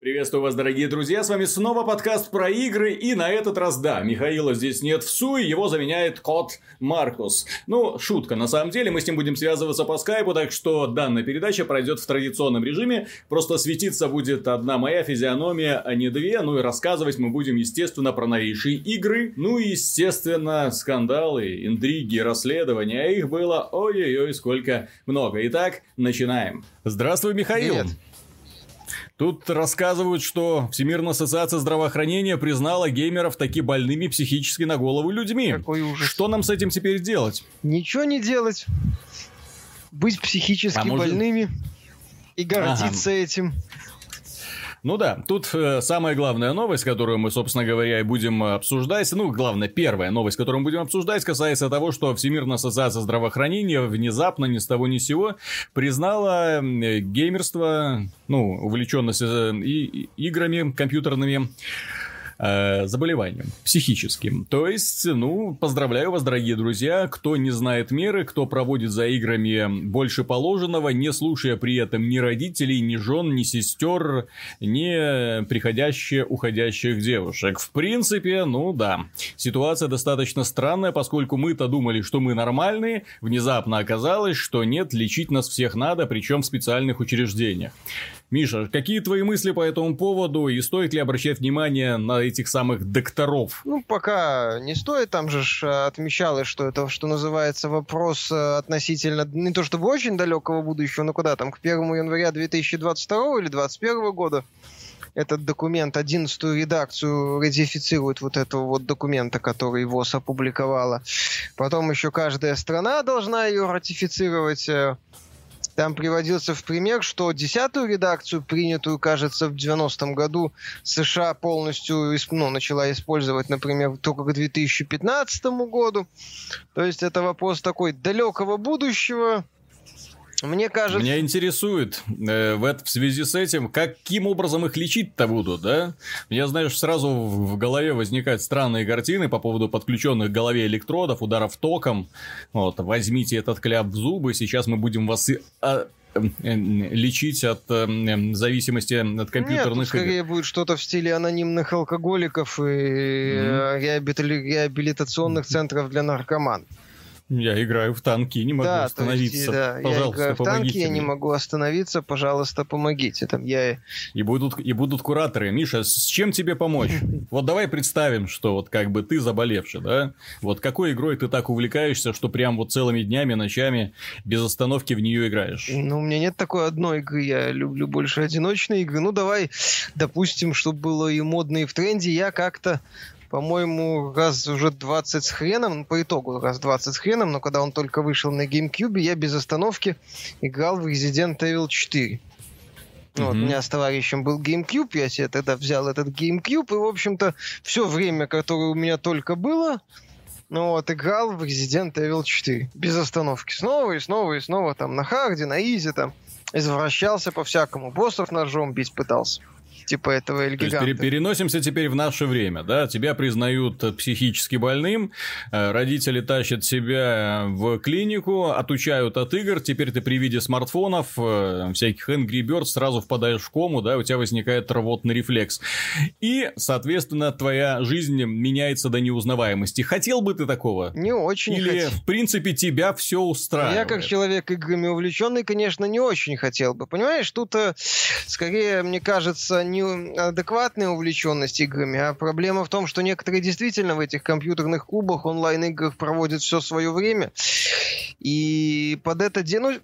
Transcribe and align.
Приветствую 0.00 0.40
вас, 0.40 0.54
дорогие 0.54 0.88
друзья, 0.88 1.22
с 1.22 1.28
вами 1.28 1.44
снова 1.44 1.84
подкаст 1.84 2.30
про 2.30 2.48
игры, 2.48 2.94
и 2.94 3.14
на 3.14 3.28
этот 3.28 3.58
раз, 3.58 3.78
да, 3.78 4.00
Михаила 4.00 4.54
здесь 4.54 4.80
нет 4.80 5.02
в 5.02 5.10
суе, 5.10 5.46
его 5.46 5.68
заменяет 5.68 6.20
кот 6.20 6.52
Маркус. 6.80 7.44
Ну, 7.66 7.98
шутка, 7.98 8.34
на 8.34 8.46
самом 8.46 8.70
деле, 8.70 8.90
мы 8.90 9.02
с 9.02 9.06
ним 9.06 9.16
будем 9.16 9.36
связываться 9.36 9.84
по 9.84 9.98
скайпу, 9.98 10.32
так 10.32 10.52
что 10.52 10.86
данная 10.86 11.22
передача 11.22 11.66
пройдет 11.66 12.00
в 12.00 12.06
традиционном 12.06 12.64
режиме, 12.64 13.08
просто 13.28 13.58
светиться 13.58 14.08
будет 14.08 14.48
одна 14.48 14.78
моя 14.78 15.02
физиономия, 15.02 15.78
а 15.78 15.94
не 15.94 16.08
две, 16.08 16.40
ну 16.40 16.58
и 16.58 16.62
рассказывать 16.62 17.18
мы 17.18 17.28
будем, 17.28 17.56
естественно, 17.56 18.14
про 18.14 18.26
новейшие 18.26 18.76
игры, 18.76 19.34
ну 19.36 19.58
и, 19.58 19.68
естественно, 19.72 20.70
скандалы, 20.70 21.66
интриги, 21.66 22.20
расследования, 22.20 23.02
а 23.02 23.08
их 23.08 23.28
было 23.28 23.68
ой-ой-ой 23.70 24.32
сколько 24.32 24.88
много. 25.04 25.46
Итак, 25.46 25.82
начинаем. 25.98 26.64
Здравствуй, 26.84 27.34
Михаил. 27.34 27.74
Привет. 27.74 27.96
Тут 29.20 29.50
рассказывают, 29.50 30.22
что 30.22 30.70
Всемирная 30.72 31.10
ассоциация 31.10 31.58
здравоохранения 31.58 32.38
признала 32.38 32.88
геймеров 32.88 33.36
таки 33.36 33.60
больными 33.60 34.06
психически 34.06 34.62
на 34.62 34.78
голову 34.78 35.10
людьми. 35.10 35.52
Какой 35.52 35.82
ужас. 35.82 36.08
Что 36.08 36.26
нам 36.26 36.42
с 36.42 36.48
этим 36.48 36.70
теперь 36.70 37.02
делать? 37.02 37.44
Ничего 37.62 38.04
не 38.04 38.18
делать. 38.18 38.64
Быть 39.90 40.18
психически 40.22 40.88
а 40.88 40.96
больными 40.96 41.42
может... 41.44 41.58
и 42.36 42.44
гордиться 42.44 43.10
ага. 43.10 43.18
этим. 43.18 43.52
Ну 44.82 44.96
да, 44.96 45.22
тут 45.28 45.50
э, 45.52 45.82
самая 45.82 46.14
главная 46.14 46.54
новость, 46.54 46.84
которую 46.84 47.18
мы, 47.18 47.30
собственно 47.30 47.66
говоря, 47.66 48.00
и 48.00 48.02
будем 48.02 48.42
обсуждать, 48.42 49.12
ну, 49.12 49.30
главное, 49.30 49.68
первая 49.68 50.10
новость, 50.10 50.38
которую 50.38 50.60
мы 50.60 50.70
будем 50.70 50.80
обсуждать, 50.80 51.22
касается 51.22 51.68
того, 51.68 51.92
что 51.92 52.14
Всемирная 52.14 52.54
ассоциация 52.54 53.02
здравоохранения 53.02 53.82
внезапно, 53.82 54.46
ни 54.46 54.56
с 54.56 54.66
того 54.66 54.86
ни 54.86 54.96
с 54.96 55.04
сего, 55.04 55.36
признала 55.74 56.60
геймерство, 56.62 58.02
ну, 58.28 58.54
увлеченность 58.54 59.20
э, 59.20 59.52
и, 59.54 60.08
играми 60.16 60.72
компьютерными, 60.72 61.50
э, 62.40 62.86
заболеванием 62.86 63.46
психическим. 63.64 64.46
То 64.46 64.66
есть, 64.66 65.04
ну, 65.04 65.54
поздравляю 65.54 66.10
вас, 66.10 66.22
дорогие 66.22 66.56
друзья, 66.56 67.06
кто 67.06 67.36
не 67.36 67.50
знает 67.50 67.90
меры, 67.90 68.24
кто 68.24 68.46
проводит 68.46 68.90
за 68.90 69.06
играми 69.06 69.66
больше 69.86 70.24
положенного, 70.24 70.88
не 70.88 71.12
слушая 71.12 71.56
при 71.56 71.76
этом 71.76 72.08
ни 72.08 72.18
родителей, 72.18 72.80
ни 72.80 72.96
жен, 72.96 73.34
ни 73.34 73.42
сестер, 73.42 74.26
ни 74.60 75.44
приходящих, 75.44 76.26
уходящих 76.30 77.00
девушек. 77.00 77.58
В 77.58 77.70
принципе, 77.70 78.44
ну 78.44 78.72
да, 78.72 79.06
ситуация 79.36 79.88
достаточно 79.88 80.44
странная, 80.44 80.92
поскольку 80.92 81.36
мы-то 81.36 81.68
думали, 81.68 82.00
что 82.00 82.20
мы 82.20 82.34
нормальные, 82.34 83.04
внезапно 83.20 83.78
оказалось, 83.78 84.36
что 84.36 84.64
нет, 84.64 84.92
лечить 84.94 85.30
нас 85.30 85.48
всех 85.48 85.74
надо, 85.74 86.06
причем 86.06 86.42
в 86.42 86.46
специальных 86.46 87.00
учреждениях. 87.00 87.72
Миша, 88.30 88.68
какие 88.72 89.00
твои 89.00 89.22
мысли 89.22 89.50
по 89.50 89.62
этому 89.62 89.96
поводу 89.96 90.46
и 90.46 90.60
стоит 90.60 90.94
ли 90.94 91.00
обращать 91.00 91.40
внимание 91.40 91.96
на 91.96 92.20
этих 92.20 92.46
самых 92.46 92.84
докторов? 92.84 93.62
Ну, 93.64 93.82
пока 93.84 94.60
не 94.60 94.76
стоит. 94.76 95.10
Там 95.10 95.28
же 95.28 95.42
э, 95.66 95.86
отмечалось, 95.86 96.46
что 96.46 96.68
это, 96.68 96.88
что 96.88 97.08
называется, 97.08 97.68
вопрос 97.68 98.30
э, 98.30 98.58
относительно 98.58 99.28
не 99.32 99.52
то 99.52 99.64
чтобы 99.64 99.88
очень 99.88 100.16
далекого 100.16 100.62
будущего, 100.62 101.02
но 101.02 101.12
куда 101.12 101.34
там, 101.34 101.50
к 101.50 101.58
1 101.58 101.92
января 101.94 102.30
2022 102.30 103.40
или 103.40 103.48
2021 103.48 104.12
года 104.12 104.44
этот 105.14 105.44
документ, 105.44 105.96
одиннадцатую 105.96 106.56
редакцию 106.56 107.40
ратифицирует 107.40 108.20
вот 108.20 108.36
этого 108.36 108.64
вот 108.66 108.86
документа, 108.86 109.40
который 109.40 109.84
ВОЗ 109.84 110.14
опубликовала. 110.14 111.02
Потом 111.56 111.90
еще 111.90 112.12
каждая 112.12 112.54
страна 112.54 113.02
должна 113.02 113.46
ее 113.46 113.66
ратифицировать. 113.66 114.68
Там 115.74 115.94
приводился 115.94 116.54
в 116.54 116.64
пример, 116.64 117.02
что 117.02 117.32
десятую 117.32 117.88
редакцию, 117.88 118.42
принятую, 118.42 118.98
кажется, 118.98 119.48
в 119.48 119.54
90-м 119.54 120.14
году, 120.14 120.52
США 120.82 121.34
полностью 121.34 122.16
ну, 122.30 122.50
начала 122.50 122.90
использовать, 122.90 123.48
например, 123.48 123.96
только 123.96 124.24
к 124.24 124.32
2015 124.32 125.44
году. 125.70 126.06
То 126.74 126.84
есть 126.84 127.02
это 127.02 127.22
вопрос 127.22 127.62
такой 127.62 127.92
далекого 127.92 128.56
будущего, 128.56 129.44
мне 130.42 130.68
кажется... 130.68 131.02
Меня 131.02 131.18
интересует 131.18 132.02
э, 132.08 132.54
в, 132.54 132.84
в 132.84 132.88
связи 132.88 133.24
с 133.24 133.34
этим, 133.34 133.68
каким 133.68 134.26
образом 134.26 134.64
их 134.64 134.76
лечить-то 134.76 135.26
будут, 135.26 135.60
да? 135.60 135.94
Я 136.28 136.48
что 136.48 136.78
сразу 136.78 137.08
в, 137.08 137.52
в 137.52 137.58
голове 137.58 137.92
возникают 137.92 138.40
странные 138.40 138.86
картины 138.86 139.28
по 139.28 139.38
поводу 139.38 139.68
подключенных 139.68 140.30
к 140.30 140.32
голове 140.32 140.66
электродов, 140.66 141.22
ударов 141.22 141.56
током. 141.56 142.08
Вот, 142.52 142.78
возьмите 142.78 143.36
этот 143.36 143.60
кляп 143.60 143.86
в 143.86 143.94
зубы, 143.94 144.32
сейчас 144.34 144.66
мы 144.66 144.76
будем 144.76 145.06
вас 145.06 145.28
и, 145.28 145.40
а, 145.60 145.86
э, 146.14 146.20
лечить 146.42 147.44
от 147.44 147.62
э, 147.68 148.34
зависимости 148.34 148.94
от 148.94 149.30
компьютерных 149.30 149.78
Нет, 149.78 149.88
скорее 149.88 150.24
будет 150.24 150.44
что-то 150.46 150.76
в 150.76 150.82
стиле 150.82 151.14
анонимных 151.14 151.72
алкоголиков 151.72 152.58
и 152.58 152.62
mm-hmm. 152.62 154.22
реабилитационных 154.22 155.46
центров 155.46 155.90
для 155.90 156.02
наркоманов. 156.02 156.66
Я 157.30 157.62
играю 157.62 157.94
в 157.94 158.00
танки, 158.00 158.40
не 158.40 158.52
могу 158.52 158.64
да, 158.64 158.84
остановиться. 158.84 159.36
Есть, 159.36 159.50
да, 159.52 159.78
пожалуйста, 159.80 160.00
я 160.00 160.10
играю 160.10 160.34
в 160.34 160.44
танки, 160.44 160.72
мне. 160.72 160.80
я 160.80 160.88
не 160.88 161.00
могу 161.00 161.30
остановиться, 161.30 162.02
пожалуйста, 162.02 162.64
помогите. 162.64 163.28
Там 163.28 163.44
я... 163.44 163.78
и, 164.14 164.22
будут, 164.22 164.58
и 164.58 164.72
будут 164.72 165.02
кураторы. 165.02 165.52
Миша, 165.52 165.84
с 165.84 166.06
чем 166.06 166.32
тебе 166.32 166.56
помочь? 166.56 166.90
Вот 167.30 167.44
давай 167.44 167.68
представим, 167.68 168.26
что 168.26 168.54
вот 168.54 168.70
как 168.70 168.90
бы 168.90 169.04
ты 169.04 169.20
заболевший, 169.20 169.80
да? 169.80 170.14
Вот 170.42 170.58
какой 170.58 170.92
игрой 170.92 171.16
ты 171.16 171.28
так 171.28 171.48
увлекаешься, 171.48 172.12
что 172.12 172.28
прям 172.28 172.56
вот 172.56 172.72
целыми 172.72 173.02
днями, 173.02 173.34
ночами 173.34 173.92
без 174.24 174.42
остановки 174.42 174.94
в 174.94 175.00
нее 175.00 175.28
играешь? 175.28 175.70
Ну, 175.72 175.98
у 175.98 176.02
меня 176.02 176.18
нет 176.18 176.36
такой 176.36 176.66
одной 176.66 176.98
игры, 176.98 177.22
я 177.22 177.52
люблю 177.52 177.86
больше 177.86 178.22
одиночные 178.22 178.82
игры. 178.82 178.98
Ну, 178.98 179.12
давай, 179.12 179.50
допустим, 179.94 180.54
чтобы 180.54 180.80
было 180.80 181.08
и 181.08 181.20
модно, 181.20 181.58
и 181.58 181.66
в 181.66 181.74
тренде, 181.74 182.10
я 182.10 182.32
как-то 182.32 182.80
по-моему, 183.30 184.12
раз 184.12 184.46
уже 184.48 184.72
20 184.72 185.24
с 185.24 185.30
хреном, 185.30 185.78
ну, 185.78 185.84
по 185.84 186.02
итогу 186.02 186.40
раз 186.40 186.58
20 186.58 186.92
с 186.92 186.98
хреном, 186.98 187.30
но 187.30 187.40
когда 187.40 187.62
он 187.62 187.70
только 187.70 188.02
вышел 188.02 188.32
на 188.32 188.44
GameCube, 188.44 188.98
я 188.98 189.14
без 189.14 189.34
остановки 189.34 189.96
играл 190.40 190.76
в 190.76 190.86
Resident 190.86 191.38
Evil 191.38 191.68
4. 191.68 192.16
Mm-hmm. 192.16 193.24
Вот, 193.24 193.30
у 193.30 193.38
меня 193.38 193.62
с 193.62 193.68
товарищем 193.68 194.24
был 194.24 194.40
GameCube, 194.40 194.90
я 194.94 195.08
себе 195.08 195.28
тогда 195.28 195.56
взял 195.56 195.86
этот 195.86 196.08
GameCube, 196.08 196.72
и, 196.72 196.74
в 196.74 196.84
общем-то, 196.84 197.34
все 197.62 197.86
время, 197.86 198.26
которое 198.26 198.70
у 198.70 198.74
меня 198.74 198.98
только 198.98 199.36
было, 199.36 199.80
ну 200.48 200.70
вот, 200.70 200.90
играл 200.90 201.32
в 201.32 201.44
Resident 201.44 201.94
Evil 201.94 202.24
4. 202.24 202.70
Без 202.74 202.96
остановки. 202.96 203.54
Снова 203.54 203.92
и 203.92 204.00
снова 204.00 204.32
и 204.32 204.40
снова, 204.40 204.74
там, 204.74 204.96
на 204.96 205.04
харде, 205.04 205.46
на 205.46 205.62
изи, 205.62 205.92
там, 205.92 206.12
извращался 206.52 207.30
по-всякому. 207.30 207.92
Боссов 207.92 208.32
ножом 208.32 208.72
бить 208.72 208.92
пытался 208.92 209.40
типа 209.90 210.10
этого 210.10 210.42
Эль 210.42 210.54
Гиганта. 210.54 210.86
Пере- 210.86 210.94
переносимся 210.94 211.60
теперь 211.60 211.88
в 211.88 211.96
наше 211.96 212.26
время, 212.26 212.62
да? 212.62 212.86
Тебя 212.86 213.14
признают 213.14 213.96
психически 213.96 214.54
больным, 214.54 215.10
э, 215.50 215.72
родители 215.72 216.20
тащат 216.20 216.60
тебя 216.60 217.46
в 217.48 217.78
клинику, 217.80 218.50
отучают 218.50 219.16
от 219.16 219.34
игр, 219.34 219.60
теперь 219.60 219.90
ты 219.90 220.00
при 220.00 220.18
виде 220.18 220.40
смартфонов, 220.40 221.14
э, 221.18 221.72
всяких 221.74 222.08
Angry 222.08 222.42
Birds 222.42 222.66
сразу 222.66 223.00
впадаешь 223.00 223.42
в 223.42 223.50
кому, 223.50 223.80
да, 223.82 223.96
у 223.98 224.02
тебя 224.04 224.18
возникает 224.18 224.70
рвотный 224.70 225.12
рефлекс. 225.12 225.60
И, 226.20 226.50
соответственно, 226.56 227.32
твоя 227.32 227.82
жизнь 227.82 228.22
меняется 228.22 228.90
до 228.90 229.00
неузнаваемости. 229.00 229.82
Хотел 229.82 230.20
бы 230.20 230.34
ты 230.34 230.46
такого? 230.46 230.92
Не 230.94 231.12
очень 231.12 231.54
Или, 231.54 231.68
хотел. 231.68 231.90
в 231.90 232.04
принципе, 232.04 232.52
тебя 232.52 232.92
все 232.92 233.20
устраивает? 233.20 233.74
Я, 233.76 233.84
как 233.86 234.04
человек 234.04 234.48
играми 234.52 234.86
увлеченный, 234.86 235.42
конечно, 235.42 235.84
не 235.86 235.98
очень 235.98 236.36
хотел 236.36 236.74
бы. 236.74 236.86
Понимаешь, 236.86 237.28
тут 237.32 237.56
э, 237.56 237.74
скорее, 238.26 238.84
мне 238.84 239.00
кажется, 239.00 239.64
не 239.64 239.79
адекватная 239.82 240.88
увлеченность 240.88 241.60
играми, 241.60 241.98
а 241.98 242.14
проблема 242.14 242.64
в 242.64 242.68
том, 242.68 242.86
что 242.86 243.02
некоторые 243.02 243.40
действительно 243.40 243.94
в 243.94 244.00
этих 244.00 244.22
компьютерных 244.22 244.86
клубах, 244.86 245.26
онлайн-играх 245.26 245.96
проводят 245.96 246.42
все 246.42 246.60
свое 246.60 246.92
время. 246.92 247.32
И 248.20 248.98
под 249.02 249.22
это. 249.22 249.44
Ну, 249.60 249.78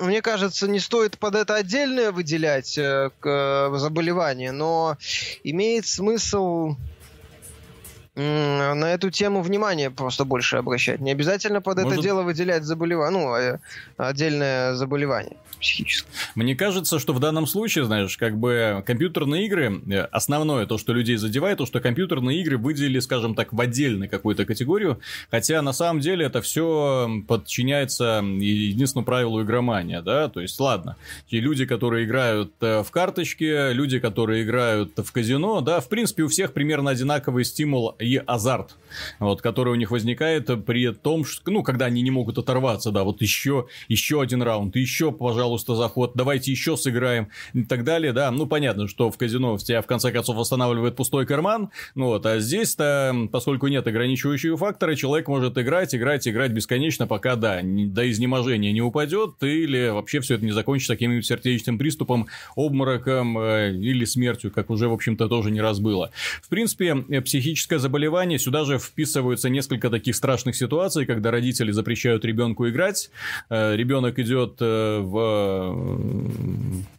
мне 0.00 0.22
кажется, 0.22 0.68
не 0.68 0.80
стоит 0.80 1.18
под 1.18 1.34
это 1.34 1.54
отдельное 1.54 2.12
выделять 2.12 2.76
э, 2.78 3.10
э, 3.22 3.74
заболевание, 3.76 4.52
но 4.52 4.96
имеет 5.44 5.86
смысл 5.86 6.76
на 8.14 8.92
эту 8.92 9.10
тему 9.10 9.40
внимание 9.40 9.90
просто 9.90 10.24
больше 10.24 10.56
обращать. 10.56 11.00
Не 11.00 11.12
обязательно 11.12 11.62
под 11.62 11.78
Может... 11.78 11.92
это 11.92 12.02
дело 12.02 12.22
выделять 12.22 12.64
заболевание, 12.64 13.18
ну, 13.18 13.32
а, 13.32 14.08
отдельное 14.08 14.74
заболевание 14.74 15.36
психическое. 15.62 16.10
Мне 16.34 16.54
кажется, 16.54 16.98
что 16.98 17.14
в 17.14 17.20
данном 17.20 17.46
случае, 17.46 17.84
знаешь, 17.84 18.18
как 18.18 18.36
бы 18.36 18.82
компьютерные 18.86 19.46
игры, 19.46 19.80
э, 19.88 20.00
основное 20.10 20.66
то, 20.66 20.76
что 20.76 20.92
людей 20.92 21.16
задевает, 21.16 21.58
то, 21.58 21.66
что 21.66 21.80
компьютерные 21.80 22.40
игры 22.42 22.58
выделили, 22.58 22.98
скажем 22.98 23.34
так, 23.34 23.52
в 23.52 23.60
отдельную 23.60 24.10
какую-то 24.10 24.44
категорию, 24.44 25.00
хотя 25.30 25.62
на 25.62 25.72
самом 25.72 26.00
деле 26.00 26.26
это 26.26 26.42
все 26.42 27.08
подчиняется 27.26 28.22
единственному 28.22 29.06
правилу 29.06 29.42
игромания, 29.42 30.02
да, 30.02 30.28
то 30.28 30.40
есть, 30.40 30.58
ладно, 30.60 30.96
те 31.30 31.38
люди, 31.40 31.64
которые 31.64 32.04
играют 32.04 32.52
э, 32.60 32.82
в 32.82 32.90
карточки, 32.90 33.72
люди, 33.72 34.00
которые 34.00 34.42
играют 34.42 34.98
в 34.98 35.12
казино, 35.12 35.60
да, 35.60 35.80
в 35.80 35.88
принципе, 35.88 36.24
у 36.24 36.28
всех 36.28 36.52
примерно 36.52 36.90
одинаковый 36.90 37.44
стимул 37.44 37.94
и 38.02 38.16
азарт, 38.16 38.76
вот, 39.18 39.40
который 39.40 39.72
у 39.72 39.76
них 39.76 39.90
возникает 39.90 40.50
при 40.64 40.92
том, 40.92 41.24
что, 41.24 41.50
ну, 41.50 41.62
когда 41.62 41.86
они 41.86 42.02
не 42.02 42.10
могут 42.10 42.38
оторваться, 42.38 42.90
да, 42.90 43.04
вот 43.04 43.22
еще, 43.22 43.66
еще 43.88 44.20
один 44.20 44.42
раунд, 44.42 44.76
еще, 44.76 45.12
пожалуйста, 45.12 45.74
заход, 45.74 46.12
давайте 46.14 46.50
еще 46.50 46.76
сыграем 46.76 47.28
и 47.54 47.64
так 47.64 47.84
далее, 47.84 48.12
да, 48.12 48.30
ну, 48.30 48.46
понятно, 48.46 48.88
что 48.88 49.10
в 49.10 49.18
казино 49.18 49.56
тебя 49.58 49.82
в 49.82 49.86
конце 49.86 50.12
концов 50.12 50.36
восстанавливает 50.36 50.96
пустой 50.96 51.26
карман, 51.26 51.70
ну, 51.94 52.06
вот, 52.06 52.26
а 52.26 52.38
здесь-то, 52.38 53.28
поскольку 53.30 53.68
нет 53.68 53.86
ограничивающего 53.86 54.56
фактора, 54.56 54.94
человек 54.94 55.28
может 55.28 55.56
играть, 55.58 55.94
играть, 55.94 56.26
играть 56.26 56.52
бесконечно, 56.52 57.06
пока, 57.06 57.36
да, 57.36 57.60
до 57.62 58.10
изнеможения 58.10 58.72
не 58.72 58.82
упадет, 58.82 59.34
или 59.42 59.88
вообще 59.88 60.20
все 60.20 60.34
это 60.34 60.44
не 60.44 60.52
закончится 60.52 60.94
каким-нибудь 60.94 61.26
сердечным 61.26 61.78
приступом, 61.78 62.28
обмороком 62.56 63.38
э, 63.38 63.72
или 63.72 64.04
смертью, 64.04 64.50
как 64.50 64.70
уже, 64.70 64.88
в 64.88 64.92
общем-то, 64.92 65.28
тоже 65.28 65.50
не 65.50 65.60
раз 65.60 65.80
было. 65.80 66.10
В 66.42 66.48
принципе, 66.48 66.94
психическое 67.22 67.78
заболевание, 67.78 67.91
сюда 68.38 68.64
же 68.64 68.78
вписываются 68.78 69.48
несколько 69.48 69.90
таких 69.90 70.16
страшных 70.16 70.56
ситуаций, 70.56 71.06
когда 71.06 71.30
родители 71.30 71.70
запрещают 71.72 72.24
ребенку 72.24 72.68
играть, 72.68 73.10
э, 73.50 73.76
ребенок 73.76 74.18
идет 74.18 74.56
э, 74.60 74.98
в 75.00 75.76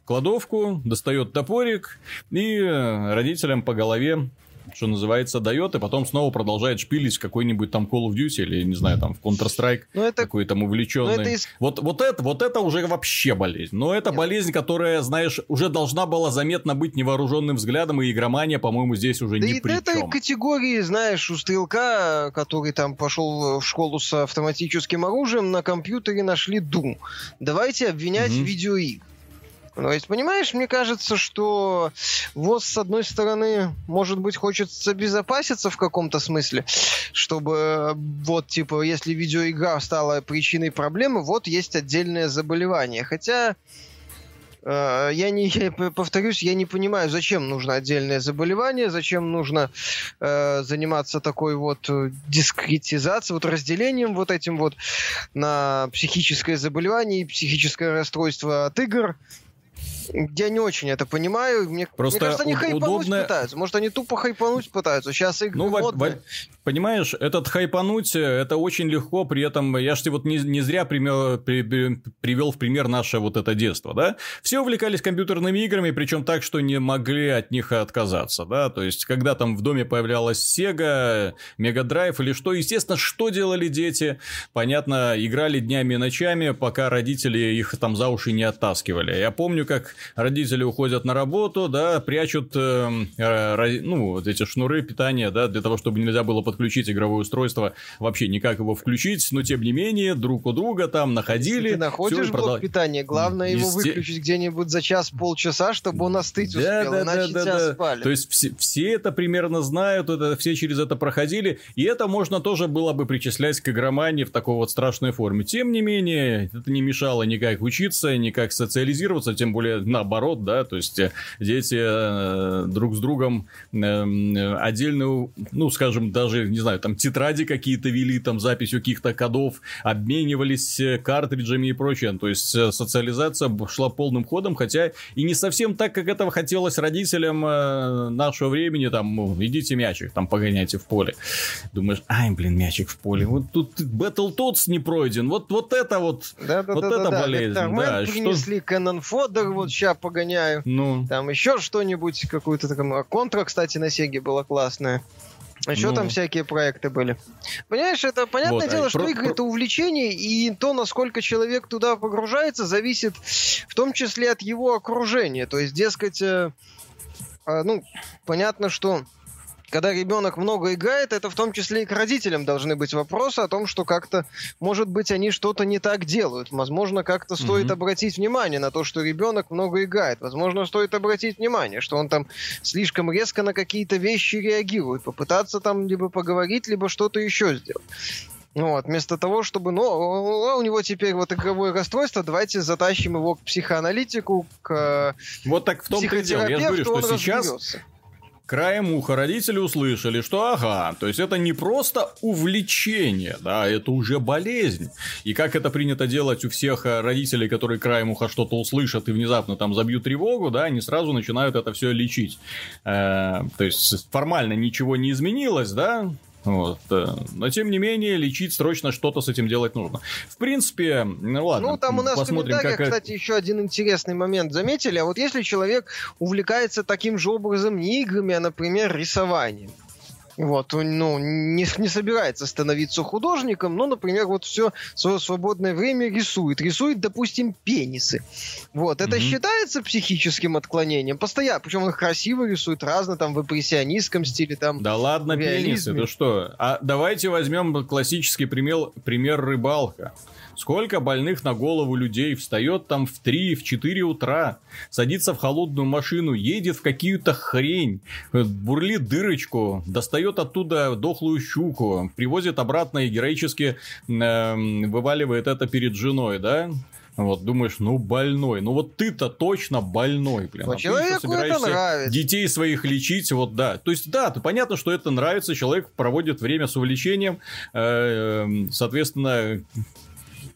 кладовку, 0.05 0.81
достает 0.83 1.33
топорик 1.33 1.99
и 2.31 2.59
родителям 2.59 3.63
по 3.63 3.73
голове 3.73 4.29
что 4.73 4.87
называется, 4.87 5.39
дает, 5.39 5.75
и 5.75 5.79
потом 5.79 6.05
снова 6.05 6.31
продолжает 6.31 6.79
шпилить 6.79 7.17
какой-нибудь 7.17 7.71
там 7.71 7.87
Call 7.91 8.07
of 8.07 8.13
Duty 8.13 8.43
или, 8.43 8.63
не 8.63 8.75
знаю, 8.75 8.99
там 8.99 9.13
в 9.13 9.21
Counter-Strike, 9.21 9.83
ну, 9.93 10.03
это... 10.03 10.23
какой 10.23 10.45
там 10.45 10.63
увлеченный. 10.63 11.15
Ну, 11.15 11.21
это 11.21 11.29
из... 11.29 11.47
вот, 11.59 11.79
вот, 11.79 12.01
это, 12.01 12.23
вот 12.23 12.41
это 12.41 12.59
уже 12.59 12.85
вообще 12.87 13.35
болезнь. 13.35 13.75
Но 13.75 13.93
это 13.93 14.09
Нет. 14.09 14.17
болезнь, 14.17 14.51
которая, 14.51 15.01
знаешь, 15.01 15.39
уже 15.47 15.69
должна 15.69 16.05
была 16.05 16.31
заметно 16.31 16.75
быть 16.75 16.95
невооруженным 16.95 17.55
взглядом, 17.55 18.01
и 18.01 18.11
игромания, 18.11 18.59
по-моему, 18.59 18.95
здесь 18.95 19.21
уже 19.21 19.39
да 19.39 19.47
ни 19.47 19.59
при 19.59 19.75
этой 19.75 20.01
чем. 20.01 20.09
категории, 20.09 20.79
знаешь, 20.81 21.29
у 21.29 21.37
стрелка, 21.37 22.31
который 22.33 22.71
там 22.71 22.95
пошел 22.95 23.59
в 23.59 23.65
школу 23.65 23.99
с 23.99 24.13
автоматическим 24.13 25.05
оружием, 25.05 25.51
на 25.51 25.61
компьютере 25.61 26.23
нашли 26.23 26.59
Doom. 26.59 26.97
Давайте 27.39 27.89
обвинять 27.89 28.31
угу. 28.31 28.43
видеоигры. 28.43 29.01
То 29.75 29.91
есть, 29.91 30.07
понимаешь, 30.07 30.53
мне 30.53 30.67
кажется, 30.67 31.17
что 31.17 31.91
ВОЗ, 32.35 32.65
с 32.65 32.77
одной 32.77 33.03
стороны, 33.03 33.73
может 33.87 34.19
быть, 34.19 34.35
хочется 34.35 34.93
безопаситься 34.93 35.69
в 35.69 35.77
каком-то 35.77 36.19
смысле, 36.19 36.63
чтобы 37.11 37.93
вот, 37.95 38.47
типа, 38.47 38.83
если 38.83 39.13
видеоигра 39.13 39.79
стала 39.79 40.21
причиной 40.21 40.71
проблемы, 40.71 41.23
вот 41.23 41.47
есть 41.47 41.75
отдельное 41.75 42.27
заболевание. 42.27 43.03
Хотя 43.03 43.55
э, 44.61 45.09
я 45.11 45.31
не, 45.31 45.47
я 45.47 45.71
повторюсь, 45.71 46.43
я 46.43 46.53
не 46.53 46.67
понимаю, 46.67 47.09
зачем 47.09 47.49
нужно 47.49 47.73
отдельное 47.73 48.19
заболевание, 48.19 48.91
зачем 48.91 49.31
нужно 49.31 49.71
э, 50.19 50.61
заниматься 50.61 51.19
такой 51.19 51.55
вот 51.55 51.89
дискретизацией, 52.27 53.33
вот 53.33 53.45
разделением 53.45 54.13
вот 54.13 54.29
этим 54.29 54.57
вот 54.57 54.75
на 55.33 55.89
психическое 55.91 56.57
заболевание 56.57 57.21
и 57.21 57.25
психическое 57.25 57.91
расстройство 57.91 58.67
от 58.67 58.77
игр. 58.77 59.15
Я 60.11 60.49
не 60.49 60.59
очень 60.59 60.89
это 60.89 61.05
понимаю. 61.05 61.69
Мне, 61.69 61.87
Просто 61.95 62.17
мне 62.17 62.19
кажется, 62.19 62.43
они 62.43 62.53
хайпануть 62.53 62.83
удобно... 62.83 63.21
пытаются. 63.21 63.57
Может, 63.57 63.75
они 63.75 63.89
тупо 63.89 64.17
хайпануть 64.17 64.69
пытаются. 64.69 65.13
Сейчас 65.13 65.41
игры 65.41 65.57
ну, 65.57 65.69
модные. 65.69 66.21
Понимаешь, 66.63 67.13
этот 67.13 67.49
хайпануть, 67.49 68.15
э, 68.15 68.21
это 68.21 68.55
очень 68.55 68.89
легко, 68.89 69.25
при 69.25 69.43
этом 69.43 69.75
я 69.75 69.95
же 69.95 70.09
вот 70.11 70.23
не, 70.23 70.37
не 70.37 70.61
зря 70.61 70.85
пример, 70.85 71.37
при, 71.39 71.61
при, 71.61 72.01
привел 72.21 72.51
в 72.51 72.57
пример 72.57 72.87
наше 72.87 73.19
вот 73.19 73.35
это 73.35 73.53
детство, 73.53 73.93
да? 73.93 74.15
Все 74.41 74.61
увлекались 74.61 75.01
компьютерными 75.01 75.59
играми, 75.59 75.91
причем 75.91 76.23
так, 76.23 76.41
что 76.41 76.61
не 76.61 76.79
могли 76.79 77.27
от 77.29 77.51
них 77.51 77.73
отказаться, 77.73 78.45
да? 78.45 78.69
То 78.69 78.81
есть, 78.81 79.03
когда 79.03 79.35
там 79.35 79.57
в 79.57 79.61
доме 79.61 79.83
появлялась 79.83 80.39
Sega, 80.39 81.33
Mega 81.59 81.83
Drive 81.83 82.15
или 82.19 82.31
что, 82.31 82.53
естественно, 82.53 82.97
что 82.97 83.27
делали 83.27 83.67
дети? 83.67 84.19
Понятно, 84.53 85.15
играли 85.17 85.59
днями 85.59 85.95
и 85.95 85.97
ночами, 85.97 86.51
пока 86.51 86.89
родители 86.89 87.39
их 87.39 87.75
там 87.77 87.97
за 87.97 88.07
уши 88.07 88.31
не 88.31 88.43
оттаскивали. 88.43 89.13
Я 89.17 89.31
помню, 89.31 89.62
как 89.65 89.95
родители 90.15 90.63
уходят 90.63 91.05
на 91.05 91.13
работу, 91.13 91.67
да, 91.67 91.99
прячут, 91.99 92.51
э, 92.55 93.05
э, 93.17 93.81
ну, 93.81 94.11
вот 94.13 94.27
эти 94.27 94.45
шнуры 94.45 94.81
питания, 94.81 95.31
да, 95.31 95.47
для 95.47 95.61
того, 95.61 95.77
чтобы 95.77 95.99
нельзя 95.99 96.23
было 96.23 96.41
подключить 96.41 96.89
игровое 96.89 97.21
устройство, 97.21 97.73
вообще 97.99 98.27
никак 98.27 98.59
его 98.59 98.75
включить, 98.75 99.27
но 99.31 99.41
тем 99.43 99.61
не 99.61 99.71
менее 99.71 100.15
друг 100.15 100.45
у 100.45 100.53
друга 100.53 100.87
там 100.87 101.13
находили. 101.13 101.63
Если 101.63 101.69
ты 101.71 101.77
находишь 101.77 102.29
блок 102.29 102.31
продал... 102.31 102.59
питания, 102.59 103.03
главное 103.03 103.49
Есте... 103.49 103.61
его 103.61 103.71
выключить 103.71 104.19
где-нибудь 104.19 104.69
за 104.69 104.81
час-полчаса, 104.81 105.73
чтобы 105.73 106.05
он 106.05 106.17
остыть 106.17 106.53
да, 106.53 106.59
успел, 106.59 106.91
да, 106.91 107.01
иначе 107.01 107.33
да, 107.33 107.33
да, 107.33 107.41
тебя 107.41 107.57
да. 107.59 107.73
спали. 107.73 108.01
То 108.01 108.09
есть 108.09 108.29
все, 108.31 108.53
все 108.57 108.93
это 108.93 109.11
примерно 109.11 109.61
знают, 109.61 110.09
это, 110.09 110.35
все 110.37 110.55
через 110.55 110.79
это 110.79 110.95
проходили, 110.95 111.59
и 111.75 111.83
это 111.83 112.07
можно 112.07 112.39
тоже 112.39 112.67
было 112.67 112.93
бы 112.93 113.05
причислять 113.05 113.59
к 113.61 113.69
игромании 113.69 114.23
в 114.23 114.31
такой 114.31 114.55
вот 114.55 114.71
страшной 114.71 115.11
форме. 115.11 115.43
Тем 115.43 115.71
не 115.71 115.81
менее, 115.81 116.49
это 116.53 116.71
не 116.71 116.81
мешало 116.81 117.23
никак 117.23 117.61
учиться, 117.61 118.17
никак 118.17 118.51
социализироваться, 118.51 119.33
тем 119.33 119.52
более 119.53 119.81
наоборот, 119.81 120.43
да, 120.43 120.63
то 120.63 120.75
есть 120.75 120.99
э, 120.99 121.11
дети 121.39 121.77
э, 121.79 122.65
друг 122.67 122.95
с 122.95 122.99
другом 122.99 123.47
э, 123.71 124.55
отдельную, 124.55 125.31
ну, 125.51 125.69
скажем, 125.69 126.11
даже 126.11 126.49
не 126.49 126.59
знаю, 126.59 126.79
там 126.79 126.95
тетради 126.95 127.45
какие-то 127.45 127.89
вели, 127.89 128.19
там 128.19 128.39
записью 128.39 128.79
каких-то 128.79 129.13
кодов, 129.13 129.61
обменивались 129.83 130.79
э, 130.79 130.97
картриджами 130.97 131.67
и 131.67 131.73
прочее. 131.73 132.17
То 132.19 132.27
есть 132.27 132.55
э, 132.55 132.71
социализация 132.71 133.49
шла 133.67 133.89
полным 133.89 134.23
ходом, 134.23 134.55
хотя 134.55 134.91
и 135.15 135.23
не 135.23 135.33
совсем 135.33 135.75
так, 135.75 135.93
как 135.93 136.07
этого 136.07 136.31
хотелось 136.31 136.77
родителям 136.77 137.45
э, 137.45 138.09
нашего 138.09 138.49
времени, 138.49 138.87
там, 138.89 139.15
ну, 139.15 139.35
идите 139.39 139.75
мячик, 139.75 140.11
там, 140.11 140.27
погоняйте 140.27 140.77
в 140.77 140.85
поле. 140.85 141.15
Думаешь, 141.71 142.03
ай, 142.07 142.31
блин, 142.31 142.57
мячик 142.57 142.89
в 142.89 142.97
поле, 142.97 143.25
вот 143.25 143.45
тут 143.51 143.79
Battletoads 143.79 144.63
не 144.67 144.79
пройден, 144.79 145.29
вот, 145.29 145.51
вот 145.51 145.73
это 145.73 145.99
вот, 145.99 146.33
да, 146.39 146.63
да, 146.63 146.73
вот 146.73 146.81
да, 146.81 146.87
это 146.87 147.11
да, 147.11 147.21
болезнь. 147.21 147.53
Да, 147.53 147.67
да, 147.67 148.11
принесли 148.11 148.59
что... 148.59 148.75
Cannon 148.75 149.01
Вот 149.51 149.69
сейчас 149.69 149.97
погоняю. 149.97 150.61
Ну. 150.65 151.05
Там 151.07 151.29
еще 151.29 151.57
что-нибудь, 151.57 152.27
какую-то 152.29 152.67
такую... 152.67 153.03
Контра, 153.05 153.43
кстати, 153.43 153.77
на 153.77 153.89
Сеге 153.89 154.21
была 154.21 154.43
классная. 154.43 155.03
Еще 155.67 155.89
ну... 155.89 155.95
там 155.95 156.09
всякие 156.09 156.43
проекты 156.43 156.89
были. 156.89 157.17
Понимаешь, 157.69 158.03
это 158.03 158.27
понятное 158.27 158.61
вот, 158.61 158.69
дело, 158.69 158.85
а, 158.87 158.89
что 158.89 158.99
про... 158.99 159.09
игры 159.09 159.29
это 159.29 159.43
увлечение, 159.43 160.11
и 160.11 160.51
то, 160.51 160.73
насколько 160.73 161.21
человек 161.21 161.67
туда 161.67 161.95
погружается, 161.95 162.65
зависит 162.65 163.15
в 163.15 163.73
том 163.73 163.93
числе 163.93 164.31
от 164.31 164.41
его 164.41 164.73
окружения. 164.73 165.45
То 165.45 165.59
есть, 165.59 165.73
дескать, 165.73 166.21
э, 166.21 166.51
э, 167.45 167.63
ну, 167.63 167.83
понятно, 168.25 168.69
что 168.69 169.03
когда 169.73 169.91
ребенок 169.91 170.37
много 170.37 170.75
играет, 170.75 171.13
это 171.13 171.31
в 171.31 171.33
том 171.33 171.51
числе 171.51 171.81
и 171.81 171.85
к 171.87 171.91
родителям 171.91 172.45
должны 172.45 172.75
быть 172.75 172.93
вопросы 172.93 173.39
о 173.39 173.47
том, 173.47 173.65
что 173.65 173.85
как-то, 173.85 174.23
может 174.59 174.87
быть, 174.87 175.09
они 175.09 175.31
что-то 175.31 175.65
не 175.65 175.79
так 175.79 176.05
делают. 176.05 176.51
Возможно, 176.51 177.03
как-то 177.03 177.35
стоит 177.35 177.65
mm-hmm. 177.65 177.73
обратить 177.73 178.17
внимание 178.17 178.59
на 178.59 178.69
то, 178.69 178.83
что 178.83 179.01
ребенок 179.01 179.49
много 179.49 179.83
играет. 179.83 180.21
Возможно, 180.21 180.67
стоит 180.67 180.93
обратить 180.93 181.39
внимание, 181.39 181.81
что 181.81 181.97
он 181.97 182.07
там 182.07 182.27
слишком 182.61 183.11
резко 183.11 183.41
на 183.41 183.51
какие-то 183.51 183.95
вещи 183.95 184.35
реагирует. 184.35 185.01
Попытаться 185.01 185.59
там 185.59 185.87
либо 185.87 186.09
поговорить, 186.09 186.67
либо 186.67 186.87
что-то 186.87 187.19
еще 187.19 187.55
сделать. 187.55 187.83
Ну 188.53 188.73
вот, 188.73 188.85
вместо 188.85 189.17
того, 189.17 189.41
чтобы, 189.41 189.71
ну, 189.71 189.81
у 190.55 190.61
него 190.61 190.83
теперь 190.83 191.15
вот 191.15 191.33
игровое 191.33 191.73
расстройство, 191.73 192.21
давайте 192.21 192.61
затащим 192.61 193.15
его 193.15 193.33
к 193.33 193.39
психоаналитику, 193.39 194.45
к 194.61 195.15
Вот 195.45 195.65
так 195.65 195.83
в 195.83 195.87
том 195.87 196.03
и 196.03 196.21
дело. 196.21 196.47
Я 196.47 196.59
же 196.59 196.83
говорю, 196.83 196.85
что 196.85 197.17
сейчас, 197.17 197.47
разберется 197.47 197.92
краем 198.45 198.93
уха 198.93 199.15
родители 199.15 199.57
услышали, 199.57 200.21
что 200.21 200.53
ага, 200.53 200.95
то 200.99 201.07
есть 201.07 201.19
это 201.19 201.37
не 201.37 201.53
просто 201.53 202.13
увлечение, 202.21 203.37
да, 203.41 203.67
это 203.67 203.91
уже 203.91 204.19
болезнь. 204.19 204.89
И 205.23 205.33
как 205.33 205.55
это 205.55 205.69
принято 205.69 206.07
делать 206.07 206.43
у 206.45 206.49
всех 206.49 206.85
э, 206.85 207.01
родителей, 207.01 207.47
которые 207.47 207.79
краем 207.79 208.09
уха 208.11 208.27
что-то 208.27 208.59
услышат 208.59 209.07
и 209.07 209.11
внезапно 209.11 209.55
там 209.55 209.73
забьют 209.73 210.03
тревогу, 210.03 210.51
да, 210.51 210.65
они 210.65 210.81
сразу 210.81 211.13
начинают 211.13 211.55
это 211.55 211.71
все 211.73 211.91
лечить. 211.91 212.37
Э, 212.83 213.41
то 213.57 213.63
есть 213.63 214.09
формально 214.11 214.53
ничего 214.53 214.97
не 214.97 215.11
изменилось, 215.11 215.71
да, 215.71 216.11
вот. 216.43 216.79
Э, 216.89 217.07
но 217.33 217.49
тем 217.49 217.69
не 217.69 217.77
менее, 217.77 218.17
лечить 218.17 218.53
срочно 218.53 218.91
что-то 218.91 219.21
с 219.21 219.29
этим 219.29 219.47
делать 219.47 219.75
нужно. 219.75 220.01
В 220.27 220.37
принципе, 220.37 221.03
ну 221.03 221.45
ладно. 221.45 221.71
Ну, 221.71 221.77
там 221.77 221.99
у 221.99 222.01
нас 222.01 222.17
посмотрим, 222.17 222.57
в 222.57 222.61
комментариях, 222.61 222.77
как... 222.77 222.87
кстати, 222.87 223.11
еще 223.11 223.35
один 223.35 223.59
интересный 223.61 224.13
момент 224.13 224.51
заметили. 224.51 224.97
А 224.97 225.05
вот 225.05 225.17
если 225.17 225.41
человек 225.41 225.91
увлекается 226.19 226.83
таким 226.83 227.17
же 227.17 227.31
образом 227.31 227.77
не 227.79 228.01
играми, 228.01 228.33
а, 228.35 228.39
например, 228.39 228.95
рисованием. 228.95 229.71
Вот, 230.37 230.73
он, 230.73 230.97
ну, 230.97 231.19
не, 231.19 231.67
не 231.77 231.87
собирается 231.87 232.45
становиться 232.45 233.03
художником, 233.03 233.75
но, 233.75 233.87
например, 233.87 234.25
вот 234.27 234.45
все 234.45 234.71
свое 234.95 235.19
свободное 235.19 235.73
время 235.73 236.09
рисует. 236.09 236.61
Рисует, 236.61 236.99
допустим, 236.99 237.55
пенисы. 237.63 238.23
Вот, 238.73 239.01
это 239.01 239.17
mm-hmm. 239.17 239.19
считается 239.19 239.83
психическим 239.83 240.57
отклонением. 240.57 241.17
Постоянно, 241.17 241.59
причем 241.59 241.83
он 241.83 241.91
красиво 241.91 242.47
рисует, 242.47 242.83
разно, 242.83 243.17
там, 243.17 243.33
в 243.33 243.41
импрессионистском 243.41 244.25
стиле, 244.25 244.55
там. 244.55 244.81
Да 244.81 244.95
ладно, 244.95 245.37
пенисы, 245.37 245.93
ты 245.93 246.07
что? 246.07 246.55
А 246.57 246.79
давайте 246.81 247.29
возьмем 247.29 247.85
классический 247.85 248.45
пример, 248.45 248.91
пример 249.03 249.39
рыбалка. 249.41 250.13
Сколько 250.55 250.99
больных 250.99 251.43
на 251.43 251.53
голову 251.53 251.95
людей 251.95 252.35
встает 252.35 252.87
там 252.87 253.05
в 253.05 253.19
3, 253.19 253.55
в 253.55 253.63
4 253.63 254.01
утра, 254.01 254.59
садится 254.89 255.33
в 255.33 255.37
холодную 255.37 255.85
машину, 255.85 256.33
едет 256.33 256.77
в 256.77 256.81
какую-то 256.81 257.33
хрень, 257.33 258.01
бурлит 258.31 259.07
дырочку, 259.07 259.83
достает 259.85 260.39
оттуда 260.39 260.95
дохлую 260.95 261.39
щуку, 261.39 262.11
привозит 262.15 262.59
обратно 262.59 262.99
и 262.99 263.09
героически 263.09 263.77
э, 264.07 264.55
вываливает 264.87 265.47
это 265.47 265.67
перед 265.67 265.95
женой, 265.95 266.39
да? 266.39 266.69
Вот, 267.15 267.43
думаешь, 267.43 267.75
ну 267.79 267.99
больной. 267.99 268.61
Ну 268.61 268.73
вот 268.73 268.95
ты-то 268.95 269.29
точно 269.29 269.81
больной, 269.81 270.49
блин. 270.51 270.69
А 270.69 270.75
человеку 270.75 271.31
это 271.31 271.59
нравится. 271.59 272.09
Детей 272.11 272.47
своих 272.47 272.85
лечить, 272.85 273.31
вот 273.31 273.55
да. 273.55 273.77
То 273.77 273.91
есть, 273.91 274.09
да, 274.09 274.31
понятно, 274.31 274.77
что 274.77 274.91
это 274.91 275.11
нравится. 275.11 275.53
Человек 275.53 275.89
проводит 275.95 276.41
время 276.41 276.67
с 276.67 276.75
увлечением. 276.75 277.39
Э, 277.73 278.47
соответственно, 278.71 279.61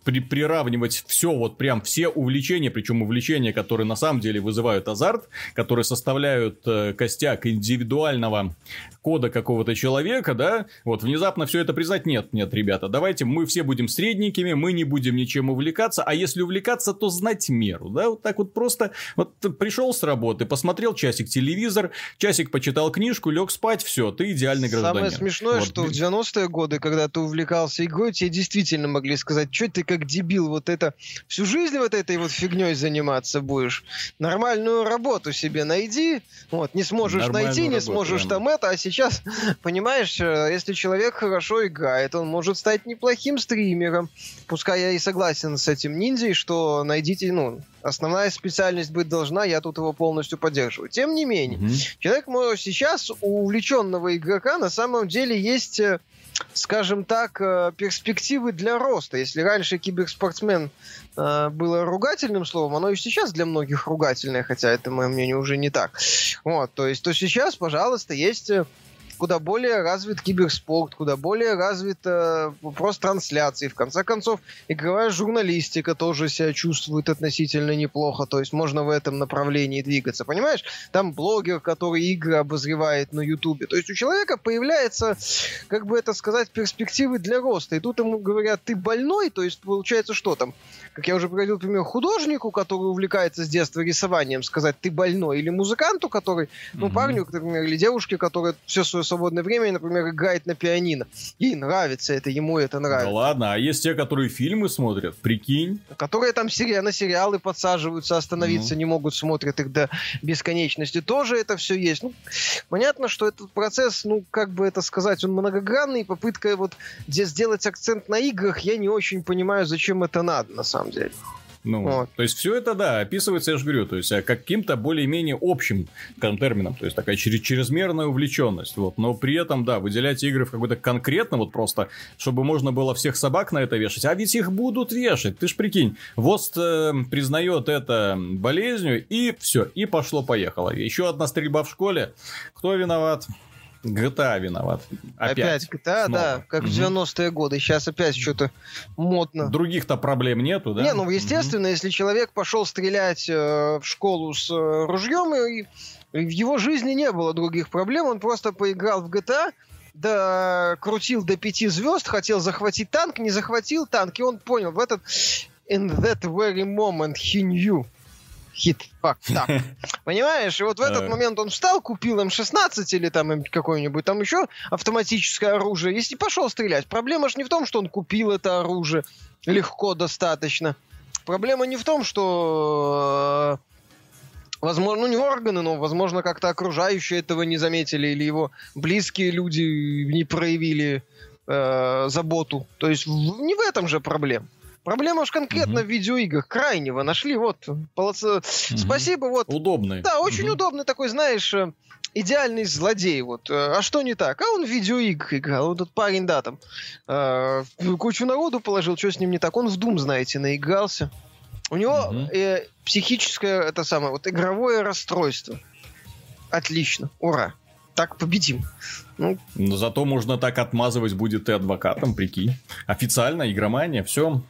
при, 0.08 0.22
приравнивать 0.22 1.04
все, 1.06 1.34
вот 1.34 1.58
прям 1.58 1.82
все 1.82 2.08
увлечения, 2.08 2.72
причем 2.72 3.02
увлечения, 3.02 3.52
которые 3.52 3.86
на 3.86 3.98
самом 3.98 4.22
деле 4.22 4.40
вызывают 4.40 4.88
азарт, 4.88 5.28
которые 5.54 5.84
составляют 5.84 6.62
э, 6.66 6.94
костяк 6.94 7.46
индивидуального 7.46 8.56
кода 9.02 9.30
какого-то 9.30 9.76
человека, 9.76 10.34
да, 10.34 10.68
вот 10.86 11.04
внезапно 11.04 11.46
все 11.46 11.60
это 11.60 11.74
признать, 11.74 12.06
нет, 12.06 12.32
нет, 12.32 12.54
ребята, 12.54 12.88
давайте 12.88 13.26
мы 13.26 13.46
все 13.46 13.64
будем 13.64 13.90
средненькими, 13.90 14.54
мы 14.54 14.72
не 14.72 14.86
будем 14.86 15.18
ничем 15.18 15.50
увлекаться, 15.50 16.04
а 16.04 16.14
если 16.14 16.42
увлекаться, 16.42 16.94
то 16.94 17.10
знать 17.10 17.50
меру, 17.50 17.90
да, 17.90 18.10
вот 18.10 18.22
так 18.22 18.38
вот 18.38 18.54
просто, 18.54 18.92
вот 19.18 19.36
пришел 19.60 19.94
с 19.94 20.04
работы, 20.04 20.46
посмотрел 20.46 20.94
часик 20.94 21.28
телевизор, 21.28 21.92
часик 22.18 22.50
почитал 22.50 22.92
книжку, 22.92 23.30
лег 23.30 23.52
спать, 23.52 23.84
все, 23.84 24.12
ты 24.12 24.32
идеальный 24.32 24.70
гражданин. 24.70 24.96
Самое 24.96 25.12
смешное, 25.12 25.60
вот. 25.60 25.68
что 25.68 25.84
в 25.84 25.92
90-е 25.92 26.48
годы, 26.48 26.80
когда 26.80 27.10
ты 27.10 27.20
увлекался 27.20 27.84
игрой, 27.84 28.14
тебе 28.14 28.30
действительно 28.30 28.88
могли 28.88 29.18
сказать, 29.18 29.54
что 29.54 29.70
ты 29.70 29.84
как 29.84 29.97
дебил 30.06 30.50
вот 30.50 30.70
это, 30.70 30.94
всю 31.28 31.46
жизнь 31.46 31.78
вот 31.78 31.94
этой 31.94 32.18
вот 32.18 32.32
фигней 32.32 32.76
заниматься 32.76 33.42
будешь, 33.42 33.84
нормальную 34.20 34.84
работу 34.84 35.32
себе 35.32 35.64
найди, 35.64 36.22
вот, 36.52 36.76
не 36.76 36.84
сможешь 36.84 37.24
Нормальную 37.24 37.56
найти, 37.56 37.68
не 37.68 37.82
сможешь 37.82 38.28
прямо. 38.28 38.46
там 38.46 38.48
это, 38.50 38.70
а 38.70 38.78
сейчас 38.78 39.24
понимаешь, 39.62 40.20
э, 40.20 40.50
если 40.52 40.74
человек 40.74 41.16
хорошо 41.16 41.66
играет, 41.66 42.14
он 42.16 42.28
может 42.28 42.58
стать 42.58 42.86
неплохим 42.86 43.38
стримером. 43.38 44.10
Пускай 44.48 44.82
я 44.82 44.92
и 44.92 45.00
согласен 45.00 45.58
с 45.58 45.68
этим 45.68 45.98
ниндзей, 45.98 46.34
что 46.34 46.84
найдите, 46.84 47.32
ну, 47.32 47.62
основная 47.82 48.30
специальность 48.30 48.92
быть 48.92 49.10
должна, 49.10 49.46
я 49.46 49.62
тут 49.62 49.78
его 49.78 49.94
полностью 49.94 50.38
поддерживаю. 50.38 50.90
Тем 50.90 51.16
не 51.16 51.26
менее, 51.26 51.60
mm-hmm. 51.60 51.98
человек 52.00 52.26
сейчас 52.58 53.12
у 53.22 53.48
увлеченного 53.48 54.16
игрока 54.16 54.58
на 54.58 54.70
самом 54.70 55.08
деле 55.08 55.40
есть 55.40 55.80
э, 55.80 56.00
скажем 56.54 57.04
так, 57.04 57.42
э, 57.42 57.72
перспективы 57.76 58.52
для 58.52 58.78
роста. 58.78 59.18
Если 59.18 59.42
раньше 59.42 59.78
киберспортсмен 59.78 60.70
э, 61.16 61.50
было 61.50 61.86
ругательным 61.86 62.46
словом, 62.46 62.76
оно 62.76 62.90
и 62.90 62.96
сейчас 62.96 63.32
для 63.34 63.46
многих 63.46 63.88
ругательное, 63.88 64.44
хотя 64.44 64.70
это, 64.70 64.92
мое 64.92 65.08
мнение, 65.08 65.38
уже 65.38 65.58
не 65.58 65.70
так. 65.70 66.00
Вот, 66.44 66.74
то 66.74 66.88
есть, 66.88 67.04
то 67.04 67.14
сейчас, 67.14 67.56
пожалуйста, 67.56 68.14
есть 68.14 68.52
куда 69.18 69.40
более 69.40 69.82
развит 69.82 70.22
киберспорт, 70.22 70.96
куда 70.96 71.18
более 71.18 71.56
развит 71.56 72.00
э, 72.06 72.52
вопрос 72.62 72.98
трансляции. 72.98 73.68
В 73.68 73.76
конце 73.76 74.04
концов, 74.04 74.40
игровая 74.68 75.10
журналистика 75.10 75.96
тоже 75.96 76.30
себя 76.30 76.54
чувствует 76.54 77.10
относительно 77.10 77.76
неплохо, 77.76 78.26
то 78.26 78.40
есть 78.40 78.54
можно 78.54 78.84
в 78.84 78.90
этом 78.90 79.18
направлении 79.18 79.82
двигаться, 79.82 80.26
понимаешь? 80.26 80.64
Там 80.92 81.14
блогер, 81.14 81.60
который 81.60 82.04
игры 82.04 82.36
обозревает 82.36 83.14
на 83.14 83.22
Ютубе. 83.22 83.68
То 83.68 83.76
есть 83.76 83.90
у 83.90 83.94
человека 83.94 84.38
появляется, 84.38 85.18
как 85.68 85.86
бы 85.86 85.98
это 85.98 86.14
сказать, 86.14 86.50
перспективы 86.50 87.20
для 87.20 87.40
роста. 87.40 87.76
И 87.76 87.80
тут 87.80 88.00
ему 88.00 88.20
говорят, 88.20 88.62
ты 88.64 88.76
больной, 88.76 89.30
то 89.30 89.44
есть 89.44 89.62
получается 89.62 90.14
что 90.14 90.36
там? 90.36 90.54
Как 90.94 91.08
я 91.08 91.16
уже 91.16 91.28
приводил 91.28 91.60
пример 91.60 91.84
художнику, 91.84 92.52
который 92.52 92.90
увлекается 92.90 93.44
с 93.44 93.50
детства 93.50 93.82
рисованием, 93.82 94.44
сказать, 94.44 94.76
ты 94.80 94.90
больной, 94.90 95.40
или 95.40 95.50
музыканту, 95.50 96.10
который, 96.10 96.50
ну, 96.74 96.88
mm-hmm. 96.88 96.94
парню, 96.94 97.28
например, 97.32 97.64
или 97.64 97.78
девушке, 97.78 98.18
которая 98.18 98.56
все 98.66 98.84
свое 98.84 99.04
свободное 99.08 99.44
время, 99.44 99.72
например, 99.72 100.10
играет 100.10 100.46
на 100.46 100.56
пианино. 100.56 101.08
Ей 101.40 101.56
нравится 101.56 102.14
это, 102.14 102.30
ему 102.30 102.58
это 102.60 102.80
нравится. 102.80 103.08
Да 103.08 103.14
ладно, 103.14 103.54
а 103.54 103.58
есть 103.58 103.84
те, 103.84 103.94
которые 103.94 104.30
фильмы 104.30 104.70
смотрят, 104.70 105.16
прикинь. 105.18 105.80
Которые 105.98 106.34
там 106.34 106.50
сери- 106.50 106.80
на 106.80 106.92
сериалы 106.92 107.40
подсаживаются, 107.40 108.18
остановиться 108.18 108.74
ну. 108.74 108.80
не 108.80 108.86
могут, 108.86 109.16
смотрят 109.16 109.60
их 109.60 109.72
до 109.72 109.90
бесконечности. 110.22 111.02
Тоже 111.02 111.38
это 111.38 111.58
все 111.58 111.76
есть. 111.76 112.04
Ну, 112.04 112.14
понятно, 112.70 113.08
что 113.08 113.28
этот 113.28 113.52
процесс, 113.52 114.06
ну, 114.06 114.24
как 114.32 114.52
бы 114.52 114.68
это 114.68 114.82
сказать, 114.82 115.24
он 115.24 115.32
многогранный. 115.32 116.06
Попытка 116.06 116.56
вот 116.56 116.74
здесь 117.08 117.30
сделать 117.30 117.66
акцент 117.66 118.10
на 118.10 118.20
играх, 118.20 118.60
я 118.60 118.78
не 118.78 118.90
очень 118.90 119.24
понимаю, 119.24 119.66
зачем 119.66 120.04
это 120.04 120.22
надо, 120.22 120.54
на 120.54 120.64
самом 120.64 120.92
деле. 120.92 121.12
Ну, 121.68 121.84
вот. 121.84 122.10
то 122.16 122.24
есть 122.24 122.38
все 122.38 122.56
это, 122.56 122.74
да, 122.74 123.02
описывается, 123.02 123.52
я 123.52 123.58
же 123.58 123.64
говорю, 123.66 123.86
то 123.86 123.98
есть 123.98 124.12
а 124.12 124.22
каким-то 124.22 124.78
более-менее 124.78 125.38
общим 125.40 125.88
термином, 126.22 126.76
то 126.76 126.86
есть 126.86 126.96
такая 126.96 127.18
чрез 127.18 127.42
чрезмерная 127.42 128.06
увлеченность, 128.06 128.78
вот, 128.78 128.98
но 128.98 129.14
при 129.14 129.36
этом, 129.36 129.66
да, 129.66 129.80
выделять 129.80 130.24
игры 130.24 130.46
в 130.46 130.52
какой-то 130.52 130.78
конкретно, 130.78 131.38
вот 131.38 131.52
просто, 131.52 131.90
чтобы 132.18 132.44
можно 132.44 132.72
было 132.72 132.96
всех 132.96 133.18
собак 133.18 133.52
на 133.52 133.60
это 133.60 133.76
вешать, 133.76 134.06
а 134.06 134.14
ведь 134.14 134.34
их 134.34 134.52
будут 134.52 134.94
вешать, 134.94 135.38
ты 135.40 135.48
ж 135.48 135.56
прикинь, 135.56 135.98
ВОЗ 136.16 136.54
э, 136.56 136.94
признает 137.12 137.68
это 137.68 138.18
болезнью, 138.18 139.06
и 139.08 139.36
все, 139.38 139.66
и 139.76 139.86
пошло-поехало. 139.86 140.72
Еще 140.72 141.10
одна 141.10 141.28
стрельба 141.28 141.64
в 141.64 141.70
школе, 141.70 142.14
кто 142.54 142.74
виноват? 142.76 143.28
GTA 143.84 144.40
виноват. 144.40 144.82
Опять, 145.18 145.64
опять 145.64 145.70
GTA, 145.70 146.06
снова. 146.06 146.10
да, 146.10 146.44
как 146.48 146.64
угу. 146.64 146.70
в 146.70 146.74
90-е 146.74 147.32
годы. 147.32 147.60
Сейчас 147.60 147.88
опять 147.88 148.16
что-то 148.16 148.52
модно. 148.96 149.50
Других-то 149.50 149.98
проблем 149.98 150.40
нету, 150.40 150.74
да? 150.74 150.84
Не, 150.84 150.94
ну, 150.94 151.10
естественно, 151.10 151.64
угу. 151.64 151.72
если 151.72 151.90
человек 151.90 152.32
пошел 152.32 152.66
стрелять 152.66 153.30
э, 153.30 153.80
в 153.80 153.84
школу 153.84 154.34
с 154.34 154.50
э, 154.50 154.86
ружьем, 154.86 155.34
и, 155.36 155.66
и 156.14 156.26
в 156.26 156.30
его 156.30 156.58
жизни 156.58 156.92
не 156.92 157.12
было 157.12 157.34
других 157.34 157.70
проблем, 157.70 158.06
он 158.06 158.20
просто 158.20 158.52
поиграл 158.52 159.02
в 159.02 159.10
GTA, 159.10 159.52
да, 159.94 160.76
крутил 160.80 161.24
до 161.24 161.38
пяти 161.38 161.68
звезд, 161.68 162.08
хотел 162.08 162.40
захватить 162.40 162.90
танк, 162.90 163.20
не 163.20 163.32
захватил 163.32 163.88
танк, 163.88 164.20
и 164.20 164.24
он 164.24 164.38
понял, 164.38 164.72
в 164.72 164.80
этот 164.80 165.02
in 165.70 165.90
that 166.02 166.22
very 166.22 166.64
moment 166.64 167.18
he 167.18 167.42
knew 167.42 167.86
хит 168.58 168.90
факт 169.02 169.22
так. 169.34 169.48
Понимаешь? 170.04 170.60
И 170.60 170.64
вот 170.64 170.80
в 170.80 170.82
этот 170.82 171.08
момент 171.08 171.40
он 171.40 171.50
встал, 171.50 171.82
купил 171.82 172.20
М16 172.20 172.84
или 172.92 173.10
там 173.10 173.44
какое-нибудь 173.44 174.04
там 174.04 174.20
еще 174.20 174.48
автоматическое 174.72 175.56
оружие, 175.56 175.96
если 175.96 176.16
пошел 176.16 176.50
стрелять. 176.50 176.88
Проблема 176.88 177.30
же 177.30 177.36
не 177.38 177.44
в 177.44 177.50
том, 177.50 177.66
что 177.66 177.80
он 177.80 177.88
купил 177.88 178.32
это 178.32 178.60
оружие 178.60 179.04
легко 179.46 179.94
достаточно. 179.94 180.76
Проблема 181.26 181.66
не 181.66 181.78
в 181.78 181.84
том, 181.84 182.04
что 182.04 183.60
э, 183.60 183.76
возможно, 184.62 185.06
ну 185.06 185.12
не 185.12 185.18
органы, 185.18 185.62
но, 185.62 185.76
возможно, 185.76 186.24
как-то 186.24 186.50
окружающие 186.50 187.20
этого 187.20 187.44
не 187.44 187.58
заметили, 187.58 188.08
или 188.08 188.24
его 188.24 188.52
близкие 188.76 189.32
люди 189.32 189.62
не 190.06 190.24
проявили 190.24 191.04
э, 191.48 192.06
заботу. 192.10 192.66
То 192.78 192.90
есть 192.90 193.06
в, 193.06 193.10
не 193.10 193.56
в 193.56 193.60
этом 193.60 193.88
же 193.88 194.00
проблема. 194.00 194.48
Проблема 194.88 195.24
уж 195.24 195.32
конкретно 195.32 195.82
угу. 195.82 195.88
в 195.88 195.92
видеоиграх. 195.92 196.48
Крайнего 196.48 197.04
нашли. 197.04 197.36
Вот, 197.36 197.68
полоц... 197.94 198.24
угу. 198.24 198.42
спасибо. 198.78 199.26
Вот. 199.26 199.54
Удобный. 199.54 200.02
Да, 200.02 200.22
очень 200.22 200.46
угу. 200.46 200.54
удобный 200.54 200.86
такой, 200.86 201.10
знаешь, 201.10 201.54
э, 201.54 201.74
идеальный 202.14 202.64
злодей. 202.64 203.22
Вот. 203.22 203.50
Э, 203.50 203.74
а 203.80 203.82
что 203.82 204.02
не 204.02 204.16
так? 204.16 204.42
А 204.42 204.46
он 204.54 204.66
в 204.66 204.70
видеоигры 204.70 205.40
играл. 205.40 205.68
Вот 205.68 205.82
этот 205.82 205.92
парень, 205.94 206.26
да, 206.26 206.42
там 206.42 206.58
э, 207.10 207.66
кучу 208.00 208.26
народу 208.26 208.62
положил. 208.62 208.96
Что 208.96 209.12
с 209.12 209.20
ним 209.20 209.32
не 209.32 209.40
так? 209.40 209.58
Он 209.58 209.68
в 209.68 209.78
Doom, 209.78 209.98
знаете, 209.98 210.40
наигрался. 210.40 211.12
У 211.70 211.76
него 211.76 212.08
угу. 212.08 212.20
э, 212.34 212.66
психическое, 212.86 213.64
это 213.64 213.84
самое, 213.84 214.14
вот 214.14 214.26
игровое 214.26 214.84
расстройство. 214.84 215.60
Отлично. 216.50 217.10
Ура 217.20 217.56
так 217.94 218.18
победим. 218.18 218.64
Ну. 219.18 219.40
Но 219.56 219.76
зато 219.76 220.06
можно 220.06 220.38
так 220.38 220.60
отмазывать 220.60 221.14
будет 221.14 221.50
и 221.50 221.52
адвокатом, 221.52 222.14
прикинь. 222.14 222.54
Официально, 222.86 223.52
игромания, 223.52 224.04
все. 224.04 224.44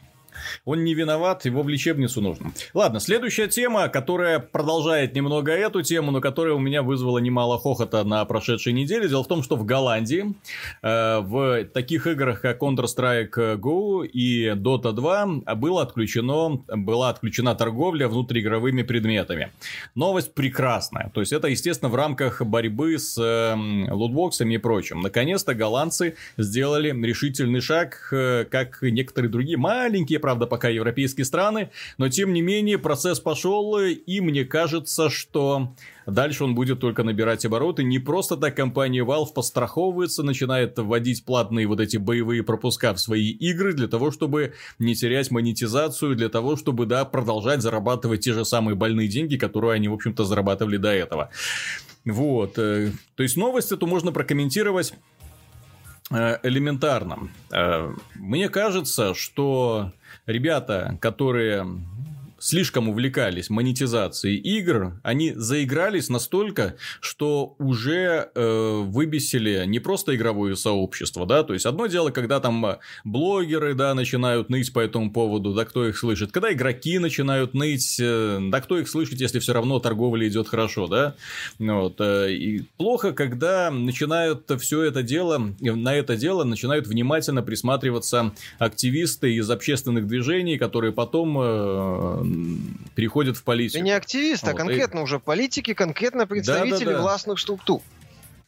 Он 0.64 0.84
не 0.84 0.94
виноват, 0.94 1.44
его 1.44 1.62
в 1.62 1.68
лечебницу 1.68 2.20
нужно. 2.20 2.52
Ладно, 2.74 3.00
следующая 3.00 3.48
тема, 3.48 3.88
которая 3.88 4.38
продолжает 4.38 5.14
немного 5.14 5.52
эту 5.52 5.82
тему, 5.82 6.10
но 6.10 6.20
которая 6.20 6.54
у 6.54 6.58
меня 6.58 6.82
вызвала 6.82 7.18
немало 7.18 7.58
хохота 7.58 8.04
на 8.04 8.24
прошедшей 8.24 8.72
неделе. 8.72 9.08
Дело 9.08 9.24
в 9.24 9.28
том, 9.28 9.42
что 9.42 9.56
в 9.56 9.64
Голландии 9.64 10.34
э, 10.82 11.20
в 11.20 11.64
таких 11.66 12.06
играх, 12.06 12.40
как 12.40 12.62
Counter-Strike 12.62 13.58
Go 13.58 14.06
и 14.06 14.48
Dota 14.48 14.92
2 14.92 15.54
было 15.56 15.82
отключено, 15.82 16.62
была 16.68 17.10
отключена 17.10 17.54
торговля 17.54 18.08
внутриигровыми 18.08 18.82
предметами. 18.82 19.50
Новость 19.94 20.34
прекрасная. 20.34 21.10
То 21.14 21.20
есть 21.20 21.32
это, 21.32 21.48
естественно, 21.48 21.88
в 21.88 21.94
рамках 21.94 22.42
борьбы 22.42 22.98
с 22.98 23.18
э, 23.18 23.92
лутбоксами 23.92 24.54
и 24.54 24.58
прочим. 24.58 25.00
Наконец-то 25.00 25.54
голландцы 25.54 26.16
сделали 26.36 26.90
решительный 27.06 27.60
шаг, 27.60 28.08
э, 28.12 28.44
как 28.50 28.78
некоторые 28.82 29.30
другие 29.30 29.56
маленькие 29.56 30.18
правда, 30.28 30.46
пока 30.46 30.68
европейские 30.68 31.24
страны, 31.24 31.70
но 31.96 32.10
тем 32.10 32.34
не 32.34 32.42
менее 32.42 32.76
процесс 32.76 33.18
пошел, 33.18 33.78
и 33.78 34.20
мне 34.20 34.44
кажется, 34.44 35.08
что 35.08 35.74
дальше 36.06 36.44
он 36.44 36.54
будет 36.54 36.80
только 36.80 37.02
набирать 37.02 37.46
обороты. 37.46 37.82
Не 37.82 37.98
просто 37.98 38.36
так 38.36 38.54
компания 38.54 39.02
Valve 39.02 39.32
постраховывается, 39.34 40.22
начинает 40.22 40.78
вводить 40.78 41.24
платные 41.24 41.66
вот 41.66 41.80
эти 41.80 41.96
боевые 41.96 42.42
пропуска 42.42 42.92
в 42.92 43.00
свои 43.00 43.30
игры 43.30 43.72
для 43.72 43.88
того, 43.88 44.10
чтобы 44.10 44.52
не 44.78 44.94
терять 44.94 45.30
монетизацию, 45.30 46.14
для 46.14 46.28
того, 46.28 46.56
чтобы, 46.56 46.84
да, 46.84 47.06
продолжать 47.06 47.62
зарабатывать 47.62 48.20
те 48.20 48.34
же 48.34 48.44
самые 48.44 48.74
больные 48.74 49.08
деньги, 49.08 49.38
которые 49.38 49.72
они, 49.72 49.88
в 49.88 49.94
общем-то, 49.94 50.26
зарабатывали 50.26 50.76
до 50.76 50.90
этого. 50.90 51.30
Вот. 52.04 52.52
То 52.52 52.92
есть 53.16 53.38
новость 53.38 53.72
эту 53.72 53.86
можно 53.86 54.12
прокомментировать 54.12 54.92
элементарно. 56.10 57.28
Мне 58.14 58.48
кажется, 58.48 59.14
что 59.14 59.92
ребята, 60.26 60.96
которые 61.00 61.66
слишком 62.38 62.88
увлекались 62.88 63.50
монетизацией 63.50 64.36
игр, 64.36 65.00
они 65.02 65.32
заигрались 65.34 66.08
настолько, 66.08 66.76
что 67.00 67.54
уже 67.58 68.30
э, 68.34 68.82
выбесили 68.84 69.64
не 69.66 69.78
просто 69.78 70.14
игровое 70.14 70.56
сообщество, 70.56 71.26
да, 71.26 71.42
то 71.42 71.52
есть 71.52 71.66
одно 71.66 71.86
дело, 71.86 72.10
когда 72.10 72.40
там 72.40 72.78
блогеры, 73.04 73.74
да, 73.74 73.94
начинают 73.94 74.50
ныть 74.50 74.72
по 74.72 74.80
этому 74.80 75.12
поводу, 75.12 75.54
да, 75.54 75.64
кто 75.64 75.86
их 75.86 75.98
слышит, 75.98 76.32
когда 76.32 76.52
игроки 76.52 76.98
начинают 76.98 77.54
ныть, 77.54 77.98
э, 78.00 78.38
да, 78.40 78.60
кто 78.60 78.78
их 78.78 78.88
слышит, 78.88 79.20
если 79.20 79.38
все 79.38 79.52
равно 79.52 79.78
торговля 79.80 80.28
идет 80.28 80.48
хорошо, 80.48 80.86
да, 80.86 81.14
вот, 81.58 82.00
э, 82.00 82.32
и 82.32 82.62
плохо, 82.76 83.12
когда 83.12 83.70
начинают 83.70 84.50
все 84.60 84.82
это 84.82 85.02
дело, 85.02 85.54
на 85.60 85.94
это 85.94 86.16
дело 86.16 86.44
начинают 86.44 86.86
внимательно 86.86 87.42
присматриваться 87.42 88.32
активисты 88.58 89.34
из 89.34 89.50
общественных 89.50 90.06
движений, 90.06 90.58
которые 90.58 90.92
потом 90.92 91.38
э, 91.40 92.27
переходят 92.94 93.36
в 93.36 93.42
политику. 93.42 93.78
И 93.78 93.82
не 93.82 93.92
активисты, 93.92 94.46
а 94.46 94.52
вот, 94.52 94.58
конкретно 94.58 95.00
и... 95.00 95.02
уже 95.02 95.18
политики, 95.18 95.74
конкретно 95.74 96.26
представители 96.26 96.84
да, 96.84 96.90
да, 96.92 96.96
да. 96.96 97.02
властных 97.02 97.38
структур. 97.38 97.82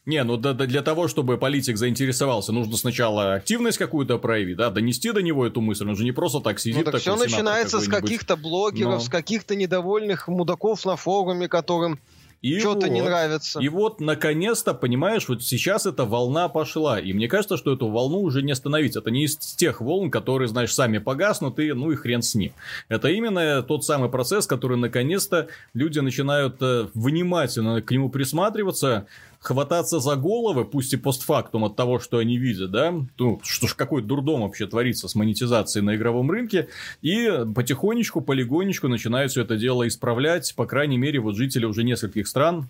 Не, 0.07 0.23
ну 0.23 0.35
да, 0.35 0.53
да, 0.53 0.65
для 0.65 0.81
того, 0.81 1.07
чтобы 1.07 1.37
политик 1.37 1.77
заинтересовался, 1.77 2.51
нужно 2.51 2.75
сначала 2.75 3.35
активность 3.35 3.77
какую-то 3.77 4.17
проявить, 4.17 4.57
да, 4.57 4.71
донести 4.71 5.11
до 5.11 5.21
него 5.21 5.45
эту 5.45 5.61
мысль. 5.61 5.87
Он 5.87 5.95
же 5.95 6.03
не 6.03 6.11
просто 6.11 6.39
так 6.39 6.59
сидит. 6.59 6.85
Ну 6.85 6.91
так 6.91 7.01
все 7.01 7.15
начинается 7.15 7.79
с 7.79 7.87
каких-то 7.87 8.35
блогеров, 8.35 8.93
Но... 8.93 8.99
с 8.99 9.09
каких-то 9.09 9.55
недовольных 9.55 10.27
мудаков 10.27 10.85
на 10.85 10.95
форуме, 10.95 11.47
которым 11.47 11.99
и 12.41 12.59
Что-то 12.59 12.87
вот, 12.87 12.93
не 12.93 13.01
нравится. 13.01 13.59
И 13.59 13.69
вот, 13.69 14.01
наконец-то, 14.01 14.73
понимаешь, 14.73 15.29
вот 15.29 15.43
сейчас 15.43 15.85
эта 15.85 16.05
волна 16.05 16.49
пошла. 16.49 16.99
И 16.99 17.13
мне 17.13 17.27
кажется, 17.27 17.55
что 17.55 17.73
эту 17.73 17.87
волну 17.87 18.21
уже 18.21 18.41
не 18.41 18.51
остановить. 18.51 18.95
Это 18.95 19.11
не 19.11 19.25
из 19.25 19.37
тех 19.37 19.79
волн, 19.79 20.09
которые, 20.09 20.47
знаешь, 20.47 20.73
сами 20.73 20.97
погаснут, 20.97 21.59
и 21.59 21.71
ну 21.73 21.91
и 21.91 21.95
хрен 21.95 22.23
с 22.23 22.33
ним. 22.33 22.53
Это 22.89 23.09
именно 23.09 23.61
тот 23.61 23.85
самый 23.85 24.09
процесс, 24.09 24.47
который, 24.47 24.77
наконец-то, 24.77 25.49
люди 25.75 25.99
начинают 25.99 26.55
э, 26.61 26.87
внимательно 26.95 27.81
к 27.83 27.91
нему 27.91 28.09
присматриваться, 28.09 29.05
хвататься 29.41 29.99
за 29.99 30.15
головы, 30.15 30.65
пусть 30.65 30.93
и 30.93 30.97
постфактум 30.97 31.65
от 31.65 31.75
того, 31.75 31.99
что 31.99 32.19
они 32.19 32.37
видят, 32.37 32.71
да, 32.71 32.93
ну, 33.17 33.41
что 33.43 33.67
ж, 33.67 33.73
какой 33.75 34.03
дурдом 34.03 34.41
вообще 34.41 34.67
творится 34.67 35.07
с 35.07 35.15
монетизацией 35.15 35.83
на 35.83 35.95
игровом 35.95 36.29
рынке, 36.29 36.67
и 37.01 37.27
потихонечку, 37.55 38.21
полигонечку 38.21 38.87
начинают 38.87 39.31
все 39.31 39.41
это 39.41 39.57
дело 39.57 39.87
исправлять, 39.87 40.53
по 40.55 40.65
крайней 40.67 40.97
мере, 40.97 41.19
вот 41.19 41.35
жители 41.35 41.65
уже 41.65 41.83
нескольких 41.83 42.27
стран, 42.27 42.69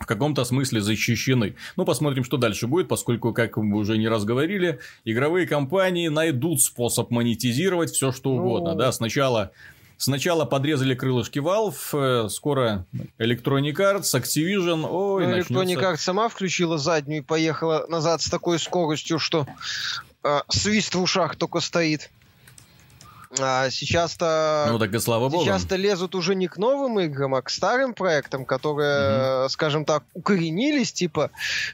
в 0.00 0.06
каком-то 0.06 0.42
смысле 0.42 0.80
защищены. 0.80 1.54
Ну, 1.76 1.84
посмотрим, 1.84 2.24
что 2.24 2.36
дальше 2.36 2.66
будет, 2.66 2.88
поскольку, 2.88 3.32
как 3.32 3.56
мы 3.56 3.78
уже 3.78 3.96
не 3.96 4.08
раз 4.08 4.24
говорили, 4.24 4.80
игровые 5.04 5.46
компании 5.46 6.08
найдут 6.08 6.60
способ 6.60 7.10
монетизировать 7.10 7.90
все, 7.90 8.10
что 8.10 8.32
угодно. 8.32 8.72
Ну... 8.72 8.78
Да, 8.78 8.90
сначала 8.90 9.52
Сначала 10.02 10.44
подрезали 10.44 10.96
крылышки 10.96 11.38
Valve, 11.38 12.24
э, 12.24 12.28
скоро 12.28 12.84
Electronic 13.20 13.76
Arts, 13.76 14.20
Activision, 14.20 14.84
ой, 14.90 15.28
ну, 15.28 15.36
Electronic 15.36 15.80
Arts 15.80 15.98
сама 15.98 16.28
включила 16.28 16.76
заднюю 16.76 17.20
и 17.20 17.24
поехала 17.24 17.86
назад 17.88 18.20
с 18.20 18.28
такой 18.28 18.58
скоростью, 18.58 19.20
что 19.20 19.46
э, 20.24 20.40
свист 20.48 20.96
в 20.96 21.00
ушах 21.00 21.36
только 21.36 21.60
стоит. 21.60 22.10
А 23.38 23.70
сейчас-то... 23.70 24.66
Ну 24.72 24.80
так 24.80 24.92
и 24.92 24.98
слава 24.98 25.28
богу. 25.28 25.44
Сейчас-то 25.44 25.76
лезут 25.76 26.16
уже 26.16 26.34
не 26.34 26.48
к 26.48 26.56
новым 26.56 26.98
играм, 26.98 27.36
а 27.36 27.42
к 27.42 27.48
старым 27.48 27.94
проектам, 27.94 28.44
которые, 28.44 29.44
угу. 29.44 29.50
скажем 29.50 29.84
так, 29.84 30.02
укоренились, 30.14 30.92
типа 30.92 31.30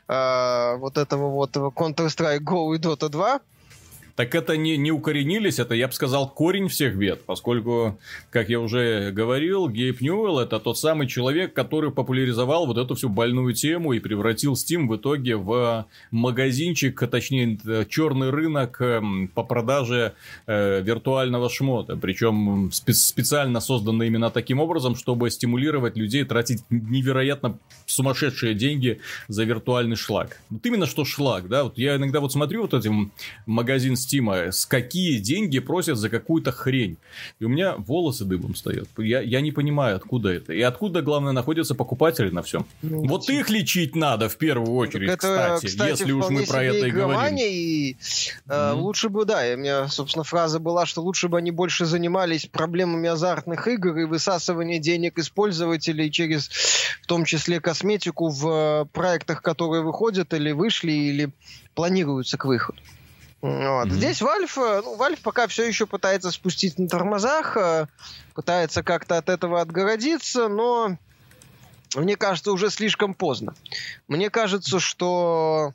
э, 0.06 0.76
вот 0.76 0.98
этого 0.98 1.30
вот 1.30 1.56
Counter-Strike 1.56 2.40
Go 2.40 2.76
и 2.76 2.78
Dota 2.78 3.08
2 3.08 3.40
так 4.18 4.34
это 4.34 4.56
не, 4.56 4.76
не 4.76 4.90
укоренились, 4.90 5.60
это, 5.60 5.76
я 5.76 5.86
бы 5.86 5.92
сказал, 5.92 6.28
корень 6.28 6.66
всех 6.66 6.96
бед, 6.96 7.24
поскольку, 7.24 8.00
как 8.30 8.48
я 8.48 8.58
уже 8.58 9.12
говорил, 9.12 9.68
Гейб 9.68 10.00
Ньюэлл 10.00 10.40
это 10.40 10.58
тот 10.58 10.76
самый 10.76 11.06
человек, 11.06 11.54
который 11.54 11.92
популяризовал 11.92 12.66
вот 12.66 12.78
эту 12.78 12.96
всю 12.96 13.08
больную 13.08 13.54
тему 13.54 13.92
и 13.92 14.00
превратил 14.00 14.54
Steam 14.54 14.88
в 14.88 14.96
итоге 14.96 15.36
в 15.36 15.86
магазинчик, 16.10 16.98
точнее, 17.08 17.60
черный 17.88 18.30
рынок 18.30 18.80
эм, 18.80 19.28
по 19.28 19.44
продаже 19.44 20.14
э, 20.48 20.82
виртуального 20.82 21.48
шмота, 21.48 21.94
причем 21.94 22.70
спе- 22.70 22.94
специально 22.94 23.60
созданный 23.60 24.08
именно 24.08 24.30
таким 24.30 24.58
образом, 24.58 24.96
чтобы 24.96 25.30
стимулировать 25.30 25.96
людей 25.96 26.24
тратить 26.24 26.64
невероятно 26.70 27.60
сумасшедшие 27.86 28.54
деньги 28.54 28.98
за 29.28 29.44
виртуальный 29.44 29.94
шлак. 29.94 30.40
Вот 30.50 30.66
именно 30.66 30.86
что 30.86 31.04
шлак, 31.04 31.48
да, 31.48 31.62
вот 31.62 31.78
я 31.78 31.94
иногда 31.94 32.18
вот 32.18 32.32
смотрю 32.32 32.62
вот 32.62 32.74
этим 32.74 33.12
магазин 33.46 33.96
Стима, 34.08 34.50
с 34.52 34.64
какие 34.64 35.18
деньги 35.18 35.58
просят 35.58 35.98
за 35.98 36.08
какую-то 36.08 36.50
хрень. 36.50 36.96
И 37.40 37.44
у 37.44 37.48
меня 37.48 37.74
волосы 37.76 38.24
дыбом 38.24 38.54
стоят. 38.54 38.88
Я, 38.96 39.20
я 39.20 39.42
не 39.42 39.52
понимаю, 39.52 39.96
откуда 39.96 40.30
это. 40.30 40.54
И 40.54 40.62
откуда, 40.62 41.02
главное, 41.02 41.32
находятся 41.32 41.74
покупатели 41.74 42.30
на 42.30 42.42
всем. 42.42 42.64
Ну, 42.80 43.06
вот 43.06 43.28
их 43.28 43.50
лечить 43.50 43.94
надо 43.94 44.30
в 44.30 44.38
первую 44.38 44.74
очередь, 44.76 45.10
это, 45.10 45.18
кстати, 45.18 45.66
кстати, 45.66 45.90
если 45.90 46.12
уж 46.12 46.30
мы 46.30 46.46
про 46.46 46.64
это 46.64 46.86
и 46.86 46.90
говорим. 46.90 47.36
И, 47.38 47.96
э, 48.46 48.50
mm-hmm. 48.50 48.74
Лучше 48.76 49.10
бы, 49.10 49.26
да, 49.26 49.42
у 49.52 49.58
меня, 49.58 49.88
собственно, 49.88 50.24
фраза 50.24 50.58
была, 50.58 50.86
что 50.86 51.02
лучше 51.02 51.28
бы 51.28 51.36
они 51.36 51.50
больше 51.50 51.84
занимались 51.84 52.46
проблемами 52.46 53.10
азартных 53.10 53.68
игр 53.68 53.94
и 53.98 54.04
высасывания 54.04 54.78
денег 54.78 55.18
из 55.18 55.28
пользователей 55.28 56.10
через, 56.10 56.48
в 57.02 57.06
том 57.06 57.26
числе, 57.26 57.60
косметику 57.60 58.30
в 58.30 58.48
э, 58.48 58.84
проектах, 58.86 59.42
которые 59.42 59.82
выходят 59.82 60.32
или 60.32 60.52
вышли, 60.52 60.92
или 60.92 61.30
планируются 61.74 62.38
к 62.38 62.46
выходу. 62.46 62.80
Вот. 63.40 63.88
Mm-hmm. 63.88 63.90
Здесь 63.90 64.20
Valve, 64.20 64.78
э, 64.78 64.82
ну, 64.84 64.96
Valve 64.96 65.20
пока 65.22 65.46
все 65.46 65.64
еще 65.66 65.86
пытается 65.86 66.32
спустить 66.32 66.78
на 66.78 66.88
тормозах, 66.88 67.56
э, 67.56 67.86
пытается 68.34 68.82
как-то 68.82 69.16
от 69.16 69.28
этого 69.28 69.60
отгородиться, 69.60 70.48
но 70.48 70.96
мне 71.94 72.16
кажется, 72.16 72.50
уже 72.52 72.70
слишком 72.70 73.14
поздно. 73.14 73.54
Мне 74.08 74.28
кажется, 74.28 74.80
что 74.80 75.72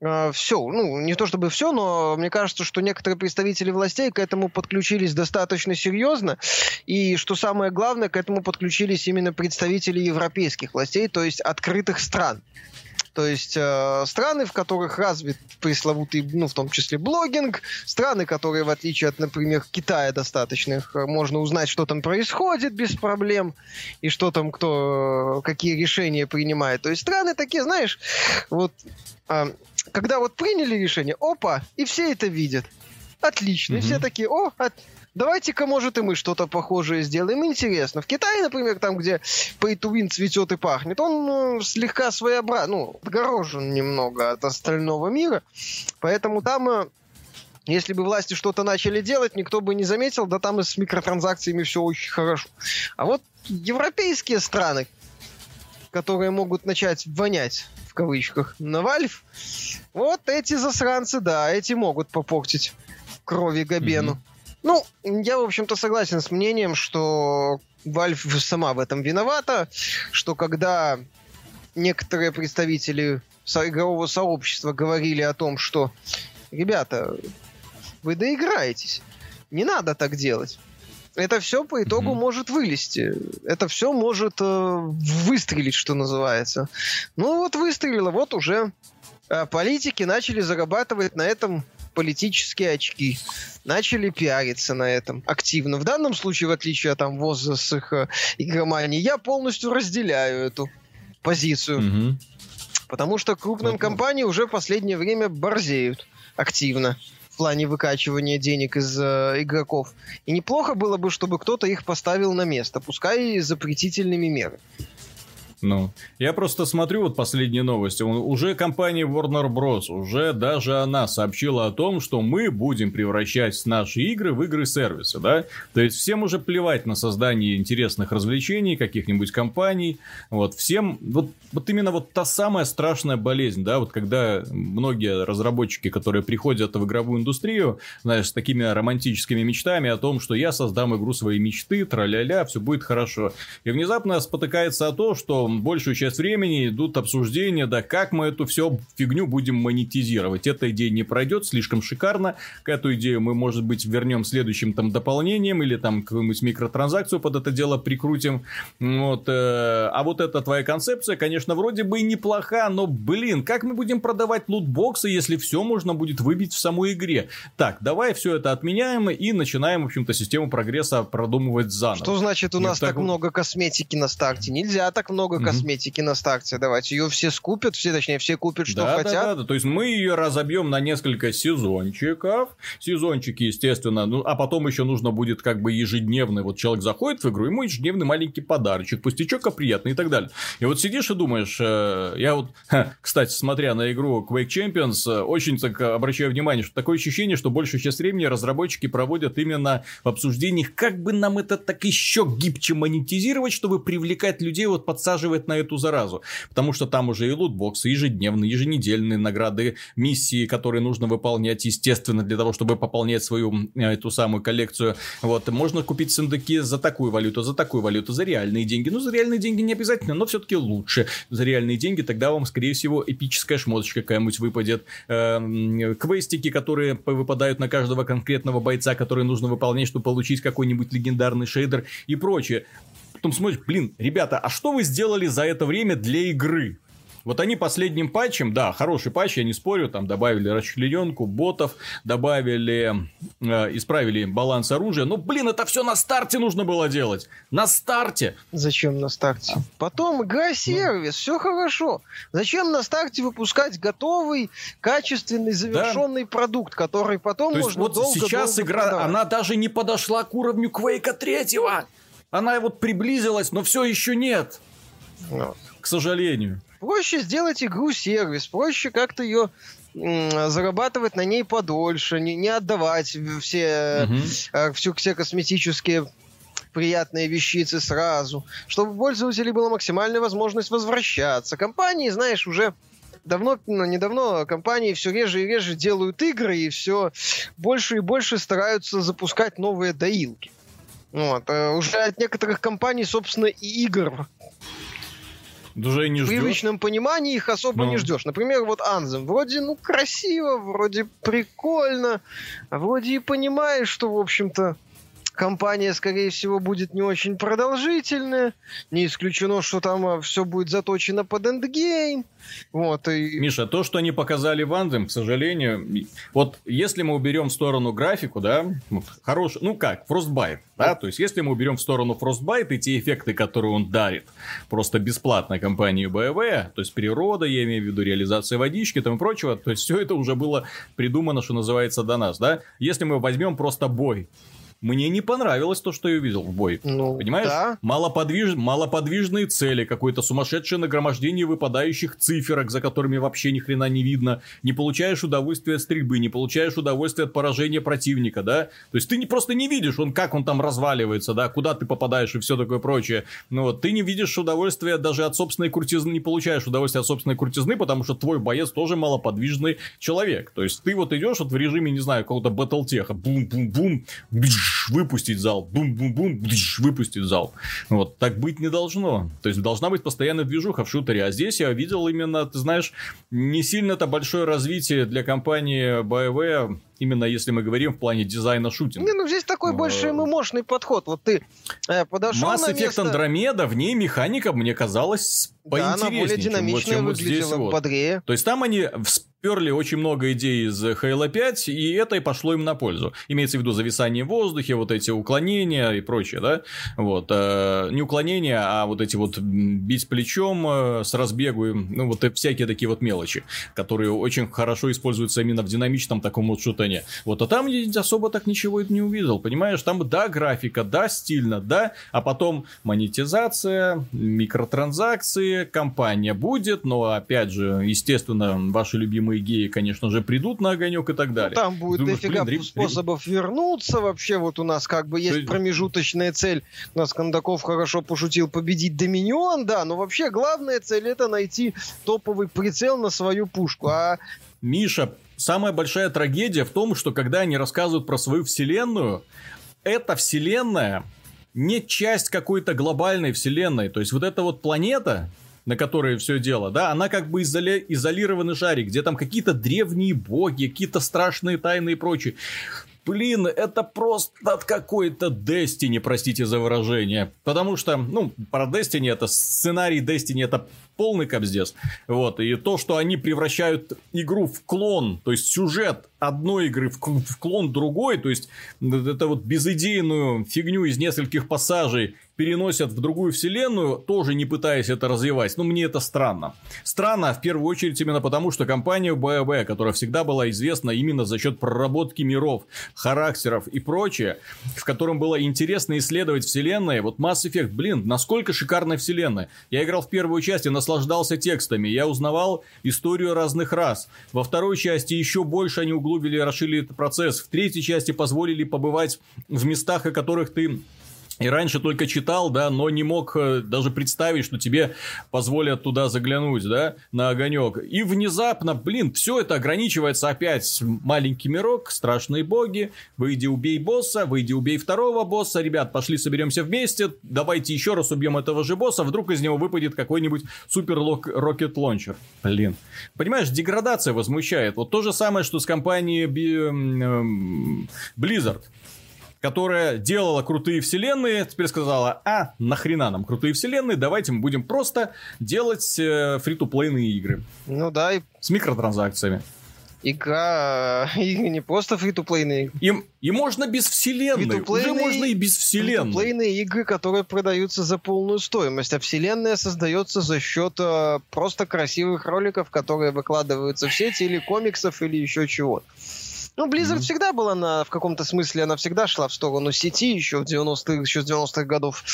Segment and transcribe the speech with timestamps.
[0.00, 4.20] э, все, ну, не то чтобы все, но мне кажется, что некоторые представители властей к
[4.20, 6.38] этому подключились достаточно серьезно,
[6.86, 12.42] и что самое главное, к этому подключились именно представители европейских властей, то есть открытых стран.
[13.14, 18.64] То есть э, страны, в которых развит пресловутый, ну, в том числе блогинг, страны, которые,
[18.64, 23.54] в отличие от, например, Китая достаточных, э, можно узнать, что там происходит без проблем,
[24.00, 26.82] и что там кто, какие решения принимает.
[26.82, 28.00] То есть страны такие, знаешь,
[28.50, 28.72] вот,
[29.28, 29.52] э,
[29.92, 32.64] когда вот приняли решение, опа, и все это видят.
[33.20, 33.76] Отлично.
[33.76, 33.78] Mm-hmm.
[33.78, 34.74] И все такие, о, от,
[35.14, 37.44] давайте-ка, может, и мы что-то похожее сделаем.
[37.44, 38.02] Интересно.
[38.02, 39.20] В Китае, например, там, где
[39.60, 45.08] pay to win цветет и пахнет, он ну, слегка своеобразен, ну, отгорожен немного от остального
[45.08, 45.42] мира.
[46.00, 46.86] Поэтому там э,
[47.66, 51.62] если бы власти что-то начали делать, никто бы не заметил, да там и с микротранзакциями
[51.62, 52.48] все очень хорошо.
[52.96, 54.86] А вот европейские страны,
[55.90, 59.12] которые могут начать вонять, в кавычках, на Valve,
[59.94, 62.74] вот эти засранцы, да, эти могут попортить
[63.24, 64.12] крови Габену.
[64.12, 64.33] Mm-hmm.
[64.64, 69.68] Ну, я, в общем-то, согласен с мнением, что Valve сама в этом виновата,
[70.10, 70.98] что когда
[71.74, 75.92] некоторые представители игрового сообщества говорили о том, что
[76.50, 77.14] ребята,
[78.02, 79.02] вы доиграетесь,
[79.50, 80.58] не надо так делать.
[81.14, 82.14] Это все по итогу mm-hmm.
[82.14, 83.12] может вылезти.
[83.46, 84.78] Это все может э,
[85.24, 86.68] выстрелить, что называется.
[87.16, 88.72] Ну вот выстрелило, вот уже
[89.28, 93.18] э, политики начали зарабатывать на этом политические очки.
[93.64, 95.78] Начали пиариться на этом активно.
[95.78, 100.46] В данном случае, в отличие от там ВОЗа с их э, игроманией, я полностью разделяю
[100.46, 100.68] эту
[101.22, 101.78] позицию.
[101.78, 102.18] Угу.
[102.88, 106.98] Потому что крупным вот, компании уже в последнее время борзеют активно
[107.30, 109.92] в плане выкачивания денег из э, игроков.
[110.26, 114.60] И неплохо было бы, чтобы кто-то их поставил на место, пускай и запретительными мерами.
[115.64, 118.02] Ну, я просто смотрю вот последние новости.
[118.02, 119.90] Уже компания Warner Bros.
[119.90, 125.44] уже даже она сообщила о том, что мы будем превращать наши игры в игры-сервисы, да?
[125.72, 129.98] То есть всем уже плевать на создание интересных развлечений каких-нибудь компаний.
[130.28, 135.88] Вот всем, вот, вот именно вот та самая страшная болезнь, да, вот когда многие разработчики,
[135.88, 140.94] которые приходят в игровую индустрию, знаешь, с такими романтическими мечтами о том, что я создам
[140.94, 143.32] игру своей мечты, тра-ля-ля, все будет хорошо.
[143.64, 148.46] И внезапно спотыкается о том, что большую часть времени идут обсуждения, да, как мы эту
[148.46, 150.46] всю фигню будем монетизировать.
[150.46, 152.36] Эта идея не пройдет, слишком шикарно.
[152.62, 157.36] К эту идею мы, может быть, вернем следующим там дополнением или там какую-нибудь микротранзакцию под
[157.36, 158.44] это дело прикрутим.
[158.80, 159.28] Вот.
[159.28, 163.74] Э, а вот эта твоя концепция, конечно, вроде бы и неплоха, но, блин, как мы
[163.74, 167.28] будем продавать лутбоксы, если все можно будет выбить в самой игре?
[167.56, 172.04] Так, давай все это отменяем и начинаем, в общем-то, систему прогресса продумывать заново.
[172.04, 174.52] Что значит у нас так, так много косметики на старте?
[174.52, 176.90] Нельзя так много много косметики на старте давать.
[176.90, 179.12] Ее все скупят, все, точнее, все купят, что да, хотят.
[179.12, 179.44] Да, да, да.
[179.44, 182.50] То есть мы ее разобьем на несколько сезончиков.
[182.78, 184.06] Сезончики, естественно.
[184.06, 186.42] Ну, а потом еще нужно будет как бы ежедневный.
[186.42, 190.30] Вот человек заходит в игру, ему ежедневный маленький подарочек, пустячок, а приятный и так далее.
[190.60, 192.50] И вот сидишь и думаешь, э, я вот,
[193.00, 197.50] кстати, смотря на игру Quake Champions, э, очень так обращаю внимание, что такое ощущение, что
[197.50, 202.74] большую часть времени разработчики проводят именно в обсуждениях, как бы нам это так еще гибче
[202.74, 206.22] монетизировать, чтобы привлекать людей, вот подсаживать подсаживает на эту заразу.
[206.48, 212.36] Потому что там уже и лутбоксы, ежедневные, еженедельные награды, миссии, которые нужно выполнять, естественно, для
[212.36, 214.94] того, чтобы пополнять свою э, эту самую коллекцию.
[215.22, 218.90] Вот, можно купить сундуки за такую валюту, за такую валюту, за реальные деньги.
[218.90, 221.06] Ну, за реальные деньги не обязательно, но все-таки лучше.
[221.30, 224.84] За реальные деньги тогда вам, скорее всего, эпическая шмоточка какая-нибудь выпадет.
[225.08, 231.46] Эм, квестики, которые выпадают на каждого конкретного бойца, которые нужно выполнять, чтобы получить какой-нибудь легендарный
[231.46, 232.64] шейдер и прочее
[233.24, 236.78] потом смотришь, блин, ребята, а что вы сделали за это время для игры?
[237.24, 243.08] Вот они последним патчем, да, хороший патч, я не спорю, там добавили расчлененку, ботов, добавили,
[243.40, 245.06] э, исправили баланс оружия.
[245.06, 247.30] Но, блин, это все на старте нужно было делать.
[247.50, 248.36] На старте.
[248.52, 249.54] Зачем на старте?
[249.78, 251.12] Потом игра-сервис, ну.
[251.12, 252.02] все хорошо.
[252.32, 254.50] Зачем на старте выпускать готовый,
[254.82, 256.28] качественный, завершенный да.
[256.28, 259.06] продукт, который потом То можно есть, вот долго, сейчас долго игра, продавать.
[259.06, 261.86] она даже не подошла к уровню Квейка третьего.
[262.34, 264.60] Она вот приблизилась, но все еще нет.
[265.30, 265.56] Вот.
[265.80, 266.60] К сожалению.
[266.80, 269.50] Проще сделать игру-сервис, проще как-то ее
[269.94, 274.72] зарабатывать на ней подольше, не, не отдавать все, угу.
[274.74, 276.10] всю, все косметические
[276.72, 281.56] приятные вещицы сразу, чтобы у пользователей была максимальная возможность возвращаться.
[281.56, 282.74] Компании, знаешь, уже
[283.24, 287.12] давно, ну, недавно компании все реже и реже делают игры и все
[287.56, 290.50] больше и больше стараются запускать новые доилки.
[291.14, 291.48] Вот.
[291.48, 294.26] Э, уже от некоторых компаний, собственно, и игр
[295.76, 296.26] уже не ждешь.
[296.26, 297.92] В привычном понимании их особо ну.
[297.92, 298.24] не ждешь.
[298.24, 299.24] Например, вот Анзем.
[299.24, 302.20] Вроде, ну, красиво, вроде прикольно,
[302.68, 304.74] а вроде и понимаешь, что, в общем-то,
[305.34, 308.54] Компания, скорее всего, будет не очень продолжительная.
[308.92, 312.24] Не исключено, что там а, все будет заточено под эндгейм.
[312.72, 313.40] Вот, и...
[313.40, 317.92] Миша, то, что они показали в Андем, к сожалению, вот если мы уберем в сторону
[317.92, 322.16] графику, да, вот, хороший, ну как, Frostbite, да, то есть если мы уберем в сторону
[322.20, 324.26] Frostbite и те эффекты, которые он дарит,
[324.68, 329.18] просто бесплатно компании BioWare, то есть природа, я имею в виду реализация водички и тому
[329.18, 333.18] прочего, то есть все это уже было придумано, что называется, до нас, да, если мы
[333.18, 334.28] возьмем просто бой,
[334.84, 336.78] мне не понравилось то, что я увидел в бой.
[336.84, 337.48] Ну, Понимаешь?
[337.48, 337.78] Да.
[337.80, 338.54] Малоподвиж...
[338.54, 344.42] Малоподвижные цели, какое-то сумасшедшее нагромождение выпадающих циферок, за которыми вообще ни хрена не видно.
[344.62, 348.64] Не получаешь удовольствия от стрельбы, не получаешь удовольствия от поражения противника, да?
[348.90, 351.86] То есть ты не, просто не видишь, он как он там разваливается, да, куда ты
[351.86, 353.24] попадаешь и все такое прочее.
[353.48, 357.36] Ну вот, ты не видишь удовольствия даже от собственной крутизны, не получаешь удовольствия от собственной
[357.36, 360.50] крутизны, потому что твой боец тоже малоподвижный человек.
[360.54, 364.04] То есть ты вот идешь вот в режиме, не знаю, какого-то батлтеха, бум-бум-бум,
[364.88, 366.42] выпустить зал, бум-бум-бум,
[366.78, 367.54] выпустить зал.
[367.88, 369.30] Вот, так быть не должно.
[369.42, 371.24] То есть, должна быть постоянная движуха в шутере.
[371.24, 372.92] А здесь я видел именно, ты знаешь,
[373.30, 379.06] не сильно-то большое развитие для компании BioWare Именно если мы говорим в плане дизайна шутинга.
[379.06, 379.78] Не, ну здесь такой Но...
[379.78, 381.06] больше ММОшный подход.
[381.06, 381.44] Вот ты
[381.88, 383.02] э, подошел Mass Effect место...
[383.02, 387.56] Andromeda, в ней механика, мне казалось, поинтереснее, да, она более динамичная чем, вот, чем выглядела,
[387.56, 388.22] вот бодрее.
[388.26, 388.88] То есть там они
[389.44, 393.12] перли очень много идей из Halo 5, и это и пошло им на пользу.
[393.28, 396.62] Имеется в виду зависание в воздухе, вот эти уклонения и прочее, да?
[396.96, 397.26] Вот.
[397.28, 402.66] Э, не уклонения, а вот эти вот бить плечом э, с разбегу, ну, вот всякие
[402.66, 407.04] такие вот мелочи, которые очень хорошо используются именно в динамичном таком вот шутане.
[407.24, 409.82] Вот, а там я особо так ничего не увидел, понимаешь?
[409.82, 417.82] Там, да, графика, да, стильно, да, а потом монетизация, микротранзакции, компания будет, но, опять же,
[417.84, 421.56] естественно, ваши любимые геи, конечно же, придут на огонек и так ну, далее.
[421.56, 423.34] Ну, там будет Думаешь, дофига блин, способов рим...
[423.34, 424.00] вернуться.
[424.00, 425.48] Вообще, вот у нас как бы есть есть...
[425.48, 426.62] промежуточная цель.
[426.94, 432.48] У нас Кондаков хорошо пошутил победить Доминион, да, но вообще главная цель это найти топовый
[432.48, 433.88] прицел на свою пушку.
[433.88, 434.18] А
[434.64, 439.24] Миша, самая большая трагедия в том, что когда они рассказывают про свою вселенную,
[439.82, 441.04] эта вселенная
[441.54, 443.88] не часть какой-то глобальной вселенной.
[443.88, 445.30] То есть вот эта вот планета,
[445.66, 447.84] на которой все дело, да, она как бы изоли...
[447.88, 452.34] изолированный шарик, где там какие-то древние боги, какие-то страшные тайны и прочее.
[453.04, 454.32] Блин, это просто
[454.66, 457.32] какой-то Destiny, простите за выражение.
[457.44, 461.74] Потому что, ну, про Destiny это сценарий Destiny это полный кобздец.
[462.06, 466.98] Вот, и то, что они превращают игру в клон, то есть сюжет одной игры в,
[467.38, 468.48] клон другой, то есть
[468.80, 475.08] это вот безыдейную фигню из нескольких пассажей переносят в другую вселенную, тоже не пытаясь это
[475.08, 475.56] развивать.
[475.56, 476.54] Ну, мне это странно.
[476.82, 481.38] Странно, в первую очередь, именно потому, что компания BioWare, которая всегда была известна именно за
[481.38, 484.38] счет проработки миров, характеров и прочее,
[484.76, 489.48] в котором было интересно исследовать вселенные, вот Mass Effect, блин, насколько шикарная вселенная.
[489.70, 494.08] Я играл в первую часть и наслаждался текстами, я узнавал историю разных рас.
[494.32, 497.40] Во второй части еще больше они углубили и расширили этот процесс.
[497.40, 500.80] В третьей части позволили побывать в местах, о которых ты
[501.40, 504.94] и раньше только читал, да, но не мог э, даже представить, что тебе
[505.32, 507.78] позволят туда заглянуть, да, на огонек.
[507.78, 514.52] И внезапно, блин, все это ограничивается опять маленький мирок, страшные боги, выйди убей босса, выйди
[514.52, 519.32] убей второго босса, ребят, пошли соберемся вместе, давайте еще раз убьем этого же босса, вдруг
[519.32, 520.98] из него выпадет какой-нибудь супер
[521.34, 522.14] рокет лончер.
[522.44, 522.76] Блин.
[523.16, 524.76] Понимаешь, деградация возмущает.
[524.76, 526.26] Вот то же самое, что с компанией
[528.16, 528.62] Blizzard
[529.44, 535.12] которая делала крутые вселенные, теперь сказала, а, нахрена нам крутые вселенные, давайте мы будем просто
[535.38, 537.42] делать э, фри-то-плейные игры.
[537.66, 538.14] Ну да.
[538.14, 538.22] И...
[538.40, 539.42] С микротранзакциями.
[540.02, 542.70] Игра, игры не просто фри-то-плейные.
[542.80, 544.62] И, и можно без вселенной.
[544.66, 546.12] Уже можно и без вселенной.
[546.12, 552.24] Фри-то-плейные игры, которые продаются за полную стоимость, а вселенная создается за счет э, просто красивых
[552.24, 555.84] роликов, которые выкладываются в сети или комиксов или еще чего-то.
[556.56, 557.00] Ну, Blizzard mm-hmm.
[557.00, 560.92] всегда была на, в каком-то смысле, она всегда шла в сторону сети еще, в 90-х,
[561.00, 562.04] еще с 90-х годов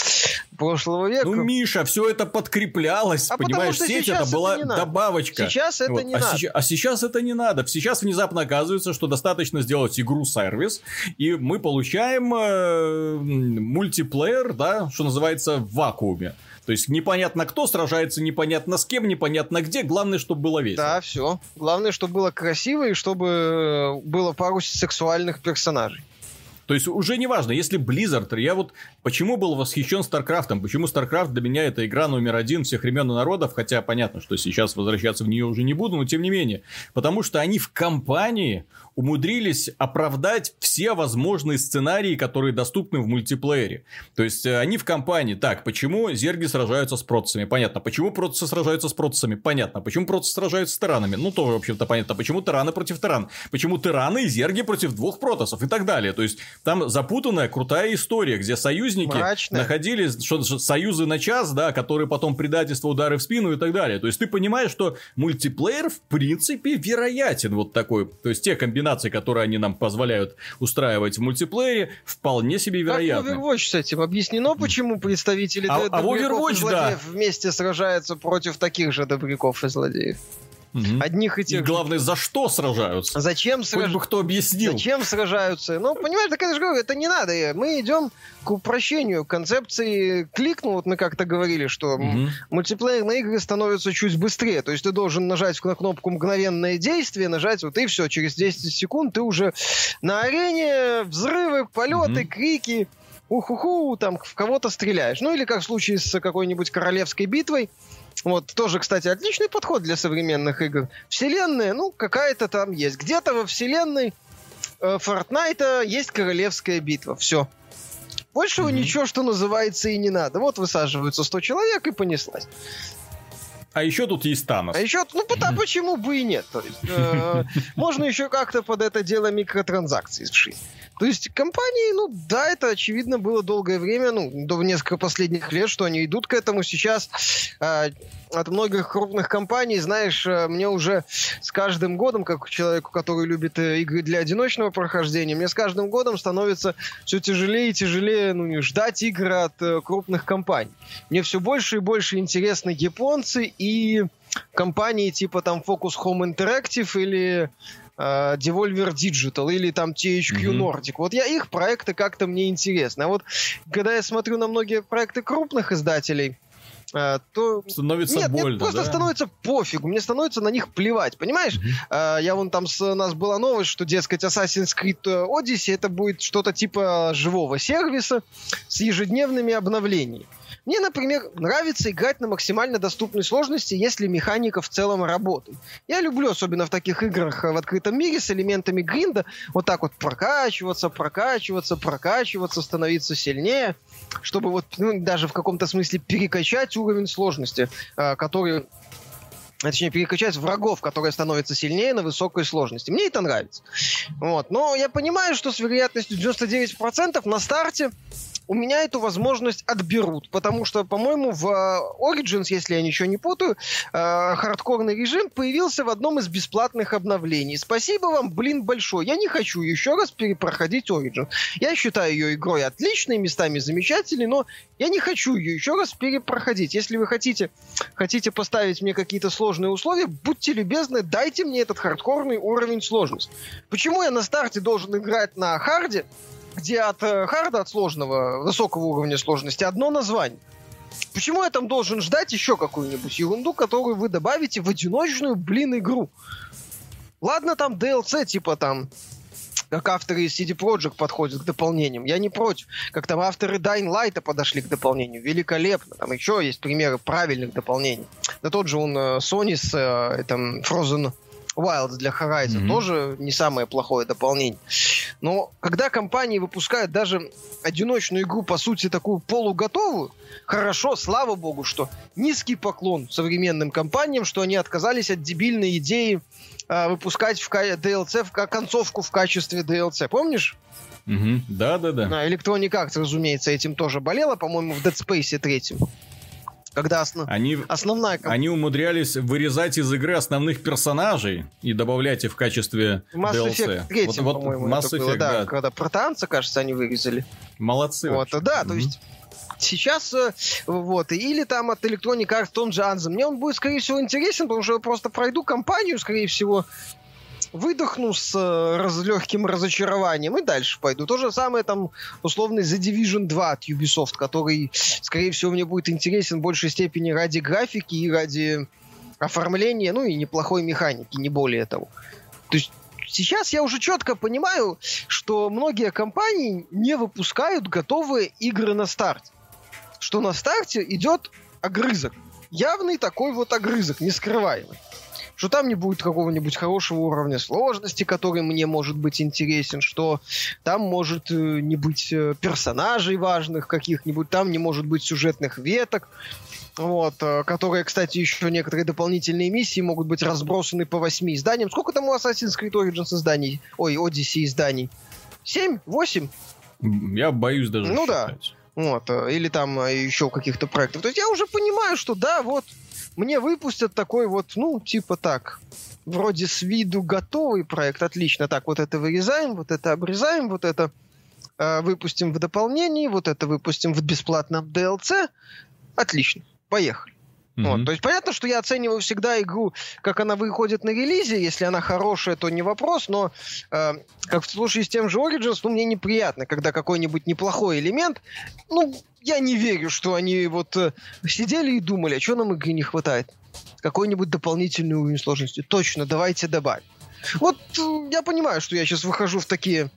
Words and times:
прошлого 0.56 1.08
века. 1.08 1.26
Ну, 1.26 1.34
Миша, 1.34 1.84
все 1.84 2.08
это 2.08 2.24
подкреплялось, 2.24 3.30
а 3.30 3.36
понимаешь, 3.36 3.78
сеть 3.78 4.08
это 4.08 4.24
была 4.24 4.56
это 4.56 4.66
добавочка. 4.66 5.48
Сейчас 5.48 5.82
это 5.82 5.92
вот. 5.92 6.04
не 6.04 6.14
а 6.14 6.20
надо. 6.20 6.38
Сейчас, 6.38 6.52
а 6.54 6.62
сейчас 6.62 7.02
это 7.02 7.20
не 7.20 7.34
надо. 7.34 7.66
Сейчас 7.66 8.00
внезапно 8.00 8.42
оказывается, 8.42 8.94
что 8.94 9.06
достаточно 9.06 9.60
сделать 9.60 10.00
игру-сервис, 10.00 10.80
и 11.18 11.32
мы 11.34 11.58
получаем 11.58 12.32
э, 12.34 13.18
мультиплеер, 13.18 14.54
да, 14.54 14.88
что 14.90 15.04
называется, 15.04 15.58
в 15.58 15.74
вакууме. 15.74 16.34
То 16.70 16.72
есть 16.72 16.88
непонятно 16.88 17.46
кто 17.46 17.66
сражается, 17.66 18.22
непонятно 18.22 18.78
с 18.78 18.86
кем, 18.86 19.08
непонятно 19.08 19.60
где. 19.60 19.82
Главное, 19.82 20.20
чтобы 20.20 20.42
было 20.42 20.62
весело. 20.62 20.86
Да, 20.86 21.00
все. 21.00 21.40
Главное, 21.56 21.90
чтобы 21.90 22.14
было 22.14 22.30
красиво 22.30 22.88
и 22.88 22.94
чтобы 22.94 23.26
э, 23.26 23.94
было 24.04 24.32
пару 24.34 24.60
сексуальных 24.60 25.42
персонажей. 25.42 26.00
То 26.70 26.74
есть 26.74 26.86
уже 26.86 27.16
не 27.16 27.26
важно, 27.26 27.50
если 27.50 27.80
Blizzard, 27.80 28.38
я 28.38 28.54
вот 28.54 28.74
почему 29.02 29.36
был 29.36 29.56
восхищен 29.56 30.02
StarCraft, 30.02 30.60
почему 30.60 30.86
StarCraft 30.86 31.32
для 31.32 31.42
меня 31.42 31.64
это 31.64 31.84
игра 31.84 32.06
номер 32.06 32.36
один 32.36 32.62
всех 32.62 32.84
времен 32.84 33.10
и 33.10 33.14
народов, 33.14 33.54
хотя 33.56 33.82
понятно, 33.82 34.20
что 34.20 34.36
сейчас 34.36 34.76
возвращаться 34.76 35.24
в 35.24 35.28
нее 35.28 35.46
уже 35.46 35.64
не 35.64 35.74
буду, 35.74 35.96
но 35.96 36.04
тем 36.04 36.22
не 36.22 36.30
менее, 36.30 36.62
потому 36.94 37.24
что 37.24 37.40
они 37.40 37.58
в 37.58 37.72
компании 37.72 38.66
умудрились 39.00 39.70
оправдать 39.78 40.54
все 40.58 40.94
возможные 40.94 41.58
сценарии, 41.58 42.16
которые 42.16 42.52
доступны 42.52 43.00
в 43.00 43.06
мультиплеере. 43.06 43.84
То 44.14 44.22
есть 44.22 44.44
э, 44.44 44.58
они 44.58 44.76
в 44.76 44.84
компании. 44.84 45.34
Так, 45.34 45.64
почему 45.64 46.12
зерги 46.12 46.46
сражаются 46.46 46.96
с 46.96 47.02
протцами? 47.02 47.44
Понятно. 47.44 47.80
Почему 47.80 48.10
протцы 48.10 48.46
сражаются 48.46 48.88
с 48.88 48.92
протцами? 48.92 49.36
Понятно. 49.36 49.80
Почему 49.80 50.06
протцы 50.06 50.32
сражаются 50.32 50.74
с 50.74 50.78
таранами? 50.78 51.16
Ну, 51.16 51.30
тоже, 51.30 51.52
в 51.52 51.56
общем-то, 51.56 51.86
понятно. 51.86 52.14
Почему 52.14 52.42
тираны 52.42 52.72
против 52.72 53.00
тиран? 53.00 53.30
Почему 53.50 53.78
тираны 53.78 54.24
и 54.24 54.28
зерги 54.28 54.62
против 54.62 54.92
двух 54.92 55.18
протосов 55.18 55.62
и 55.62 55.66
так 55.66 55.86
далее? 55.86 56.12
То 56.12 56.22
есть 56.22 56.38
там 56.64 56.88
запутанная, 56.88 57.48
крутая 57.48 57.94
история, 57.94 58.38
где 58.38 58.56
союзники 58.56 59.16
Мрачная. 59.16 59.60
находились, 59.60 60.22
что, 60.22 60.42
что 60.42 60.58
союзы 60.58 61.06
на 61.06 61.18
час, 61.18 61.52
да, 61.52 61.72
которые 61.72 62.08
потом 62.08 62.36
предательство, 62.36 62.88
удары 62.88 63.18
в 63.18 63.22
спину 63.22 63.52
и 63.52 63.56
так 63.56 63.72
далее. 63.72 63.98
То 63.98 64.06
есть 64.06 64.18
ты 64.18 64.26
понимаешь, 64.26 64.70
что 64.70 64.96
мультиплеер 65.16 65.88
в 65.90 66.00
принципе 66.00 66.74
вероятен 66.74 67.54
вот 67.54 67.72
такой. 67.72 68.08
То 68.22 68.28
есть 68.28 68.42
те 68.42 68.56
комбинации 68.56 69.10
которые 69.10 69.44
они 69.44 69.58
нам 69.58 69.74
позволяют 69.74 70.36
устраивать 70.58 71.18
в 71.18 71.20
мультиплеере, 71.20 71.90
вполне 72.04 72.58
себе 72.58 72.82
вероятны. 72.82 73.30
Как 73.30 73.38
в 73.38 73.44
Overwatch 73.44 73.68
с 73.68 73.74
этим 73.74 74.00
объяснено, 74.00 74.54
почему 74.54 74.98
представители 74.98 75.66
а, 75.68 75.86
а 75.90 76.02
Overwatch, 76.02 76.52
и 76.52 76.54
злодеев 76.56 77.04
да. 77.04 77.10
вместе 77.10 77.52
сражаются 77.52 78.16
против 78.16 78.56
таких 78.56 78.92
же 78.92 79.06
добряков 79.06 79.62
и 79.64 79.68
злодеев. 79.68 80.16
Угу. 80.72 81.00
Одних 81.00 81.38
и 81.38 81.44
тех. 81.44 81.60
И 81.60 81.64
главное, 81.64 81.98
за 81.98 82.14
что 82.14 82.48
сражаются? 82.48 83.20
Зачем 83.20 83.64
сражаются? 83.64 83.98
Бы 83.98 84.04
кто 84.04 84.20
объяснил. 84.20 84.72
Зачем 84.72 85.02
сражаются? 85.02 85.80
Ну, 85.80 85.94
понимаешь, 85.94 86.30
так 86.30 86.40
это 86.42 86.54
же 86.54 86.60
говорю, 86.60 86.80
это 86.80 86.94
не 86.94 87.08
надо. 87.08 87.32
Мы 87.54 87.80
идем 87.80 88.12
к 88.44 88.50
упрощению 88.50 89.24
концепции 89.24 90.28
кликнул, 90.32 90.74
вот 90.74 90.86
мы 90.86 90.96
как-то 90.96 91.24
говорили, 91.24 91.66
что 91.66 91.94
угу. 91.94 92.28
мультиплеерные 92.50 93.20
игры 93.20 93.40
становятся 93.40 93.92
чуть 93.92 94.16
быстрее. 94.16 94.62
То 94.62 94.70
есть 94.70 94.84
ты 94.84 94.92
должен 94.92 95.26
нажать 95.26 95.62
на 95.64 95.74
кнопку 95.74 96.10
мгновенное 96.10 96.78
действие, 96.78 97.28
нажать 97.28 97.64
вот 97.64 97.76
и 97.76 97.86
все, 97.86 98.08
через 98.08 98.34
10 98.34 98.72
секунд 98.72 99.14
ты 99.14 99.22
уже 99.22 99.52
на 100.02 100.20
арене, 100.20 101.02
взрывы, 101.02 101.66
полеты, 101.66 102.22
угу. 102.22 102.28
крики, 102.28 102.88
уху-ху, 103.28 103.96
там 103.96 104.18
в 104.18 104.34
кого-то 104.34 104.68
стреляешь. 104.68 105.20
Ну 105.20 105.34
или 105.34 105.44
как 105.44 105.60
в 105.60 105.64
случае 105.64 105.98
с 105.98 106.20
какой-нибудь 106.20 106.70
королевской 106.70 107.26
битвой, 107.26 107.70
вот 108.24 108.46
тоже, 108.54 108.78
кстати, 108.78 109.08
отличный 109.08 109.48
подход 109.48 109.82
для 109.82 109.96
современных 109.96 110.60
игр. 110.62 110.88
Вселенная, 111.08 111.72
ну, 111.72 111.90
какая-то 111.90 112.48
там 112.48 112.72
есть. 112.72 112.96
Где-то 112.98 113.32
во 113.32 113.46
вселенной 113.46 114.12
э, 114.80 114.98
Fortnite 115.00 115.86
есть 115.86 116.10
королевская 116.10 116.80
битва. 116.80 117.16
Все. 117.16 117.48
Большего 118.34 118.68
mm-hmm. 118.68 118.72
ничего, 118.72 119.06
что 119.06 119.22
называется, 119.22 119.88
и 119.88 119.98
не 119.98 120.10
надо. 120.10 120.38
Вот 120.38 120.58
высаживаются 120.58 121.24
100 121.24 121.40
человек 121.40 121.86
и 121.86 121.90
понеслась. 121.92 122.46
А 123.72 123.82
еще 123.84 124.06
тут 124.06 124.24
есть 124.24 124.46
Танос. 124.46 124.76
А 124.76 124.80
еще, 124.80 125.04
ну, 125.14 125.24
потому, 125.24 125.58
почему 125.58 125.96
бы 125.96 126.18
и 126.18 126.24
нет? 126.24 126.44
То 126.52 126.60
есть, 126.60 126.78
э, 126.88 127.44
можно 127.76 128.04
еще 128.04 128.28
как-то 128.28 128.62
под 128.62 128.82
это 128.82 129.02
дело 129.02 129.30
микротранзакции 129.30 130.24
сшить. 130.24 130.58
То 131.00 131.06
есть 131.06 131.30
компании, 131.30 131.94
ну 131.94 132.14
да, 132.28 132.50
это 132.50 132.68
очевидно 132.68 133.18
было 133.18 133.42
долгое 133.42 133.78
время, 133.78 134.12
ну, 134.12 134.30
до 134.34 134.62
несколько 134.62 134.98
последних 134.98 135.50
лет, 135.50 135.70
что 135.70 135.86
они 135.86 136.04
идут 136.04 136.26
к 136.26 136.34
этому. 136.34 136.62
Сейчас 136.62 137.08
э, 137.58 137.88
от 138.30 138.48
многих 138.48 138.90
крупных 138.90 139.26
компаний, 139.26 139.78
знаешь, 139.78 140.26
э, 140.26 140.46
мне 140.46 140.68
уже 140.68 141.04
с 141.40 141.50
каждым 141.52 141.96
годом, 141.96 142.22
как 142.22 142.50
человеку, 142.50 142.90
который 142.90 143.26
любит 143.26 143.58
э, 143.58 143.80
игры 143.80 144.02
для 144.02 144.18
одиночного 144.18 144.68
прохождения, 144.68 145.34
мне 145.34 145.48
с 145.48 145.54
каждым 145.54 145.88
годом 145.88 146.18
становится 146.18 146.74
все 147.06 147.18
тяжелее 147.18 147.70
и 147.70 147.72
тяжелее 147.72 148.34
ну, 148.34 148.60
ждать 148.60 149.02
игры 149.02 149.36
от 149.36 149.54
э, 149.62 149.80
крупных 149.82 150.26
компаний. 150.26 150.72
Мне 151.08 151.22
все 151.22 151.40
больше 151.40 151.76
и 151.76 151.80
больше 151.80 152.18
интересны 152.18 152.76
японцы 152.76 153.54
и 153.56 154.04
компании 154.54 155.10
типа 155.10 155.40
там 155.40 155.62
Focus 155.66 155.94
Home 156.04 156.34
Interactive 156.34 157.00
или 157.00 157.50
э, 158.00 158.36
Devolver 158.36 158.92
Digital 158.92 159.52
или 159.52 159.70
там 159.70 159.90
THQ 159.90 160.40
mm-hmm. 160.40 160.58
Nordic. 160.58 160.94
Вот 160.98 161.12
я 161.12 161.26
их 161.26 161.48
проекты 161.48 161.94
как-то 161.94 162.26
мне 162.26 162.48
интересны. 162.48 163.02
А 163.02 163.08
вот 163.08 163.22
когда 163.70 163.94
я 163.94 164.02
смотрю 164.02 164.38
на 164.38 164.48
многие 164.48 164.82
проекты 164.82 165.22
крупных 165.22 165.72
издателей, 165.72 166.38
э, 166.94 167.18
то... 167.32 167.62
Становится 167.68 168.16
Нет, 168.16 168.30
больно, 168.30 168.48
мне 168.48 168.58
просто 168.58 168.78
да? 168.78 168.84
становится 168.84 169.26
пофигу, 169.42 169.88
мне 169.88 170.00
становится 170.00 170.40
на 170.40 170.48
них 170.48 170.68
плевать, 170.68 171.18
понимаешь? 171.18 171.58
Mm-hmm. 171.58 172.22
Я 172.22 172.34
вон 172.34 172.50
там, 172.50 172.66
с, 172.66 172.80
у 172.80 172.94
нас 172.94 173.14
была 173.14 173.38
новость, 173.38 173.70
что, 173.70 173.84
дескать, 173.84 174.24
Assassin's 174.24 174.74
Creed 174.74 175.02
Odyssey 175.04 175.74
это 175.74 175.88
будет 175.88 176.22
что-то 176.22 176.52
типа 176.52 177.12
живого 177.14 177.58
сервиса 177.58 178.22
с 178.68 178.80
ежедневными 178.80 179.52
обновлениями. 179.52 180.26
Мне, 180.66 180.80
например, 180.80 181.30
нравится 181.34 181.90
играть 181.90 182.20
на 182.20 182.28
максимально 182.28 182.78
доступной 182.78 183.24
сложности, 183.24 183.74
если 183.74 184.06
механика 184.06 184.60
в 184.60 184.68
целом 184.68 185.04
работает. 185.04 185.58
Я 185.88 186.00
люблю, 186.00 186.30
особенно 186.30 186.66
в 186.66 186.70
таких 186.70 187.02
играх 187.02 187.44
э, 187.44 187.52
в 187.52 187.56
открытом 187.56 187.96
мире 187.98 188.20
с 188.20 188.30
элементами 188.30 188.82
гринда, 188.82 189.24
вот 189.54 189.64
так 189.64 189.82
вот 189.82 189.92
прокачиваться, 189.92 190.88
прокачиваться, 190.88 191.76
прокачиваться, 191.76 192.62
становиться 192.62 193.14
сильнее, 193.14 193.74
чтобы 194.22 194.50
вот 194.50 194.66
ну, 194.78 195.00
даже 195.00 195.28
в 195.28 195.32
каком-то 195.32 195.66
смысле 195.66 195.98
перекачать 195.98 196.76
уровень 196.76 197.06
сложности, 197.06 197.68
э, 197.96 198.16
который 198.16 198.66
точнее, 199.60 199.90
перекачать 199.90 200.36
врагов, 200.36 200.80
которые 200.80 201.12
становятся 201.12 201.54
сильнее 201.54 201.92
на 201.92 202.02
высокой 202.02 202.44
сложности. 202.44 202.90
Мне 202.90 203.06
это 203.06 203.20
нравится. 203.20 203.62
Вот. 204.18 204.50
Но 204.50 204.74
я 204.74 204.88
понимаю, 204.88 205.34
что 205.34 205.52
с 205.52 205.60
вероятностью 205.60 206.16
99% 206.16 207.28
на 207.28 207.38
старте 207.38 207.90
у 208.50 208.54
меня 208.54 208.82
эту 208.82 208.98
возможность 208.98 209.62
отберут, 209.68 210.28
потому 210.28 210.64
что, 210.64 210.82
по-моему, 210.82 211.30
в 211.30 211.46
э, 211.46 211.78
Origins, 212.00 212.46
если 212.48 212.74
я 212.74 212.82
ничего 212.82 213.06
не 213.06 213.16
путаю, 213.16 213.52
э, 213.52 213.56
хардкорный 213.92 214.96
режим 214.96 215.30
появился 215.30 215.84
в 215.84 215.88
одном 215.88 216.18
из 216.18 216.26
бесплатных 216.26 216.92
обновлений. 216.92 217.56
Спасибо 217.56 218.06
вам, 218.06 218.32
блин, 218.32 218.64
большое. 218.64 219.06
Я 219.06 219.14
не 219.14 219.28
хочу 219.28 219.62
еще 219.62 219.94
раз 219.94 220.10
перепроходить 220.10 220.90
Origins. 220.90 221.28
Я 221.60 221.76
считаю 221.76 222.12
ее 222.12 222.34
игрой 222.34 222.64
отличной, 222.64 223.18
местами 223.18 223.60
замечательной, 223.60 224.26
но 224.26 224.46
я 224.80 224.88
не 224.88 224.98
хочу 224.98 225.36
ее 225.36 225.54
еще 225.54 225.76
раз 225.76 225.92
перепроходить. 225.92 226.74
Если 226.74 226.96
вы 226.96 227.06
хотите, 227.06 227.50
хотите 227.94 228.32
поставить 228.32 228.82
мне 228.82 228.94
какие-то 228.94 229.30
сложные 229.30 229.70
условия, 229.70 230.08
будьте 230.08 230.54
любезны, 230.54 231.02
дайте 231.02 231.44
мне 231.44 231.60
этот 231.60 231.78
хардкорный 231.78 232.38
уровень 232.38 232.82
сложности. 232.82 233.30
Почему 233.68 234.02
я 234.02 234.10
на 234.10 234.22
старте 234.22 234.58
должен 234.58 234.96
играть 234.96 235.36
на 235.36 235.56
харде, 235.60 236.04
где 236.56 236.80
от 236.80 237.02
э, 237.02 237.26
харда, 237.26 237.60
от 237.60 237.68
сложного, 237.68 238.42
высокого 238.42 238.84
уровня 238.84 239.16
сложности, 239.18 239.64
одно 239.64 239.90
название. 239.90 240.38
Почему 241.12 241.42
я 241.42 241.50
там 241.50 241.68
должен 241.68 242.00
ждать 242.00 242.32
еще 242.32 242.56
какую-нибудь 242.56 243.18
ерунду, 243.18 243.52
которую 243.52 243.96
вы 243.96 244.08
добавите 244.08 244.60
в 244.60 244.68
одиночную, 244.68 245.36
блин, 245.36 245.76
игру? 245.78 246.08
Ладно, 247.20 247.56
там 247.56 247.74
DLC, 247.74 248.24
типа 248.24 248.56
там, 248.56 248.88
как 249.68 249.88
авторы 249.88 250.22
из 250.22 250.38
CD 250.38 250.56
Projekt 250.56 250.96
подходят 250.96 251.42
к 251.42 251.44
дополнениям. 251.44 252.04
Я 252.04 252.18
не 252.18 252.28
против. 252.28 252.66
Как 252.92 253.06
там 253.06 253.20
авторы 253.20 253.58
Dying 253.58 253.88
Light 253.88 254.20
подошли 254.20 254.62
к 254.62 254.68
дополнению. 254.68 255.22
Великолепно. 255.22 255.94
Там 255.96 256.12
еще 256.12 256.40
есть 256.42 256.60
примеры 256.60 256.98
правильных 256.98 257.52
дополнений. 257.52 258.06
Да 258.42 258.50
тот 258.50 258.68
же 258.68 258.78
он 258.78 258.96
э, 258.96 259.18
Sony 259.18 259.56
с 259.56 259.74
э, 259.74 260.24
там, 260.24 260.60
Frozen 260.60 261.12
Wilds 261.56 261.96
для 261.96 262.10
Horizon 262.10 262.62
mm-hmm. 262.62 262.68
тоже 262.68 263.16
не 263.18 263.32
самое 263.32 263.66
плохое 263.66 264.06
дополнение. 264.06 264.58
Но 265.20 265.50
когда 265.60 265.90
компании 265.90 266.38
выпускают 266.38 266.92
даже 266.92 267.30
одиночную 267.62 268.24
игру, 268.24 268.42
по 268.42 268.56
сути, 268.56 268.88
такую 268.88 269.20
полуготовую, 269.20 270.12
хорошо, 270.46 270.96
слава 270.96 271.34
богу, 271.34 271.64
что 271.64 271.88
низкий 272.16 272.56
поклон 272.56 273.08
современным 273.10 273.70
компаниям, 273.70 274.24
что 274.24 274.42
они 274.42 274.56
отказались 274.56 275.10
от 275.10 275.22
дебильной 275.22 275.76
идеи 275.78 276.20
э, 276.68 276.88
выпускать 276.88 277.40
в 277.40 277.50
DLC, 277.50 278.24
в 278.24 278.30
концовку 278.30 279.02
в 279.02 279.10
качестве 279.10 279.60
DLC. 279.60 280.08
Помнишь? 280.08 280.56
Угу. 281.06 281.42
Да, 281.48 281.78
да, 281.78 281.92
да. 281.92 282.28
Electronic 282.28 282.70
Arts, 282.70 282.98
разумеется, 282.98 283.50
этим 283.50 283.74
тоже 283.74 284.00
болела, 284.00 284.36
по-моему, 284.36 284.74
в 284.74 284.84
Dead 284.84 284.94
Space 284.94 285.38
3 285.38 285.76
когда 286.82 287.00
основ... 287.00 287.28
они, 287.28 287.58
основная... 287.68 288.18
Они 288.24 288.48
умудрялись 288.48 289.16
вырезать 289.16 289.78
из 289.78 289.92
игры 289.92 290.14
основных 290.14 290.62
персонажей 290.62 291.46
и 291.62 291.72
добавлять 291.72 292.24
их 292.24 292.32
в 292.32 292.36
качестве 292.36 293.02
Mass 293.12 293.34
DLC. 293.34 293.54
Effect 293.54 293.86
3, 293.88 294.06
вот, 294.06 294.18
вот 294.18 294.32
по-моему, 294.34 294.68
Mass 294.68 294.92
Effect, 294.92 294.98
было, 294.98 295.16
да, 295.16 295.32
да. 295.32 295.46
Когда 295.46 295.70
протанца, 295.70 296.26
кажется, 296.26 296.60
они 296.60 296.74
вырезали. 296.74 297.24
Молодцы 297.58 298.10
Вот, 298.10 298.32
вообще. 298.32 298.40
да, 298.40 298.62
mm-hmm. 298.62 298.68
то 298.68 298.74
есть 298.74 299.00
сейчас 299.58 300.14
э, 300.14 300.32
вот, 300.66 301.12
или 301.12 301.44
там 301.44 301.70
от 301.70 301.84
Electronic 301.84 302.26
Arts 302.26 302.50
Том 302.52 302.72
же 302.72 302.82
Мне 303.10 303.26
он 303.26 303.38
будет, 303.38 303.56
скорее 303.56 303.80
всего, 303.80 304.00
интересен, 304.00 304.46
потому 304.46 304.62
что 304.62 304.74
я 304.74 304.78
просто 304.78 305.10
пройду 305.10 305.42
кампанию, 305.44 305.98
скорее 305.98 306.26
всего, 306.26 306.64
выдохну 307.52 308.12
с 308.12 308.34
э, 308.34 308.76
раз, 308.76 309.02
легким 309.02 309.46
разочарованием 309.46 310.36
и 310.38 310.42
дальше 310.42 310.78
пойду. 310.80 311.06
То 311.06 311.16
же 311.16 311.32
самое 311.32 311.64
там 311.64 311.90
условный 312.22 312.62
The 312.62 312.78
Division 312.78 313.26
2 313.26 313.50
от 313.50 313.68
Ubisoft, 313.68 314.16
который, 314.16 314.70
скорее 315.02 315.30
всего, 315.32 315.50
мне 315.50 315.64
будет 315.64 315.88
интересен 315.88 316.38
в 316.38 316.42
большей 316.42 316.70
степени 316.70 317.10
ради 317.10 317.38
графики 317.38 317.94
и 317.94 318.10
ради 318.10 318.66
оформления, 319.18 319.92
ну 319.92 320.04
и 320.04 320.14
неплохой 320.14 320.62
механики, 320.62 321.16
не 321.16 321.28
более 321.28 321.66
того. 321.66 321.88
То 322.50 322.56
есть 322.56 322.72
сейчас 323.06 323.52
я 323.52 323.62
уже 323.62 323.78
четко 323.78 324.16
понимаю, 324.16 324.78
что 325.08 325.50
многие 325.50 325.90
компании 325.90 326.66
не 326.70 326.96
выпускают 326.96 327.68
готовые 327.68 328.32
игры 328.38 328.74
на 328.74 328.86
старт. 328.86 329.24
Что 329.98 330.20
на 330.20 330.32
старте 330.32 330.82
идет 330.82 331.30
огрызок. 331.60 332.14
Явный 332.50 332.96
такой 332.96 333.32
вот 333.32 333.52
огрызок, 333.52 334.00
нескрываемый 334.00 334.78
что 335.40 335.48
там 335.48 335.68
не 335.68 335.74
будет 335.74 336.02
какого-нибудь 336.02 336.54
хорошего 336.54 336.98
уровня 336.98 337.38
сложности, 337.38 338.04
который 338.04 338.42
мне 338.42 338.66
может 338.66 338.94
быть 338.94 339.22
интересен, 339.22 339.80
что 339.80 340.20
там 340.64 340.82
может 340.82 341.30
э, 341.30 341.60
не 341.60 341.76
быть 341.76 342.12
э, 342.12 342.34
персонажей 342.38 343.16
важных 343.16 343.66
каких-нибудь, 343.66 344.28
там 344.28 344.52
не 344.52 344.58
может 344.58 344.84
быть 344.84 345.02
сюжетных 345.02 345.56
веток, 345.56 346.10
вот, 346.76 347.14
э, 347.22 347.42
которые, 347.44 347.84
кстати, 347.84 348.18
еще 348.18 348.50
некоторые 348.50 348.84
дополнительные 348.84 349.48
миссии 349.48 349.80
могут 349.80 350.08
быть 350.08 350.22
разбросаны 350.22 350.84
по 350.84 350.98
восьми 350.98 351.34
изданиям. 351.34 351.70
Сколько 351.70 351.92
там 351.92 352.04
у 352.04 352.14
Assassin's 352.14 352.52
Creed 352.60 352.72
Origins 352.72 353.14
изданий? 353.14 353.62
Ой, 353.78 353.96
Odyssey 353.96 354.44
изданий? 354.44 354.90
Семь? 355.42 355.78
Восемь? 355.86 356.28
Я 356.82 357.32
боюсь 357.32 357.70
даже 357.70 357.90
Ну 357.90 358.02
считать. 358.02 358.52
да. 358.76 358.82
Вот, 358.82 359.08
или 359.30 359.48
там 359.48 359.78
еще 359.88 360.28
каких-то 360.28 360.66
проектов. 360.66 361.00
То 361.00 361.08
есть 361.08 361.16
я 361.16 361.30
уже 361.30 361.46
понимаю, 361.46 361.96
что 361.96 362.14
да, 362.14 362.42
вот 362.42 362.66
мне 363.16 363.40
выпустят 363.40 363.94
такой 363.94 364.26
вот, 364.26 364.52
ну, 364.56 364.80
типа 364.80 365.16
так, 365.16 365.60
вроде 366.06 366.46
с 366.46 366.62
виду 366.62 367.02
готовый 367.02 367.64
проект, 367.64 368.02
отлично, 368.02 368.48
так, 368.48 368.66
вот 368.66 368.80
это 368.80 368.98
вырезаем, 368.98 369.54
вот 369.54 369.70
это 369.70 369.92
обрезаем, 369.92 370.48
вот 370.48 370.64
это 370.64 370.90
э, 371.58 371.80
выпустим 371.82 372.32
в 372.32 372.38
дополнении, 372.38 373.08
вот 373.08 373.28
это 373.28 373.46
выпустим 373.46 373.92
в 373.92 374.02
бесплатном 374.02 374.66
DLC, 374.66 375.28
отлично, 375.96 376.42
поехали. 376.68 377.14
Mm-hmm. 377.60 377.76
Вот, 377.76 377.84
то 377.84 377.92
есть 377.92 378.02
понятно, 378.02 378.32
что 378.32 378.46
я 378.46 378.58
оцениваю 378.58 379.00
всегда 379.00 379.40
игру, 379.40 379.72
как 380.02 380.20
она 380.20 380.36
выходит 380.36 380.84
на 380.84 380.90
релизе. 380.90 381.42
Если 381.42 381.64
она 381.64 381.80
хорошая, 381.80 382.36
то 382.36 382.48
не 382.48 382.62
вопрос. 382.62 383.08
Но 383.08 383.32
э, 383.70 383.92
как 384.22 384.44
в 384.44 384.50
случае 384.50 384.84
с 384.84 384.88
тем 384.88 385.08
же 385.08 385.18
Origins, 385.18 385.60
ну 385.62 385.70
мне 385.70 385.84
неприятно, 385.84 386.46
когда 386.46 386.72
какой-нибудь 386.72 387.26
неплохой 387.26 387.80
элемент, 387.80 388.20
ну 388.68 388.94
я 389.20 389.38
не 389.38 389.56
верю, 389.56 389.90
что 389.90 390.14
они 390.14 390.46
вот 390.46 390.76
э, 390.76 390.92
сидели 391.26 391.72
и 391.72 391.80
думали, 391.80 392.16
а 392.16 392.20
что 392.20 392.34
нам 392.34 392.52
игры 392.54 392.72
не 392.72 392.82
хватает? 392.82 393.30
Какой-нибудь 393.80 394.30
дополнительный 394.30 394.96
уровень 394.96 395.18
сложности. 395.18 395.62
Точно, 395.62 396.06
давайте 396.06 396.46
добавим. 396.46 396.84
Вот 397.40 397.58
э, 397.78 398.08
я 398.10 398.22
понимаю, 398.22 398.60
что 398.60 398.76
я 398.76 398.84
сейчас 398.84 399.04
выхожу 399.04 399.40
в 399.40 399.46
такие 399.46 399.90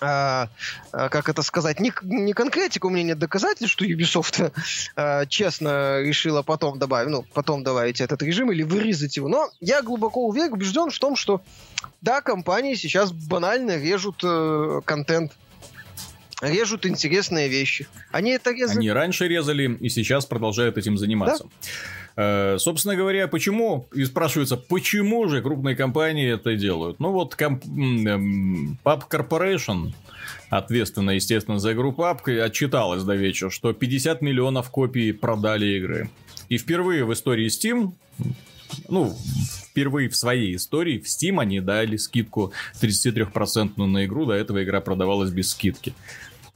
а, 0.00 0.48
а, 0.92 1.08
как 1.08 1.28
это 1.28 1.42
сказать, 1.42 1.80
не, 1.80 1.92
не 2.02 2.32
конкретика, 2.32 2.86
у 2.86 2.90
меня 2.90 3.04
нет 3.04 3.18
доказательств, 3.18 3.72
что 3.72 3.84
Ubisoft 3.84 4.52
а, 4.96 5.26
честно 5.26 6.00
решила 6.00 6.42
потом 6.42 6.78
добавить, 6.78 7.10
ну, 7.10 7.24
потом 7.34 7.62
добавить 7.62 8.00
этот 8.00 8.22
режим 8.22 8.50
или 8.50 8.62
вырезать 8.62 9.16
его. 9.16 9.28
Но 9.28 9.50
я 9.60 9.82
глубоко 9.82 10.26
уверен, 10.26 10.52
убежден 10.52 10.90
в 10.90 10.98
том, 10.98 11.16
что 11.16 11.42
да, 12.00 12.20
компании 12.20 12.74
сейчас 12.74 13.12
банально 13.12 13.76
режут 13.76 14.20
э, 14.24 14.80
контент 14.84 15.32
режут 16.40 16.86
интересные 16.86 17.48
вещи. 17.48 17.86
Они 18.10 18.30
это 18.30 18.52
резали. 18.52 18.78
Они 18.78 18.90
раньше 18.90 19.28
резали 19.28 19.76
и 19.80 19.88
сейчас 19.88 20.26
продолжают 20.26 20.78
этим 20.78 20.96
заниматься. 20.96 21.44
Да? 21.44 21.50
Э, 22.22 22.58
собственно 22.58 22.96
говоря, 22.96 23.28
почему, 23.28 23.88
и 23.94 24.04
спрашивается, 24.04 24.58
почему 24.58 25.26
же 25.26 25.40
крупные 25.40 25.74
компании 25.74 26.34
это 26.34 26.54
делают? 26.54 27.00
Ну 27.00 27.12
вот, 27.12 27.34
комп... 27.34 27.64
Pub 27.64 29.02
Corporation, 29.10 29.94
ответственная, 30.50 31.14
естественно, 31.14 31.58
за 31.58 31.72
игру 31.72 31.92
PUBG, 31.92 32.38
отчиталась 32.40 33.04
до 33.04 33.14
вечера, 33.14 33.48
что 33.48 33.72
50 33.72 34.20
миллионов 34.20 34.68
копий 34.70 35.12
продали 35.12 35.78
игры. 35.78 36.10
И 36.50 36.58
впервые 36.58 37.06
в 37.06 37.12
истории 37.14 37.46
Steam 37.46 37.94
ну, 38.90 39.16
впервые 39.70 40.10
в 40.10 40.16
своей 40.16 40.56
истории 40.56 40.98
в 40.98 41.06
Steam 41.06 41.40
они 41.40 41.60
дали 41.60 41.96
скидку 41.96 42.52
33% 42.82 43.82
на 43.86 44.04
игру, 44.04 44.26
до 44.26 44.34
этого 44.34 44.62
игра 44.62 44.82
продавалась 44.82 45.30
без 45.30 45.52
скидки. 45.52 45.94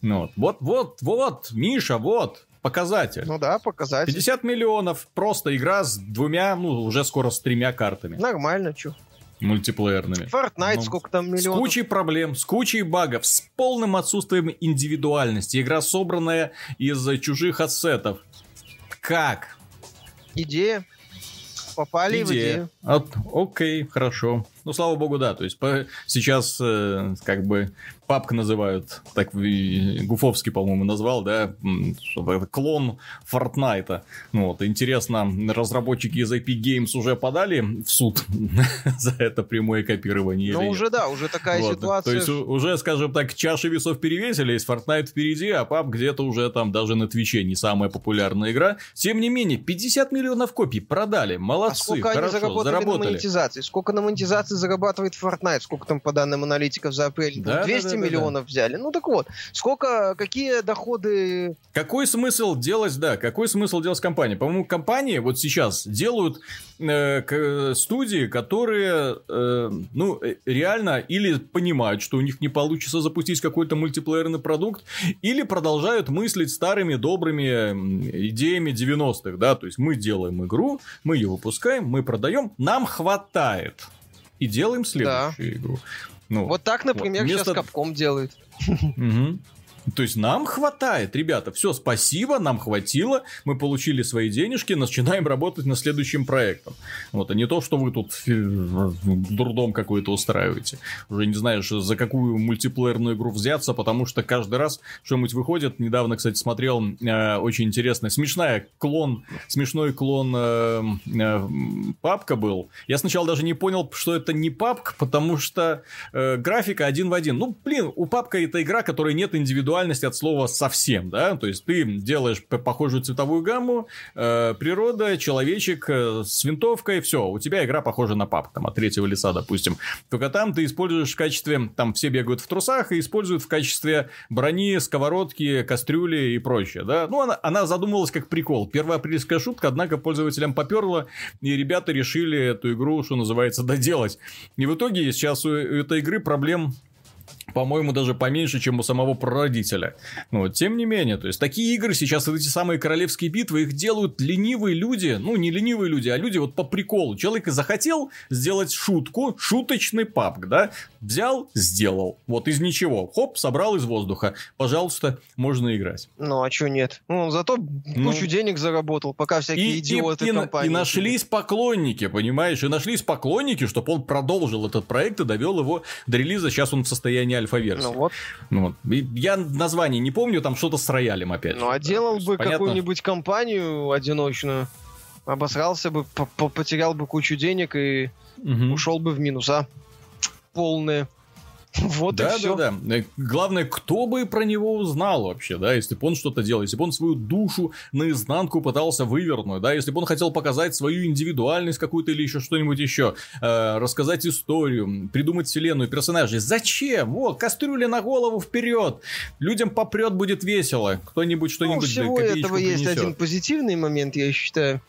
Ну, 0.03 0.31
вот, 0.37 0.59
вот, 0.61 0.99
вот, 1.01 1.53
Миша, 1.53 1.97
вот, 1.97 2.47
показатель. 2.65 3.25
Ну 3.27 3.39
да, 3.39 3.59
показатель. 3.59 4.15
50 4.15 4.43
миллионов, 4.43 5.07
просто 5.13 5.55
игра 5.55 5.85
с 5.85 5.99
двумя, 5.99 6.57
ну, 6.57 6.83
уже 6.83 7.05
скоро 7.05 7.29
с 7.29 7.39
тремя 7.39 7.75
картами. 7.75 8.17
Нормально, 8.17 8.73
чё 8.73 8.95
мультиплеерными. 9.41 10.27
Fortnite 10.31 10.77
ну, 10.77 10.83
сколько 10.83 11.11
там 11.11 11.27
миллионов? 11.27 11.59
С 11.59 11.61
кучей 11.61 11.83
проблем, 11.83 12.35
с 12.35 12.45
кучей 12.47 12.81
багов, 12.81 13.27
с 13.27 13.43
полным 13.57 13.97
отсутствием 13.97 14.51
индивидуальности. 14.61 15.61
Игра 15.61 15.83
собранная 15.83 16.53
из 16.79 17.07
чужих 17.21 17.61
ассетов. 17.61 18.21
Как? 19.01 19.59
Идея. 20.35 20.87
Попали 21.77 22.23
Идея. 22.23 22.25
в 22.25 22.31
идею. 22.31 22.71
От, 22.83 23.09
окей, 23.35 23.85
хорошо. 23.87 24.47
Ну, 24.65 24.73
слава 24.73 24.97
богу, 24.97 25.19
да. 25.19 25.35
То 25.35 25.45
есть 25.45 25.59
по, 25.59 25.87
сейчас 26.07 26.59
э, 26.61 27.15
как 27.25 27.47
бы 27.47 27.73
папка 28.07 28.35
называют, 28.35 29.03
так 29.15 29.31
Гуфовский, 29.33 30.53
по-моему, 30.53 30.85
назвал, 30.85 31.23
да, 31.23 31.55
клон 32.51 32.99
Fortnite. 33.31 34.03
Ну, 34.33 34.49
вот, 34.49 34.63
интересно, 34.63 35.31
разработчики 35.49 36.19
из 36.19 36.33
IP 36.33 36.61
Games 36.61 36.99
уже 36.99 37.17
подали 37.17 37.61
в 37.61 37.89
суд 37.89 38.25
за 38.99 39.15
это 39.19 39.43
прямое 39.43 39.83
копирование? 39.83 40.53
Ну, 40.53 40.69
уже 40.69 40.91
да, 40.91 41.09
уже 41.09 41.29
такая 41.29 41.61
вот. 41.61 41.77
ситуация. 41.77 42.13
То 42.13 42.17
есть 42.17 42.29
уже, 42.29 42.77
скажем 42.79 43.13
так, 43.13 43.35
чаши 43.35 43.69
весов 43.69 44.01
перевесились, 44.01 44.67
Fortnite 44.67 45.07
впереди, 45.07 45.51
а 45.51 45.65
пап 45.65 45.89
где-то 45.89 46.25
уже 46.25 46.51
там 46.51 46.73
даже 46.73 46.95
на 46.95 47.09
Твиче 47.09 47.45
не 47.45 47.57
самая 47.57 47.91
популярная 47.91 48.53
игра. 48.53 48.77
Тем 48.95 49.21
не 49.21 49.29
менее, 49.29 49.59
50 49.59 50.13
миллионов 50.13 50.53
копий 50.53 50.81
продали, 50.81 51.37
молодцы, 51.37 51.81
а 51.81 51.85
сколько 51.85 52.09
хорошо, 52.09 52.37
они 52.37 52.41
заработали, 52.41 52.73
заработали. 52.73 53.05
на 53.05 53.11
монетизации? 53.11 53.61
Сколько 53.61 53.93
на 53.93 54.03
монетизации 54.03 54.54
зарабатывает 54.55 55.15
Fortnite? 55.15 55.61
Сколько 55.61 55.87
там 55.87 56.01
по 56.01 56.13
данным 56.13 56.45
аналитиков 56.45 56.95
за 56.95 57.07
апрель? 57.07 57.41
Да, 57.41 57.65
200 57.65 57.85
да, 57.85 57.91
да, 57.91 57.97
миллионов 57.97 58.45
да. 58.45 58.49
взяли. 58.49 58.77
Ну 58.77 58.93
так 58.93 59.07
вот, 59.07 59.27
сколько, 59.53 60.15
какие 60.17 60.63
доходы... 60.63 61.57
Какой 61.73 62.07
смысл 62.07 62.57
делать, 62.57 62.99
да, 62.99 63.17
какой 63.17 63.49
смысл 63.49 63.81
делать 63.81 64.01
компании? 64.01 64.35
По-моему, 64.35 64.65
компании 64.65 65.19
вот 65.19 65.39
сейчас 65.39 65.87
делают 65.87 66.41
э, 66.79 67.75
студии, 67.75 68.27
которые, 68.27 69.17
э, 69.29 69.71
ну, 69.93 70.19
э, 70.23 70.37
реально 70.45 70.99
или 70.99 71.35
понимают, 71.35 72.03
что 72.03 72.17
у 72.17 72.21
них 72.21 72.41
не 72.41 72.49
получится 72.49 73.01
запустить 73.01 73.41
какой-то 73.41 73.77
мультиплеерный 73.77 74.39
продукт, 74.39 74.85
или 75.23 75.43
продолжают 75.43 76.09
мыслить 76.09 76.51
старыми 76.51 76.95
добрыми 76.95 78.29
идеями 78.29 78.71
90-х, 78.71 79.37
да, 79.37 79.55
то 79.55 79.67
есть 79.67 79.79
мы 79.79 79.97
делаем 79.97 80.45
игру, 80.45 80.81
мы 81.03 81.17
ее 81.17 81.29
выпускаем, 81.29 81.85
мы 81.87 82.03
продаем, 82.03 82.53
нам 82.59 82.87
хватает. 82.87 83.85
И 84.39 84.47
делаем 84.47 84.85
следующую 84.85 85.53
да. 85.53 85.57
игру. 85.57 85.79
Ну, 86.29 86.47
вот 86.47 86.63
так, 86.63 86.85
например, 86.85 87.23
вот, 87.23 87.31
вместо... 87.31 87.45
сейчас 87.45 87.55
Капком 87.55 87.95
делает. 87.95 88.37
Угу. 88.69 89.39
То 89.95 90.03
есть 90.03 90.17
нам 90.17 90.47
хватает, 90.47 91.15
ребята, 91.15 91.53
все, 91.53 91.73
спасибо, 91.75 92.39
нам 92.39 92.59
хватило, 92.59 93.23
мы 93.45 93.59
получили 93.59 94.03
свои 94.03 94.31
денежки, 94.31 94.73
начинаем 94.73 95.27
работать 95.27 95.67
над 95.67 95.79
следующим 95.79 96.25
проектом. 96.25 96.75
Вот, 97.13 97.31
а 97.31 97.35
не 97.35 97.47
то, 97.47 97.61
что 97.61 97.77
вы 97.77 97.93
тут 97.93 98.13
дурдом 98.25 99.73
какой-то 99.73 100.13
устраиваете. 100.13 100.79
Уже 101.11 101.27
не 101.27 101.35
знаешь, 101.35 101.69
за 101.69 101.97
какую 101.97 102.39
мультиплеерную 102.39 103.15
игру 103.15 103.31
взяться, 103.31 103.75
потому 103.75 104.07
что 104.07 104.23
каждый 104.23 104.59
раз 104.59 104.81
что-нибудь 105.03 105.35
выходит. 105.35 105.79
Недавно, 105.79 106.17
кстати, 106.17 106.37
смотрел 106.37 106.83
э, 106.83 107.37
очень 107.37 107.67
интересный, 107.67 108.11
смешная 108.11 108.67
клон, 108.79 109.25
смешной 109.49 109.93
клон 109.93 110.33
э, 110.35 110.83
э, 111.15 111.49
папка 112.01 112.37
был. 112.37 112.71
Я 112.87 112.97
сначала 112.97 113.27
даже 113.27 113.45
не 113.45 113.55
понял, 113.55 113.91
что 113.93 114.15
это 114.15 114.33
не 114.33 114.49
папка, 114.49 114.95
потому 114.99 115.37
что 115.37 115.83
э, 116.13 116.37
графика 116.39 116.87
один 116.87 117.11
в 117.11 117.15
один. 117.15 117.37
Ну, 117.37 117.55
блин, 117.65 117.93
у 117.95 118.07
папка 118.07 118.43
это 118.43 118.63
игра, 118.63 118.83
которой 118.83 119.13
нет 119.13 119.35
индивидуальности 119.35 119.74
индивидуальность 119.75 120.05
от 120.05 120.15
слова 120.15 120.47
совсем, 120.47 121.11
да, 121.11 121.37
то 121.37 121.47
есть 121.47 121.65
ты 121.65 121.85
делаешь 121.85 122.45
похожую 122.45 123.03
цветовую 123.03 123.43
гамму, 123.43 123.89
э, 124.15 124.55
природа, 124.59 125.17
человечек 125.19 125.87
э, 125.89 126.23
с 126.25 126.45
винтовкой, 126.45 127.01
все, 127.01 127.27
у 127.27 127.39
тебя 127.39 127.65
игра 127.65 127.81
похожа 127.81 128.15
на 128.15 128.27
пап, 128.27 128.53
там, 128.53 128.67
от 128.67 128.75
третьего 128.75 129.07
лица, 129.07 129.33
допустим. 129.33 129.77
Только 130.11 130.31
там 130.31 130.53
ты 130.53 130.65
используешь 130.65 131.13
в 131.13 131.17
качестве, 131.17 131.71
там 131.77 131.93
все 131.93 132.09
бегают 132.09 132.41
в 132.41 132.47
трусах 132.47 132.93
и 132.93 133.01
используют 133.01 133.43
в 133.43 133.49
качестве 133.49 134.11
брони, 134.31 134.79
сковородки, 134.79 135.63
кастрюли 135.63 136.35
и 136.35 136.39
прочее, 136.39 136.85
да. 136.85 137.07
Ну, 137.09 137.21
она, 137.21 137.39
она 137.43 137.67
задумывалась 137.67 138.11
как 138.11 138.29
прикол. 138.29 138.69
Первая 138.69 138.99
апрельская 138.99 139.39
шутка, 139.39 139.69
однако 139.69 139.99
пользователям 139.99 140.55
поперла, 140.55 141.07
и 141.41 141.57
ребята 141.57 141.93
решили 141.93 142.39
эту 142.39 142.73
игру, 142.75 143.03
что 143.03 143.17
называется, 143.17 143.63
доделать. 143.63 144.19
И 144.57 144.67
в 144.67 144.75
итоге 144.75 145.13
сейчас 145.13 145.45
у 145.45 145.51
этой 145.51 145.99
игры 145.99 146.21
проблем 146.21 146.75
по-моему, 147.55 147.93
даже 147.93 148.15
поменьше, 148.15 148.61
чем 148.61 148.81
у 148.81 148.83
самого 148.83 149.15
прародителя. 149.15 149.95
Но, 150.31 150.49
тем 150.49 150.77
не 150.77 150.85
менее, 150.85 151.17
то 151.17 151.29
есть, 151.29 151.41
такие 151.41 151.75
игры 151.75 151.95
сейчас, 151.95 152.29
эти 152.29 152.49
самые 152.49 152.79
королевские 152.79 153.31
битвы, 153.31 153.63
их 153.63 153.73
делают 153.73 154.21
ленивые 154.21 154.75
люди, 154.75 155.17
ну, 155.19 155.37
не 155.37 155.51
ленивые 155.51 155.89
люди, 155.89 156.09
а 156.09 156.17
люди 156.17 156.39
вот 156.39 156.55
по 156.55 156.65
приколу. 156.65 157.17
Человек 157.17 157.47
захотел 157.47 158.11
сделать 158.29 158.73
шутку, 158.73 159.37
шуточный 159.39 160.05
папк, 160.05 160.47
да, 160.47 160.73
взял, 161.05 161.51
сделал, 161.55 162.19
вот 162.27 162.49
из 162.49 162.61
ничего, 162.61 163.07
хоп, 163.07 163.37
собрал 163.39 163.77
из 163.77 163.85
воздуха, 163.85 164.35
пожалуйста, 164.57 165.19
можно 165.37 165.77
играть. 165.77 166.09
Ну, 166.19 166.43
а 166.43 166.51
чё 166.51 166.69
нет? 166.69 167.03
Ну, 167.09 167.31
зато 167.31 167.57
ну, 167.57 168.11
кучу 168.11 168.27
денег 168.27 168.59
заработал, 168.59 169.15
пока 169.15 169.41
всякие 169.41 169.77
и, 169.77 169.79
идиоты 169.79 170.29
и, 170.29 170.33
компании. 170.33 170.69
И 170.69 170.73
нашлись 170.73 171.25
поклонники, 171.25 172.07
понимаешь, 172.07 172.63
и 172.63 172.69
нашлись 172.69 173.03
поклонники, 173.03 173.67
чтобы 173.67 173.93
он 173.93 174.03
продолжил 174.03 174.67
этот 174.67 174.87
проект 174.87 175.21
и 175.21 175.25
довел 175.25 175.61
его 175.61 175.83
до 176.07 176.17
релиза, 176.17 176.51
сейчас 176.51 176.73
он 176.73 176.85
в 176.85 176.89
состоянии 176.89 177.37
альфа-версии. 177.37 177.85
Ну 177.85 177.93
вот. 177.93 178.13
Ну, 178.51 178.75
вот. 178.85 178.95
Я 179.15 179.37
название 179.37 180.01
не 180.01 180.11
помню, 180.11 180.41
там 180.41 180.57
что-то 180.57 180.79
с 180.79 180.89
роялем 180.89 181.33
опять. 181.33 181.57
Ну, 181.59 181.71
а 181.71 181.79
делал 181.79 182.19
бы 182.19 182.39
какую-нибудь 182.39 183.03
компанию 183.03 183.91
одиночную, 183.91 184.69
обосрался 185.27 185.91
бы, 185.91 186.05
потерял 186.05 186.95
бы 186.95 187.07
кучу 187.07 187.37
денег 187.37 187.77
и 187.77 188.11
угу. 188.39 188.73
ушел 188.73 188.99
бы 188.99 189.13
в 189.13 189.21
минуса 189.21 189.69
полные. 190.55 191.09
Вот 191.83 192.17
да, 192.17 192.35
и 192.35 192.39
все. 192.39 192.55
Да, 192.57 192.71
да, 192.71 192.99
да. 192.99 193.05
Главное, 193.17 193.65
кто 193.65 194.07
бы 194.07 194.27
про 194.27 194.45
него 194.45 194.77
узнал 194.77 195.25
вообще, 195.25 195.59
да, 195.59 195.75
если 195.75 195.95
бы 195.95 196.07
он 196.07 196.15
что-то 196.15 196.43
делал, 196.43 196.63
если 196.63 196.77
бы 196.77 196.85
он 196.85 196.93
свою 196.93 197.15
душу 197.15 197.73
наизнанку 197.93 198.61
пытался 198.61 199.05
вывернуть, 199.05 199.61
да, 199.61 199.73
если 199.73 199.91
бы 199.91 200.01
он 200.01 200.07
хотел 200.07 200.31
показать 200.31 200.75
свою 200.75 201.05
индивидуальность 201.05 201.79
какую-то 201.79 202.13
или 202.13 202.23
еще 202.23 202.41
что-нибудь 202.41 202.79
еще, 202.79 203.15
э, 203.41 203.79
рассказать 203.79 204.27
историю, 204.27 205.09
придумать 205.13 205.47
вселенную, 205.47 205.89
персонажей. 205.89 206.39
Зачем? 206.39 207.13
Вот, 207.13 207.39
кастрюля 207.39 207.89
на 207.89 208.03
голову 208.03 208.41
вперед. 208.41 209.01
Людям 209.39 209.71
попрет 209.71 210.15
будет 210.15 210.45
весело. 210.45 211.01
Кто-нибудь 211.05 211.51
что-нибудь 211.51 211.83
ну, 211.83 211.89
всего 211.89 212.21
этого 212.21 212.57
принесет. 212.57 212.79
есть 212.79 212.87
один 212.87 213.15
позитивный 213.15 213.77
момент, 213.77 214.17
я 214.17 214.33
считаю 214.33 214.81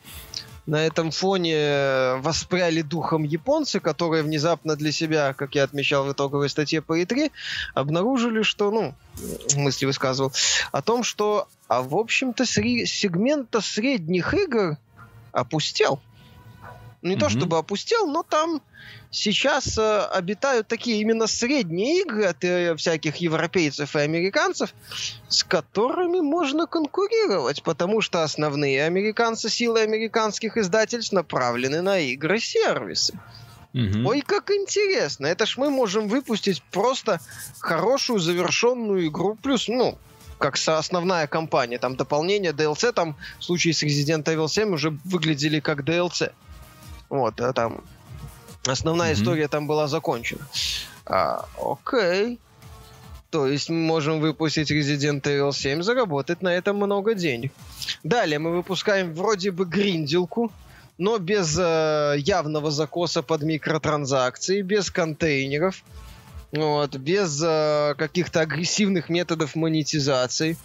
на 0.66 0.84
этом 0.84 1.10
фоне 1.10 1.54
э, 1.54 2.16
воспряли 2.16 2.82
духом 2.82 3.22
японцы, 3.22 3.80
которые 3.80 4.22
внезапно 4.22 4.76
для 4.76 4.92
себя, 4.92 5.32
как 5.32 5.54
я 5.54 5.64
отмечал 5.64 6.04
в 6.04 6.12
итоговой 6.12 6.48
статье 6.48 6.82
по 6.82 7.00
E3, 7.00 7.30
обнаружили, 7.74 8.42
что, 8.42 8.70
ну, 8.70 8.94
мысли 9.54 9.86
высказывал, 9.86 10.32
о 10.72 10.82
том, 10.82 11.02
что, 11.04 11.48
а 11.68 11.82
в 11.82 11.94
общем-то, 11.94 12.44
сегмента 12.44 13.60
средних 13.60 14.34
игр 14.34 14.76
опустел. 15.32 16.00
Не 17.06 17.14
mm-hmm. 17.14 17.18
то 17.18 17.28
чтобы 17.28 17.58
опустел, 17.58 18.06
но 18.06 18.22
там 18.22 18.60
сейчас 19.10 19.78
э, 19.78 20.00
обитают 20.12 20.68
такие 20.68 21.00
именно 21.00 21.26
средние 21.26 22.02
игры 22.02 22.24
от 22.24 22.44
э, 22.44 22.74
всяких 22.76 23.16
европейцев 23.16 23.96
и 23.96 24.00
американцев, 24.00 24.74
с 25.28 25.44
которыми 25.44 26.20
можно 26.20 26.66
конкурировать, 26.66 27.62
потому 27.62 28.00
что 28.00 28.22
основные 28.22 28.84
американцы, 28.84 29.48
силы 29.48 29.80
американских 29.80 30.56
издательств 30.56 31.12
направлены 31.12 31.82
на 31.82 31.98
игры-сервисы. 31.98 33.18
Угу. 33.74 34.08
Ой, 34.08 34.22
как 34.22 34.50
интересно. 34.50 35.26
Это 35.26 35.44
ж 35.44 35.58
мы 35.58 35.70
можем 35.70 36.08
выпустить 36.08 36.62
просто 36.70 37.20
хорошую 37.60 38.20
завершенную 38.20 39.08
игру. 39.08 39.36
Плюс, 39.42 39.68
ну, 39.68 39.98
как 40.38 40.56
со 40.56 40.78
основная 40.78 41.26
кампания. 41.26 41.78
Там 41.78 41.96
дополнение, 41.96 42.52
DLC, 42.52 42.92
там 42.92 43.16
в 43.38 43.44
случае 43.44 43.74
с 43.74 43.82
Resident 43.82 44.24
Evil 44.24 44.48
7 44.48 44.72
уже 44.72 44.90
выглядели 45.04 45.60
как 45.60 45.80
DLC. 45.80 46.32
Вот, 47.08 47.40
а 47.40 47.52
там 47.52 47.84
основная 48.66 49.12
mm-hmm. 49.12 49.14
история 49.14 49.48
там 49.48 49.66
была 49.66 49.88
закончена. 49.88 50.46
А, 51.06 51.46
окей. 51.58 52.38
То 53.30 53.46
есть 53.46 53.68
мы 53.68 53.76
можем 53.76 54.20
выпустить 54.20 54.70
Resident 54.70 55.22
Evil 55.22 55.52
7, 55.52 55.82
заработать 55.82 56.42
на 56.42 56.48
этом 56.48 56.76
много 56.76 57.14
денег. 57.14 57.52
Далее 58.02 58.38
мы 58.38 58.52
выпускаем 58.56 59.14
вроде 59.14 59.50
бы 59.50 59.64
гринделку, 59.64 60.52
но 60.98 61.18
без 61.18 61.58
э, 61.58 62.14
явного 62.18 62.70
закоса 62.70 63.22
под 63.22 63.42
микротранзакции, 63.42 64.62
без 64.62 64.90
контейнеров, 64.90 65.82
вот, 66.52 66.96
без 66.96 67.42
э, 67.44 67.94
каких-то 67.98 68.40
агрессивных 68.40 69.08
методов 69.08 69.54
монетизации, 69.54 70.56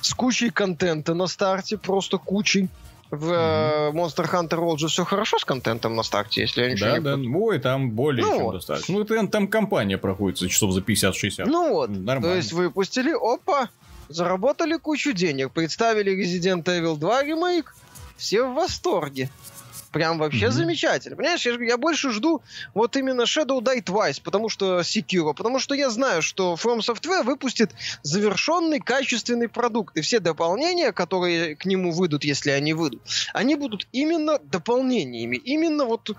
с 0.00 0.14
кучей 0.14 0.50
контента 0.50 1.14
на 1.14 1.26
старте, 1.26 1.76
просто 1.76 2.18
кучей. 2.18 2.68
В 3.10 3.30
mm-hmm. 3.30 3.92
Monster 3.92 4.30
Hunter 4.30 4.58
World 4.58 4.78
же 4.78 4.88
все 4.88 5.04
хорошо 5.04 5.38
с 5.38 5.44
контентом 5.44 5.94
на 5.94 6.02
старте, 6.02 6.40
если 6.40 6.62
я 6.62 6.72
ничего 6.72 6.88
да, 6.88 6.96
не 6.96 7.04
Да, 7.04 7.16
да, 7.16 7.38
ой, 7.38 7.58
там 7.60 7.90
более 7.92 8.26
ну 8.26 8.32
чем 8.32 8.44
вот. 8.44 8.52
достаточно. 8.54 8.94
Ну, 8.94 9.02
это, 9.02 9.26
там 9.28 9.48
компания 9.48 9.96
проходит 9.96 10.38
за 10.38 10.48
часов 10.48 10.72
за 10.72 10.80
50-60. 10.80 11.44
Ну 11.46 11.72
вот, 11.72 11.90
Нормально. 11.90 12.22
то 12.22 12.34
есть 12.34 12.52
выпустили, 12.52 13.12
опа, 13.12 13.68
заработали 14.08 14.76
кучу 14.76 15.12
денег, 15.12 15.52
представили 15.52 16.12
Resident 16.12 16.64
Evil 16.64 16.96
2 16.96 17.22
ремейк, 17.22 17.74
все 18.16 18.44
в 18.44 18.54
восторге. 18.54 19.30
Прям 19.96 20.18
вообще 20.18 20.46
mm-hmm. 20.46 20.50
замечательно. 20.50 21.16
Понимаешь, 21.16 21.46
я, 21.46 21.54
я 21.54 21.78
больше 21.78 22.10
жду 22.10 22.42
вот 22.74 22.96
именно 22.96 23.22
Shadow 23.22 23.62
Die 23.62 23.82
Twice, 23.82 24.20
потому 24.22 24.50
что 24.50 24.80
Sekiro, 24.80 25.32
потому 25.32 25.58
что 25.58 25.74
я 25.74 25.88
знаю, 25.88 26.20
что 26.20 26.54
From 26.62 26.80
Software 26.80 27.22
выпустит 27.22 27.70
завершенный 28.02 28.78
качественный 28.78 29.48
продукт, 29.48 29.96
и 29.96 30.02
все 30.02 30.20
дополнения, 30.20 30.92
которые 30.92 31.56
к 31.56 31.64
нему 31.64 31.92
выйдут, 31.92 32.24
если 32.24 32.50
они 32.50 32.74
выйдут, 32.74 33.00
они 33.32 33.54
будут 33.54 33.88
именно 33.90 34.38
дополнениями, 34.38 35.36
именно 35.36 35.86
вот 35.86 36.10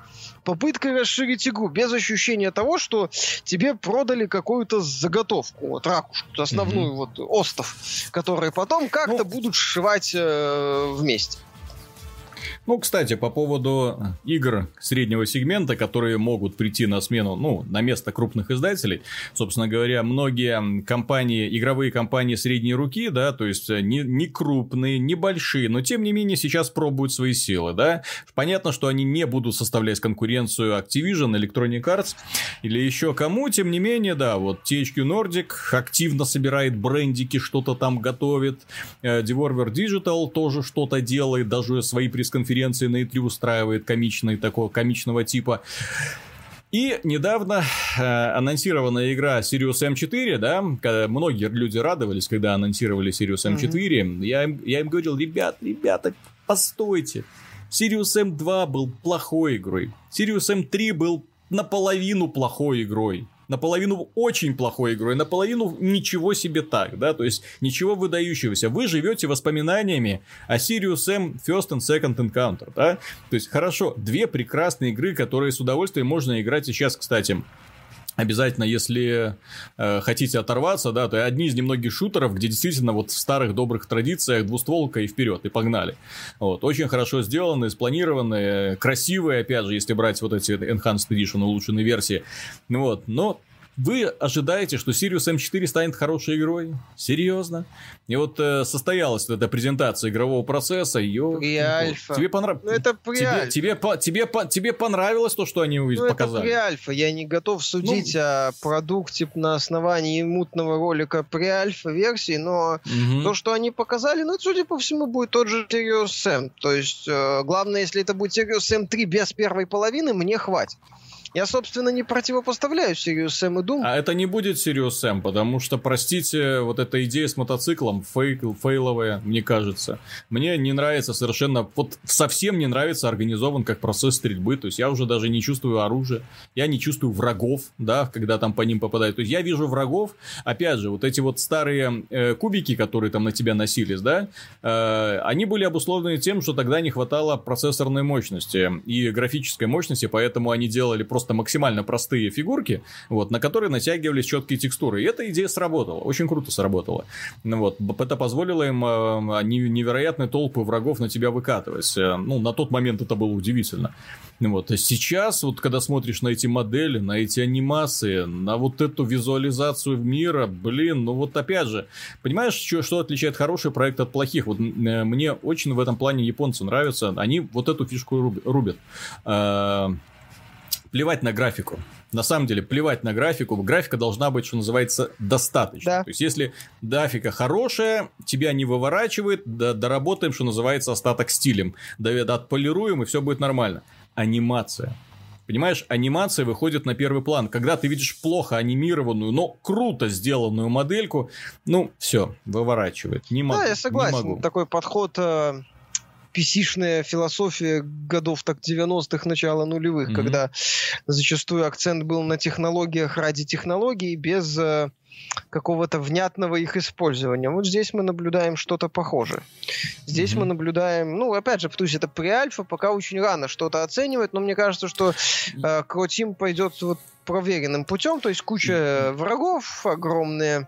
попыткой 0.43 0.99
расширить 0.99 1.47
игру, 1.47 1.67
без 1.67 1.93
ощущения 1.93 2.49
того, 2.49 2.79
что 2.79 3.11
тебе 3.43 3.75
продали 3.75 4.25
какую-то 4.25 4.79
заготовку, 4.79 5.67
вот 5.67 5.85
ракушку, 5.85 6.29
основную 6.41 6.93
mm-hmm. 6.93 6.95
вот 6.95 7.19
остов, 7.19 7.75
которые 8.09 8.51
потом 8.51 8.89
как-то 8.89 9.19
ну, 9.19 9.25
будут 9.25 9.53
сшивать 9.53 10.15
э, 10.15 10.93
вместе. 10.95 11.37
Ну, 12.67 12.79
кстати, 12.79 13.15
по 13.15 13.29
поводу 13.29 13.97
игр 14.25 14.67
среднего 14.77 15.25
сегмента, 15.25 15.77
которые 15.77 16.17
могут 16.17 16.57
прийти 16.57 16.85
на 16.85 16.99
смену, 16.99 17.37
ну, 17.37 17.65
на 17.69 17.79
место 17.79 18.11
крупных 18.11 18.51
издателей, 18.51 19.03
собственно 19.33 19.69
говоря, 19.69 20.03
многие 20.03 20.81
компании, 20.81 21.57
игровые 21.57 21.93
компании 21.93 22.35
средней 22.35 22.73
руки, 22.73 23.07
да, 23.07 23.31
то 23.31 23.45
есть 23.45 23.69
не, 23.69 23.99
не 23.99 24.27
крупные, 24.27 24.99
не 24.99 25.15
большие, 25.15 25.69
но 25.69 25.79
тем 25.79 26.03
не 26.03 26.11
менее 26.11 26.35
сейчас 26.35 26.69
пробуют 26.69 27.13
свои 27.13 27.33
силы, 27.33 27.71
да. 27.71 28.03
Понятно, 28.35 28.73
что 28.73 28.87
они 28.87 29.05
не 29.05 29.25
будут 29.25 29.55
составлять 29.55 30.01
конкуренцию 30.01 30.77
Activision, 30.77 31.39
Electronic 31.39 31.83
Arts 31.83 32.15
или 32.63 32.79
еще 32.79 33.13
кому, 33.13 33.47
тем 33.47 33.71
не 33.71 33.79
менее, 33.79 34.13
да, 34.13 34.37
вот 34.37 34.69
THQ 34.69 35.05
Nordic 35.05 35.53
активно 35.71 36.25
собирает 36.25 36.75
брендики, 36.75 37.39
что-то 37.39 37.75
там 37.75 37.99
готовит, 37.99 38.59
э, 39.03 39.21
Devolver 39.21 39.71
Digital 39.71 40.29
тоже 40.29 40.63
что-то 40.63 40.99
делает, 40.99 41.47
даже 41.47 41.81
свои 41.81 42.09
пресс-конференции 42.09 42.56
конференции 42.57 42.87
на 42.87 43.03
E3 43.03 43.19
устраивает 43.19 43.85
комичный, 43.85 44.37
такого 44.37 44.69
комичного 44.69 45.23
типа. 45.23 45.61
И 46.71 46.99
недавно 47.03 47.63
э, 47.97 48.01
анонсированная 48.01 49.13
игра 49.13 49.39
Sirius 49.39 49.87
M4, 49.87 50.37
да, 50.37 50.63
когда 50.81 51.07
многие 51.07 51.47
люди 51.49 51.77
радовались, 51.77 52.27
когда 52.27 52.55
анонсировали 52.55 53.11
Sirius 53.11 53.45
M4, 53.45 53.71
mm-hmm. 53.71 54.25
я, 54.25 54.43
им, 54.43 54.61
я 54.65 54.81
им 54.81 54.89
говорил, 54.89 55.17
ребят, 55.17 55.57
ребята, 55.61 56.13
постойте, 56.45 57.23
Sirius 57.69 58.21
M2 58.21 58.67
был 58.67 58.91
плохой 59.01 59.57
игрой, 59.57 59.91
Sirius 60.11 60.53
M3 60.53 60.93
был 60.93 61.23
наполовину 61.49 62.27
плохой 62.27 62.83
игрой 62.83 63.27
наполовину 63.47 64.09
очень 64.15 64.55
плохой 64.55 64.93
игрой, 64.93 65.15
наполовину 65.15 65.77
ничего 65.79 66.33
себе 66.33 66.61
так, 66.61 66.97
да, 66.99 67.13
то 67.13 67.23
есть 67.23 67.43
ничего 67.61 67.95
выдающегося. 67.95 68.69
Вы 68.69 68.87
живете 68.87 69.27
воспоминаниями 69.27 70.21
о 70.47 70.57
Sirius 70.57 71.11
M 71.11 71.39
First 71.45 71.69
and 71.69 71.79
Second 71.79 72.15
Encounter, 72.15 72.71
да, 72.75 72.95
то 73.29 73.33
есть 73.33 73.49
хорошо, 73.49 73.93
две 73.97 74.27
прекрасные 74.27 74.91
игры, 74.91 75.15
которые 75.15 75.51
с 75.51 75.59
удовольствием 75.59 76.07
можно 76.07 76.41
играть 76.41 76.65
сейчас, 76.65 76.97
кстати, 76.97 77.41
Обязательно, 78.17 78.63
если 78.63 79.35
э, 79.77 80.01
хотите 80.01 80.39
оторваться, 80.39 80.91
да, 80.91 81.07
то 81.07 81.23
одни 81.23 81.45
из 81.45 81.53
немногих 81.53 81.93
шутеров, 81.93 82.33
где 82.33 82.47
действительно 82.47 82.91
вот 82.91 83.11
в 83.11 83.17
старых 83.17 83.53
добрых 83.53 83.85
традициях 83.85 84.47
двустволка 84.47 85.01
и 85.01 85.07
вперед, 85.07 85.45
и 85.45 85.49
погнали. 85.49 85.95
Вот, 86.39 86.63
очень 86.63 86.87
хорошо 86.87 87.21
сделаны, 87.21 87.69
спланированные, 87.69 88.75
красивые, 88.77 89.41
опять 89.41 89.65
же, 89.67 89.75
если 89.75 89.93
брать 89.93 90.19
вот 90.23 90.33
эти 90.33 90.53
Enhanced 90.53 91.09
Edition, 91.11 91.43
улучшенные 91.43 91.85
версии. 91.85 92.23
Вот, 92.69 93.03
но 93.07 93.39
вы 93.77 94.05
ожидаете, 94.05 94.77
что 94.77 94.89
Sirius 94.89 95.31
M4 95.31 95.67
станет 95.67 95.95
хорошей 95.95 96.37
игрой? 96.37 96.73
Серьезно? 96.95 97.65
И 98.07 98.15
вот 98.15 98.39
э, 98.39 98.65
состоялась 98.65 99.29
эта 99.29 99.47
презентация 99.47 100.09
игрового 100.09 100.43
процесса. 100.43 100.97
Ее... 100.97 101.37
Pre-альфа. 101.39 102.15
Тебе 102.15 102.27
понравилось? 102.27 102.65
Ну, 102.65 102.71
это 102.71 102.97
pre 103.05 103.17
тебе, 103.51 103.51
тебе, 103.51 103.97
тебе, 103.99 104.27
тебе 104.49 104.73
понравилось 104.73 105.35
то, 105.35 105.45
что 105.45 105.61
они 105.61 105.77
ну, 105.77 106.07
показали? 106.07 106.43
это 106.43 106.55
pre-альфа. 106.55 106.91
Я 106.91 107.11
не 107.11 107.27
готов 107.27 107.63
судить 107.63 108.15
ну... 108.15 108.21
о 108.21 108.51
продукте 108.61 109.29
на 109.35 109.53
основании 109.53 110.23
мутного 110.23 110.77
ролика 110.77 111.23
pre-альфа 111.29 111.91
версии, 111.91 112.37
но 112.37 112.79
угу. 112.83 113.21
то, 113.21 113.35
что 113.35 113.53
они 113.53 113.69
показали, 113.69 114.23
ну, 114.23 114.39
судя 114.39 114.65
по 114.65 114.79
всему, 114.79 115.05
будет 115.05 115.29
тот 115.29 115.49
же 115.49 115.67
Sirius 115.69 116.27
M. 116.27 116.49
То 116.49 116.71
есть, 116.71 117.07
э, 117.07 117.43
главное, 117.43 117.81
если 117.81 118.01
это 118.01 118.15
будет 118.15 118.35
Sirius 118.35 118.75
M3 118.75 119.03
без 119.03 119.33
первой 119.33 119.67
половины, 119.67 120.15
мне 120.15 120.39
хватит. 120.39 120.79
Я, 121.37 121.45
собственно, 121.45 121.89
не 121.89 122.01
противопоставляю 122.01 122.95
Sirius 122.95 123.27
Sam 123.27 123.59
и 123.59 123.63
Doom. 123.63 123.81
А 123.83 123.95
это 123.95 124.15
не 124.15 124.25
будет 124.25 124.55
Sirius 124.55 125.03
Sam, 125.03 125.21
потому 125.21 125.59
что, 125.59 125.77
простите, 125.77 126.61
вот 126.61 126.79
эта 126.79 127.05
идея 127.05 127.27
с 127.27 127.37
мотоциклом 127.37 128.01
фейк, 128.01 128.41
фейловая, 128.59 129.21
мне 129.23 129.43
кажется. 129.43 129.99
Мне 130.31 130.57
не 130.57 130.73
нравится 130.73 131.13
совершенно, 131.13 131.69
вот 131.75 131.99
совсем 132.05 132.57
не 132.57 132.65
нравится 132.65 133.07
организован 133.07 133.65
как 133.65 133.79
процесс 133.79 134.15
стрельбы, 134.15 134.57
то 134.57 134.65
есть 134.65 134.79
я 134.79 134.89
уже 134.89 135.05
даже 135.05 135.29
не 135.29 135.43
чувствую 135.43 135.81
оружия, 135.81 136.23
я 136.55 136.65
не 136.65 136.79
чувствую 136.79 137.13
врагов, 137.13 137.61
да, 137.77 138.07
когда 138.11 138.39
там 138.39 138.53
по 138.53 138.63
ним 138.63 138.79
попадают. 138.79 139.17
То 139.17 139.19
есть 139.19 139.31
я 139.31 139.43
вижу 139.43 139.67
врагов, 139.67 140.15
опять 140.43 140.79
же, 140.79 140.89
вот 140.89 141.03
эти 141.03 141.19
вот 141.19 141.39
старые 141.39 142.03
э, 142.09 142.33
кубики, 142.33 142.75
которые 142.75 143.11
там 143.11 143.23
на 143.23 143.31
тебя 143.31 143.53
носились, 143.53 144.01
да, 144.01 144.27
э, 144.63 145.19
они 145.19 145.45
были 145.45 145.65
обусловлены 145.65 146.17
тем, 146.17 146.41
что 146.41 146.53
тогда 146.53 146.81
не 146.81 146.89
хватало 146.89 147.37
процессорной 147.37 148.01
мощности 148.01 148.71
и 148.87 149.11
графической 149.11 149.67
мощности, 149.67 150.07
поэтому 150.07 150.49
они 150.49 150.67
делали 150.67 151.03
просто 151.03 151.26
просто 151.27 151.33
максимально 151.33 151.83
простые 151.83 152.29
фигурки, 152.29 152.81
вот, 153.09 153.31
на 153.31 153.39
которые 153.39 153.69
натягивались 153.69 154.25
четкие 154.25 154.59
текстуры. 154.59 155.01
И 155.01 155.05
эта 155.05 155.23
идея 155.29 155.47
сработала, 155.47 155.99
очень 155.99 156.27
круто 156.27 156.51
сработала. 156.51 157.05
Ну, 157.43 157.57
вот, 157.57 157.77
это 157.99 158.15
позволило 158.15 158.63
им 158.63 158.83
э, 158.85 159.43
невероятные 159.43 160.29
толпы 160.29 160.61
врагов 160.61 160.99
на 160.99 161.09
тебя 161.09 161.29
выкатывать. 161.29 161.97
Э, 161.97 162.17
ну, 162.17 162.39
на 162.39 162.53
тот 162.53 162.71
момент 162.71 163.01
это 163.01 163.15
было 163.15 163.31
удивительно. 163.31 163.93
Ну 164.39 164.51
вот, 164.51 164.71
а 164.71 164.77
сейчас, 164.77 165.43
вот 165.43 165.59
когда 165.61 165.79
смотришь 165.79 166.21
на 166.21 166.29
эти 166.29 166.47
модели, 166.47 166.99
на 166.99 167.17
эти 167.17 167.39
анимации, 167.39 168.25
на 168.25 168.57
вот 168.57 168.81
эту 168.81 169.03
визуализацию 169.03 169.97
мира, 169.97 170.47
блин, 170.47 171.05
ну 171.05 171.13
вот 171.13 171.35
опять 171.35 171.67
же, 171.67 171.87
понимаешь, 172.21 172.53
что, 172.53 172.83
что 172.83 172.99
отличает 172.99 173.35
хороший 173.35 173.71
проект 173.71 173.99
от 173.99 174.11
плохих? 174.11 174.47
Вот 174.47 174.59
э, 174.59 175.03
мне 175.03 175.31
очень 175.33 175.73
в 175.73 175.79
этом 175.79 175.95
плане 175.97 176.23
японцы 176.23 176.63
нравятся, 176.63 177.13
они 177.17 177.39
вот 177.39 177.67
эту 177.67 177.85
фишку 177.85 178.33
рубят 178.45 178.77
плевать 180.91 181.23
на 181.23 181.33
графику. 181.33 181.79
На 182.11 182.23
самом 182.23 182.47
деле, 182.47 182.61
плевать 182.61 183.03
на 183.03 183.13
графику. 183.13 183.55
Графика 183.57 183.97
должна 183.97 184.31
быть, 184.31 184.45
что 184.45 184.57
называется, 184.57 185.11
достаточно. 185.19 185.91
Да. 185.91 186.03
То 186.03 186.09
есть, 186.09 186.21
если 186.21 186.53
графика 186.81 187.31
хорошая, 187.31 188.09
тебя 188.25 188.53
не 188.53 188.65
выворачивает, 188.65 189.43
да, 189.45 189.73
доработаем, 189.73 190.33
что 190.33 190.43
называется, 190.43 190.91
остаток 190.91 191.29
стилем. 191.29 191.75
Да, 191.97 192.23
да, 192.23 192.35
отполируем, 192.35 193.03
и 193.03 193.05
все 193.05 193.21
будет 193.21 193.39
нормально. 193.39 193.83
Анимация. 194.15 194.93
Понимаешь, 195.47 195.85
анимация 195.87 196.43
выходит 196.45 196.85
на 196.85 196.93
первый 196.93 197.23
план. 197.23 197.47
Когда 197.47 197.77
ты 197.77 197.87
видишь 197.87 198.19
плохо 198.21 198.57
анимированную, 198.57 199.31
но 199.31 199.55
круто 199.61 200.09
сделанную 200.09 200.67
модельку, 200.67 201.31
ну, 201.65 201.91
все, 201.97 202.35
выворачивает. 202.45 203.31
Не 203.31 203.43
могу. 203.43 203.61
Да, 203.61 203.67
я 203.67 203.75
согласен. 203.75 204.41
Такой 204.41 204.65
подход 204.65 205.17
э, 205.17 205.61
PC-шная 206.33 207.03
философия 207.03 207.81
годов 207.83 208.43
так 208.43 208.57
90-х, 208.59 209.27
начала 209.27 209.65
нулевых, 209.65 210.09
mm-hmm. 210.09 210.15
когда 210.15 210.51
зачастую 211.05 211.65
акцент 211.65 212.03
был 212.03 212.23
на 212.23 212.37
технологиях 212.37 213.17
ради 213.17 213.45
технологий, 213.45 214.15
без 214.15 214.57
э, 214.57 214.89
какого-то 215.49 215.99
внятного 215.99 216.55
их 216.57 216.77
использования. 216.77 217.49
Вот 217.49 217.65
здесь 217.65 217.93
мы 217.93 218.03
наблюдаем 218.03 218.55
что-то 218.55 218.89
похожее. 218.89 219.41
Здесь 220.05 220.33
mm-hmm. 220.33 220.39
мы 220.39 220.45
наблюдаем, 220.45 221.17
ну, 221.17 221.33
опять 221.33 221.61
же, 221.61 221.69
то 221.69 221.83
есть 221.83 221.95
это 221.95 222.07
пре-альфа, 222.07 222.63
пока 222.63 222.91
очень 222.91 223.19
рано 223.21 223.47
что-то 223.47 223.83
оценивать, 223.83 224.33
но 224.33 224.39
мне 224.39 224.55
кажется, 224.55 224.87
что 224.87 225.13
э, 225.63 225.83
Croteam 225.83 226.35
пойдет 226.35 226.81
вот 226.81 226.99
проверенным 227.25 227.85
путем, 227.85 228.21
то 228.21 228.29
есть 228.29 228.41
куча 228.41 228.73
mm-hmm. 228.73 229.13
врагов, 229.13 229.85
огромные 229.85 230.67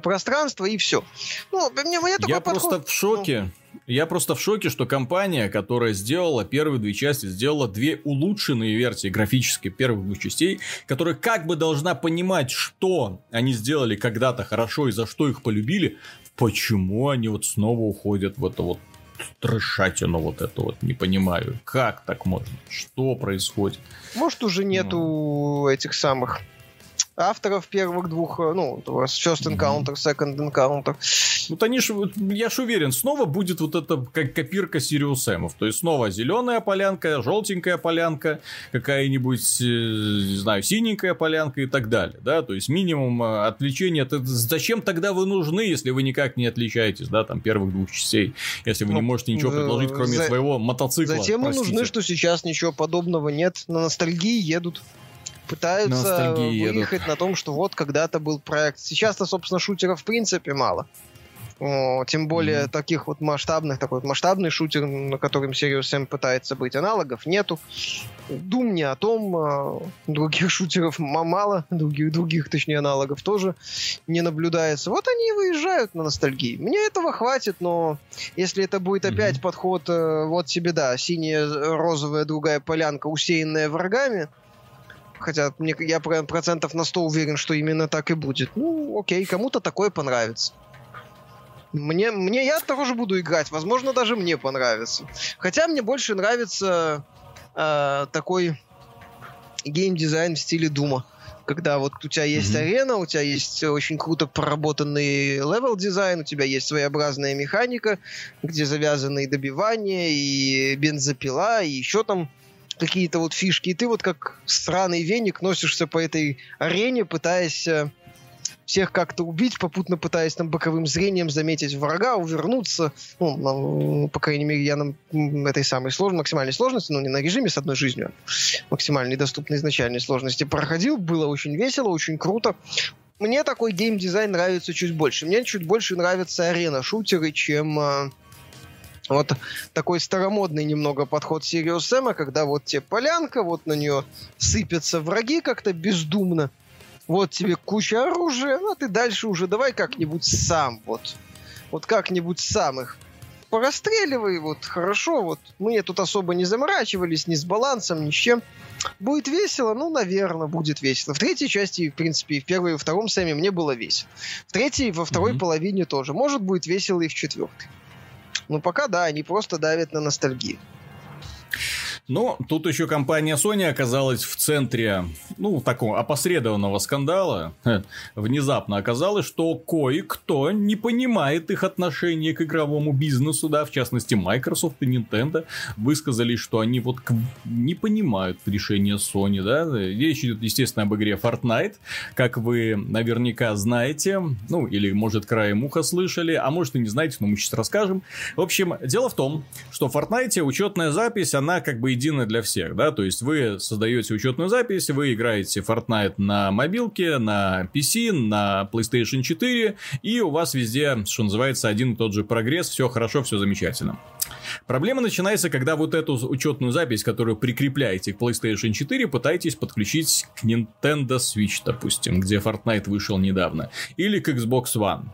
пространство 0.00 0.64
и 0.64 0.76
все. 0.76 1.04
Ну, 1.52 1.70
мне, 1.70 2.00
мне 2.00 2.16
такой 2.16 2.34
Я 2.34 2.40
подход, 2.40 2.70
просто 2.70 2.86
в 2.86 2.92
шоке. 2.92 3.42
Ну... 3.42 3.63
Я 3.86 4.06
просто 4.06 4.34
в 4.34 4.40
шоке, 4.40 4.70
что 4.70 4.86
компания, 4.86 5.48
которая 5.48 5.92
сделала 5.92 6.44
первые 6.44 6.80
две 6.80 6.94
части, 6.94 7.26
сделала 7.26 7.68
две 7.68 8.00
улучшенные 8.04 8.76
версии 8.76 9.08
графической 9.08 9.70
первых 9.70 10.04
двух 10.06 10.18
частей, 10.18 10.60
которая 10.86 11.14
как 11.14 11.46
бы 11.46 11.56
должна 11.56 11.94
понимать, 11.94 12.50
что 12.50 13.22
они 13.30 13.52
сделали 13.52 13.96
когда-то 13.96 14.44
хорошо 14.44 14.88
и 14.88 14.92
за 14.92 15.06
что 15.06 15.28
их 15.28 15.42
полюбили, 15.42 15.98
почему 16.36 17.08
они 17.08 17.28
вот 17.28 17.44
снова 17.44 17.80
уходят 17.80 18.38
в 18.38 18.46
это 18.46 18.62
вот 18.62 18.78
трешатину 19.40 20.18
вот 20.18 20.40
это 20.42 20.60
вот, 20.60 20.82
не 20.82 20.94
понимаю. 20.94 21.60
Как 21.64 22.04
так 22.04 22.26
можно? 22.26 22.52
Что 22.68 23.14
происходит? 23.14 23.78
Может, 24.14 24.42
уже 24.42 24.64
нету 24.64 24.98
ну. 24.98 25.68
этих 25.68 25.94
самых 25.94 26.40
авторов 27.16 27.68
первых 27.68 28.08
двух, 28.08 28.40
э, 28.40 28.52
ну, 28.54 28.82
First 28.84 29.46
Encounter, 29.46 29.94
Second 29.94 30.36
Encounter. 30.36 30.96
Вот 31.48 31.62
они 31.62 31.80
ж, 31.80 31.92
я 32.16 32.50
ж 32.50 32.58
уверен, 32.58 32.92
снова 32.92 33.24
будет 33.24 33.60
вот 33.60 33.74
эта 33.74 33.96
как 34.12 34.34
копирка 34.34 34.80
Сириус 34.80 35.28
Эмов. 35.28 35.54
То 35.54 35.66
есть 35.66 35.78
снова 35.78 36.10
зеленая 36.10 36.60
полянка, 36.60 37.22
желтенькая 37.22 37.76
полянка, 37.76 38.40
какая-нибудь, 38.72 39.60
э, 39.60 39.64
не 39.64 40.36
знаю, 40.36 40.62
синенькая 40.62 41.14
полянка 41.14 41.60
и 41.60 41.66
так 41.66 41.88
далее, 41.88 42.18
да, 42.22 42.42
то 42.42 42.54
есть 42.54 42.68
минимум 42.68 43.22
э, 43.22 43.46
отвлечения. 43.46 44.08
Зачем 44.10 44.82
тогда 44.82 45.12
вы 45.12 45.26
нужны, 45.26 45.60
если 45.60 45.90
вы 45.90 46.02
никак 46.02 46.36
не 46.36 46.46
отличаетесь, 46.46 47.08
да, 47.08 47.24
там, 47.24 47.40
первых 47.40 47.72
двух 47.72 47.90
частей, 47.90 48.34
если 48.64 48.84
вы 48.84 48.92
ну, 48.92 49.00
не 49.00 49.02
можете 49.02 49.32
ничего 49.32 49.50
предложить, 49.50 49.92
кроме 49.92 50.16
за... 50.16 50.24
своего 50.24 50.58
мотоцикла. 50.58 51.16
Затем 51.16 51.42
мы 51.42 51.54
нужны, 51.54 51.84
что 51.84 52.02
сейчас 52.02 52.44
ничего 52.44 52.72
подобного 52.72 53.28
нет, 53.28 53.64
на 53.68 53.82
ностальгии 53.82 54.40
едут 54.40 54.82
пытаются 55.48 56.32
выехать 56.32 56.92
едут. 56.92 57.08
на 57.08 57.16
том, 57.16 57.36
что 57.36 57.52
вот 57.52 57.74
когда-то 57.74 58.20
был 58.20 58.38
проект. 58.38 58.78
Сейчас-то, 58.78 59.26
собственно, 59.26 59.58
шутеров 59.58 60.00
в 60.00 60.04
принципе 60.04 60.54
мало. 60.54 60.86
О, 61.60 62.04
тем 62.04 62.26
более 62.26 62.64
mm-hmm. 62.64 62.70
таких 62.70 63.06
вот 63.06 63.20
масштабных, 63.20 63.78
такой 63.78 64.00
вот 64.00 64.08
масштабный 64.08 64.50
шутер, 64.50 64.86
на 64.86 65.18
котором 65.18 65.52
Serious 65.52 65.94
M 65.94 66.06
пытается 66.06 66.56
быть, 66.56 66.74
аналогов 66.74 67.26
нету. 67.26 67.60
Дум 68.28 68.74
не 68.74 68.82
о 68.82 68.96
том, 68.96 69.36
а 69.36 69.82
других 70.08 70.50
шутеров 70.50 70.98
мало, 70.98 71.64
других, 71.70 72.10
других, 72.10 72.48
точнее, 72.48 72.78
аналогов 72.78 73.22
тоже 73.22 73.54
не 74.08 74.20
наблюдается. 74.20 74.90
Вот 74.90 75.06
они 75.06 75.28
и 75.28 75.32
выезжают 75.32 75.94
на 75.94 76.02
ностальгии. 76.02 76.56
Мне 76.56 76.78
этого 76.86 77.12
хватит, 77.12 77.56
но 77.60 77.98
если 78.34 78.64
это 78.64 78.80
будет 78.80 79.04
mm-hmm. 79.04 79.14
опять 79.14 79.40
подход, 79.40 79.88
э, 79.88 80.24
вот 80.26 80.48
себе, 80.48 80.72
да, 80.72 80.96
синяя, 80.96 81.46
розовая, 81.46 82.24
другая 82.24 82.58
полянка, 82.58 83.06
усеянная 83.06 83.68
врагами, 83.68 84.28
хотя 85.24 85.54
мне, 85.58 85.74
я 85.80 86.00
процентов 86.00 86.74
на 86.74 86.84
100 86.84 87.02
уверен, 87.02 87.36
что 87.36 87.54
именно 87.54 87.88
так 87.88 88.10
и 88.10 88.14
будет. 88.14 88.50
Ну, 88.56 89.00
окей, 89.00 89.24
кому-то 89.24 89.60
такое 89.60 89.90
понравится. 89.90 90.52
Мне, 91.72 92.12
мне 92.12 92.44
я 92.44 92.60
тоже 92.60 92.94
буду 92.94 93.18
играть, 93.18 93.50
возможно, 93.50 93.92
даже 93.92 94.14
мне 94.14 94.36
понравится. 94.36 95.04
Хотя 95.38 95.66
мне 95.66 95.82
больше 95.82 96.14
нравится 96.14 97.04
э, 97.56 98.06
такой 98.12 98.60
геймдизайн 99.64 100.36
в 100.36 100.38
стиле 100.38 100.68
Doom 100.68 100.92
а. 100.92 101.04
Когда 101.46 101.78
вот 101.78 101.92
у 102.04 102.08
тебя 102.08 102.24
есть 102.24 102.54
mm-hmm. 102.54 102.58
арена, 102.58 102.96
у 102.96 103.06
тебя 103.06 103.22
есть 103.22 103.64
очень 103.64 103.98
круто 103.98 104.26
проработанный 104.26 105.36
level 105.36 105.76
design, 105.76 106.20
у 106.20 106.24
тебя 106.24 106.44
есть 106.44 106.68
своеобразная 106.68 107.34
механика, 107.34 107.98
где 108.42 108.64
завязаны 108.64 109.24
и 109.24 109.26
добивания, 109.26 110.10
и 110.10 110.76
бензопила, 110.76 111.62
и 111.62 111.70
еще 111.70 112.04
там 112.04 112.30
какие-то 112.78 113.18
вот 113.18 113.32
фишки, 113.32 113.70
и 113.70 113.74
ты 113.74 113.86
вот 113.86 114.02
как 114.02 114.40
сраный 114.46 115.02
веник 115.02 115.42
носишься 115.42 115.86
по 115.86 115.98
этой 115.98 116.38
арене, 116.58 117.04
пытаясь 117.04 117.66
э, 117.66 117.90
всех 118.66 118.92
как-то 118.92 119.24
убить, 119.24 119.58
попутно 119.58 119.96
пытаясь 119.96 120.34
там 120.34 120.48
боковым 120.48 120.86
зрением 120.86 121.30
заметить 121.30 121.74
врага, 121.74 122.16
увернуться. 122.16 122.92
Ну, 123.20 123.36
на, 123.36 124.08
по 124.08 124.20
крайней 124.20 124.44
мере, 124.44 124.64
я 124.64 124.76
на 124.76 125.48
этой 125.48 125.64
самой 125.64 125.92
сложной, 125.92 126.18
максимальной 126.18 126.52
сложности, 126.52 126.92
ну, 126.92 127.00
не 127.00 127.08
на 127.08 127.20
режиме 127.20 127.50
с 127.50 127.58
одной 127.58 127.76
жизнью, 127.76 128.12
а 128.12 128.30
максимальной 128.70 129.16
доступной 129.16 129.58
изначальной 129.58 130.00
сложности 130.00 130.44
проходил. 130.44 130.96
Было 130.96 131.26
очень 131.26 131.56
весело, 131.56 131.88
очень 131.88 132.18
круто. 132.18 132.56
Мне 133.20 133.44
такой 133.44 133.72
геймдизайн 133.72 134.30
нравится 134.32 134.74
чуть 134.74 134.94
больше. 134.94 135.26
Мне 135.26 135.44
чуть 135.44 135.64
больше 135.64 135.94
нравятся 135.94 136.50
арена-шутеры, 136.50 137.30
чем 137.30 137.78
э, 137.78 138.10
вот 139.08 139.32
такой 139.72 140.00
старомодный 140.00 140.64
немного 140.64 141.06
подход 141.06 141.42
Sirius 141.42 141.80
Сэма, 141.80 142.14
когда 142.14 142.44
вот 142.44 142.64
тебе 142.64 142.80
полянка, 142.80 143.42
вот 143.42 143.66
на 143.66 143.74
нее 143.74 144.04
сыпятся 144.38 145.00
враги 145.00 145.40
как-то 145.40 145.72
бездумно, 145.72 146.50
вот 147.06 147.30
тебе 147.30 147.56
куча 147.56 148.02
оружия, 148.02 148.58
ну 148.58 148.72
а 148.72 148.74
ты 148.74 148.88
дальше 148.88 149.28
уже 149.28 149.46
давай 149.46 149.72
как-нибудь 149.72 150.24
сам, 150.24 150.80
вот. 150.86 151.16
Вот 151.70 151.86
как-нибудь 151.86 152.38
сам 152.38 152.80
их 152.80 152.96
порастреливай, 153.54 154.40
вот 154.40 154.64
хорошо, 154.64 155.22
вот 155.22 155.38
мы 155.60 155.80
тут 155.82 156.00
особо 156.00 156.34
не 156.34 156.44
заморачивались 156.44 157.28
ни 157.28 157.36
с 157.36 157.44
балансом, 157.44 158.04
ни 158.04 158.10
с 158.10 158.14
чем. 158.14 158.42
Будет 158.98 159.28
весело? 159.28 159.74
Ну, 159.74 159.90
наверное, 159.90 160.48
будет 160.48 160.82
весело. 160.82 161.14
В 161.14 161.20
третьей 161.20 161.48
части, 161.48 161.90
в 161.90 161.94
принципе, 161.94 162.40
в 162.40 162.44
первой 162.44 162.74
и 162.74 162.76
втором 162.76 163.08
Сэме 163.08 163.32
мне 163.32 163.52
было 163.52 163.70
весело. 163.70 164.08
В 164.48 164.52
третьей 164.52 164.88
и 164.88 164.92
во 164.92 165.04
второй 165.04 165.32
mm-hmm. 165.32 165.38
половине 165.38 165.84
тоже. 165.84 166.12
Может, 166.12 166.42
будет 166.42 166.66
весело 166.66 167.00
и 167.00 167.06
в 167.06 167.14
четвертой. 167.14 167.68
Но 168.48 168.60
пока, 168.60 168.88
да, 168.88 169.04
они 169.04 169.22
просто 169.22 169.58
давят 169.58 169.92
на 169.92 170.00
ностальгию. 170.00 170.58
Но 172.06 172.36
тут 172.50 172.66
еще 172.66 172.86
компания 172.86 173.36
Sony 173.36 173.66
оказалась 173.66 174.24
в 174.24 174.36
центре, 174.36 175.06
ну, 175.38 175.62
такого 175.62 175.98
опосредованного 175.98 176.78
скандала. 176.78 177.54
Внезапно 178.14 178.76
оказалось, 178.76 179.24
что 179.24 179.54
кое-кто 179.54 180.50
не 180.50 180.76
понимает 180.76 181.50
их 181.50 181.64
отношение 181.64 182.34
к 182.34 182.42
игровому 182.42 182.92
бизнесу, 182.92 183.48
да, 183.48 183.64
в 183.64 183.70
частности, 183.70 184.14
Microsoft 184.14 184.76
и 184.80 184.86
Nintendo 184.86 185.46
высказали, 185.78 186.36
что 186.36 186.60
они 186.60 186.80
вот 186.80 186.98
не 187.46 187.74
понимают 187.74 188.38
решения 188.44 188.96
Sony, 188.96 189.42
да. 189.42 189.64
Речь 189.74 190.24
идет, 190.24 190.42
естественно, 190.42 190.82
об 190.82 190.94
игре 190.94 191.18
Fortnite, 191.20 191.76
как 192.14 192.36
вы 192.36 192.76
наверняка 192.76 193.56
знаете, 193.56 194.20
ну, 194.50 194.66
или, 194.66 194.92
может, 194.92 195.24
краем 195.24 195.64
уха 195.64 195.82
слышали, 195.82 196.34
а 196.34 196.50
может 196.50 196.76
и 196.76 196.80
не 196.80 196.88
знаете, 196.88 197.16
но 197.20 197.28
мы 197.28 197.36
сейчас 197.36 197.54
расскажем. 197.54 198.02
В 198.36 198.42
общем, 198.42 198.74
дело 198.82 199.08
в 199.08 199.14
том, 199.14 199.42
что 199.70 199.88
в 199.88 199.96
Fortnite 199.96 200.42
учетная 200.42 200.90
запись, 200.90 201.32
она 201.32 201.62
как 201.62 201.80
бы 201.80 201.93
единая 201.94 202.26
для 202.26 202.42
всех, 202.42 202.76
да, 202.76 202.90
то 202.90 203.02
есть 203.02 203.22
вы 203.22 203.58
создаете 203.58 204.14
учетную 204.14 204.48
запись, 204.48 204.90
вы 204.90 205.14
играете 205.14 205.60
Fortnite 205.60 206.14
на 206.18 206.50
мобилке, 206.50 207.18
на 207.18 207.68
PC, 207.74 208.12
на 208.12 208.68
PlayStation 208.72 209.22
4, 209.22 209.76
и 210.02 210.20
у 210.20 210.30
вас 210.30 210.54
везде, 210.54 211.04
что 211.06 211.24
называется, 211.24 211.68
один 211.68 211.92
и 211.92 211.96
тот 211.96 212.12
же 212.12 212.24
прогресс, 212.24 212.68
все 212.68 212.88
хорошо, 212.88 213.22
все 213.22 213.38
замечательно. 213.38 213.98
Проблема 214.66 215.00
начинается, 215.00 215.50
когда 215.50 215.76
вот 215.76 215.94
эту 215.94 216.14
учетную 216.28 216.72
запись, 216.72 217.04
которую 217.04 217.36
прикрепляете 217.36 218.12
к 218.12 218.18
PlayStation 218.20 218.72
4, 218.72 219.08
пытаетесь 219.08 219.56
подключить 219.56 220.26
к 220.36 220.44
Nintendo 220.44 221.16
Switch, 221.18 221.62
допустим, 221.64 222.20
где 222.20 222.36
Fortnite 222.36 222.88
вышел 222.88 223.18
недавно, 223.18 223.70
или 223.96 224.20
к 224.20 224.28
Xbox 224.28 224.76
One. 224.76 225.04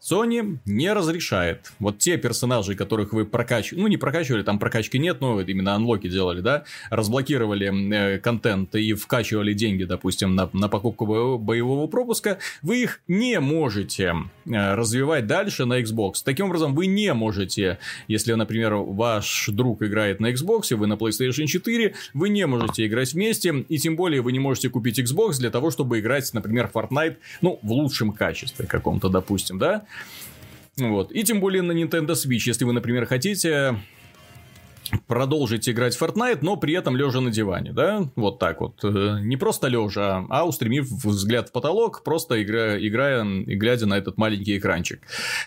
Sony 0.00 0.58
не 0.64 0.92
разрешает. 0.92 1.72
Вот 1.78 1.98
те 1.98 2.16
персонажи, 2.16 2.74
которых 2.74 3.12
вы 3.12 3.26
прокачивали, 3.26 3.82
ну 3.82 3.86
не 3.88 3.98
прокачивали, 3.98 4.42
там 4.42 4.58
прокачки 4.58 4.98
нет, 4.98 5.20
но 5.20 5.40
именно 5.40 5.74
анлоки 5.74 6.08
делали, 6.08 6.40
да, 6.40 6.64
разблокировали 6.88 7.94
э, 7.94 8.18
контент 8.18 8.74
и 8.74 8.94
вкачивали 8.94 9.52
деньги, 9.52 9.84
допустим, 9.84 10.34
на, 10.34 10.48
на 10.54 10.68
покупку 10.68 11.38
боевого, 11.38 11.86
пропуска, 11.86 12.38
вы 12.62 12.82
их 12.82 13.02
не 13.08 13.40
можете 13.40 14.14
э, 14.46 14.74
развивать 14.74 15.26
дальше 15.26 15.66
на 15.66 15.80
Xbox. 15.80 16.14
Таким 16.24 16.46
образом, 16.46 16.74
вы 16.74 16.86
не 16.86 17.12
можете, 17.12 17.78
если, 18.08 18.32
например, 18.32 18.74
ваш 18.76 19.48
друг 19.52 19.82
играет 19.82 20.18
на 20.20 20.32
Xbox, 20.32 20.74
вы 20.74 20.86
на 20.86 20.94
PlayStation 20.94 21.46
4, 21.46 21.94
вы 22.14 22.28
не 22.30 22.46
можете 22.46 22.86
играть 22.86 23.12
вместе, 23.12 23.66
и 23.68 23.78
тем 23.78 23.96
более 23.96 24.22
вы 24.22 24.32
не 24.32 24.38
можете 24.38 24.70
купить 24.70 24.98
Xbox 24.98 25.38
для 25.38 25.50
того, 25.50 25.70
чтобы 25.70 26.00
играть, 26.00 26.32
например, 26.32 26.70
Fortnite, 26.72 27.16
ну, 27.42 27.58
в 27.62 27.70
лучшем 27.70 28.12
качестве 28.12 28.66
каком-то, 28.66 29.10
допустим, 29.10 29.58
да, 29.58 29.84
вот. 30.76 31.12
И 31.12 31.22
тем 31.24 31.40
более 31.40 31.62
на 31.62 31.72
Nintendo 31.72 32.12
Switch, 32.12 32.42
если 32.46 32.64
вы, 32.64 32.72
например, 32.72 33.06
хотите 33.06 33.76
продолжить 35.06 35.68
играть 35.68 35.96
в 35.96 36.02
Fortnite, 36.02 36.38
но 36.42 36.56
при 36.56 36.74
этом 36.74 36.96
лежа 36.96 37.20
на 37.20 37.30
диване, 37.30 37.72
да, 37.72 38.08
вот 38.16 38.38
так 38.38 38.60
вот, 38.60 38.80
э, 38.82 39.18
не 39.20 39.36
просто 39.36 39.68
лежа, 39.68 40.24
а 40.28 40.44
устремив 40.44 40.90
взгляд 40.90 41.48
в 41.48 41.52
потолок, 41.52 42.02
просто 42.02 42.42
играя, 42.42 42.78
играя 42.78 43.24
и 43.24 43.54
глядя 43.54 43.86
на 43.86 43.96
этот 43.96 44.18
маленький 44.18 44.58
экранчик, 44.58 45.02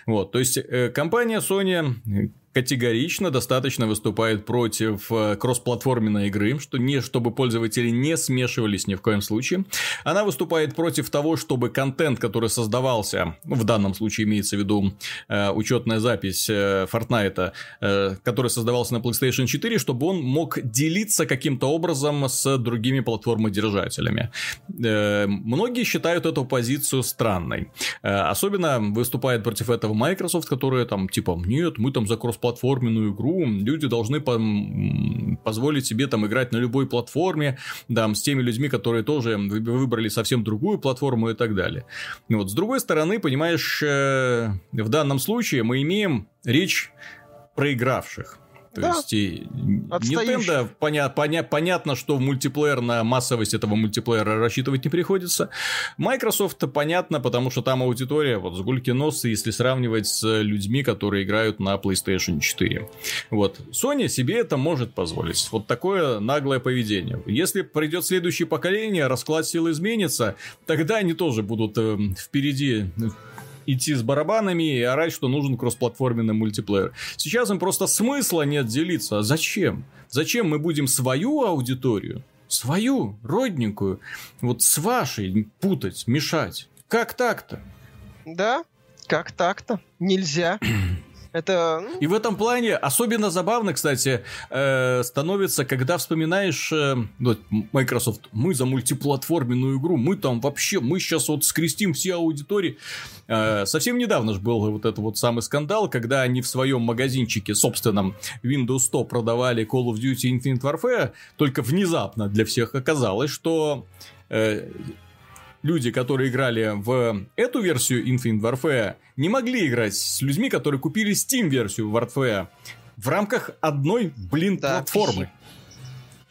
вот, 0.05 0.31
то 0.31 0.39
есть 0.39 0.57
э, 0.57 0.89
компания 0.89 1.39
Sony 1.39 2.31
категорично 2.53 3.31
достаточно 3.31 3.87
выступает 3.87 4.45
против 4.45 5.11
э, 5.11 5.35
кроссплатформенной 5.35 6.27
игры, 6.27 6.59
что 6.59 6.77
не 6.77 7.01
чтобы 7.01 7.31
пользователи 7.31 7.89
не 7.89 8.15
смешивались 8.15 8.87
ни 8.87 8.95
в 8.95 9.01
коем 9.01 9.21
случае. 9.21 9.65
Она 10.03 10.23
выступает 10.23 10.75
против 10.75 11.09
того, 11.09 11.35
чтобы 11.35 11.69
контент, 11.69 12.19
который 12.19 12.49
создавался, 12.49 13.35
ну, 13.43 13.55
в 13.55 13.63
данном 13.63 13.95
случае 13.95 14.25
имеется 14.27 14.55
в 14.55 14.59
виду 14.59 14.93
э, 15.27 15.49
учетная 15.51 15.99
запись 15.99 16.49
э, 16.49 16.87
Fortnite, 16.91 17.51
э, 17.81 18.15
который 18.23 18.49
создавался 18.49 18.93
на 18.93 18.99
PlayStation 18.99 19.47
4, 19.47 19.79
чтобы 19.79 20.05
он 20.07 20.21
мог 20.21 20.59
делиться 20.63 21.25
каким-то 21.25 21.67
образом 21.67 22.29
с 22.29 22.57
другими 22.57 22.99
платформодержателями. 22.99 24.31
Э, 24.83 25.25
многие 25.27 25.83
считают 25.83 26.25
эту 26.25 26.45
позицию 26.45 27.03
странной. 27.03 27.71
Э, 28.03 28.29
особенно 28.29 28.79
выступает 28.79 29.43
против 29.43 29.69
этого 29.69 29.93
Microsoft, 29.93 30.47
которая 30.47 30.85
там 30.85 31.09
типа, 31.09 31.41
нет, 31.45 31.77
мы 31.77 31.91
там 31.91 32.07
за 32.07 32.15
кросс 32.17 32.37
платформенную 32.43 33.13
игру, 33.13 33.45
люди 33.45 33.87
должны 33.87 34.19
по 34.19 34.37
позволить 35.43 35.85
себе 35.85 36.07
там 36.07 36.25
играть 36.25 36.51
на 36.51 36.57
любой 36.57 36.87
платформе, 36.87 37.57
да, 37.87 38.13
с 38.13 38.21
теми 38.21 38.41
людьми, 38.41 38.67
которые 38.67 39.03
тоже 39.03 39.37
выбрали 39.37 40.09
совсем 40.09 40.43
другую 40.43 40.77
платформу 40.77 41.29
и 41.29 41.33
так 41.33 41.55
далее. 41.55 41.85
Вот, 42.29 42.49
с 42.49 42.53
другой 42.53 42.79
стороны, 42.79 43.19
понимаешь, 43.19 43.81
э, 43.81 44.51
в 44.73 44.89
данном 44.89 45.19
случае 45.19 45.63
мы 45.63 45.81
имеем 45.81 46.27
речь 46.43 46.91
проигравших. 47.55 48.42
То 48.73 48.81
да. 48.81 48.87
есть 48.95 49.13
и 49.13 49.43
Nintendo 49.51 50.67
поня- 50.79 51.13
поня- 51.13 51.43
понятно, 51.43 51.95
что 51.95 52.17
в 52.17 52.21
мультиплеер 52.21 52.81
на 52.81 53.03
массовость 53.03 53.53
этого 53.53 53.75
мультиплеера 53.75 54.39
рассчитывать 54.39 54.83
не 54.83 54.89
приходится. 54.89 55.49
Microsoft 55.97 56.63
понятно, 56.73 57.19
потому 57.19 57.51
что 57.51 57.61
там 57.61 57.83
аудитория 57.83 58.37
вот 58.37 58.57
с 58.57 58.61
гульки 58.61 58.89
носа, 58.89 59.27
если 59.27 59.51
сравнивать 59.51 60.07
с 60.07 60.41
людьми, 60.41 60.83
которые 60.83 61.23
играют 61.23 61.59
на 61.59 61.75
PlayStation 61.75 62.39
4. 62.39 62.89
Вот. 63.29 63.59
Sony 63.71 64.07
себе 64.07 64.39
это 64.39 64.57
может 64.57 64.93
позволить. 64.93 65.47
Вот 65.51 65.67
такое 65.67 66.19
наглое 66.19 66.59
поведение. 66.59 67.21
Если 67.27 67.61
придет 67.61 68.05
следующее 68.05 68.47
поколение, 68.47 69.07
расклад 69.07 69.45
сил 69.45 69.69
изменится, 69.69 70.35
тогда 70.65 70.97
они 70.97 71.13
тоже 71.13 71.43
будут 71.43 71.77
э, 71.77 71.97
впереди 72.17 72.85
идти 73.65 73.93
с 73.93 74.03
барабанами 74.03 74.77
и 74.77 74.81
орать, 74.81 75.13
что 75.13 75.27
нужен 75.27 75.57
кроссплатформенный 75.57 76.33
мультиплеер. 76.33 76.93
Сейчас 77.17 77.49
им 77.49 77.59
просто 77.59 77.87
смысла 77.87 78.43
нет 78.43 78.67
делиться. 78.67 79.19
А 79.19 79.23
зачем? 79.23 79.85
Зачем 80.09 80.49
мы 80.49 80.59
будем 80.59 80.87
свою 80.87 81.43
аудиторию, 81.43 82.23
свою, 82.47 83.17
родненькую, 83.23 83.99
вот 84.41 84.61
с 84.61 84.77
вашей 84.77 85.47
путать, 85.59 86.05
мешать? 86.07 86.69
Как 86.87 87.13
так-то? 87.13 87.61
Да, 88.25 88.63
как 89.07 89.31
так-то? 89.31 89.79
Нельзя. 89.99 90.59
Это... 91.33 91.81
Ну, 91.81 91.97
и 91.99 92.05
в 92.05 92.13
этом 92.13 92.35
плане 92.35 92.75
особенно 92.75 93.31
забавно, 93.31 93.73
кстати, 93.73 94.23
э, 94.51 95.01
становится, 95.03 95.65
когда 95.65 95.97
вспоминаешь 95.97 96.71
э, 96.71 96.95
вот, 97.19 97.39
Microsoft, 97.71 98.29
мы 98.31 98.53
за 98.53 98.65
мультиплатформенную 98.65 99.79
игру, 99.79 99.97
мы 99.97 100.15
там 100.15 100.39
вообще, 100.39 100.79
мы 100.79 100.99
сейчас 100.99 101.27
вот 101.27 101.43
скрестим 101.43 101.93
все 101.93 102.15
аудитории. 102.15 102.77
Э, 103.27 103.65
совсем 103.65 103.97
недавно 103.97 104.33
же 104.33 104.39
был 104.39 104.59
вот 104.71 104.85
этот 104.85 104.99
вот 104.99 105.17
самый 105.17 105.41
скандал, 105.41 105.89
когда 105.89 106.21
они 106.21 106.41
в 106.41 106.47
своем 106.47 106.81
магазинчике 106.81 107.55
собственном 107.55 108.15
Windows 108.43 108.79
100 108.79 109.03
продавали 109.05 109.67
Call 109.67 109.91
of 109.91 109.95
Duty 109.95 110.37
Infinite 110.37 110.61
Warfare, 110.61 111.13
только 111.37 111.63
внезапно 111.63 112.29
для 112.29 112.45
всех 112.45 112.75
оказалось, 112.75 113.31
что 113.31 113.87
люди, 115.63 115.91
которые 115.91 116.29
играли 116.29 116.73
в 116.75 117.25
эту 117.35 117.61
версию 117.61 118.05
Infinite 118.05 118.41
Warfare, 118.41 118.95
не 119.17 119.29
могли 119.29 119.67
играть 119.67 119.95
с 119.95 120.21
людьми, 120.21 120.49
которые 120.49 120.79
купили 120.79 121.13
Steam-версию 121.13 121.89
Warfare 121.89 122.47
в 122.97 123.07
рамках 123.07 123.51
одной, 123.61 124.13
блин, 124.31 124.57
да, 124.57 124.83
платформы. 124.83 125.31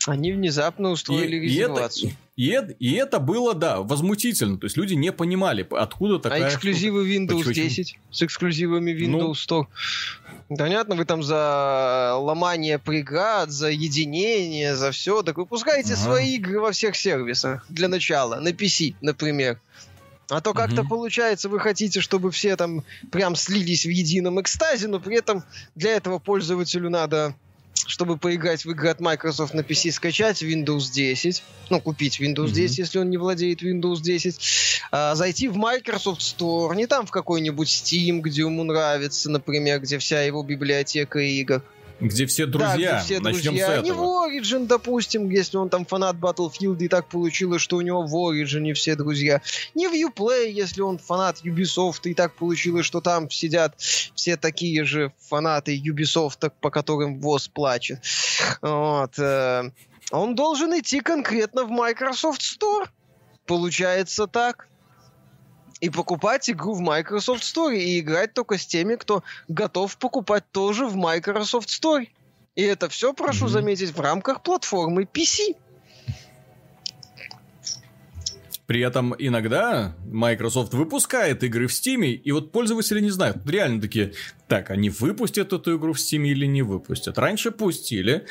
Они 0.06 0.32
внезапно 0.32 0.90
устроили 0.90 1.36
и, 1.36 1.40
резервацию. 1.40 2.12
И 2.34 2.48
это, 2.48 2.72
и, 2.72 2.88
и 2.88 2.92
это 2.94 3.20
было, 3.20 3.54
да, 3.54 3.80
возмутительно. 3.80 4.58
То 4.58 4.64
есть 4.64 4.76
люди 4.76 4.94
не 4.94 5.12
понимали, 5.12 5.66
откуда 5.70 6.16
а 6.16 6.18
такая... 6.18 6.44
А 6.44 6.48
эксклюзивы 6.48 7.04
штука. 7.04 7.34
Windows 7.34 7.44
Почему? 7.44 7.68
10 7.68 7.98
с 8.10 8.22
эксклюзивами 8.22 8.90
Windows 8.92 9.20
ну, 9.20 9.34
100. 9.34 9.68
Понятно, 10.56 10.94
вы 10.94 11.04
там 11.04 11.22
за 11.22 12.14
ломание 12.16 12.78
преград, 12.78 13.50
за 13.50 13.70
единение, 13.70 14.76
за 14.76 14.90
все. 14.90 15.22
Так 15.22 15.36
выпускайте 15.36 15.94
ага. 15.94 16.02
свои 16.02 16.34
игры 16.36 16.60
во 16.60 16.72
всех 16.72 16.96
сервисах 16.96 17.64
для 17.68 17.88
начала. 17.88 18.36
На 18.36 18.48
PC, 18.48 18.94
например. 19.00 19.58
А 20.28 20.40
то 20.40 20.54
как-то 20.54 20.82
угу. 20.82 20.88
получается, 20.90 21.48
вы 21.48 21.60
хотите, 21.60 22.00
чтобы 22.00 22.30
все 22.30 22.56
там 22.56 22.84
прям 23.10 23.36
слились 23.36 23.84
в 23.84 23.90
едином 23.90 24.40
экстазе, 24.40 24.88
но 24.88 24.98
при 24.98 25.16
этом 25.16 25.44
для 25.74 25.92
этого 25.92 26.18
пользователю 26.18 26.88
надо 26.88 27.34
чтобы 27.74 28.16
поиграть 28.16 28.64
в 28.64 28.70
игры 28.70 28.88
от 28.88 29.00
Microsoft 29.00 29.54
на 29.54 29.60
PC, 29.60 29.92
скачать 29.92 30.42
Windows 30.42 30.92
10, 30.92 31.42
ну, 31.70 31.80
купить 31.80 32.20
Windows 32.20 32.46
mm-hmm. 32.46 32.52
10, 32.52 32.78
если 32.78 32.98
он 32.98 33.10
не 33.10 33.16
владеет 33.16 33.62
Windows 33.62 34.00
10, 34.00 34.40
а, 34.90 35.14
зайти 35.14 35.48
в 35.48 35.56
Microsoft 35.56 36.20
Store, 36.20 36.74
не 36.76 36.86
там 36.86 37.06
в 37.06 37.10
какой-нибудь 37.10 37.68
Steam, 37.68 38.20
где 38.20 38.42
ему 38.42 38.64
нравится, 38.64 39.30
например, 39.30 39.80
где 39.80 39.98
вся 39.98 40.22
его 40.22 40.42
библиотека 40.42 41.18
игр, 41.18 41.62
где 42.02 42.26
все 42.26 42.46
друзья. 42.46 42.68
Да, 42.68 42.76
где 42.76 43.04
все 43.04 43.20
Начнем 43.20 43.42
друзья. 43.42 43.66
С 43.66 43.70
этого. 43.70 43.84
Не 43.84 43.92
в 43.92 44.00
Origin, 44.00 44.66
допустим, 44.66 45.30
если 45.30 45.56
он 45.56 45.68
там 45.68 45.86
фанат 45.86 46.16
Battlefield, 46.16 46.78
и 46.80 46.88
так 46.88 47.08
получилось, 47.08 47.62
что 47.62 47.76
у 47.76 47.80
него 47.80 48.02
в 48.02 48.14
Origin 48.14 48.72
все 48.74 48.96
друзья. 48.96 49.40
Не 49.74 49.88
в 49.88 49.92
Uplay, 49.92 50.50
если 50.50 50.80
он 50.80 50.98
фанат 50.98 51.42
Ubisoft, 51.44 52.00
и 52.04 52.14
так 52.14 52.34
получилось, 52.34 52.86
что 52.86 53.00
там 53.00 53.30
сидят 53.30 53.78
все 53.78 54.36
такие 54.36 54.84
же 54.84 55.12
фанаты 55.28 55.78
Ubisoft, 55.78 56.50
по 56.60 56.70
которым 56.70 57.20
ВОЗ 57.20 57.48
плачет. 57.48 58.00
Вот. 58.60 59.18
Э, 59.18 59.70
он 60.10 60.34
должен 60.34 60.78
идти 60.78 61.00
конкретно 61.00 61.64
в 61.64 61.70
Microsoft 61.70 62.42
Store. 62.42 62.86
Получается 63.46 64.26
так 64.26 64.68
и 65.82 65.90
покупать 65.90 66.48
игру 66.48 66.74
в 66.74 66.80
Microsoft 66.80 67.42
Store 67.42 67.76
и 67.76 67.98
играть 67.98 68.32
только 68.34 68.56
с 68.56 68.64
теми, 68.64 68.94
кто 68.94 69.24
готов 69.48 69.98
покупать 69.98 70.44
тоже 70.52 70.86
в 70.86 70.94
Microsoft 70.94 71.68
Store. 71.68 72.06
И 72.54 72.62
это 72.62 72.88
все, 72.88 73.12
прошу 73.12 73.46
mm-hmm. 73.46 73.48
заметить, 73.48 73.90
в 73.90 74.00
рамках 74.00 74.42
платформы 74.44 75.08
PC. 75.12 75.56
При 78.66 78.80
этом 78.80 79.12
иногда 79.18 79.96
Microsoft 80.06 80.72
выпускает 80.72 81.42
игры 81.42 81.66
в 81.66 81.72
Steam, 81.72 82.04
и 82.06 82.30
вот 82.30 82.52
пользователи 82.52 83.00
не 83.00 83.10
знают, 83.10 83.38
реально 83.44 83.80
такие, 83.80 84.12
так, 84.46 84.70
они 84.70 84.88
выпустят 84.88 85.52
эту 85.52 85.76
игру 85.76 85.94
в 85.94 85.98
Steam 85.98 86.22
или 86.28 86.46
не 86.46 86.62
выпустят. 86.62 87.18
Раньше 87.18 87.50
пустили, 87.50 88.26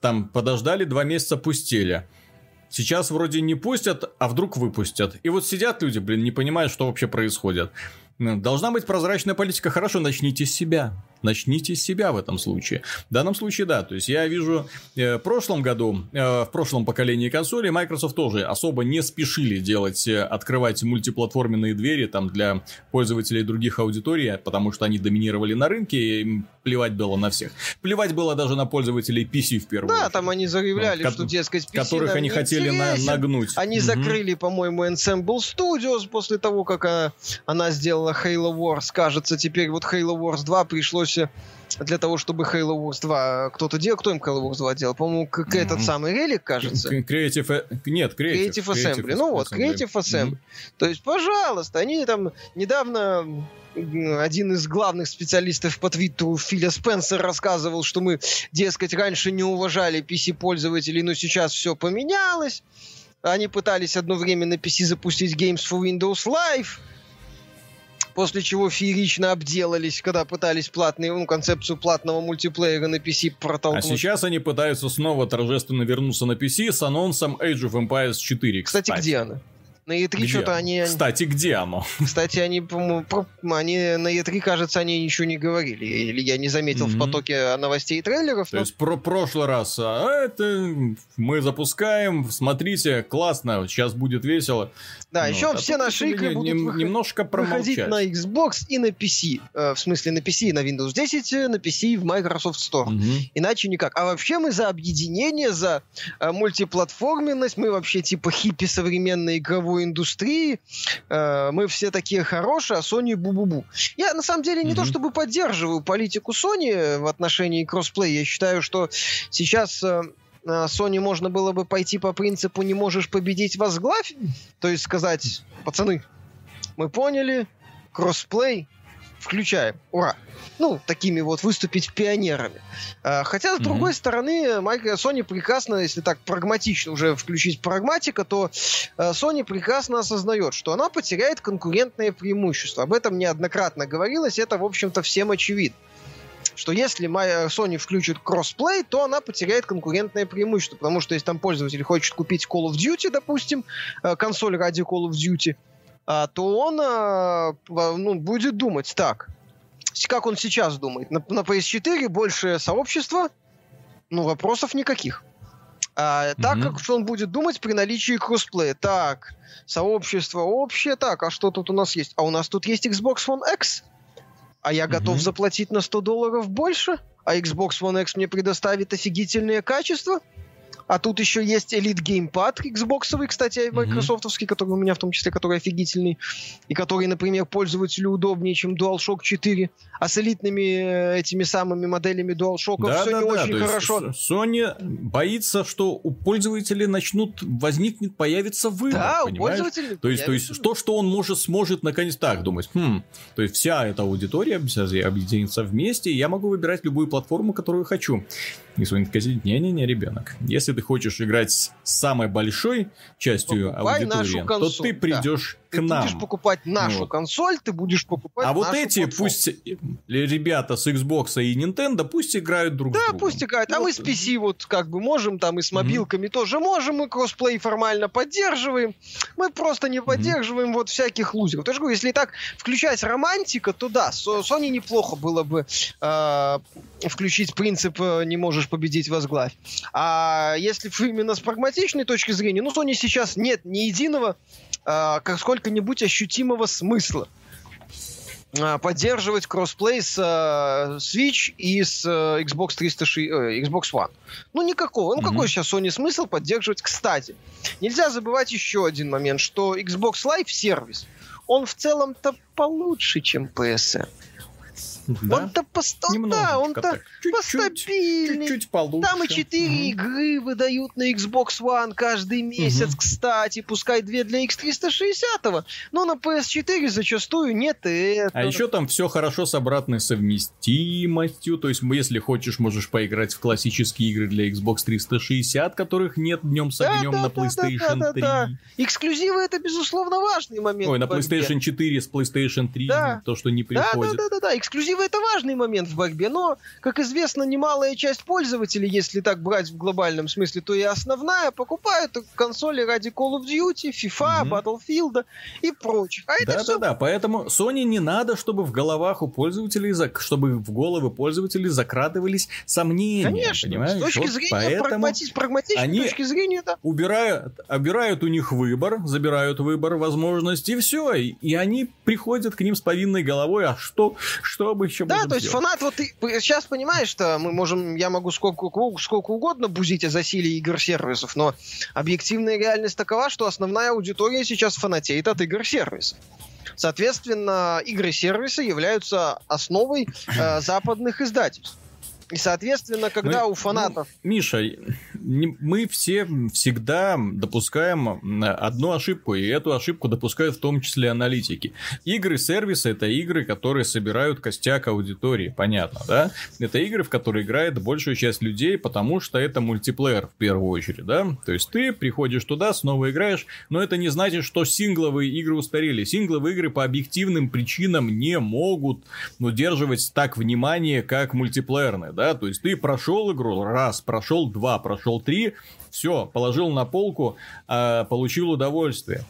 там 0.00 0.28
подождали, 0.28 0.84
два 0.84 1.02
месяца 1.02 1.36
пустили. 1.36 2.06
Сейчас 2.74 3.12
вроде 3.12 3.40
не 3.40 3.54
пустят, 3.54 4.12
а 4.18 4.26
вдруг 4.26 4.56
выпустят. 4.56 5.14
И 5.22 5.28
вот 5.28 5.46
сидят 5.46 5.80
люди, 5.80 6.00
блин, 6.00 6.24
не 6.24 6.32
понимают, 6.32 6.72
что 6.72 6.88
вообще 6.88 7.06
происходит. 7.06 7.70
Должна 8.18 8.72
быть 8.72 8.84
прозрачная 8.84 9.36
политика. 9.36 9.70
Хорошо, 9.70 10.00
начните 10.00 10.44
с 10.44 10.50
себя. 10.50 10.92
Начните 11.24 11.74
с 11.74 11.82
себя 11.82 12.12
в 12.12 12.16
этом 12.16 12.38
случае. 12.38 12.82
В 13.10 13.14
данном 13.14 13.34
случае, 13.34 13.66
да. 13.66 13.82
То 13.82 13.94
есть, 13.94 14.08
я 14.08 14.26
вижу, 14.28 14.68
э, 14.94 15.16
в 15.16 15.18
прошлом 15.20 15.62
году, 15.62 16.04
э, 16.12 16.44
в 16.44 16.50
прошлом 16.52 16.84
поколении 16.84 17.30
консолей 17.30 17.70
Microsoft 17.70 18.14
тоже 18.14 18.44
особо 18.44 18.84
не 18.84 19.02
спешили 19.02 19.58
делать, 19.58 20.06
э, 20.06 20.22
открывать 20.22 20.82
мультиплатформенные 20.82 21.74
двери 21.74 22.06
там 22.06 22.28
для 22.28 22.62
пользователей 22.92 23.42
других 23.42 23.78
аудиторий, 23.78 24.36
потому 24.36 24.70
что 24.70 24.84
они 24.84 24.98
доминировали 24.98 25.54
на 25.54 25.68
рынке, 25.68 25.96
и 25.96 26.20
им 26.20 26.46
плевать 26.62 26.94
было 26.94 27.16
на 27.16 27.30
всех. 27.30 27.52
Плевать 27.80 28.14
было 28.14 28.34
даже 28.34 28.54
на 28.54 28.66
пользователей 28.66 29.24
PC 29.24 29.58
в 29.58 29.66
первую 29.66 29.88
да, 29.88 29.94
очередь. 29.94 30.12
Да, 30.12 30.18
там 30.18 30.28
они 30.28 30.46
заявляли, 30.46 31.02
ну, 31.02 31.10
что, 31.10 31.24
дескать, 31.24 31.64
PC 31.64 31.76
Которых 31.76 32.14
они 32.14 32.28
хотели 32.28 32.70
на, 32.70 32.96
нагнуть. 32.96 33.50
Они 33.56 33.78
угу. 33.78 33.86
закрыли, 33.86 34.34
по-моему, 34.34 34.84
Ensemble 34.84 35.38
Studios 35.38 36.08
после 36.08 36.38
того, 36.38 36.64
как 36.64 36.84
она, 36.84 37.12
она 37.46 37.70
сделала 37.70 38.12
Halo 38.12 38.54
Wars. 38.54 38.90
Кажется, 38.92 39.38
теперь 39.38 39.70
вот 39.70 39.84
Halo 39.84 40.18
Wars 40.18 40.44
2 40.44 40.64
пришлось 40.64 41.13
Xbox 41.16 41.28
для 41.80 41.98
того, 41.98 42.18
чтобы 42.18 42.44
Halo 42.44 42.76
Wars 42.76 43.00
2 43.00 43.50
кто-то 43.50 43.78
делал. 43.78 43.96
Кто 43.96 44.10
им 44.10 44.18
Halo 44.18 44.48
Wars 44.48 44.58
2 44.58 44.74
делал? 44.74 44.94
По-моему, 44.94 45.28
mm-hmm. 45.30 45.58
этот 45.58 45.82
самый 45.82 46.12
Релик, 46.12 46.44
кажется. 46.44 46.88
Creative... 46.94 47.64
Э, 47.70 47.76
нет, 47.86 48.18
Creative. 48.18 48.50
Creative 48.50 48.64
Assembly. 48.64 49.02
Creative 49.02 49.16
ну 49.16 49.30
вот, 49.30 49.52
Creative 49.52 49.92
Assembly. 49.92 50.32
Mm-hmm. 50.32 50.72
То 50.78 50.86
есть, 50.86 51.02
пожалуйста, 51.02 51.78
они 51.80 52.04
там 52.06 52.32
недавно 52.54 53.46
один 53.74 54.52
из 54.52 54.68
главных 54.68 55.08
специалистов 55.08 55.80
по 55.80 55.90
твиттеру 55.90 56.36
Филя 56.36 56.70
Спенсер 56.70 57.20
рассказывал, 57.20 57.82
что 57.82 58.00
мы, 58.00 58.20
дескать, 58.52 58.94
раньше 58.94 59.32
не 59.32 59.42
уважали 59.42 60.00
PC-пользователей, 60.00 61.02
но 61.02 61.14
сейчас 61.14 61.52
все 61.52 61.74
поменялось. 61.74 62.62
Они 63.22 63.48
пытались 63.48 63.96
одно 63.96 64.14
время 64.14 64.46
на 64.46 64.54
PC 64.54 64.84
запустить 64.84 65.34
Games 65.34 65.62
for 65.68 65.80
Windows 65.80 66.26
Live, 66.26 66.78
после 68.14 68.42
чего 68.42 68.70
феерично 68.70 69.32
обделались, 69.32 70.02
когда 70.02 70.24
пытались 70.24 70.68
платные, 70.68 71.12
ну, 71.12 71.26
концепцию 71.26 71.76
платного 71.76 72.20
мультиплеера 72.20 72.86
на 72.86 72.96
PC 72.96 73.34
протолкнуть. 73.38 73.84
А 73.84 73.88
сейчас 73.88 74.24
они 74.24 74.38
пытаются 74.38 74.88
снова 74.88 75.26
торжественно 75.26 75.82
вернуться 75.82 76.26
на 76.26 76.32
PC 76.32 76.72
с 76.72 76.82
анонсом 76.82 77.36
Age 77.36 77.70
of 77.70 77.72
Empires 77.72 78.14
4. 78.14 78.62
Кстати, 78.62 78.90
кстати 78.90 79.00
где 79.00 79.16
она? 79.18 79.40
На 79.86 80.02
E3 80.02 80.26
что-то 80.26 80.56
они... 80.56 80.82
Кстати, 80.82 81.24
где 81.24 81.56
оно? 81.56 81.84
Кстати, 82.02 82.38
они, 82.38 82.62
по-моему, 82.62 83.04
они 83.42 83.96
на 83.98 84.18
E3, 84.18 84.40
кажется, 84.40 84.80
они 84.80 85.04
ничего 85.04 85.26
не 85.26 85.36
говорили. 85.36 85.84
Или 85.84 86.22
я 86.22 86.38
не 86.38 86.48
заметил 86.48 86.86
mm-hmm. 86.86 86.96
в 86.96 86.98
потоке 86.98 87.56
новостей 87.58 87.98
и 87.98 88.02
трейлеров. 88.02 88.48
То 88.48 88.56
но... 88.56 88.60
есть 88.60 88.76
про 88.76 88.96
прошлый 88.96 89.46
раз, 89.46 89.78
а 89.78 90.24
это 90.24 90.96
мы 91.18 91.42
запускаем, 91.42 92.30
смотрите, 92.30 93.02
классно, 93.02 93.68
сейчас 93.68 93.92
будет 93.92 94.24
весело. 94.24 94.72
Да, 95.14 95.22
ну, 95.22 95.28
еще 95.28 95.52
а 95.52 95.56
все 95.56 95.76
наши 95.76 96.10
игры 96.10 96.34
будут 96.34 96.52
не, 96.52 96.60
выход... 96.60 96.80
немножко 96.80 97.22
выходить 97.22 97.78
на 97.86 98.04
Xbox 98.04 98.64
и 98.66 98.78
на 98.78 98.86
PC. 98.86 99.40
Э, 99.54 99.74
в 99.74 99.78
смысле, 99.78 100.10
на 100.10 100.18
PC 100.18 100.48
и 100.48 100.52
на 100.52 100.58
Windows 100.64 100.92
10, 100.92 101.32
э, 101.32 101.46
на 101.46 101.54
PC 101.54 101.86
и 101.90 101.96
в 101.96 102.04
Microsoft 102.04 102.58
Store. 102.58 102.88
Mm-hmm. 102.88 103.30
Иначе 103.34 103.68
никак. 103.68 103.96
А 103.96 104.06
вообще 104.06 104.40
мы 104.40 104.50
за 104.50 104.68
объединение, 104.68 105.52
за 105.52 105.84
э, 106.18 106.32
мультиплатформенность, 106.32 107.56
мы 107.56 107.70
вообще 107.70 108.02
типа 108.02 108.32
хиппи 108.32 108.64
современной 108.64 109.38
игровой 109.38 109.84
индустрии. 109.84 110.58
Э, 111.08 111.52
мы 111.52 111.68
все 111.68 111.92
такие 111.92 112.24
хорошие, 112.24 112.78
а 112.78 112.80
Sony 112.80 113.14
бу-бу-бу. 113.14 113.64
Я 113.96 114.14
на 114.14 114.22
самом 114.22 114.42
деле 114.42 114.64
не 114.64 114.72
mm-hmm. 114.72 114.74
то 114.74 114.84
чтобы 114.84 115.12
поддерживаю 115.12 115.80
политику 115.80 116.32
Sony 116.32 116.98
в 116.98 117.06
отношении 117.06 117.64
кроссплей. 117.64 118.18
Я 118.18 118.24
считаю, 118.24 118.62
что 118.62 118.90
сейчас 119.30 119.80
э, 119.84 119.86
э, 119.86 120.02
Sony 120.46 121.00
можно 121.00 121.30
было 121.30 121.52
бы 121.52 121.64
пойти 121.64 121.98
по 121.98 122.12
принципу 122.12 122.62
«не 122.62 122.74
можешь 122.74 123.10
победить, 123.10 123.56
возглавь». 123.56 124.12
То 124.60 124.68
есть 124.68 124.84
сказать, 124.84 125.42
пацаны, 125.64 126.02
мы 126.76 126.88
поняли, 126.88 127.46
кроссплей, 127.92 128.68
включаем, 129.18 129.76
ура 129.90 130.16
ну, 130.58 130.80
такими 130.86 131.20
вот 131.20 131.42
выступить 131.42 131.92
пионерами. 131.92 132.60
А, 133.02 133.24
хотя, 133.24 133.56
с 133.56 133.58
mm-hmm. 133.58 133.62
другой 133.62 133.94
стороны, 133.94 134.46
Sony 134.46 135.22
прекрасно, 135.22 135.76
если 135.76 136.00
так 136.00 136.18
прагматично 136.20 136.92
уже 136.92 137.16
включить 137.16 137.60
прагматика, 137.60 138.24
то 138.24 138.50
Sony 138.96 139.44
прекрасно 139.44 140.00
осознает, 140.00 140.54
что 140.54 140.72
она 140.72 140.88
потеряет 140.88 141.40
конкурентное 141.40 142.12
преимущество. 142.12 142.84
Об 142.84 142.92
этом 142.92 143.18
неоднократно 143.18 143.86
говорилось, 143.86 144.38
это, 144.38 144.58
в 144.58 144.64
общем-то, 144.64 145.02
всем 145.02 145.30
очевидно 145.30 145.76
что 146.56 146.72
если 146.72 147.08
Sony 147.48 147.78
включит 147.78 148.18
кроссплей, 148.18 148.82
то 148.82 149.04
она 149.04 149.20
потеряет 149.20 149.66
конкурентное 149.66 150.26
преимущество, 150.26 150.76
потому 150.76 151.00
что 151.00 151.14
если 151.14 151.26
там 151.26 151.38
пользователь 151.38 151.82
хочет 151.82 152.14
купить 152.14 152.46
Call 152.48 152.70
of 152.70 152.72
Duty, 152.72 153.10
допустим, 153.10 153.64
а, 154.02 154.16
консоль 154.16 154.56
ради 154.56 154.82
Call 154.82 155.08
of 155.08 155.12
Duty, 155.12 155.56
то 156.06 156.58
он 156.58 156.76
ну, 158.02 158.14
будет 158.16 158.58
думать, 158.58 158.92
так, 158.94 159.28
как 160.06 160.26
он 160.26 160.36
сейчас 160.36 160.76
думает. 160.78 161.10
На, 161.10 161.24
на 161.28 161.40
PS4 161.40 162.08
больше 162.08 162.58
сообщества, 162.58 163.30
ну, 164.10 164.22
вопросов 164.22 164.74
никаких. 164.74 165.24
А, 165.96 166.30
mm-hmm. 166.30 166.42
Так 166.42 166.62
как 166.62 166.80
что 166.80 166.96
он 166.96 167.04
будет 167.04 167.30
думать 167.30 167.60
при 167.60 167.72
наличии 167.72 168.16
кроссплея? 168.16 168.74
Так, 168.74 169.34
сообщество 169.66 170.40
общее, 170.40 170.96
так, 170.96 171.22
а 171.22 171.30
что 171.30 171.50
тут 171.50 171.70
у 171.70 171.72
нас 171.72 171.94
есть? 171.94 172.12
А 172.16 172.22
у 172.22 172.30
нас 172.30 172.48
тут 172.48 172.66
есть 172.66 172.86
Xbox 172.86 173.26
One 173.28 173.40
X. 173.54 173.84
А 174.64 174.72
я 174.72 174.86
готов 174.86 175.20
заплатить 175.20 175.70
на 175.70 175.82
100 175.82 176.00
долларов 176.00 176.48
больше? 176.48 176.98
А 177.26 177.36
Xbox 177.36 177.82
One 177.82 178.00
X 178.00 178.16
мне 178.16 178.28
предоставит 178.28 178.94
офигительное 178.94 179.60
качество? 179.60 180.20
А 180.86 180.98
тут 180.98 181.18
еще 181.20 181.44
есть 181.44 181.72
Elite 181.72 182.02
Gamepad 182.02 182.56
Xbox, 182.62 183.26
кстати, 183.26 183.70
майкрософтовский, 183.70 184.44
mm-hmm. 184.44 184.48
который 184.48 184.70
у 184.70 184.76
меня 184.76 184.94
в 184.94 184.98
том 184.98 185.12
числе, 185.12 185.30
который 185.32 185.56
офигительный, 185.56 186.18
и 186.68 186.74
который, 186.74 187.06
например, 187.06 187.46
пользователю 187.46 188.10
удобнее, 188.10 188.54
чем 188.54 188.74
DualShock 188.74 189.18
4. 189.22 189.70
А 189.98 190.08
с 190.08 190.18
элитными 190.18 190.60
э, 190.60 191.18
этими 191.20 191.42
самыми 191.44 191.86
моделями 191.86 192.34
DualShock 192.34 192.76
да, 192.80 193.02
все 193.02 193.10
да, 193.10 193.22
не 193.22 193.26
да. 193.26 193.42
очень 193.42 193.58
хорошо. 193.58 194.10
Sony 194.10 194.74
боится, 194.80 195.64
что 195.64 195.92
у 195.92 196.10
пользователей 196.10 196.86
начнут 196.86 197.40
возникнет, 197.42 198.16
появится 198.16 198.68
выбор. 198.68 199.00
Да, 199.00 199.20
понимаешь? 199.24 199.60
у 199.60 199.62
пользователей. 199.62 199.96
То 199.96 200.08
есть, 200.08 200.26
то 200.26 200.32
есть 200.32 200.62
то, 200.62 200.74
что 200.74 200.96
он 200.96 201.06
может, 201.06 201.38
сможет 201.38 201.82
наконец 201.82 202.16
так 202.16 202.42
думать. 202.42 202.68
Хм, 202.74 203.02
то 203.34 203.42
есть 203.42 203.54
вся 203.54 203.86
эта 203.86 204.02
аудитория 204.02 204.56
объединится 204.56 205.62
вместе, 205.62 206.10
и 206.10 206.16
я 206.16 206.28
могу 206.28 206.48
выбирать 206.48 206.84
любую 206.84 207.08
платформу, 207.08 207.52
которую 207.52 207.84
хочу. 207.84 208.24
И 208.76 208.82
Sony 208.82 209.06
такая 209.06 209.22
не-не-не, 209.22 209.86
ребенок, 209.86 210.34
если 210.40 210.72
ты 210.72 210.82
хочешь 210.82 211.20
играть 211.20 211.52
с 211.52 211.72
самой 211.84 212.28
большой 212.28 212.88
частью 213.18 213.70
Покупай 213.70 214.02
аудитории, 214.02 214.44
то 214.46 214.82
ты 214.82 214.94
придешь 214.94 215.58
ты 215.76 215.82
нам. 215.82 216.02
будешь 216.02 216.18
покупать 216.18 216.60
нашу 216.64 217.00
вот. 217.00 217.10
консоль, 217.10 217.58
ты 217.62 217.72
будешь 217.72 218.06
покупать 218.06 218.46
А 218.46 218.52
вот 218.52 218.72
эти, 218.74 219.00
платформу. 219.00 219.16
пусть 219.16 219.48
ребята 220.08 220.76
с 220.76 220.86
Xbox 220.86 221.42
и 221.42 221.54
Nintendo, 221.54 222.04
пусть 222.04 222.36
играют 222.36 222.76
друг 222.76 222.92
да, 222.92 222.98
с 222.98 223.02
другом. 223.02 223.18
Да, 223.18 223.26
пусть 223.26 223.42
играют. 223.42 223.72
А 223.72 223.78
вот. 223.78 223.84
мы 223.84 223.92
с 223.92 224.00
PC 224.00 224.38
вот 224.38 224.64
как 224.66 224.88
бы 224.88 225.00
можем, 225.00 225.38
там 225.38 225.58
и 225.58 225.62
с 225.62 225.72
мобилками 225.72 226.26
mm-hmm. 226.26 226.30
тоже 226.30 226.60
можем, 226.60 226.96
мы 226.96 227.08
кроссплей 227.08 227.58
формально 227.58 228.08
поддерживаем. 228.08 228.94
Мы 229.36 229.50
просто 229.50 229.88
не 229.88 230.02
поддерживаем 230.02 230.70
mm-hmm. 230.70 230.74
вот 230.74 230.88
всяких 230.88 231.34
лузеров. 231.34 231.64
То 231.64 231.72
есть, 231.72 231.82
если 231.82 232.12
так 232.12 232.32
включать 232.58 233.02
романтика, 233.02 233.72
то 233.72 233.88
да, 233.88 234.10
Sony 234.10 234.68
неплохо 234.68 235.16
было 235.16 235.42
бы 235.42 235.66
э, 236.00 236.58
включить 237.08 237.54
принцип 237.54 238.00
э, 238.00 238.24
«не 238.24 238.36
можешь 238.36 238.68
победить, 238.68 239.08
возглавь». 239.08 239.52
А 239.92 240.54
если 240.58 240.90
именно 241.06 241.34
с 241.34 241.40
прагматичной 241.40 242.04
точки 242.04 242.32
зрения, 242.32 242.62
ну, 242.62 242.70
Sony 242.70 242.94
сейчас 242.94 243.36
нет 243.36 243.64
ни 243.64 243.80
единого 243.80 244.36
как 244.84 245.38
сколько-нибудь 245.38 246.02
ощутимого 246.02 246.66
смысла 246.66 247.28
э, 248.52 248.78
поддерживать 248.78 249.46
кроссплей 249.46 250.02
с 250.02 250.18
э, 250.18 250.96
Switch 250.98 251.54
и 251.56 251.82
с 251.82 252.04
э, 252.04 252.42
Xbox 252.42 252.74
360, 252.76 253.16
э, 253.16 253.60
Xbox 253.62 253.92
One. 253.92 254.10
Ну, 254.52 254.62
никакого. 254.62 255.14
Ну, 255.14 255.20
mm-hmm. 255.20 255.24
какой 255.24 255.48
сейчас 255.48 255.72
Sony 255.72 255.90
смысл 255.90 256.26
поддерживать? 256.26 256.82
Кстати, 256.82 257.34
нельзя 257.80 258.10
забывать 258.10 258.52
еще 258.52 258.86
один 258.86 259.10
момент, 259.10 259.40
что 259.40 259.76
Xbox 259.76 260.24
Live 260.24 260.48
сервис, 260.48 261.06
он 261.46 261.66
в 261.66 261.74
целом-то 261.74 262.34
получше, 262.54 263.20
чем 263.20 263.46
PSN. 263.46 264.08
Да? 265.06 265.36
Он-то 265.36 265.62
поста... 265.64 266.08
да, 266.28 266.58
он-то 266.58 267.00
постабильнее. 267.30 268.48
Чуть-чуть 268.48 268.70
получше. 268.70 269.08
Там 269.08 269.22
и 269.24 269.28
4 269.28 269.66
угу. 269.66 269.74
игры 269.74 270.40
выдают 270.40 270.96
на 270.96 271.12
Xbox 271.12 271.60
One 271.60 271.94
каждый 271.94 272.42
месяц, 272.42 272.88
угу. 272.88 272.98
кстати, 272.98 273.60
пускай 273.62 274.02
две 274.02 274.24
для 274.24 274.44
X360, 274.44 275.64
но 275.92 276.04
на 276.04 276.14
PS4 276.14 276.88
зачастую 276.88 277.56
нет 277.56 277.84
и 277.86 278.14
этого. 278.14 278.30
А 278.34 278.44
еще 278.44 278.68
там 278.68 278.86
все 278.86 279.08
хорошо 279.08 279.46
с 279.46 279.54
обратной 279.54 280.00
совместимостью, 280.00 281.58
то 281.58 281.68
есть 281.68 281.82
если 281.82 282.18
хочешь, 282.18 282.58
можешь 282.58 282.88
поиграть 282.88 283.34
в 283.34 283.40
классические 283.40 284.10
игры 284.10 284.28
для 284.28 284.50
Xbox 284.50 284.84
360, 284.84 285.74
которых 285.74 286.16
нет 286.16 286.40
днем 286.42 286.70
с 286.70 286.80
огнем 286.80 287.12
да, 287.12 287.18
да, 287.18 287.22
на 287.22 287.26
PlayStation 287.26 287.96
да, 287.96 287.96
да, 287.96 288.12
3. 288.12 288.22
Да, 288.22 288.46
да. 288.46 288.58
Эксклюзивы 288.76 289.40
это, 289.40 289.58
безусловно, 289.58 290.20
важный 290.20 290.60
момент. 290.60 290.90
Ой, 290.90 290.98
на 290.98 291.04
PlayStation 291.04 291.60
4 291.60 292.00
с 292.00 292.10
PlayStation 292.10 292.72
3, 292.72 292.86
да. 292.86 293.22
то, 293.24 293.34
что 293.36 293.50
не 293.50 293.62
приходит. 293.62 294.16
Да, 294.16 294.28
да, 294.28 294.40
да, 294.40 294.40
да, 294.40 294.58
эксклюзивы 294.58 294.93
Эксклюзивы 294.94 295.04
это 295.04 295.18
важный 295.20 295.54
момент 295.54 295.88
в 295.88 295.96
борьбе, 295.96 296.28
но, 296.28 296.56
как 296.80 296.98
известно, 296.98 297.42
немалая 297.42 297.94
часть 297.96 298.24
пользователей, 298.24 298.88
если 298.88 299.20
так 299.20 299.42
брать 299.42 299.70
в 299.70 299.76
глобальном 299.76 300.28
смысле, 300.28 300.60
то 300.60 300.74
и 300.74 300.82
основная, 300.82 301.50
покупают 301.50 302.16
консоли 302.34 302.82
ради 302.82 303.08
Call 303.08 303.40
of 303.40 303.44
Duty, 303.44 303.90
FIFA, 303.90 304.42
mm-hmm. 304.42 304.50
Battlefield 304.50 305.24
и 305.62 305.72
прочих. 305.72 306.24
А 306.26 306.44
да, 306.46 306.64
да, 306.64 306.78
да, 306.78 306.94
поэтому 306.94 307.46
Sony 307.46 307.84
не 307.84 307.98
надо, 307.98 308.36
чтобы 308.36 308.64
в 308.64 308.70
головах 308.70 309.22
у 309.22 309.28
пользователей, 309.28 309.94
чтобы 310.20 310.58
в 310.58 310.70
головы 310.70 311.10
пользователей 311.10 311.68
закрадывались 311.68 312.48
сомнения. 312.66 313.24
Конечно, 313.24 313.68
понимаешь? 313.68 313.98
с 313.98 314.00
точки 314.00 314.18
вот 314.18 314.30
зрения 314.30 314.50
поэтому 314.50 315.06
прагмати- 315.06 315.34
прагматичной 315.34 315.82
они 315.82 316.02
точки 316.02 316.22
зрения, 316.22 316.62
да. 316.64 316.76
Убирают, 316.82 317.60
убирают 317.68 318.22
у 318.22 318.28
них 318.28 318.52
выбор, 318.52 319.00
забирают 319.04 319.60
выбор, 319.60 319.96
возможность, 319.96 320.68
и 320.68 320.76
все. 320.76 321.12
И, 321.14 321.36
и 321.40 321.54
они 321.54 321.90
приходят 322.04 322.54
к 322.54 322.60
ним 322.60 322.74
с 322.74 322.80
повинной 322.80 323.22
головой, 323.22 323.66
а 323.66 323.76
что, 323.76 324.16
что 324.42 324.74
бы 324.74 324.83
мы 324.84 324.88
еще 324.88 325.04
Да, 325.06 325.24
то 325.26 325.34
есть 325.34 325.48
фанат, 325.48 325.80
вот 325.80 325.94
ты 325.94 326.14
сейчас 326.40 326.66
понимаешь, 326.66 327.08
что 327.08 327.38
мы 327.38 327.52
можем, 327.52 327.96
я 327.96 328.10
могу 328.10 328.30
сколько, 328.30 328.68
сколько 328.98 329.30
угодно 329.30 329.68
бузить 329.68 330.04
о 330.04 330.10
засилии 330.10 330.56
игр-сервисов, 330.58 331.36
но 331.36 331.54
объективная 331.94 332.58
реальность 332.58 332.96
такова, 332.96 333.30
что 333.30 333.46
основная 333.46 333.90
аудитория 333.90 334.44
сейчас 334.44 334.76
фанатеет 334.76 335.28
от 335.28 335.40
игр-сервисов. 335.40 336.18
Соответственно, 336.76 337.80
игры-сервисы 337.84 338.62
являются 338.62 339.38
основой 339.48 340.08
э, 340.26 340.60
западных 340.60 341.20
издательств. 341.20 341.78
И, 342.30 342.36
соответственно, 342.36 343.10
когда 343.10 343.44
мы, 343.44 343.52
у 343.52 343.54
фанатов... 343.54 344.08
Ну, 344.22 344.30
Миша, 344.30 344.60
мы 345.24 345.86
все 345.88 346.26
всегда 346.52 347.16
допускаем 347.18 348.42
одну 348.42 348.92
ошибку, 348.92 349.34
и 349.34 349.46
эту 349.46 349.74
ошибку 349.74 350.08
допускают 350.08 350.56
в 350.56 350.60
том 350.60 350.80
числе 350.80 351.10
аналитики. 351.10 351.72
Игры-сервисы— 352.04 352.90
это 352.90 353.06
игры, 353.06 353.44
которые 353.44 353.84
собирают 353.84 354.40
костяк 354.40 354.88
аудитории, 354.88 355.54
понятно, 355.56 356.00
да? 356.06 356.30
Это 356.58 356.78
игры, 356.78 357.02
в 357.02 357.08
которые 357.08 357.44
играет 357.44 357.82
большая 357.82 358.14
часть 358.14 358.42
людей, 358.42 358.78
потому 358.78 359.20
что 359.20 359.38
это 359.38 359.60
мультиплеер 359.60 360.26
в 360.26 360.34
первую 360.34 360.68
очередь, 360.68 361.04
да? 361.04 361.36
То 361.44 361.52
есть 361.52 361.70
ты 361.70 361.92
приходишь 361.92 362.44
туда, 362.44 362.72
снова 362.72 363.10
играешь, 363.10 363.46
но 363.70 363.82
это 363.82 363.96
не 363.96 364.08
значит, 364.08 364.44
что 364.44 364.64
сингловые 364.64 365.30
игры 365.30 365.54
устарели. 365.54 366.04
Сингловые 366.04 366.54
игры 366.54 366.70
по 366.70 366.84
объективным 366.84 367.48
причинам 367.48 368.18
не 368.18 368.38
могут 368.38 369.04
удерживать 369.38 370.12
так 370.14 370.36
внимание, 370.36 371.02
как 371.02 371.34
мультиплеерные 371.34 372.12
да, 372.12 372.34
то 372.34 372.46
есть 372.46 372.62
ты 372.62 372.76
прошел 372.76 373.32
игру 373.32 373.62
раз, 373.62 374.00
прошел 374.00 374.50
два, 374.50 374.78
прошел 374.78 375.13
три, 375.20 375.54
все, 375.90 376.26
положил 376.26 376.70
на 376.70 376.84
полку, 376.84 377.36
э, 377.68 378.04
получил 378.08 378.50
удовольствие. 378.50 379.24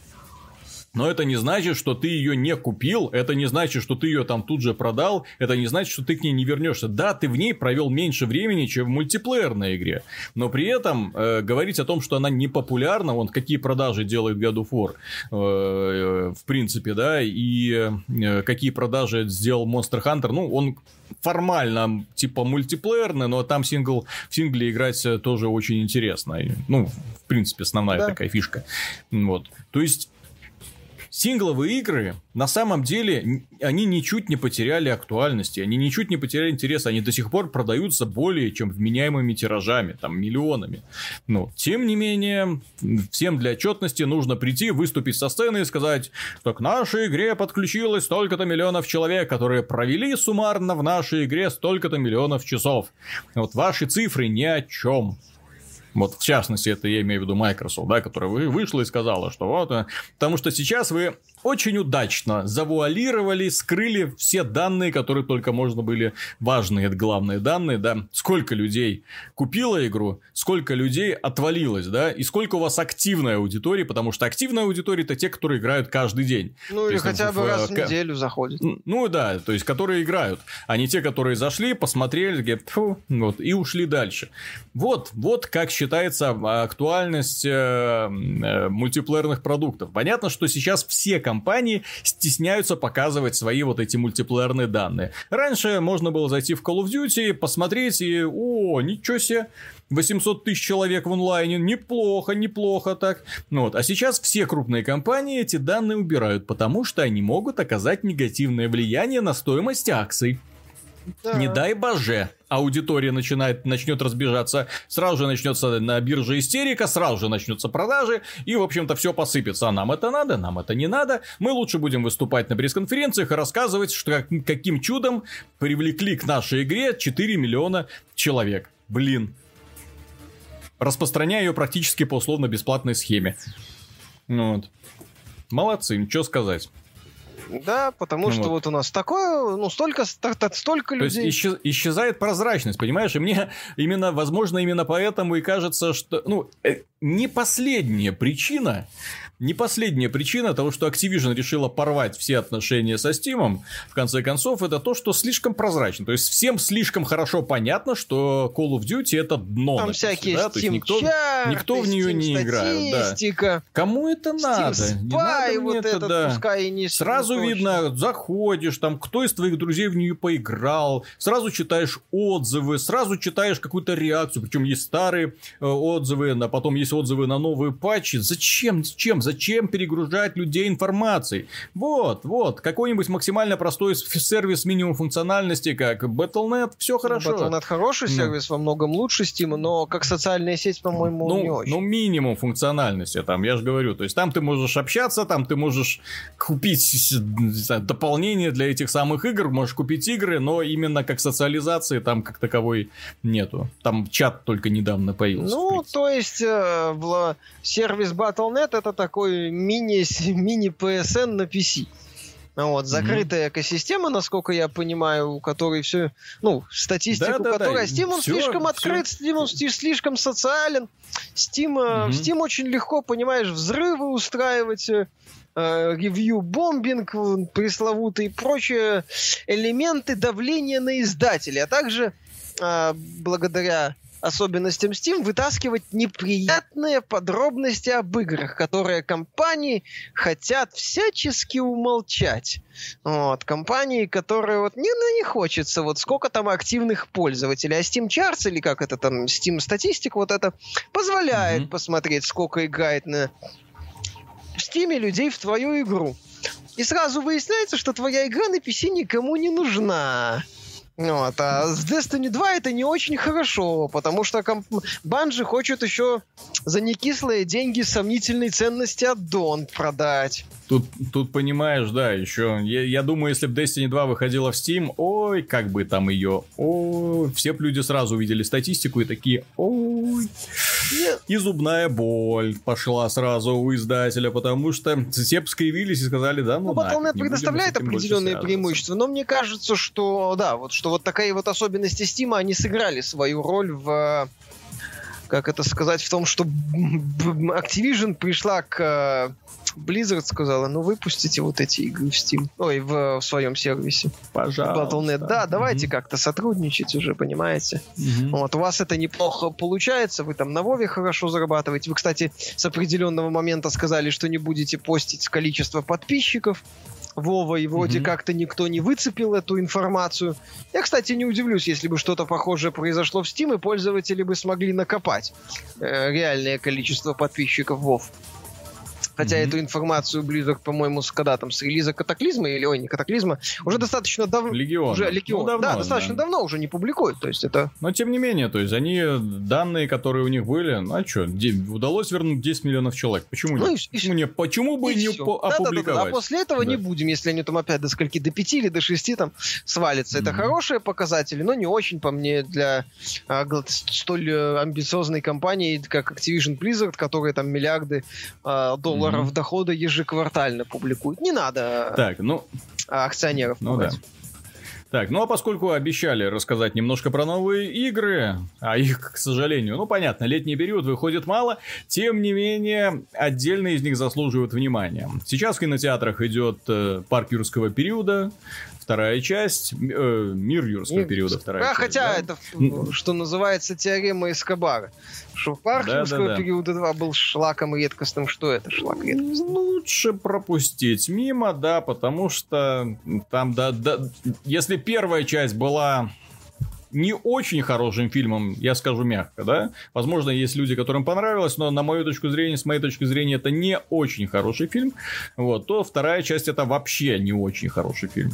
Но 0.95 1.11
это 1.11 1.25
не 1.25 1.37
значит, 1.37 1.77
что 1.77 1.95
ты 1.95 2.09
ее 2.09 2.37
не 2.37 2.55
купил, 2.57 3.09
это 3.09 3.35
не 3.35 3.47
значит, 3.47 3.83
что 3.83 3.97
ты 3.97 4.07
ее 4.07 4.25
там 4.25 4.43
тут 4.43 4.63
же 4.63 4.75
продал, 4.75 5.27
это 5.41 5.57
не 5.57 5.67
значит, 5.67 5.93
что 5.93 6.05
ты 6.05 6.17
к 6.17 6.23
ней 6.23 6.33
не 6.33 6.45
вернешься. 6.45 6.89
Да, 6.89 7.15
ты 7.15 7.29
в 7.29 7.37
ней 7.37 7.53
провел 7.53 7.91
меньше 7.91 8.27
времени, 8.27 8.67
чем 8.67 8.87
в 8.87 8.89
мультиплеерной 8.91 9.77
игре, 9.77 10.03
но 10.35 10.49
при 10.49 10.67
этом 10.67 11.13
э, 11.15 11.43
говорить 11.43 11.81
о 11.81 11.85
том, 11.85 12.01
что 12.01 12.17
она 12.17 12.31
не 12.31 12.47
популярна, 12.47 13.13
вон 13.15 13.29
какие 13.29 13.57
продажи 13.57 14.05
делает 14.05 14.39
God 14.39 14.55
of 14.55 14.69
War, 14.71 14.95
э, 15.33 16.33
в 16.33 16.45
принципе, 16.45 16.95
да, 16.95 17.21
и 17.21 17.91
э, 18.09 18.43
какие 18.43 18.71
продажи 18.71 19.29
сделал 19.29 19.67
Monster 19.67 20.03
Hunter, 20.03 20.31
ну, 20.31 20.55
он 20.55 20.77
формально 21.21 22.05
типа 22.15 22.45
мультиплеерный, 22.45 23.29
но 23.29 23.43
там 23.43 23.65
сингл, 23.65 24.07
в 24.29 24.35
сингле 24.35 24.71
играть 24.71 25.07
тоже 25.23 25.49
очень 25.49 25.83
интересно. 25.83 26.39
Ну, 26.69 26.87
в 26.87 27.25
принципе, 27.27 27.63
основная 27.63 27.99
да. 27.99 28.07
такая 28.07 28.29
фишка. 28.29 28.65
Вот. 29.11 29.47
То 29.71 29.81
есть 29.81 30.09
Сингловые 31.17 31.79
игры, 31.79 32.17
на 32.35 32.49
самом 32.49 32.83
деле, 32.83 33.45
они 33.63 33.85
ничуть 33.85 34.29
не 34.29 34.35
потеряли 34.35 34.89
актуальности, 34.89 35.61
они 35.61 35.77
ничуть 35.77 36.11
не 36.11 36.17
потеряли 36.17 36.51
интерес, 36.51 36.87
они 36.87 37.01
до 37.01 37.13
сих 37.13 37.31
пор 37.31 37.53
продаются 37.53 38.05
более 38.05 38.51
чем 38.51 38.71
вменяемыми 38.71 39.33
тиражами, 39.33 39.93
там, 39.93 40.19
миллионами. 40.19 40.83
Но, 41.29 41.53
тем 41.55 41.87
не 41.87 41.95
менее, 41.95 42.61
всем 43.13 43.39
для 43.39 43.53
отчетности 43.53 44.03
нужно 44.03 44.35
прийти, 44.35 44.73
выступить 44.73 45.15
со 45.15 45.29
сцены 45.29 45.59
и 45.59 45.65
сказать, 45.65 46.11
что 46.41 46.53
к 46.53 46.59
нашей 46.59 47.07
игре 47.07 47.37
подключилось 47.37 48.07
столько-то 48.07 48.45
миллионов 48.45 48.85
человек, 48.89 49.31
которые 49.31 49.63
провели 49.63 50.17
суммарно 50.17 50.75
в 50.75 50.83
нашей 50.83 51.27
игре 51.27 51.49
столько-то 51.51 51.97
миллионов 51.97 52.45
часов. 52.45 52.89
Вот 53.37 53.55
ваши 53.55 53.87
цифры 53.87 54.27
ни 54.27 54.43
о 54.43 54.63
чем. 54.63 55.17
Вот 55.95 56.17
в 56.19 56.23
частности, 56.23 56.69
это 56.69 56.89
я 56.89 57.01
имею 57.03 57.21
в 57.21 57.25
виду 57.25 57.35
Microsoft, 57.35 57.89
да, 57.89 58.01
которая 58.01 58.31
вышла 58.31 58.81
и 58.81 58.85
сказала, 58.85 59.31
что 59.31 59.47
вот, 59.47 59.71
э, 59.71 59.87
потому 60.19 60.37
что 60.37 60.51
сейчас 60.51 60.91
вы 60.91 61.17
очень 61.45 61.77
удачно 61.77 62.49
завуалировали, 62.49 63.51
скрыли 63.51 64.13
все 64.17 64.43
данные, 64.43 64.91
которые 64.91 65.25
только 65.25 65.53
можно 65.53 65.83
были 65.83 66.15
важные, 66.41 66.87
это 66.87 66.97
главные 66.97 67.39
данные, 67.39 67.79
да, 67.79 68.07
сколько 68.13 68.55
людей 68.55 69.05
купило 69.35 69.87
игру, 69.87 70.21
сколько 70.33 70.75
людей 70.75 71.13
отвалилось, 71.13 71.87
да, 71.87 72.11
и 72.11 72.23
сколько 72.23 72.57
у 72.57 72.61
вас 72.61 72.79
активная 72.79 73.37
аудитория, 73.37 73.85
потому 73.85 74.11
что 74.11 74.25
активная 74.27 74.65
аудитория 74.65 75.05
это 75.05 75.17
те, 75.17 75.29
которые 75.29 75.61
играют 75.61 75.89
каждый 75.89 76.25
день. 76.25 76.57
Ну, 76.71 76.87
или 76.87 76.95
есть, 76.95 77.05
хотя 77.05 77.31
бы 77.31 77.43
в, 77.43 77.47
раз 77.47 77.69
в 77.69 77.73
неделю 77.73 78.15
заходят. 78.15 78.61
Ну, 78.85 79.09
да, 79.09 79.39
то 79.39 79.53
есть, 79.53 79.65
которые 79.65 80.03
играют, 80.03 80.41
а 80.67 80.79
не 80.79 80.89
те, 80.89 81.03
которые 81.03 81.37
зашли, 81.37 81.75
посмотрели, 81.75 82.41
говорят, 82.41 82.73
вот, 83.09 83.39
и 83.39 83.53
ушли 83.53 83.85
дальше. 83.85 84.31
Вот, 84.73 85.11
вот 85.13 85.47
как 85.47 85.71
считается 85.71 86.31
актуальность 86.63 87.45
э, 87.45 87.51
э, 87.51 88.69
мультиплеерных 88.71 89.43
продуктов. 89.43 89.93
Понятно, 89.93 90.31
что 90.31 90.47
сейчас 90.47 90.85
все 90.85 91.21
компании 91.21 91.34
компании 91.35 91.83
стесняются 92.03 92.77
показывать 92.77 93.35
свои 93.35 93.63
вот 93.65 93.81
эти 93.81 93.97
мультиплеерные 93.97 94.67
данные. 94.67 95.13
Раньше 95.31 95.81
можно 95.81 96.11
было 96.11 96.29
зайти 96.29 96.55
в 96.55 96.63
Call 96.63 96.85
of 96.85 96.87
Duty, 96.87 97.35
посмотреть 97.35 98.01
и, 98.01 98.25
о, 98.25 98.81
ничего 98.81 99.19
себе, 99.19 99.49
800 99.91 100.45
тысяч 100.45 100.61
человек 100.61 101.07
в 101.07 101.13
онлайне, 101.13 101.59
неплохо, 101.59 102.35
неплохо 102.35 102.95
так. 102.95 103.25
Ну 103.51 103.63
вот. 103.63 103.75
А 103.75 103.83
сейчас 103.83 104.21
все 104.21 104.47
крупные 104.47 104.85
компании 104.85 105.41
эти 105.41 105.57
данные 105.57 105.99
убирают, 105.99 106.47
потому 106.47 106.85
что 106.85 107.03
они 107.03 107.21
могут 107.21 107.61
оказать 107.61 108.05
негативное 108.05 108.69
влияние 108.69 109.21
на 109.21 109.35
стоимость 109.35 109.89
акций. 109.91 110.39
Да. 111.23 111.35
Не 111.35 111.49
дай 111.49 111.75
боже, 111.75 112.31
аудитория 112.49 113.13
начинает, 113.13 113.65
начнет 113.67 114.01
разбежаться, 114.01 114.69
сразу 114.89 115.19
же 115.19 115.27
начнется 115.27 115.81
на 115.81 116.01
бирже 116.01 116.39
истерика, 116.39 116.87
сразу 116.87 117.19
же 117.19 117.29
начнутся 117.29 117.69
продажи, 117.69 118.23
и, 118.47 118.57
в 118.57 118.63
общем-то, 118.63 118.95
все 118.97 119.13
посыпется. 119.13 119.69
А 119.69 119.73
нам 119.73 119.93
это 119.93 120.11
надо, 120.11 120.37
нам 120.37 120.59
это 120.59 120.75
не 120.75 120.87
надо. 120.87 121.21
Мы 121.39 121.53
лучше 121.53 121.79
будем 121.79 122.03
выступать 122.03 122.49
на 122.49 122.57
пресс-конференциях 122.57 123.33
и 123.33 123.35
рассказывать, 123.35 123.93
что 123.93 124.13
как, 124.13 124.29
каким 124.47 124.81
чудом 124.81 125.25
привлекли 125.59 126.17
к 126.17 126.27
нашей 126.27 126.63
игре 126.63 126.97
4 126.97 127.37
миллиона 127.37 127.87
человек. 128.15 128.71
Блин. 128.89 129.35
Распространяя 130.79 131.43
ее 131.43 131.55
практически 131.55 132.05
по 132.05 132.17
условно-бесплатной 132.17 132.95
схеме. 132.95 133.37
Ну 134.27 134.57
вот. 134.57 134.71
Молодцы, 135.51 135.97
ничего 135.97 136.23
сказать. 136.23 136.69
Да, 137.49 137.91
потому 137.93 138.29
ну 138.29 138.33
что 138.33 138.43
вот. 138.45 138.51
вот 138.51 138.67
у 138.67 138.71
нас 138.71 138.91
такое, 138.91 139.57
ну, 139.57 139.71
столько, 139.71 140.05
столько 140.05 140.95
людей. 140.95 141.23
То 141.23 141.27
есть 141.27 141.47
исчезает 141.65 142.19
прозрачность, 142.19 142.79
понимаешь? 142.79 143.15
И 143.15 143.19
мне 143.19 143.51
именно, 143.77 144.13
возможно, 144.13 144.59
именно 144.59 144.85
поэтому 144.85 145.37
и 145.37 145.41
кажется, 145.41 145.93
что, 145.93 146.23
ну, 146.27 146.51
э, 146.63 146.83
не 147.01 147.29
последняя 147.29 148.13
причина, 148.13 148.87
не 149.39 149.55
последняя 149.55 150.09
причина 150.09 150.55
того, 150.55 150.71
что 150.71 150.87
Activision 150.87 151.35
решила 151.35 151.69
порвать 151.69 152.17
все 152.17 152.39
отношения 152.39 152.99
со 152.99 153.11
Steam, 153.11 153.59
в 153.89 153.95
конце 153.95 154.23
концов, 154.23 154.63
это 154.63 154.79
то, 154.79 154.95
что 154.95 155.13
слишком 155.13 155.55
прозрачно. 155.55 156.07
То 156.07 156.13
есть, 156.13 156.29
всем 156.29 156.59
слишком 156.59 157.05
хорошо 157.05 157.43
понятно, 157.43 157.95
что 157.95 158.53
Call 158.57 158.79
of 158.79 158.83
Duty 158.83 159.21
это 159.21 159.37
дно. 159.37 159.79
Там 159.79 159.89
написано, 159.89 160.13
всякие 160.13 160.37
да? 160.37 160.47
Steam 160.47 160.51
то 160.53 160.59
есть, 160.59 160.71
никто, 160.71 161.01
чарты, 161.01 161.51
никто 161.51 161.81
в 161.81 161.89
нее 161.89 162.11
Steam 162.11 162.15
не 162.15 162.35
играет. 162.35 163.17
Да. 163.41 163.63
Кому 163.73 164.09
это 164.09 164.31
Steam 164.31 164.41
надо? 164.43 164.75
Spy, 164.75 165.03
не 165.03 165.09
надо 165.09 165.61
вот 165.61 165.77
это, 165.77 165.89
этот, 165.89 166.09
да. 166.09 166.29
пускай 166.29 166.65
и 166.67 166.71
не 166.71 166.89
Сразу 166.89 167.35
точно. 167.35 167.49
видно, 167.49 167.97
заходишь, 167.97 168.79
там, 168.79 168.99
кто 168.99 169.25
из 169.25 169.33
твоих 169.33 169.59
друзей 169.59 169.89
в 169.89 169.97
нее 169.97 170.15
поиграл, 170.15 171.05
сразу 171.19 171.51
читаешь 171.51 171.99
отзывы, 172.13 172.79
сразу 172.79 173.17
читаешь 173.17 173.59
какую-то 173.59 173.95
реакцию, 173.95 174.43
причем 174.43 174.63
есть 174.65 174.83
старые 174.83 175.35
э, 175.61 175.67
отзывы, 175.67 176.31
а 176.31 176.49
потом 176.49 176.77
есть 176.77 176.93
отзывы 176.93 177.27
на 177.27 177.39
новые 177.39 177.73
патчи. 177.73 178.19
Зачем? 178.19 178.85
Зачем? 178.85 179.24
Зачем 179.25 179.69
перегружать 179.69 180.37
людей 180.37 180.69
информацией? 180.69 181.49
Вот, 181.75 182.25
вот, 182.25 182.61
какой-нибудь 182.61 183.09
максимально 183.09 183.57
простой 183.57 183.95
сервис 183.97 184.65
минимум 184.65 184.95
функциональности, 184.95 185.75
как 185.75 186.05
Battle.net, 186.05 186.73
все 186.79 186.99
хорошо. 186.99 187.33
Battle.net 187.33 187.65
хороший 187.65 188.09
ну. 188.09 188.15
сервис, 188.15 188.51
во 188.51 188.59
многом 188.59 188.93
лучше 188.93 189.23
Steam, 189.25 189.57
но 189.57 189.87
как 189.87 190.05
социальная 190.05 190.57
сеть, 190.57 190.83
по-моему, 190.83 191.29
ну, 191.29 191.43
не 191.43 191.51
очень. 191.51 191.73
Ну, 191.73 191.81
минимум 191.81 192.37
функциональности 192.37 193.23
там, 193.23 193.43
я 193.45 193.57
же 193.57 193.65
говорю. 193.65 193.95
То 193.95 194.05
есть, 194.05 194.15
там 194.15 194.31
ты 194.31 194.41
можешь 194.41 194.77
общаться, 194.77 195.25
там 195.25 195.47
ты 195.47 195.57
можешь 195.57 196.01
купить 196.39 196.85
знаю, 197.11 197.83
дополнение 197.83 198.51
для 198.51 198.71
этих 198.71 198.91
самых 198.91 199.25
игр, 199.25 199.49
можешь 199.49 199.75
купить 199.75 200.07
игры, 200.09 200.41
но 200.41 200.63
именно 200.63 201.05
как 201.05 201.21
социализации 201.21 201.99
там 202.01 202.23
как 202.23 202.39
таковой 202.39 202.91
нету. 203.23 203.69
Там 203.83 204.07
чат 204.09 204.45
только 204.45 204.71
недавно 204.71 205.15
появился. 205.15 205.55
Ну, 205.55 205.85
то 205.91 206.09
есть, 206.09 206.43
э, 206.43 207.35
сервис 207.63 208.13
Battle.net 208.13 208.77
это 208.77 208.93
такой 209.15 209.51
мини, 209.51 210.05
мини 210.33 210.69
PSN 210.69 211.27
на 211.27 211.43
PC. 211.43 211.87
Вот, 212.57 212.87
закрытая 212.87 213.47
mm-hmm. 213.47 213.49
экосистема, 213.49 214.11
насколько 214.11 214.53
я 214.53 214.69
понимаю, 214.69 215.33
у 215.33 215.41
которой 215.41 215.83
все, 215.83 216.13
ну, 216.41 216.65
статистику, 216.71 217.33
да, 217.33 217.39
да, 217.39 217.53
которая... 217.53 217.87
Да. 217.87 217.93
Steam, 217.93 218.13
он 218.13 218.21
все, 218.21 218.35
слишком 218.35 218.67
открыт, 218.69 219.09
все. 219.09 219.25
Steam, 219.25 219.35
он 219.35 219.49
слишком 219.49 220.17
социален. 220.17 220.89
Steam, 221.35 221.75
mm-hmm. 221.75 222.11
Steam 222.11 222.39
очень 222.39 222.67
легко, 222.69 223.03
понимаешь, 223.03 223.49
взрывы 223.49 224.13
устраивать, 224.13 224.89
э, 224.89 225.07
ревью 225.57 226.43
бомбинг 226.43 227.13
пресловутый 227.53 228.27
и 228.27 228.29
прочие 228.29 229.05
элементы 229.49 230.15
давления 230.15 230.81
на 230.81 231.01
издателя, 231.01 231.65
а 231.65 231.67
также 231.67 232.13
э, 232.61 232.93
благодаря 232.95 233.97
особенностям 234.25 234.93
Steam 234.93 235.23
вытаскивать 235.23 235.93
неприятные 235.93 237.01
подробности 237.03 237.91
об 237.91 238.19
играх, 238.19 238.57
которые 238.57 239.03
компании 239.03 239.85
хотят 240.15 240.73
всячески 240.73 241.59
умолчать. 241.59 242.61
Вот, 243.05 243.45
компании, 243.45 244.07
которые 244.07 244.61
вот 244.61 244.77
не, 244.77 244.91
ну, 244.91 245.17
не 245.17 245.23
хочется, 245.23 245.83
вот 245.83 245.99
сколько 245.99 246.31
там 246.31 246.49
активных 246.49 247.09
пользователей, 247.09 247.77
а 247.77 247.81
Steam 247.81 248.09
Charts 248.09 248.49
или 248.49 248.61
как 248.61 248.81
это 248.83 248.97
там, 248.97 249.27
Steam 249.27 249.61
статистик, 249.61 250.17
вот 250.17 250.31
это 250.31 250.55
позволяет 250.93 251.63
mm-hmm. 251.63 251.69
посмотреть, 251.69 252.25
сколько 252.25 252.65
играет 252.65 253.07
на 253.07 253.31
в 254.57 254.59
Steam 254.59 254.97
людей 254.99 255.31
в 255.31 255.39
твою 255.39 255.81
игру. 255.83 256.17
И 256.77 256.85
сразу 256.85 257.21
выясняется, 257.21 257.77
что 257.77 257.93
твоя 257.93 258.27
игра 258.27 258.49
на 258.49 258.57
PC 258.57 258.91
никому 258.91 259.37
не 259.37 259.51
нужна. 259.51 260.43
Вот, 260.97 261.35
а 261.41 261.67
с 261.67 261.85
Destiny 261.85 262.31
2 262.31 262.55
это 262.55 262.71
не 262.71 262.85
очень 262.85 263.17
хорошо, 263.17 263.89
потому 263.89 264.23
что 264.23 264.45
комп... 264.45 264.65
Банжи 265.03 265.45
хочет 265.45 265.83
еще 265.83 266.23
за 266.65 266.81
некислые 266.81 267.45
деньги 267.45 267.83
сомнительной 267.83 268.51
ценности 268.51 269.05
аддон 269.05 269.67
продать. 269.67 270.45
Тут, 270.69 270.85
тут 271.13 271.33
понимаешь, 271.33 271.91
да, 271.91 272.13
еще. 272.13 272.61
Я, 272.63 272.85
я 272.85 273.03
думаю, 273.03 273.31
если 273.31 273.47
бы 273.47 273.61
Destiny 273.61 273.89
2 273.89 274.07
выходила 274.07 274.53
в 274.53 274.55
Steam, 274.55 274.95
ой, 274.97 275.43
как 275.43 275.71
бы 275.71 275.85
там 275.85 276.09
ее. 276.11 276.45
Ой, 276.57 277.33
все 277.33 277.53
бы 277.53 277.65
люди 277.65 277.81
сразу 277.81 278.15
увидели 278.15 278.45
статистику 278.45 279.01
и 279.01 279.05
такие, 279.05 279.45
ой. 279.57 280.29
Нет. 280.93 281.23
И 281.27 281.37
зубная 281.37 281.89
боль 281.89 282.57
пошла 282.65 283.09
сразу 283.09 283.57
у 283.57 283.75
издателя, 283.75 284.31
потому 284.31 284.73
что 284.73 285.05
все 285.11 285.41
бы 285.41 285.49
скривились 285.49 286.01
и 286.01 286.05
сказали, 286.05 286.41
да, 286.41 286.61
ну, 286.61 286.73
ну 286.73 286.81
Battle.net 286.81 287.19
предоставляет 287.19 287.77
определенные 287.77 288.41
преимущества, 288.41 288.95
но 288.95 289.09
мне 289.09 289.25
кажется, 289.25 289.75
что, 289.75 290.35
да, 290.39 290.57
вот 290.57 290.73
что 290.73 290.84
вот 290.91 291.05
такая 291.05 291.33
вот 291.35 291.49
особенности 291.49 292.03
Steam, 292.03 292.37
они 292.37 292.55
сыграли 292.55 293.01
свою 293.01 293.43
роль 293.43 293.73
в 293.73 294.29
как 295.29 295.49
это 295.49 295.63
сказать, 295.63 296.03
в 296.03 296.11
том, 296.11 296.27
что 296.27 296.45
Activision 296.45 298.15
пришла 298.15 298.63
к 298.63 298.81
э, 298.81 299.31
Blizzard 299.77 300.23
сказала, 300.23 300.69
ну 300.69 300.83
выпустите 300.83 301.43
вот 301.43 301.61
эти 301.61 301.83
игры 301.83 302.11
в 302.11 302.15
Steam, 302.15 302.49
ой, 302.59 302.81
в, 302.81 303.19
в 303.19 303.21
своем 303.23 303.57
сервисе. 303.57 304.11
Пожалуйста. 304.33 304.97
Battle.net. 304.97 305.27
Да, 305.27 305.47
давайте 305.47 305.87
mm-hmm. 305.87 305.91
как-то 305.91 306.17
сотрудничать 306.17 306.95
уже, 306.95 307.15
понимаете? 307.15 307.81
Mm-hmm. 307.97 308.29
Вот, 308.31 308.55
у 308.55 308.59
вас 308.59 308.81
это 308.81 308.97
неплохо 308.97 309.51
получается, 309.51 310.25
вы 310.25 310.35
там 310.35 310.53
на 310.53 310.63
Вове 310.63 310.87
хорошо 310.87 311.29
зарабатываете. 311.29 311.91
Вы, 311.91 311.97
кстати, 311.97 312.33
с 312.37 312.65
определенного 312.65 313.31
момента 313.31 313.71
сказали, 313.71 314.11
что 314.11 314.29
не 314.29 314.39
будете 314.39 314.79
постить 314.79 315.29
количество 315.29 315.83
подписчиков. 315.83 316.63
Вова, 317.17 317.57
и 317.57 317.67
вроде 317.67 317.99
mm-hmm. 317.99 318.03
как-то 318.03 318.33
никто 318.33 318.67
не 318.69 318.81
выцепил 318.81 319.35
эту 319.35 319.59
информацию. 319.59 320.37
Я, 320.73 320.83
кстати, 320.83 321.13
не 321.13 321.25
удивлюсь, 321.25 321.69
если 321.69 321.89
бы 321.89 321.99
что-то 321.99 322.27
похожее 322.27 322.73
произошло 322.73 323.23
в 323.23 323.27
Steam, 323.27 323.55
и 323.55 323.59
пользователи 323.59 324.23
бы 324.23 324.35
смогли 324.35 324.73
накопать 324.73 325.33
э, 325.81 326.11
реальное 326.11 326.59
количество 326.59 327.15
подписчиков 327.15 327.79
Вов. 327.79 328.11
Хотя 329.17 329.37
mm-hmm. 329.37 329.49
эту 329.49 329.59
информацию 329.61 330.23
Blizzard, 330.23 330.59
по-моему, 330.63 331.03
с 331.03 331.13
когда 331.13 331.37
там, 331.37 331.51
с 331.51 331.63
релиза 331.63 331.93
Катаклизма, 331.93 332.49
или, 332.49 332.65
ой, 332.65 332.79
не 332.79 332.89
Катаклизма, 332.89 333.39
уже 333.65 333.79
достаточно 333.79 334.27
давно... 334.27 334.53
Легион. 334.53 334.93
Уже 334.93 335.11
Легион. 335.11 335.43
Ну, 335.43 335.47
давно, 335.47 335.63
да, 335.63 335.77
достаточно 335.77 336.15
да. 336.15 336.25
давно 336.25 336.43
уже 336.43 336.59
не 336.59 336.67
публикуют, 336.67 337.21
то 337.21 337.29
есть 337.29 337.45
это... 337.45 337.71
Но, 337.81 337.93
тем 337.93 338.11
не 338.11 338.19
менее, 338.19 338.49
то 338.49 338.59
есть 338.59 338.73
они, 338.73 339.03
данные, 339.21 339.89
которые 339.89 340.25
у 340.25 340.29
них 340.29 340.45
были, 340.45 340.77
ну, 340.77 340.95
а 340.95 341.07
что, 341.07 341.29
удалось 341.71 342.11
вернуть 342.11 342.41
10 342.41 342.65
миллионов 342.65 342.95
человек. 342.95 343.27
Почему 343.29 343.57
ну, 343.57 343.71
нет? 343.71 343.81
И, 343.91 343.97
почему, 343.97 344.15
не, 344.15 344.27
почему 344.27 344.77
бы 344.77 344.93
и 344.93 344.97
не 344.97 345.09
по- 345.09 345.41
да, 345.43 345.57
опубликовать? 345.57 345.85
Да, 345.87 345.93
да, 345.95 346.05
да. 346.05 346.11
А 346.11 346.13
после 346.13 346.43
этого 346.43 346.65
да. 346.65 346.71
не 346.71 346.77
будем, 346.77 347.07
если 347.07 347.31
они 347.31 347.43
там 347.43 347.59
опять 347.59 347.81
до 347.81 347.89
скольки, 347.89 348.19
до 348.19 348.31
5 348.31 348.55
или 348.55 348.69
до 348.69 348.81
6 348.81 349.17
там 349.17 349.33
свалятся. 349.65 350.19
Mm-hmm. 350.19 350.23
Это 350.23 350.33
хорошие 350.33 350.81
показатели, 350.81 351.43
но 351.43 351.55
не 351.55 351.67
очень, 351.67 352.01
по 352.01 352.11
мне, 352.11 352.43
для 352.43 352.85
а, 353.29 353.47
столь 353.67 354.31
э, 354.31 354.61
амбициозной 354.61 355.21
компании, 355.21 355.79
как 355.79 356.13
Activision 356.13 356.59
Blizzard, 356.59 356.97
которые 356.97 357.33
там 357.35 357.49
миллиарды 357.49 358.05
а, 358.43 358.77
долларов 358.77 359.04
mm-hmm. 359.13 359.33
дохода 359.33 359.73
ежеквартально 359.73 360.65
публикуют. 360.65 361.21
Не 361.21 361.33
надо 361.33 361.93
так, 361.97 362.19
ну, 362.19 362.45
акционеров 362.89 363.59
ну, 363.61 363.77
да. 363.77 363.91
Так, 364.95 365.11
ну 365.11 365.23
а 365.23 365.27
поскольку 365.27 365.73
обещали 365.73 366.23
рассказать 366.23 366.77
немножко 366.77 367.11
про 367.11 367.25
новые 367.25 367.73
игры, 367.73 368.37
а 368.61 368.79
их, 368.79 369.01
к 369.15 369.17
сожалению, 369.17 369.77
ну 369.77 369.87
понятно, 369.87 370.25
летний 370.25 370.55
период 370.55 370.85
выходит 370.85 371.27
мало, 371.27 371.59
тем 371.89 372.23
не 372.23 372.33
менее, 372.33 373.03
отдельно 373.13 373.75
из 373.75 373.83
них 373.83 373.97
заслуживают 373.97 374.53
внимания. 374.53 375.11
Сейчас 375.25 375.57
в 375.57 375.59
кинотеатрах 375.59 376.21
идет 376.21 376.59
э, 376.69 377.03
парк 377.09 377.33
юрского 377.33 377.71
периода, 377.71 378.31
вторая 378.85 379.21
часть, 379.23 379.73
э, 379.73 379.77
мир 379.77 380.67
юрского 380.67 380.99
Мир... 380.99 381.09
периода, 381.09 381.39
вторая 381.39 381.63
а, 381.63 381.67
часть. 381.69 381.79
Хотя 381.79 382.13
да? 382.13 382.19
это, 382.19 382.93
что 382.93 383.15
называется, 383.15 383.75
теорема 383.75 384.31
Эскобара. 384.31 384.93
Что 385.33 385.57
парк 385.57 385.87
да, 385.87 386.01
юрского 386.01 386.29
да, 386.29 386.37
да. 386.37 386.37
периода 386.37 386.75
2 386.75 386.93
был 386.93 387.13
шлаком 387.15 387.75
редкостным. 387.75 388.29
Что 388.29 388.53
это 388.53 388.71
шлак 388.71 389.03
редкостным? 389.03 389.49
Лучше 389.49 390.13
пропустить 390.13 391.09
мимо, 391.09 391.55
да, 391.55 391.81
потому 391.81 392.29
что 392.29 392.97
там, 393.31 393.55
да, 393.55 393.73
да, 393.73 393.99
если 394.45 394.77
первая 394.77 395.25
часть 395.25 395.55
была 395.55 396.11
не 396.95 397.15
очень 397.15 397.63
хорошим 397.63 398.11
фильмом, 398.11 398.55
я 398.59 398.75
скажу 398.75 399.05
мягко, 399.05 399.45
да. 399.45 399.71
Возможно, 399.93 400.31
есть 400.31 400.57
люди, 400.57 400.75
которым 400.75 401.05
понравилось, 401.05 401.59
но 401.59 401.71
на 401.71 401.83
мою 401.83 402.05
точку 402.05 402.29
зрения, 402.29 402.57
с 402.57 402.65
моей 402.65 402.81
точки 402.81 403.05
зрения, 403.05 403.35
это 403.35 403.51
не 403.51 403.79
очень 403.91 404.27
хороший 404.27 404.67
фильм. 404.67 404.93
Вот, 405.37 405.67
то 405.67 405.83
вторая 405.85 406.23
часть 406.23 406.49
это 406.49 406.65
вообще 406.65 407.19
не 407.19 407.33
очень 407.33 407.69
хороший 407.69 408.09
фильм 408.09 408.33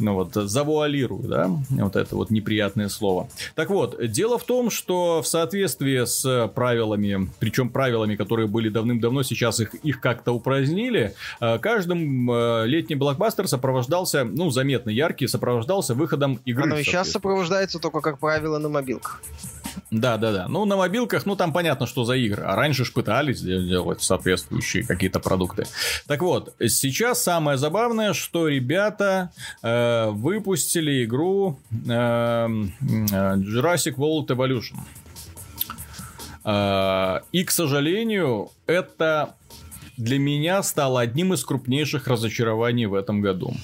ну 0.00 0.14
вот, 0.14 0.34
завуалирую, 0.34 1.22
да, 1.22 1.50
вот 1.70 1.96
это 1.96 2.16
вот 2.16 2.30
неприятное 2.30 2.88
слово. 2.88 3.28
Так 3.54 3.70
вот, 3.70 3.96
дело 4.10 4.38
в 4.38 4.44
том, 4.44 4.70
что 4.70 5.22
в 5.22 5.26
соответствии 5.26 6.04
с 6.04 6.50
правилами, 6.54 7.30
причем 7.38 7.68
правилами, 7.70 8.16
которые 8.16 8.48
были 8.48 8.68
давным-давно, 8.68 9.22
сейчас 9.22 9.60
их, 9.60 9.74
их 9.74 10.00
как-то 10.00 10.32
упразднили, 10.32 11.14
э, 11.40 11.58
каждым 11.58 12.30
э, 12.30 12.66
летний 12.66 12.96
блокбастер 12.96 13.46
сопровождался, 13.46 14.24
ну, 14.24 14.50
заметно 14.50 14.90
яркий, 14.90 15.26
сопровождался 15.26 15.94
выходом 15.94 16.40
игры. 16.44 16.64
Оно 16.64 16.78
и 16.78 16.82
сейчас 16.82 17.10
сопровождается 17.10 17.78
только, 17.78 17.89
как 17.90 18.18
правило, 18.18 18.58
на 18.58 18.68
мобилках. 18.68 19.20
Да, 19.90 20.16
да, 20.16 20.32
да. 20.32 20.48
Ну, 20.48 20.64
на 20.64 20.76
мобилках, 20.76 21.26
ну, 21.26 21.36
там 21.36 21.52
понятно, 21.52 21.86
что 21.86 22.04
за 22.04 22.14
игры. 22.14 22.44
А 22.44 22.54
раньше 22.54 22.84
ж 22.84 22.92
пытались 22.92 23.40
делать 23.40 24.02
соответствующие 24.02 24.84
какие-то 24.84 25.20
продукты. 25.20 25.66
Так 26.06 26.22
вот, 26.22 26.54
сейчас 26.60 27.22
самое 27.22 27.58
забавное, 27.58 28.12
что 28.12 28.48
ребята 28.48 29.30
э, 29.62 30.10
выпустили 30.10 31.04
игру 31.04 31.58
э, 31.70 31.74
Jurassic 31.88 33.96
World 33.96 34.28
Evolution. 34.28 34.76
Э, 36.44 37.20
и, 37.32 37.44
к 37.44 37.50
сожалению, 37.50 38.50
это 38.66 39.34
для 39.96 40.18
меня 40.18 40.62
стало 40.62 41.00
одним 41.00 41.34
из 41.34 41.44
крупнейших 41.44 42.06
разочарований 42.06 42.86
в 42.86 42.94
этом 42.94 43.20
году. 43.20 43.54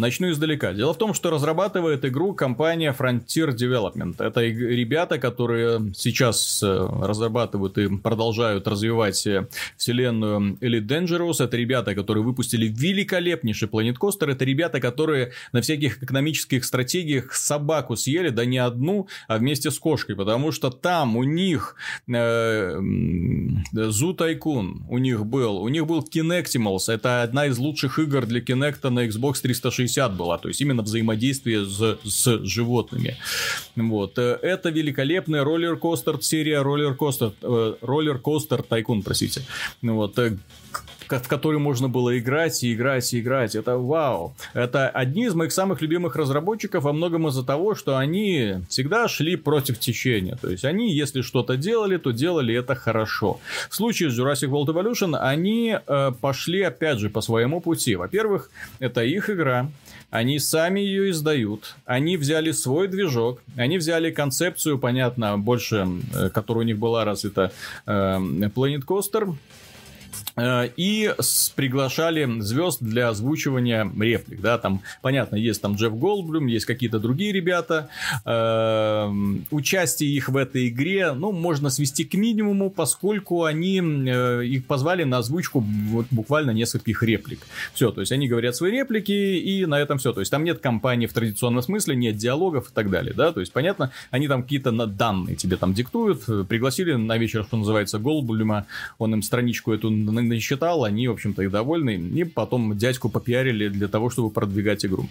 Начну 0.00 0.30
издалека. 0.30 0.72
Дело 0.72 0.94
в 0.94 0.98
том, 0.98 1.12
что 1.12 1.28
разрабатывает 1.28 2.06
игру 2.06 2.32
компания 2.32 2.96
Frontier 2.98 3.54
Development. 3.54 4.14
Это 4.18 4.40
ребята, 4.40 5.18
которые 5.18 5.92
сейчас 5.94 6.62
э, 6.62 6.88
разрабатывают 7.02 7.76
и 7.76 7.86
продолжают 7.98 8.66
развивать 8.66 9.26
э, 9.26 9.46
вселенную 9.76 10.56
Elite 10.62 10.86
Dangerous. 10.86 11.44
Это 11.44 11.58
ребята, 11.58 11.94
которые 11.94 12.24
выпустили 12.24 12.66
великолепнейший 12.66 13.68
Planet 13.68 13.96
Coaster. 14.00 14.30
Это 14.30 14.46
ребята, 14.46 14.80
которые 14.80 15.32
на 15.52 15.60
всяких 15.60 16.02
экономических 16.02 16.64
стратегиях 16.64 17.34
собаку 17.34 17.94
съели, 17.94 18.30
да 18.30 18.46
не 18.46 18.56
одну, 18.56 19.06
а 19.28 19.36
вместе 19.36 19.70
с 19.70 19.78
кошкой. 19.78 20.16
Потому 20.16 20.50
что 20.50 20.70
там 20.70 21.18
у 21.18 21.24
них 21.24 21.76
э, 22.08 22.74
Zoo 23.74 24.16
Tycoon 24.16 24.78
у 24.88 24.96
них 24.96 25.26
был. 25.26 25.58
У 25.58 25.68
них 25.68 25.86
был 25.86 26.00
Kinectimals. 26.02 26.90
Это 26.90 27.22
одна 27.22 27.44
из 27.46 27.58
лучших 27.58 27.98
игр 27.98 28.24
для 28.24 28.40
Kinect 28.40 28.88
на 28.88 29.06
Xbox 29.06 29.42
360 29.42 29.89
60 29.90 30.16
была, 30.16 30.38
то 30.38 30.48
есть 30.48 30.60
именно 30.60 30.82
взаимодействие 30.82 31.64
с, 31.64 31.98
с 32.04 32.44
животными. 32.44 33.16
Вот. 33.76 34.18
Э, 34.18 34.38
это 34.42 34.70
великолепная 34.70 35.44
роллер-костер, 35.44 36.22
серия 36.22 36.62
роллер-костер, 36.62 37.32
э, 37.42 37.74
роллер-костер 37.80 38.62
Тайкун, 38.62 39.02
простите. 39.02 39.42
Вот 39.82 40.18
э, 40.18 40.36
в 41.18 41.28
который 41.28 41.58
можно 41.58 41.88
было 41.88 42.16
играть 42.18 42.62
и 42.62 42.72
играть 42.72 43.12
и 43.12 43.20
играть. 43.20 43.54
Это 43.54 43.76
вау. 43.76 44.34
Это 44.54 44.88
одни 44.88 45.26
из 45.26 45.34
моих 45.34 45.52
самых 45.52 45.82
любимых 45.82 46.16
разработчиков 46.16 46.84
во 46.84 46.92
многом 46.92 47.26
из-за 47.28 47.44
того, 47.44 47.74
что 47.74 47.96
они 47.96 48.58
всегда 48.68 49.08
шли 49.08 49.36
против 49.36 49.78
течения. 49.78 50.36
То 50.36 50.48
есть 50.48 50.64
они, 50.64 50.94
если 50.94 51.22
что-то 51.22 51.56
делали, 51.56 51.96
то 51.96 52.12
делали 52.12 52.54
это 52.54 52.74
хорошо. 52.74 53.40
В 53.68 53.74
случае 53.74 54.10
с 54.10 54.18
Jurassic 54.18 54.48
World 54.48 54.66
Evolution 54.66 55.16
они 55.16 55.76
э, 55.84 56.12
пошли 56.20 56.62
опять 56.62 56.98
же 56.98 57.10
по 57.10 57.20
своему 57.20 57.60
пути. 57.60 57.96
Во-первых, 57.96 58.50
это 58.78 59.02
их 59.02 59.30
игра. 59.30 59.68
Они 60.10 60.40
сами 60.40 60.80
ее 60.80 61.10
издают. 61.10 61.76
Они 61.86 62.16
взяли 62.16 62.50
свой 62.50 62.88
движок. 62.88 63.40
Они 63.56 63.78
взяли 63.78 64.10
концепцию, 64.10 64.78
понятно, 64.78 65.38
больше, 65.38 65.88
э, 66.14 66.30
которая 66.30 66.64
у 66.64 66.66
них 66.66 66.78
была 66.78 67.04
развита, 67.04 67.52
э, 67.86 67.90
Planet 67.90 68.84
Coaster 68.84 69.34
и 70.36 71.14
приглашали 71.56 72.40
звезд 72.40 72.82
для 72.82 73.08
озвучивания 73.08 73.90
реплик, 73.98 74.40
да, 74.40 74.58
там, 74.58 74.82
понятно, 75.02 75.36
есть 75.36 75.60
там 75.60 75.74
Джефф 75.74 75.96
Голдблюм, 75.96 76.46
есть 76.46 76.66
какие-то 76.66 76.98
другие 76.98 77.32
ребята, 77.32 77.88
э, 78.24 79.12
участие 79.50 80.10
их 80.10 80.28
в 80.28 80.36
этой 80.36 80.68
игре, 80.68 81.12
ну, 81.12 81.32
можно 81.32 81.70
свести 81.70 82.04
к 82.04 82.14
минимуму, 82.14 82.70
поскольку 82.70 83.44
они 83.44 83.80
э, 83.80 84.44
их 84.44 84.66
позвали 84.66 85.04
на 85.04 85.18
озвучку 85.18 85.60
вот 85.60 86.06
буквально 86.10 86.52
нескольких 86.52 87.02
реплик, 87.02 87.40
все, 87.74 87.90
то 87.90 88.00
есть 88.00 88.12
они 88.12 88.28
говорят 88.28 88.56
свои 88.56 88.72
реплики, 88.72 89.12
и 89.12 89.66
на 89.66 89.78
этом 89.78 89.98
все, 89.98 90.12
то 90.12 90.20
есть 90.20 90.30
там 90.30 90.44
нет 90.44 90.60
компании 90.60 91.06
в 91.06 91.12
традиционном 91.12 91.62
смысле, 91.62 91.96
нет 91.96 92.16
диалогов 92.16 92.70
и 92.70 92.72
так 92.72 92.90
далее, 92.90 93.14
да, 93.14 93.32
то 93.32 93.40
есть, 93.40 93.52
понятно, 93.52 93.90
они 94.10 94.28
там 94.28 94.42
какие-то 94.42 94.70
данные 94.86 95.36
тебе 95.36 95.56
там 95.56 95.74
диктуют, 95.74 96.24
пригласили 96.48 96.94
на 96.94 97.18
вечер, 97.18 97.44
что 97.44 97.56
называется, 97.56 97.98
Голдблюма, 97.98 98.66
он 98.98 99.14
им 99.14 99.22
страничку 99.22 99.72
эту 99.72 99.90
насчитал, 100.04 100.84
они, 100.84 101.08
в 101.08 101.12
общем-то, 101.12 101.42
и 101.42 101.48
довольны, 101.48 101.96
и 101.96 102.24
потом 102.24 102.76
дядьку 102.76 103.08
попиарили 103.08 103.68
для 103.68 103.88
того, 103.88 104.10
чтобы 104.10 104.30
продвигать 104.30 104.84
игру. 104.84 105.08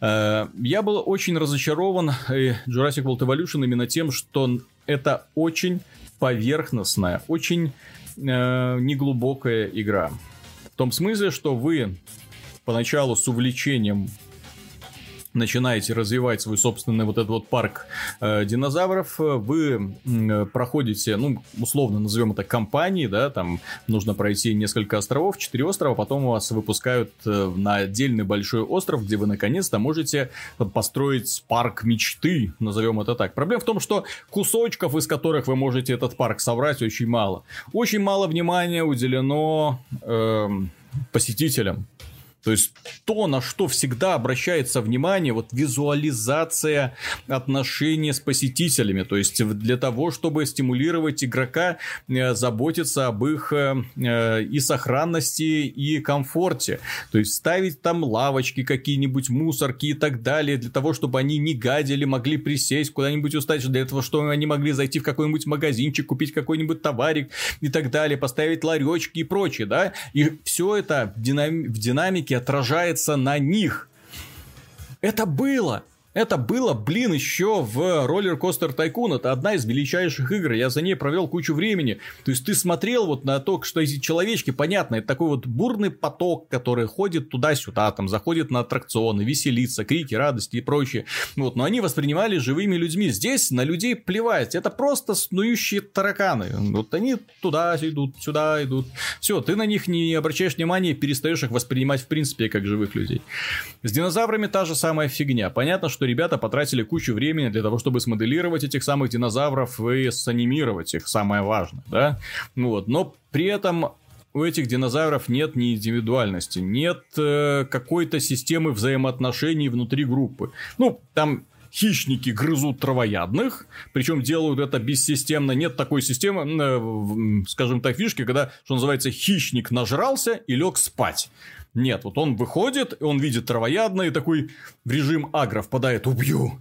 Э, 0.00 0.48
я 0.62 0.82
был 0.82 1.02
очень 1.04 1.38
разочарован 1.38 2.10
э, 2.28 2.54
Jurassic 2.66 3.04
World 3.04 3.20
Evolution 3.20 3.64
именно 3.64 3.86
тем, 3.86 4.10
что 4.10 4.58
это 4.86 5.26
очень 5.34 5.80
поверхностная, 6.18 7.22
очень 7.28 7.72
э, 8.16 8.78
неглубокая 8.80 9.66
игра. 9.66 10.10
В 10.72 10.76
том 10.76 10.92
смысле, 10.92 11.30
что 11.30 11.54
вы 11.54 11.96
поначалу 12.64 13.16
с 13.16 13.28
увлечением 13.28 14.08
начинаете 15.34 15.92
развивать 15.92 16.40
свой 16.40 16.56
собственный 16.56 17.04
вот 17.04 17.18
этот 17.18 17.28
вот 17.28 17.48
парк 17.48 17.86
э, 18.20 18.44
динозавров, 18.44 19.18
вы 19.18 19.96
э, 20.04 20.46
проходите, 20.52 21.16
ну, 21.16 21.42
условно 21.60 21.98
назовем 21.98 22.32
это 22.32 22.44
компанией, 22.44 23.08
да, 23.08 23.30
там 23.30 23.60
нужно 23.86 24.14
пройти 24.14 24.54
несколько 24.54 24.98
островов, 24.98 25.36
четыре 25.38 25.64
острова, 25.64 25.94
потом 25.94 26.26
вас 26.26 26.50
выпускают 26.50 27.12
э, 27.26 27.52
на 27.56 27.76
отдельный 27.76 28.24
большой 28.24 28.62
остров, 28.62 29.04
где 29.04 29.16
вы 29.16 29.26
наконец-то 29.26 29.78
можете 29.78 30.30
построить 30.72 31.44
парк 31.48 31.84
мечты, 31.84 32.52
назовем 32.60 33.00
это 33.00 33.14
так. 33.14 33.34
Проблема 33.34 33.60
в 33.60 33.64
том, 33.64 33.80
что 33.80 34.04
кусочков, 34.30 34.94
из 34.94 35.06
которых 35.06 35.48
вы 35.48 35.56
можете 35.56 35.92
этот 35.92 36.16
парк 36.16 36.40
собрать, 36.40 36.80
очень 36.82 37.06
мало. 37.06 37.42
Очень 37.72 38.00
мало 38.00 38.26
внимания 38.26 38.84
уделено 38.84 39.80
э, 40.02 40.48
посетителям. 41.12 41.86
То 42.44 42.50
есть 42.50 42.72
то, 43.04 43.26
на 43.26 43.40
что 43.40 43.68
всегда 43.68 44.14
обращается 44.14 44.80
внимание, 44.80 45.32
вот 45.32 45.48
визуализация 45.52 46.94
отношения 47.26 48.12
с 48.12 48.20
посетителями. 48.20 49.02
То 49.02 49.16
есть 49.16 49.42
для 49.42 49.76
того, 49.76 50.10
чтобы 50.10 50.44
стимулировать 50.44 51.24
игрока 51.24 51.78
э, 52.06 52.34
заботиться 52.34 53.06
об 53.06 53.24
их 53.24 53.52
э, 53.52 53.76
э, 53.96 54.42
и 54.42 54.60
сохранности, 54.60 55.42
и 55.42 56.00
комфорте. 56.00 56.80
То 57.10 57.18
есть 57.18 57.34
ставить 57.34 57.80
там 57.80 58.04
лавочки 58.04 58.62
какие-нибудь, 58.62 59.30
мусорки 59.30 59.86
и 59.86 59.94
так 59.94 60.22
далее, 60.22 60.58
для 60.58 60.70
того, 60.70 60.92
чтобы 60.92 61.18
они 61.18 61.38
не 61.38 61.54
гадили, 61.54 62.04
могли 62.04 62.36
присесть 62.36 62.92
куда-нибудь 62.92 63.34
устать, 63.34 63.64
для 63.64 63.80
этого, 63.80 64.02
чтобы 64.02 64.30
они 64.30 64.44
могли 64.44 64.72
зайти 64.72 64.98
в 64.98 65.02
какой-нибудь 65.02 65.46
магазинчик, 65.46 66.06
купить 66.06 66.32
какой-нибудь 66.32 66.82
товарик 66.82 67.30
и 67.62 67.68
так 67.68 67.90
далее, 67.90 68.18
поставить 68.18 68.62
ларечки 68.62 69.20
и 69.20 69.24
прочее, 69.24 69.66
да. 69.66 69.94
И 70.12 70.38
все 70.44 70.76
это 70.76 71.14
в, 71.16 71.22
динам... 71.22 71.64
в 71.64 71.78
динамике 71.78 72.33
отражается 72.34 73.16
на 73.16 73.38
них. 73.38 73.88
Это 75.00 75.26
было. 75.26 75.84
Это 76.14 76.36
было, 76.36 76.74
блин, 76.74 77.12
еще 77.12 77.60
в 77.60 77.78
Roller 78.06 78.38
Coaster 78.38 78.74
Tycoon. 78.74 79.16
Это 79.16 79.32
одна 79.32 79.54
из 79.54 79.64
величайших 79.64 80.30
игр. 80.30 80.52
Я 80.52 80.70
за 80.70 80.80
ней 80.80 80.94
провел 80.94 81.26
кучу 81.26 81.54
времени. 81.54 81.98
То 82.24 82.30
есть 82.30 82.46
ты 82.46 82.54
смотрел 82.54 83.06
вот 83.06 83.24
на 83.24 83.40
то, 83.40 83.60
что 83.62 83.80
эти 83.80 83.98
человечки, 83.98 84.52
понятно, 84.52 84.96
это 84.96 85.08
такой 85.08 85.28
вот 85.28 85.46
бурный 85.46 85.90
поток, 85.90 86.48
который 86.48 86.86
ходит 86.86 87.30
туда-сюда, 87.30 87.90
там 87.90 88.08
заходит 88.08 88.50
на 88.52 88.60
аттракционы, 88.60 89.22
веселится, 89.22 89.84
крики, 89.84 90.14
радости 90.14 90.58
и 90.58 90.60
прочее. 90.60 91.04
Вот, 91.34 91.56
но 91.56 91.64
они 91.64 91.80
воспринимали 91.80 92.38
живыми 92.38 92.76
людьми. 92.76 93.08
Здесь 93.08 93.50
на 93.50 93.64
людей 93.64 93.96
плевать. 93.96 94.54
Это 94.54 94.70
просто 94.70 95.14
снующие 95.14 95.80
тараканы. 95.80 96.46
Вот 96.72 96.94
они 96.94 97.16
туда 97.42 97.76
идут, 97.80 98.14
сюда 98.20 98.62
идут. 98.62 98.86
Все, 99.20 99.40
ты 99.40 99.56
на 99.56 99.66
них 99.66 99.88
не 99.88 100.14
обращаешь 100.14 100.56
внимания, 100.56 100.94
перестаешь 100.94 101.42
их 101.42 101.50
воспринимать 101.50 102.02
в 102.02 102.06
принципе 102.06 102.48
как 102.48 102.64
живых 102.66 102.94
людей. 102.94 103.20
С 103.82 103.90
динозаврами 103.90 104.46
та 104.46 104.64
же 104.64 104.76
самая 104.76 105.08
фигня. 105.08 105.50
Понятно, 105.50 105.88
что 105.88 106.03
что 106.04 106.08
ребята 106.10 106.36
потратили 106.36 106.82
кучу 106.82 107.14
времени 107.14 107.48
для 107.48 107.62
того, 107.62 107.78
чтобы 107.78 107.98
смоделировать 107.98 108.62
этих 108.62 108.84
самых 108.84 109.08
динозавров 109.08 109.80
и 109.80 110.10
санимировать 110.10 110.92
их, 110.94 111.08
самое 111.08 111.40
важное, 111.42 111.82
да? 111.86 112.20
Ну 112.54 112.68
вот, 112.68 112.88
но 112.88 113.14
при 113.30 113.46
этом 113.46 113.92
у 114.34 114.44
этих 114.44 114.66
динозавров 114.66 115.30
нет 115.30 115.56
ни 115.56 115.74
индивидуальности, 115.74 116.58
нет 116.58 117.04
э, 117.16 117.64
какой-то 117.70 118.20
системы 118.20 118.72
взаимоотношений 118.72 119.70
внутри 119.70 120.04
группы. 120.04 120.50
Ну, 120.76 121.00
там 121.14 121.46
хищники 121.72 122.28
грызут 122.28 122.80
травоядных, 122.80 123.66
причем 123.94 124.20
делают 124.20 124.60
это 124.60 124.78
бессистемно. 124.78 125.52
Нет 125.52 125.76
такой 125.76 126.02
системы, 126.02 126.44
э, 126.44 127.44
скажем 127.48 127.80
так, 127.80 127.96
фишки, 127.96 128.26
когда, 128.26 128.52
что 128.64 128.74
называется, 128.74 129.10
хищник 129.10 129.70
нажрался 129.70 130.34
и 130.34 130.54
лег 130.54 130.76
спать. 130.76 131.30
Нет, 131.74 132.04
вот 132.04 132.18
он 132.18 132.36
выходит, 132.36 133.02
он 133.02 133.18
видит 133.18 133.46
травоядное 133.46 134.08
и 134.08 134.10
такой 134.10 134.50
в 134.84 134.90
режим 134.90 135.30
агро 135.32 135.62
впадает 135.62 136.06
«убью». 136.06 136.58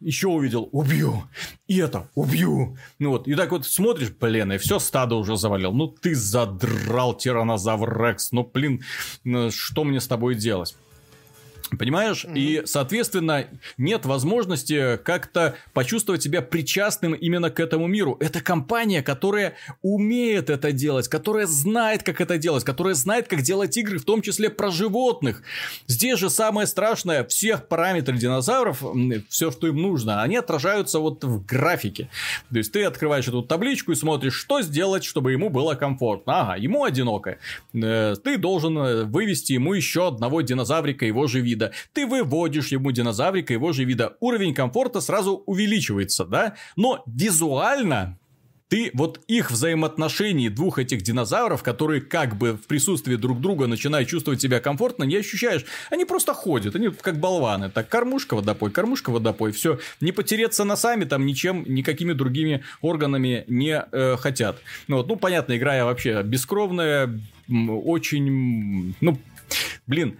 Еще 0.00 0.28
увидел, 0.28 0.68
убью. 0.70 1.24
И 1.66 1.78
это, 1.78 2.08
убью. 2.14 2.78
Ну 3.00 3.10
вот, 3.10 3.26
и 3.26 3.34
так 3.34 3.50
вот 3.50 3.66
смотришь, 3.66 4.10
блин, 4.10 4.52
и 4.52 4.58
все 4.58 4.78
стадо 4.78 5.16
уже 5.16 5.36
завалил. 5.36 5.72
Ну 5.72 5.88
ты 5.88 6.14
задрал 6.14 7.16
тиранозавр 7.16 8.00
Рекс. 8.00 8.30
Ну, 8.30 8.48
блин, 8.52 8.84
ну, 9.24 9.50
что 9.50 9.82
мне 9.82 10.00
с 10.00 10.06
тобой 10.06 10.36
делать? 10.36 10.76
Понимаешь? 11.76 12.24
Mm-hmm. 12.24 12.38
И, 12.38 12.62
соответственно, 12.64 13.46
нет 13.76 14.06
возможности 14.06 14.96
как-то 14.98 15.56
почувствовать 15.72 16.22
себя 16.22 16.40
причастным 16.40 17.12
именно 17.14 17.50
к 17.50 17.60
этому 17.60 17.86
миру. 17.86 18.16
Это 18.20 18.40
компания, 18.40 19.02
которая 19.02 19.54
умеет 19.82 20.50
это 20.50 20.72
делать, 20.72 21.08
которая 21.08 21.46
знает, 21.46 22.02
как 22.02 22.20
это 22.20 22.38
делать, 22.38 22.64
которая 22.64 22.94
знает, 22.94 23.28
как 23.28 23.42
делать 23.42 23.76
игры, 23.76 23.98
в 23.98 24.04
том 24.04 24.22
числе 24.22 24.48
про 24.50 24.70
животных. 24.70 25.42
Здесь 25.86 26.18
же 26.18 26.30
самое 26.30 26.66
страшное, 26.66 27.24
всех 27.24 27.68
параметров 27.68 28.16
динозавров, 28.16 28.82
все, 29.28 29.50
что 29.50 29.66
им 29.66 29.76
нужно, 29.76 30.22
они 30.22 30.36
отражаются 30.36 31.00
вот 31.00 31.24
в 31.24 31.44
графике. 31.44 32.08
То 32.50 32.58
есть 32.58 32.72
ты 32.72 32.84
открываешь 32.84 33.28
эту 33.28 33.42
табличку 33.42 33.92
и 33.92 33.94
смотришь, 33.94 34.34
что 34.34 34.62
сделать, 34.62 35.04
чтобы 35.04 35.32
ему 35.32 35.50
было 35.50 35.74
комфортно. 35.74 36.40
Ага, 36.40 36.56
ему 36.56 36.84
одиноко. 36.84 37.38
Э, 37.74 38.14
ты 38.22 38.38
должен 38.38 38.78
э, 38.78 39.04
вывести 39.04 39.52
ему 39.52 39.74
еще 39.74 40.08
одного 40.08 40.40
динозаврика 40.40 41.04
его 41.04 41.26
же 41.26 41.40
вида 41.40 41.57
вида. 41.58 41.72
Ты 41.92 42.06
выводишь 42.06 42.68
ему 42.68 42.92
динозаврика 42.92 43.52
его 43.52 43.72
же 43.72 43.84
вида. 43.84 44.16
Уровень 44.20 44.54
комфорта 44.54 45.00
сразу 45.00 45.42
увеличивается, 45.46 46.24
да? 46.24 46.54
Но 46.76 47.02
визуально 47.06 48.18
ты 48.68 48.90
вот 48.92 49.20
их 49.28 49.50
взаимоотношений 49.50 50.50
двух 50.50 50.78
этих 50.78 51.00
динозавров, 51.00 51.62
которые 51.62 52.02
как 52.02 52.36
бы 52.36 52.52
в 52.52 52.66
присутствии 52.66 53.16
друг 53.16 53.40
друга 53.40 53.66
начинают 53.66 54.10
чувствовать 54.10 54.42
себя 54.42 54.60
комфортно, 54.60 55.04
не 55.04 55.16
ощущаешь. 55.16 55.64
Они 55.90 56.04
просто 56.04 56.34
ходят, 56.34 56.76
они 56.76 56.90
как 56.90 57.18
болваны. 57.18 57.70
Так, 57.70 57.88
кормушка 57.88 58.34
водопой, 58.34 58.70
кормушка 58.70 59.08
водопой, 59.08 59.52
все. 59.52 59.78
Не 60.02 60.12
потереться 60.12 60.64
носами 60.64 61.04
там 61.04 61.24
ничем, 61.24 61.64
никакими 61.66 62.12
другими 62.12 62.62
органами 62.82 63.44
не 63.48 63.82
э, 63.90 64.16
хотят. 64.18 64.58
Ну, 64.86 64.98
вот, 64.98 65.08
ну, 65.08 65.16
понятно, 65.16 65.56
игра 65.56 65.74
я 65.74 65.86
вообще 65.86 66.22
бескровная, 66.22 67.18
очень, 67.48 68.94
ну, 69.00 69.18
блин, 69.86 70.18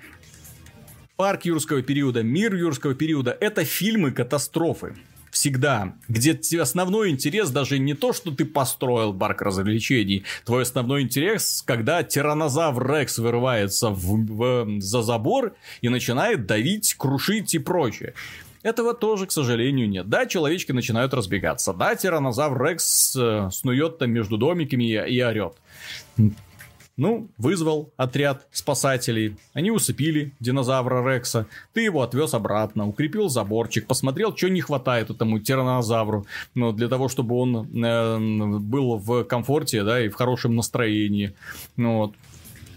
Парк 1.18 1.46
юрского 1.46 1.82
периода, 1.82 2.22
мир 2.22 2.54
юрского 2.54 2.94
периода– 2.94 3.36
это 3.40 3.64
фильмы-катастрофы 3.64 4.94
всегда, 5.32 5.94
где 6.06 6.38
основной 6.60 7.10
интерес 7.10 7.50
даже 7.50 7.80
не 7.80 7.94
то, 7.94 8.12
что 8.12 8.30
ты 8.30 8.44
построил 8.44 9.12
парк 9.12 9.42
развлечений, 9.42 10.22
твой 10.44 10.62
основной 10.62 11.02
интерес, 11.02 11.64
когда 11.66 12.04
тиранозавр 12.04 12.88
Рекс 12.88 13.18
вырывается 13.18 13.90
в, 13.90 14.26
в, 14.26 14.80
за 14.80 15.02
забор 15.02 15.56
и 15.80 15.88
начинает 15.88 16.46
давить, 16.46 16.94
крушить 16.94 17.52
и 17.52 17.58
прочее. 17.58 18.14
Этого 18.62 18.94
тоже, 18.94 19.26
к 19.26 19.32
сожалению, 19.32 19.88
нет. 19.88 20.08
Да, 20.08 20.24
человечки 20.24 20.70
начинают 20.70 21.14
разбегаться. 21.14 21.72
Да, 21.72 21.96
тиранозавр 21.96 22.64
Рекс 22.64 23.16
э, 23.18 23.48
снует 23.52 23.98
там 23.98 24.12
между 24.12 24.36
домиками 24.36 24.84
и, 24.84 25.16
и 25.16 25.20
орет. 25.20 25.54
Ну, 26.98 27.28
вызвал 27.38 27.92
отряд 27.96 28.48
спасателей. 28.50 29.36
Они 29.52 29.70
усыпили 29.70 30.32
динозавра 30.40 31.08
Рекса. 31.08 31.46
Ты 31.72 31.82
его 31.82 32.02
отвез 32.02 32.34
обратно, 32.34 32.88
укрепил 32.88 33.28
заборчик, 33.28 33.86
посмотрел, 33.86 34.36
что 34.36 34.48
не 34.50 34.60
хватает 34.60 35.08
этому 35.08 35.38
тиранозавру. 35.38 36.26
Ну, 36.56 36.72
для 36.72 36.88
того, 36.88 37.08
чтобы 37.08 37.36
он 37.36 37.84
э, 37.84 38.58
был 38.58 38.96
в 38.96 39.22
комфорте, 39.22 39.84
да, 39.84 40.04
и 40.04 40.08
в 40.08 40.14
хорошем 40.16 40.56
настроении. 40.56 41.34
Ну, 41.76 41.98
вот 41.98 42.14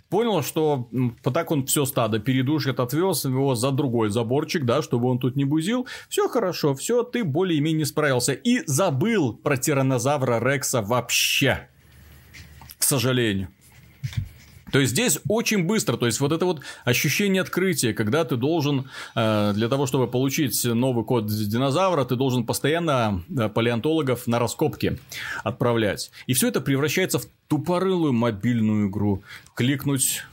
понял, 0.10 0.44
что 0.44 0.88
так 1.24 1.50
он 1.50 1.66
все 1.66 1.86
стадо 1.86 2.20
передушит, 2.20 2.80
отвез 2.80 3.26
его 3.26 3.56
за 3.56 3.72
другой 3.72 4.10
заборчик, 4.10 4.66
да, 4.66 4.84
чтобы 4.84 5.10
он 5.10 5.18
тут 5.18 5.36
не 5.36 5.46
бузил. 5.46 5.88
Все 6.10 6.30
хорошо, 6.30 6.76
все, 6.76 7.02
ты 7.02 7.24
более-менее 7.24 7.88
справился. 7.88 8.34
И 8.34 8.62
забыл 8.68 9.34
про 9.34 9.58
тиранозавра 9.58 10.40
Рекса 10.40 10.84
вообще. 10.84 11.68
К 12.78 12.84
сожалению. 12.84 13.48
То 14.72 14.80
есть 14.80 14.94
здесь 14.94 15.20
очень 15.28 15.66
быстро, 15.66 15.98
то 15.98 16.06
есть 16.06 16.20
вот 16.20 16.32
это 16.32 16.46
вот 16.46 16.62
ощущение 16.86 17.42
открытия, 17.42 17.94
когда 17.94 18.24
ты 18.24 18.38
должен 18.38 18.90
э, 19.16 19.52
для 19.54 19.68
того, 19.68 19.86
чтобы 19.86 20.08
получить 20.08 20.64
новый 20.64 21.04
код 21.06 21.28
динозавра, 21.28 22.06
ты 22.06 22.16
должен 22.16 22.46
постоянно 22.46 23.24
э, 23.30 23.50
палеонтологов 23.50 24.28
на 24.28 24.40
раскопки 24.40 24.98
отправлять. 25.44 26.12
И 26.28 26.34
все 26.34 26.48
это 26.48 26.62
превращается 26.62 27.20
в 27.20 27.26
тупорылую 27.48 28.14
мобильную 28.14 28.90
игру. 28.90 29.24
Кликнуть 29.56 30.24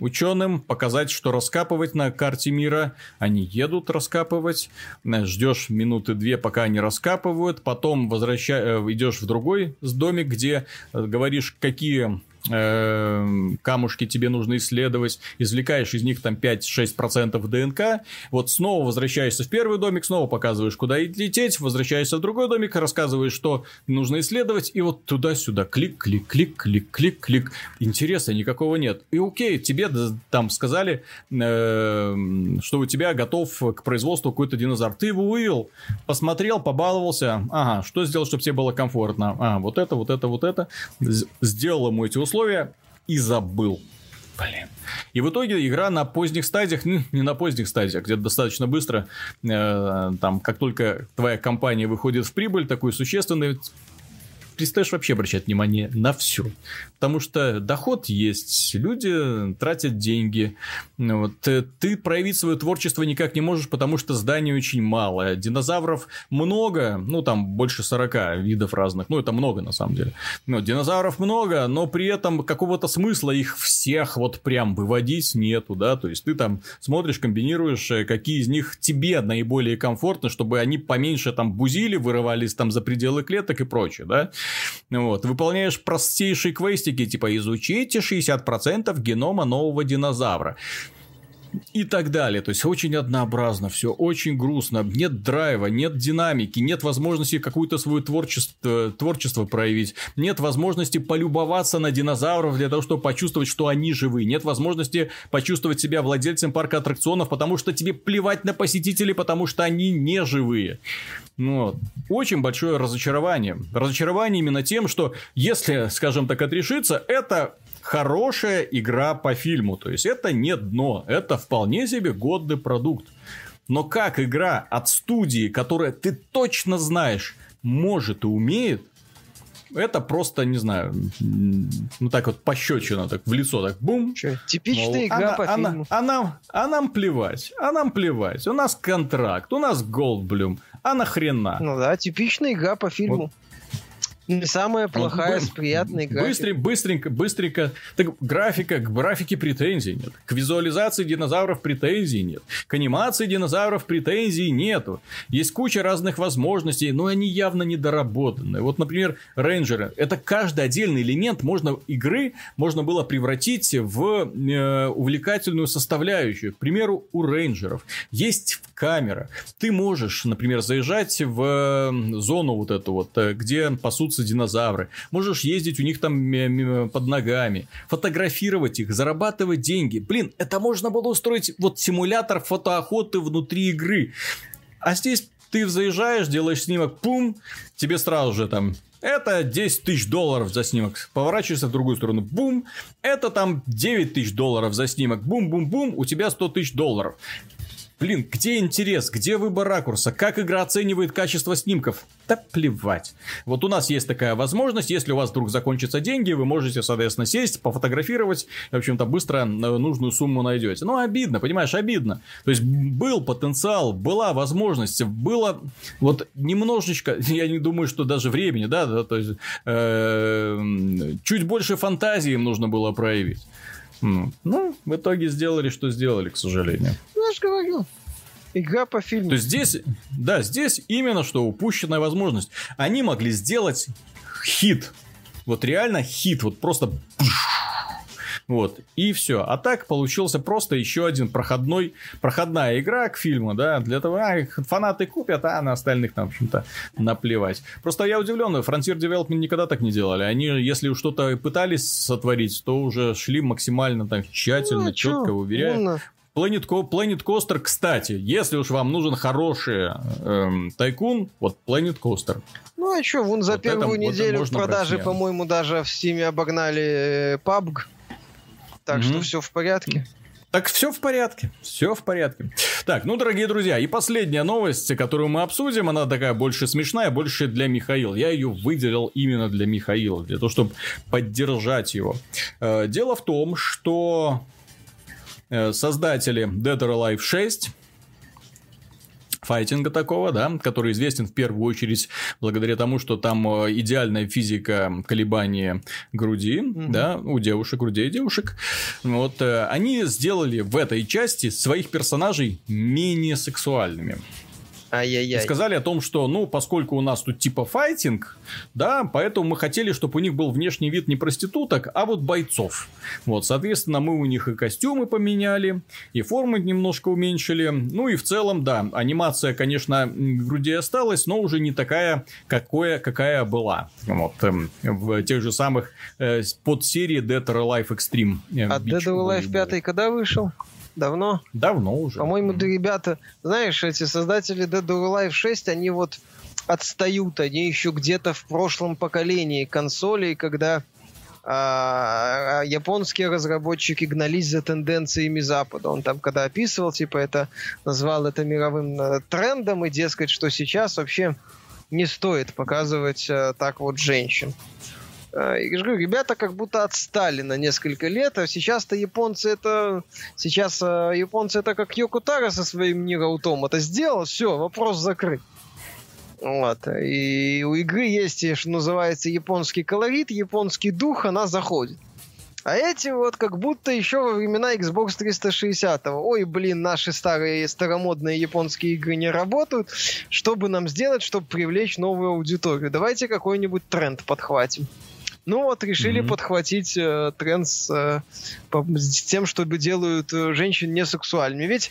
ученым, 0.00 0.60
показать, 0.60 1.10
что 1.10 1.30
раскапывать 1.30 1.94
на 1.94 2.10
карте 2.10 2.50
мира. 2.50 2.94
Они 3.18 3.42
едут 3.42 3.90
раскапывать, 3.90 4.70
э, 5.04 5.24
ждешь 5.24 5.70
минуты 5.70 6.14
две, 6.14 6.36
пока 6.36 6.64
они 6.64 6.80
раскапывают, 6.80 7.62
потом 7.62 8.08
возвращаешь, 8.08 8.80
идешь 8.92 9.20
в 9.20 9.26
другой 9.26 9.76
домик, 9.80 10.26
где 10.26 10.66
говоришь, 10.92 11.56
какие 11.60 12.20
камушки 12.46 14.06
тебе 14.06 14.28
нужно 14.28 14.56
исследовать, 14.58 15.18
извлекаешь 15.38 15.94
из 15.94 16.02
них 16.02 16.20
там 16.20 16.34
5-6% 16.34 17.46
ДНК, 17.48 18.04
вот 18.30 18.50
снова 18.50 18.84
возвращаешься 18.84 19.44
в 19.44 19.48
первый 19.48 19.78
домик, 19.78 20.04
снова 20.04 20.26
показываешь, 20.26 20.76
куда 20.76 20.98
лететь, 20.98 21.58
возвращаешься 21.60 22.18
в 22.18 22.20
другой 22.20 22.48
домик, 22.48 22.76
рассказываешь, 22.76 23.32
что 23.32 23.64
нужно 23.86 24.20
исследовать, 24.20 24.70
и 24.74 24.80
вот 24.82 25.04
туда-сюда 25.06 25.64
клик, 25.64 25.98
клик, 25.98 26.26
клик, 26.26 26.56
клик, 26.56 26.90
клик, 26.90 27.20
клик. 27.20 27.52
Интереса 27.80 28.34
никакого 28.34 28.76
нет. 28.76 29.02
И 29.10 29.18
окей, 29.18 29.58
тебе 29.58 29.88
там 30.30 30.50
сказали, 30.50 31.02
э, 31.30 32.16
что 32.60 32.78
у 32.78 32.86
тебя 32.86 33.14
готов 33.14 33.50
к 33.74 33.82
производству 33.82 34.30
какой-то 34.32 34.56
динозавр. 34.56 34.94
Ты 34.94 35.06
его 35.06 35.28
вывел, 35.28 35.70
посмотрел, 36.06 36.60
побаловался. 36.60 37.46
Ага, 37.50 37.82
что 37.82 38.04
сделал, 38.04 38.26
чтобы 38.26 38.42
тебе 38.42 38.52
было 38.52 38.72
комфортно? 38.72 39.36
А, 39.38 39.58
вот 39.58 39.78
это, 39.78 39.96
вот 39.96 40.10
это, 40.10 40.28
вот 40.28 40.44
это. 40.44 40.68
Сделал 41.40 41.88
ему 41.88 42.04
эти 42.04 42.18
условия 42.18 42.33
и 43.06 43.18
забыл. 43.18 43.80
Блин. 44.36 44.68
И 45.12 45.20
в 45.20 45.30
итоге 45.30 45.66
игра 45.66 45.90
на 45.90 46.04
поздних 46.04 46.44
стадиях, 46.44 46.84
не 46.84 47.22
на 47.22 47.34
поздних 47.34 47.68
стадиях, 47.68 48.04
где-то 48.04 48.22
достаточно 48.22 48.66
быстро, 48.66 49.06
э, 49.42 50.12
там, 50.20 50.40
как 50.40 50.58
только 50.58 51.06
твоя 51.14 51.38
компания 51.38 51.86
выходит 51.86 52.26
в 52.26 52.32
прибыль, 52.32 52.66
такой 52.66 52.92
существенный, 52.92 53.58
перестаешь 54.54 54.92
вообще 54.92 55.12
обращать 55.12 55.46
внимание 55.46 55.90
на 55.92 56.12
все. 56.12 56.44
Потому 57.04 57.20
что 57.20 57.60
доход 57.60 58.06
есть, 58.06 58.74
люди 58.74 59.54
тратят 59.58 59.98
деньги. 59.98 60.56
Вот. 60.96 61.46
Э, 61.46 61.64
ты 61.78 61.96
проявить 61.96 62.36
свое 62.36 62.56
творчество 62.56 63.02
никак 63.02 63.34
не 63.34 63.40
можешь, 63.40 63.68
потому 63.68 63.98
что 63.98 64.14
зданий 64.14 64.54
очень 64.54 64.82
мало. 64.82 65.36
Динозавров 65.36 66.06
много, 66.30 66.96
ну 66.96 67.22
там 67.22 67.46
больше 67.46 67.82
40 67.82 68.38
видов 68.38 68.74
разных. 68.74 69.08
Ну 69.08 69.18
это 69.18 69.32
много 69.32 69.60
на 69.60 69.72
самом 69.72 69.96
деле. 69.96 70.12
Но 70.46 70.60
динозавров 70.60 71.18
много, 71.18 71.66
но 71.66 71.86
при 71.86 72.06
этом 72.06 72.42
какого-то 72.42 72.88
смысла 72.88 73.32
их 73.32 73.58
всех 73.58 74.16
вот 74.16 74.40
прям 74.40 74.74
выводить 74.74 75.34
нету, 75.34 75.74
да. 75.74 75.96
То 75.96 76.08
есть 76.08 76.24
ты 76.24 76.34
там 76.34 76.62
смотришь, 76.80 77.18
комбинируешь, 77.18 77.90
э, 77.90 78.04
какие 78.04 78.40
из 78.40 78.48
них 78.48 78.78
тебе 78.80 79.20
наиболее 79.20 79.76
комфортны, 79.76 80.30
чтобы 80.30 80.60
они 80.60 80.78
поменьше 80.78 81.32
там 81.32 81.52
бузили, 81.52 81.96
вырывались 81.96 82.54
там 82.54 82.70
за 82.70 82.80
пределы 82.80 83.22
клеток 83.22 83.60
и 83.60 83.64
прочее, 83.64 84.06
да. 84.06 84.30
Вот. 84.90 85.24
Выполняешь 85.24 85.82
простейшие 85.82 86.52
квестики, 86.52 87.06
типа 87.06 87.36
изучите 87.36 87.98
60% 87.98 88.98
генома 89.00 89.44
нового 89.44 89.84
динозавра 89.84 90.56
и 91.72 91.84
так 91.84 92.10
далее. 92.10 92.42
То 92.42 92.50
есть 92.50 92.64
очень 92.64 92.94
однообразно, 92.96 93.68
все 93.68 93.92
очень 93.92 94.36
грустно, 94.36 94.82
нет 94.82 95.22
драйва, 95.22 95.66
нет 95.66 95.96
динамики, 95.96 96.60
нет 96.60 96.82
возможности 96.82 97.38
какое-то 97.38 97.78
свое 97.78 98.02
творчество, 98.02 98.90
творчество 98.92 99.44
проявить, 99.44 99.94
нет 100.16 100.40
возможности 100.40 100.98
полюбоваться 100.98 101.78
на 101.78 101.90
динозавров 101.90 102.56
для 102.56 102.68
того, 102.68 102.82
чтобы 102.82 103.02
почувствовать, 103.02 103.48
что 103.48 103.68
они 103.68 103.92
живы, 103.92 104.24
нет 104.24 104.44
возможности 104.44 105.10
почувствовать 105.30 105.80
себя 105.80 106.02
владельцем 106.02 106.52
парка 106.52 106.78
аттракционов, 106.78 107.28
потому 107.28 107.56
что 107.56 107.72
тебе 107.72 107.92
плевать 107.92 108.44
на 108.44 108.54
посетителей, 108.54 109.14
потому 109.14 109.46
что 109.46 109.62
они 109.62 109.90
не 109.90 110.24
живые. 110.24 110.78
Ну, 111.36 111.64
вот. 111.64 111.76
Очень 112.08 112.42
большое 112.42 112.76
разочарование. 112.76 113.58
Разочарование 113.72 114.40
именно 114.40 114.62
тем, 114.62 114.86
что 114.86 115.14
если, 115.34 115.88
скажем 115.90 116.28
так, 116.28 116.40
отрешиться, 116.42 117.02
это 117.08 117.56
хорошая 117.84 118.62
игра 118.62 119.14
по 119.14 119.34
фильму. 119.34 119.76
То 119.76 119.90
есть 119.90 120.06
это 120.06 120.32
не 120.32 120.56
дно, 120.56 121.04
это 121.06 121.36
вполне 121.36 121.86
себе 121.86 122.12
годный 122.12 122.56
продукт. 122.56 123.06
Но 123.68 123.84
как 123.84 124.18
игра 124.18 124.66
от 124.70 124.88
студии, 124.88 125.48
которая 125.48 125.92
ты 125.92 126.12
точно 126.32 126.78
знаешь, 126.78 127.36
может 127.62 128.24
и 128.24 128.26
умеет, 128.26 128.82
это 129.74 130.00
просто, 130.00 130.44
не 130.44 130.58
знаю, 130.58 130.94
ну 131.20 132.08
так 132.08 132.26
вот 132.26 132.42
пощечина, 132.42 133.08
так 133.08 133.22
в 133.26 133.32
лицо, 133.32 133.66
так 133.66 133.76
бум. 133.80 134.14
Че, 134.14 134.38
типичная 134.46 134.86
мол, 134.86 135.06
игра 135.06 135.16
она, 135.16 135.32
по 135.32 135.52
она, 135.52 135.70
фильму. 135.70 135.86
А 135.90 136.02
нам, 136.02 136.38
а 136.48 136.66
нам 136.68 136.88
плевать, 136.88 137.52
а 137.58 137.72
нам 137.72 137.90
плевать. 137.90 138.46
У 138.46 138.52
нас 138.52 138.76
контракт, 138.76 139.52
у 139.52 139.58
нас 139.58 139.82
Голдблюм, 139.82 140.58
а 140.82 140.94
нахрена? 140.94 141.58
Ну 141.60 141.76
да, 141.78 141.96
типичная 141.96 142.52
игра 142.52 142.76
по 142.76 142.88
фильму. 142.88 143.16
Вот 143.16 143.32
не 144.26 144.46
самая 144.46 144.88
плохая, 144.88 145.40
с 145.40 145.50
приятной 145.50 146.06
графикой. 146.06 146.28
Быстренько, 146.28 146.60
быстренько, 146.60 147.10
быстренько. 147.10 147.72
Так 147.96 148.08
графика, 148.20 148.78
к 148.78 148.92
графике 148.92 149.36
претензий 149.36 149.94
нет. 149.94 150.12
К 150.24 150.32
визуализации 150.32 151.04
динозавров 151.04 151.60
претензий 151.60 152.22
нет. 152.22 152.42
К 152.66 152.74
анимации 152.74 153.26
динозавров 153.26 153.84
претензий 153.84 154.50
нету. 154.50 155.00
Есть 155.28 155.52
куча 155.52 155.82
разных 155.82 156.18
возможностей, 156.18 156.92
но 156.92 157.06
они 157.06 157.28
явно 157.28 157.64
недоработаны. 157.64 158.62
Вот, 158.62 158.78
например, 158.78 159.16
рейнджеры. 159.36 159.92
Это 159.96 160.16
каждый 160.16 160.64
отдельный 160.64 161.02
элемент 161.02 161.42
можно, 161.42 161.78
игры 161.86 162.32
можно 162.56 162.82
было 162.82 163.02
превратить 163.02 163.74
в 163.74 164.30
э, 164.32 164.86
увлекательную 164.88 165.66
составляющую. 165.66 166.54
К 166.54 166.56
примеру, 166.56 167.06
у 167.12 167.22
рейнджеров 167.22 167.84
есть 168.10 168.60
камера. 168.74 169.28
Ты 169.58 169.70
можешь, 169.70 170.24
например, 170.24 170.62
заезжать 170.62 171.20
в 171.20 171.92
зону 172.12 172.54
вот 172.54 172.70
эту 172.70 172.92
вот, 172.92 173.16
э, 173.18 173.34
где 173.34 173.70
пасут 173.70 174.13
несутся 174.14 174.24
динозавры. 174.24 174.88
Можешь 175.10 175.40
ездить 175.40 175.80
у 175.80 175.82
них 175.82 176.00
там 176.00 176.90
под 176.90 177.06
ногами, 177.06 177.68
фотографировать 177.88 178.80
их, 178.80 178.92
зарабатывать 178.92 179.60
деньги. 179.60 179.98
Блин, 179.98 180.32
это 180.38 180.60
можно 180.60 180.90
было 180.90 181.08
устроить 181.08 181.52
вот 181.58 181.78
симулятор 181.78 182.40
фотоохоты 182.40 183.20
внутри 183.20 183.70
игры. 183.70 184.12
А 184.80 184.94
здесь 184.94 185.28
ты 185.50 185.66
заезжаешь, 185.66 186.28
делаешь 186.28 186.62
снимок, 186.62 187.00
пум, 187.00 187.36
тебе 187.76 187.98
сразу 187.98 188.32
же 188.32 188.48
там 188.48 188.74
это 189.00 189.44
10 189.44 189.82
тысяч 189.82 190.08
долларов 190.08 190.50
за 190.50 190.64
снимок. 190.64 191.10
Поворачиваешься 191.12 191.66
в 191.66 191.70
другую 191.70 191.96
сторону. 191.96 192.22
Бум. 192.22 192.64
Это 193.02 193.28
там 193.28 193.62
9 193.66 194.14
тысяч 194.14 194.32
долларов 194.32 194.72
за 194.72 194.86
снимок. 194.86 195.22
Бум-бум-бум. 195.22 195.92
У 195.94 196.06
тебя 196.06 196.30
100 196.30 196.48
тысяч 196.48 196.72
долларов. 196.72 197.14
Блин, 198.00 198.26
где 198.28 198.58
интерес, 198.58 199.08
где 199.08 199.36
выбор 199.36 199.68
ракурса, 199.68 200.10
как 200.10 200.38
игра 200.40 200.62
оценивает 200.62 201.12
качество 201.12 201.54
снимков? 201.54 202.04
Да 202.26 202.36
плевать. 202.36 203.14
Вот 203.46 203.62
у 203.62 203.68
нас 203.68 203.88
есть 203.88 204.08
такая 204.08 204.34
возможность, 204.34 204.90
если 204.90 205.12
у 205.12 205.16
вас 205.16 205.30
вдруг 205.30 205.48
закончатся 205.48 206.00
деньги, 206.00 206.32
вы 206.32 206.44
можете, 206.44 206.82
соответственно, 206.82 207.24
сесть, 207.24 207.62
пофотографировать, 207.62 208.48
в 208.72 208.76
общем-то, 208.76 209.06
быстро 209.06 209.38
э, 209.38 209.44
нужную 209.44 210.10
сумму 210.10 210.42
найдете. 210.42 210.84
Ну, 210.84 210.98
обидно, 210.98 211.38
понимаешь, 211.38 211.72
обидно. 211.74 212.20
То 212.44 212.50
есть, 212.50 212.62
был 212.62 213.20
потенциал, 213.20 213.92
была 213.92 214.32
возможность, 214.32 215.02
было 215.04 215.60
вот 216.00 216.26
немножечко, 216.34 217.16
я 217.20 217.46
не 217.46 217.60
думаю, 217.60 217.86
что 217.86 218.02
даже 218.02 218.28
времени, 218.28 218.66
да, 218.66 218.86
да 218.86 219.04
то 219.04 219.16
есть, 219.16 219.30
э, 219.66 221.12
чуть 221.22 221.44
больше 221.44 221.76
фантазии 221.76 222.32
им 222.32 222.42
нужно 222.42 222.68
было 222.68 222.90
проявить. 222.90 223.46
Ну, 224.02 224.76
в 224.84 224.94
итоге 224.94 225.28
сделали, 225.28 225.70
что 225.70 225.90
сделали, 225.90 226.28
к 226.28 226.36
сожалению. 226.36 226.94
Же 227.34 227.40
говорю. 227.40 227.86
Игра 228.54 228.86
по 228.86 229.00
фильму. 229.00 229.30
То 229.30 229.34
есть 229.34 229.46
здесь, 229.46 229.78
да, 230.16 230.42
здесь 230.42 230.80
именно 230.86 231.24
что 231.24 231.44
упущенная 231.44 231.98
возможность. 231.98 232.50
Они 232.76 233.02
могли 233.02 233.32
сделать 233.32 233.88
хит. 234.44 234.92
Вот 235.44 235.64
реально 235.64 236.02
хит. 236.02 236.42
Вот 236.44 236.60
просто 236.60 236.92
вот, 238.46 238.80
и 238.94 239.12
все. 239.14 239.42
А 239.42 239.56
так 239.56 239.86
получился 239.86 240.38
просто 240.38 240.76
еще 240.76 241.06
один 241.06 241.28
проходной, 241.28 241.94
проходная 242.20 242.78
игра 242.78 243.08
к 243.08 243.16
фильму, 243.16 243.54
да, 243.54 243.80
для 243.80 244.00
того, 244.00 244.16
а, 244.16 244.46
фанаты 244.68 245.06
купят, 245.06 245.44
а 245.46 245.62
на 245.62 245.72
остальных 245.72 246.12
там, 246.12 246.28
в 246.28 246.30
общем-то, 246.32 246.64
наплевать. 246.98 247.62
Просто 247.82 248.04
я 248.04 248.20
удивлен, 248.20 248.54
Frontier 248.56 248.96
Development 248.96 249.36
никогда 249.36 249.66
так 249.66 249.80
не 249.80 249.90
делали. 249.90 250.24
Они, 250.24 250.44
если 250.44 250.92
что-то 250.92 251.36
пытались 251.38 251.90
сотворить, 251.90 252.62
то 252.64 252.82
уже 252.82 253.14
шли 253.14 253.40
максимально 253.40 254.06
так 254.06 254.30
тщательно, 254.30 254.84
ну, 254.84 254.92
четко, 254.92 255.26
чё? 255.28 255.32
уверяя. 255.32 256.00
Planet, 256.34 256.66
Planet 256.66 257.22
Coaster, 257.22 257.60
кстати, 257.60 258.12
если 258.12 258.56
уж 258.56 258.70
вам 258.70 258.90
нужен 258.90 259.14
хороший 259.14 259.90
эм, 260.24 260.72
тайкун, 260.76 261.30
вот 261.38 261.58
Planet 261.66 261.98
Coaster. 262.00 262.40
Ну 262.76 262.98
а 262.98 263.02
что, 263.04 263.22
вон 263.22 263.42
за 263.42 263.52
вот 263.52 263.62
первую 263.62 263.94
это, 263.94 264.12
неделю 264.12 264.40
вот 264.40 264.50
продажи, 264.50 264.98
по-моему, 264.98 265.44
даже 265.44 265.84
в 265.84 265.86
Steam 265.86 266.20
обогнали 266.22 267.38
PUBG. 267.44 267.82
Так 268.84 268.98
mm-hmm. 268.98 269.02
что 269.02 269.20
все 269.20 269.40
в 269.40 269.50
порядке. 269.52 270.06
Так 270.54 270.66
все 270.66 270.92
в 270.92 271.00
порядке, 271.00 271.50
все 271.62 271.96
в 271.96 272.04
порядке. 272.04 272.52
Так, 272.86 273.04
ну, 273.04 273.16
дорогие 273.16 273.48
друзья, 273.48 273.76
и 273.78 273.88
последняя 273.88 274.44
новость, 274.44 274.94
которую 274.96 275.28
мы 275.28 275.42
обсудим, 275.42 275.88
она 275.88 276.06
такая 276.06 276.32
больше 276.32 276.68
смешная, 276.68 277.10
больше 277.10 277.48
для 277.48 277.66
Михаила. 277.66 278.14
Я 278.14 278.30
ее 278.30 278.48
выделил 278.48 279.10
именно 279.14 279.48
для 279.48 279.66
Михаила, 279.66 280.22
для 280.22 280.38
того, 280.38 280.48
чтобы 280.48 280.70
поддержать 281.10 281.94
его. 281.94 282.14
Э, 282.60 282.86
дело 282.86 283.16
в 283.16 283.24
том, 283.24 283.56
что 283.56 284.44
э, 284.52 284.53
создатели 285.72 286.46
Dead 286.46 286.78
or 286.78 286.90
Alive 286.90 287.18
6 287.18 287.70
файтинга 289.44 289.90
такого, 289.90 290.32
да, 290.32 290.58
который 290.62 290.92
известен 290.92 291.26
в 291.26 291.32
первую 291.32 291.64
очередь 291.64 292.08
благодаря 292.40 292.76
тому, 292.76 292.98
что 292.98 293.16
там 293.16 293.46
э, 293.46 293.72
идеальная 293.72 294.28
физика 294.28 295.02
колебания 295.06 295.82
груди, 296.12 296.60
mm-hmm. 296.60 296.90
да, 296.90 297.16
у 297.18 297.38
девушек, 297.38 297.80
грудей 297.80 298.10
девушек. 298.10 298.56
Вот 299.02 299.40
э, 299.40 299.66
они 299.66 300.04
сделали 300.04 300.60
в 300.60 300.76
этой 300.76 301.04
части 301.06 301.50
своих 301.50 301.90
персонажей 301.90 302.60
менее 302.68 303.36
сексуальными. 303.36 304.18
Ай-яй-яй. 304.94 305.40
И 305.40 305.44
сказали 305.44 305.74
о 305.74 305.80
том, 305.80 306.00
что, 306.00 306.28
ну, 306.28 306.46
поскольку 306.46 306.96
у 306.96 307.00
нас 307.00 307.22
тут 307.22 307.38
типа 307.38 307.64
файтинг, 307.64 308.36
да, 308.74 309.04
поэтому 309.04 309.48
мы 309.48 309.56
хотели, 309.56 309.92
чтобы 309.92 310.18
у 310.18 310.22
них 310.22 310.34
был 310.34 310.50
внешний 310.50 310.90
вид 310.90 311.08
не 311.08 311.16
проституток, 311.16 311.88
а 311.94 312.06
вот 312.06 312.20
бойцов. 312.20 312.88
Вот, 313.26 313.44
соответственно, 313.44 314.00
мы 314.00 314.18
у 314.18 314.24
них 314.24 314.48
и 314.48 314.54
костюмы 314.54 315.06
поменяли, 315.06 315.82
и 316.12 316.22
формы 316.22 316.60
немножко 316.60 317.08
уменьшили. 317.08 317.68
Ну 317.68 318.08
и 318.08 318.16
в 318.16 318.22
целом, 318.22 318.64
да, 318.64 318.86
анимация, 318.92 319.54
конечно, 319.54 320.06
в 320.06 320.46
груди 320.46 320.72
осталась, 320.72 321.26
но 321.26 321.40
уже 321.40 321.60
не 321.60 321.72
такая, 321.72 322.24
какое, 322.46 322.98
какая 322.98 323.44
была. 323.44 323.90
Вот, 324.06 324.34
эм, 324.42 324.70
в 324.82 325.22
тех 325.22 325.42
же 325.42 325.52
самых 325.52 325.90
э, 326.18 326.42
подсерии 326.62 327.20
Dead 327.20 327.44
or 327.44 327.56
Alive 327.56 327.88
Extreme. 327.88 328.36
Э, 328.56 328.68
а 328.68 328.78
Dead 328.78 329.00
or 329.00 329.26
Alive 329.26 329.50
5 329.50 329.82
когда 329.82 330.10
вышел? 330.10 330.52
Давно? 330.96 331.42
Давно 331.52 331.96
уже. 331.96 332.18
По-моему, 332.18 332.52
да, 332.52 332.66
ребята, 332.66 333.18
знаешь, 333.42 333.82
эти 333.82 334.04
создатели 334.04 334.66
Dead 334.66 334.86
or 334.86 335.10
Alive 335.10 335.30
6, 335.30 335.68
они 335.68 335.90
вот 335.90 336.18
отстают, 336.66 337.40
они 337.40 337.66
еще 337.66 337.90
где-то 337.90 338.32
в 338.32 338.44
прошлом 338.46 338.96
поколении 338.96 339.64
консолей, 339.64 340.34
когда 340.34 340.82
а, 341.46 342.60
а, 342.60 342.64
японские 342.64 343.28
разработчики 343.28 344.06
гнались 344.06 344.48
за 344.48 344.62
тенденциями 344.62 345.40
Запада. 345.40 345.90
Он 345.90 346.02
там, 346.02 346.18
когда 346.18 346.44
описывал, 346.44 346.90
типа, 346.90 347.18
это 347.18 347.48
назвал 347.84 348.26
это 348.26 348.44
мировым 348.44 348.98
э, 348.98 349.20
трендом, 349.28 349.84
и 349.84 349.90
дескать, 349.90 350.30
что 350.30 350.48
сейчас 350.48 350.96
вообще 350.96 351.36
не 351.90 352.06
стоит 352.06 352.54
показывать 352.54 353.28
а, 353.28 353.52
так 353.52 353.80
вот 353.80 353.98
женщин. 353.98 354.54
Э, 355.34 355.60
и 355.60 355.68
говорю, 355.68 355.96
ребята 355.96 356.36
как 356.36 356.54
будто 356.54 356.84
отстали 356.84 357.42
на 357.42 357.56
несколько 357.56 358.06
лет, 358.08 358.38
а 358.38 358.46
сейчас-то 358.46 358.94
японцы 358.94 359.50
это... 359.50 360.02
Сейчас 360.36 360.80
э, 360.80 361.12
японцы 361.16 361.58
это 361.58 361.74
как 361.74 361.96
Йокутара 361.96 362.50
со 362.50 362.64
своим 362.64 363.04
Нир 363.04 363.20
это 363.22 363.80
сделал, 363.80 364.24
все, 364.24 364.56
вопрос 364.56 364.98
закрыт. 364.98 365.40
Вот. 366.40 366.86
И 366.86 367.64
у 367.66 367.74
игры 367.74 368.06
есть, 368.06 368.56
что 368.56 368.70
называется, 368.70 369.28
японский 369.28 369.82
колорит, 369.82 370.30
японский 370.30 370.90
дух, 370.90 371.24
она 371.24 371.46
заходит. 371.46 371.98
А 372.64 372.76
эти 372.76 373.08
вот 373.08 373.36
как 373.36 373.58
будто 373.58 373.90
еще 373.90 374.20
во 374.22 374.32
времена 374.34 374.74
Xbox 374.74 375.16
360. 375.18 376.06
Ой, 376.06 376.44
блин, 376.44 376.80
наши 376.80 377.12
старые 377.12 377.68
старомодные 377.68 378.38
японские 378.38 378.94
игры 378.94 379.16
не 379.16 379.30
работают. 379.30 379.90
Что 380.30 380.54
бы 380.54 380.68
нам 380.68 380.88
сделать, 380.88 381.22
чтобы 381.22 381.46
привлечь 381.46 381.98
новую 381.98 382.30
аудиторию? 382.30 382.90
Давайте 382.90 383.28
какой-нибудь 383.28 383.82
тренд 383.88 384.24
подхватим. 384.24 384.86
Ну 385.46 385.64
вот, 385.64 385.84
решили 385.84 386.22
mm-hmm. 386.22 386.28
подхватить 386.28 386.96
э, 386.96 387.32
тренд 387.36 387.68
с, 387.68 387.90
э, 387.90 388.22
по, 388.70 388.84
с 388.96 389.22
тем, 389.22 389.44
чтобы 389.44 389.76
делают 389.76 390.32
э, 390.32 390.54
женщин 390.54 390.94
несексуальными. 390.94 391.66
Ведь 391.66 391.90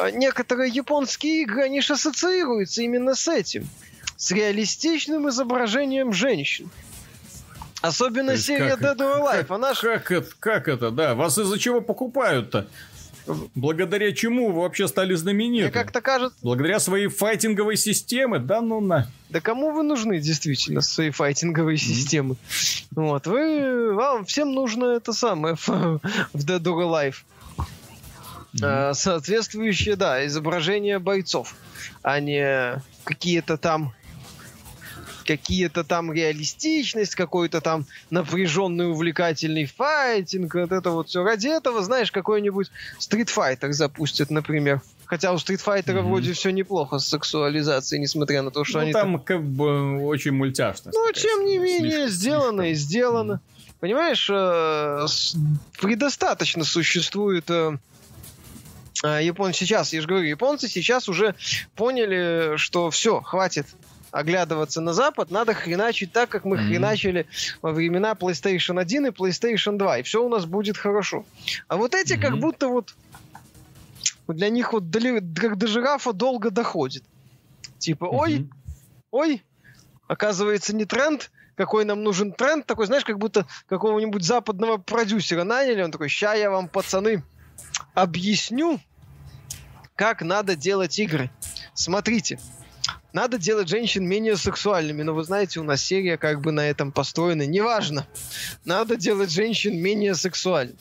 э, 0.00 0.10
некоторые 0.12 0.72
японские 0.72 1.42
игры, 1.42 1.64
они 1.64 1.82
же 1.82 1.92
ассоциируются 1.92 2.82
именно 2.82 3.14
с 3.14 3.28
этим. 3.28 3.68
С 4.16 4.30
реалистичным 4.30 5.28
изображением 5.28 6.12
женщин. 6.12 6.70
Особенно 7.82 8.36
серия 8.36 8.76
как, 8.76 8.80
Dead 8.80 8.96
or 8.96 9.20
Alive. 9.20 9.38
Как, 9.42 9.50
она 9.50 9.74
ж... 9.74 9.78
как, 9.80 10.10
это, 10.10 10.30
как 10.40 10.68
это, 10.68 10.90
да? 10.90 11.14
Вас 11.14 11.38
из-за 11.38 11.58
чего 11.58 11.80
покупают-то? 11.80 12.68
Благодаря 13.54 14.12
чему 14.12 14.52
вы 14.52 14.62
вообще 14.62 14.88
стали 14.88 15.14
знамениты? 15.14 15.64
Мне 15.64 15.72
как-то 15.72 16.00
кажется... 16.00 16.38
Благодаря 16.42 16.80
своей 16.80 17.08
файтинговой 17.08 17.76
системе? 17.76 18.38
Да 18.38 18.60
ну 18.60 18.80
на... 18.80 19.10
Да 19.28 19.40
кому 19.40 19.72
вы 19.72 19.82
нужны, 19.82 20.20
действительно, 20.20 20.80
своей 20.80 21.10
файтинговой 21.10 21.74
mm-hmm. 21.74 21.78
системы? 21.78 22.36
Вот, 22.92 23.26
вы... 23.26 23.94
Вам 23.94 24.24
всем 24.24 24.52
нужно 24.52 24.96
это 24.96 25.12
самое 25.12 25.54
в 25.56 26.00
Dead 26.34 26.62
or 26.62 26.82
Alive. 26.82 27.14
Mm-hmm. 28.54 28.94
Соответствующее, 28.94 29.96
да, 29.96 30.26
изображение 30.26 30.98
бойцов, 30.98 31.54
а 32.02 32.18
не 32.20 32.82
какие-то 33.04 33.58
там 33.58 33.92
какие-то 35.28 35.84
там 35.84 36.10
реалистичность, 36.10 37.14
какой-то 37.14 37.60
там 37.60 37.84
напряженный 38.08 38.90
увлекательный 38.90 39.66
файтинг, 39.66 40.54
вот 40.54 40.72
это 40.72 40.90
вот 40.90 41.08
все. 41.08 41.22
Ради 41.22 41.48
этого, 41.48 41.82
знаешь, 41.82 42.10
какой-нибудь 42.10 42.70
Street 42.98 43.28
Fighter 43.28 43.72
запустят, 43.72 44.30
например. 44.30 44.80
Хотя 45.04 45.32
у 45.32 45.36
Street 45.36 45.62
Fighter 45.62 45.94
mm-hmm. 45.94 46.02
вроде 46.02 46.32
все 46.32 46.50
неплохо 46.50 46.98
с 46.98 47.08
сексуализацией, 47.08 48.00
несмотря 48.00 48.40
на 48.40 48.50
то, 48.50 48.64
что 48.64 48.78
ну, 48.78 48.84
они... 48.84 48.92
там 48.92 49.18
как 49.18 49.42
бы 49.42 50.02
очень 50.02 50.32
мультяшно. 50.32 50.92
Ну, 50.94 51.12
тем 51.12 51.44
не 51.44 51.58
менее, 51.58 51.90
слишком, 51.90 52.08
сделано 52.08 52.62
слишком. 52.62 52.72
и 52.72 52.74
сделано. 52.74 53.32
Mm-hmm. 53.32 53.74
Понимаешь, 53.80 54.30
э, 54.30 55.06
предостаточно 55.78 56.64
существует... 56.64 57.50
Э, 57.50 57.76
э, 59.04 59.24
японцы 59.24 59.60
сейчас, 59.60 59.92
я 59.92 60.00
же 60.00 60.08
говорю, 60.08 60.26
японцы 60.26 60.68
сейчас 60.68 61.08
уже 61.08 61.34
поняли, 61.76 62.56
что 62.56 62.88
все, 62.90 63.20
хватит 63.20 63.66
оглядываться 64.10 64.80
на 64.80 64.92
Запад, 64.92 65.30
надо 65.30 65.54
хреначить 65.54 66.12
так, 66.12 66.28
как 66.28 66.44
мы 66.44 66.56
mm-hmm. 66.56 66.68
хреначили 66.68 67.26
во 67.62 67.72
времена 67.72 68.12
PlayStation 68.12 68.80
1 68.80 69.06
и 69.06 69.10
PlayStation 69.10 69.76
2, 69.76 69.98
и 69.98 70.02
все 70.02 70.24
у 70.24 70.28
нас 70.28 70.46
будет 70.46 70.76
хорошо. 70.76 71.24
А 71.68 71.76
вот 71.76 71.94
эти 71.94 72.14
mm-hmm. 72.14 72.20
как 72.20 72.38
будто 72.38 72.68
вот 72.68 72.94
для 74.28 74.48
них 74.50 74.72
вот 74.72 74.90
дали, 74.90 75.20
как 75.34 75.56
до 75.56 75.66
жирафа 75.66 76.12
долго 76.12 76.50
доходит. 76.50 77.04
Типа, 77.78 78.04
ой, 78.06 78.38
mm-hmm. 78.38 78.50
ой, 79.10 79.44
оказывается 80.06 80.74
не 80.74 80.84
тренд, 80.84 81.30
какой 81.56 81.84
нам 81.84 82.02
нужен 82.02 82.32
тренд, 82.32 82.66
такой, 82.66 82.86
знаешь, 82.86 83.04
как 83.04 83.18
будто 83.18 83.46
какого-нибудь 83.66 84.22
западного 84.22 84.76
продюсера 84.76 85.44
наняли, 85.44 85.82
он 85.82 85.90
такой, 85.90 86.08
ща 86.08 86.34
я 86.34 86.50
вам, 86.50 86.68
пацаны, 86.68 87.22
объясню, 87.94 88.80
как 89.96 90.22
надо 90.22 90.54
делать 90.54 90.98
игры. 90.98 91.30
Смотрите, 91.74 92.38
надо 93.18 93.36
делать 93.36 93.68
женщин 93.68 94.06
менее 94.06 94.36
сексуальными, 94.36 95.02
но 95.02 95.12
вы 95.12 95.24
знаете, 95.24 95.58
у 95.58 95.64
нас 95.64 95.82
серия 95.82 96.16
как 96.16 96.40
бы 96.40 96.52
на 96.52 96.70
этом 96.70 96.92
построена. 96.92 97.44
Неважно. 97.46 98.06
Надо 98.64 98.94
делать 98.96 99.32
женщин 99.32 99.76
менее 99.76 100.14
сексуальными. 100.14 100.78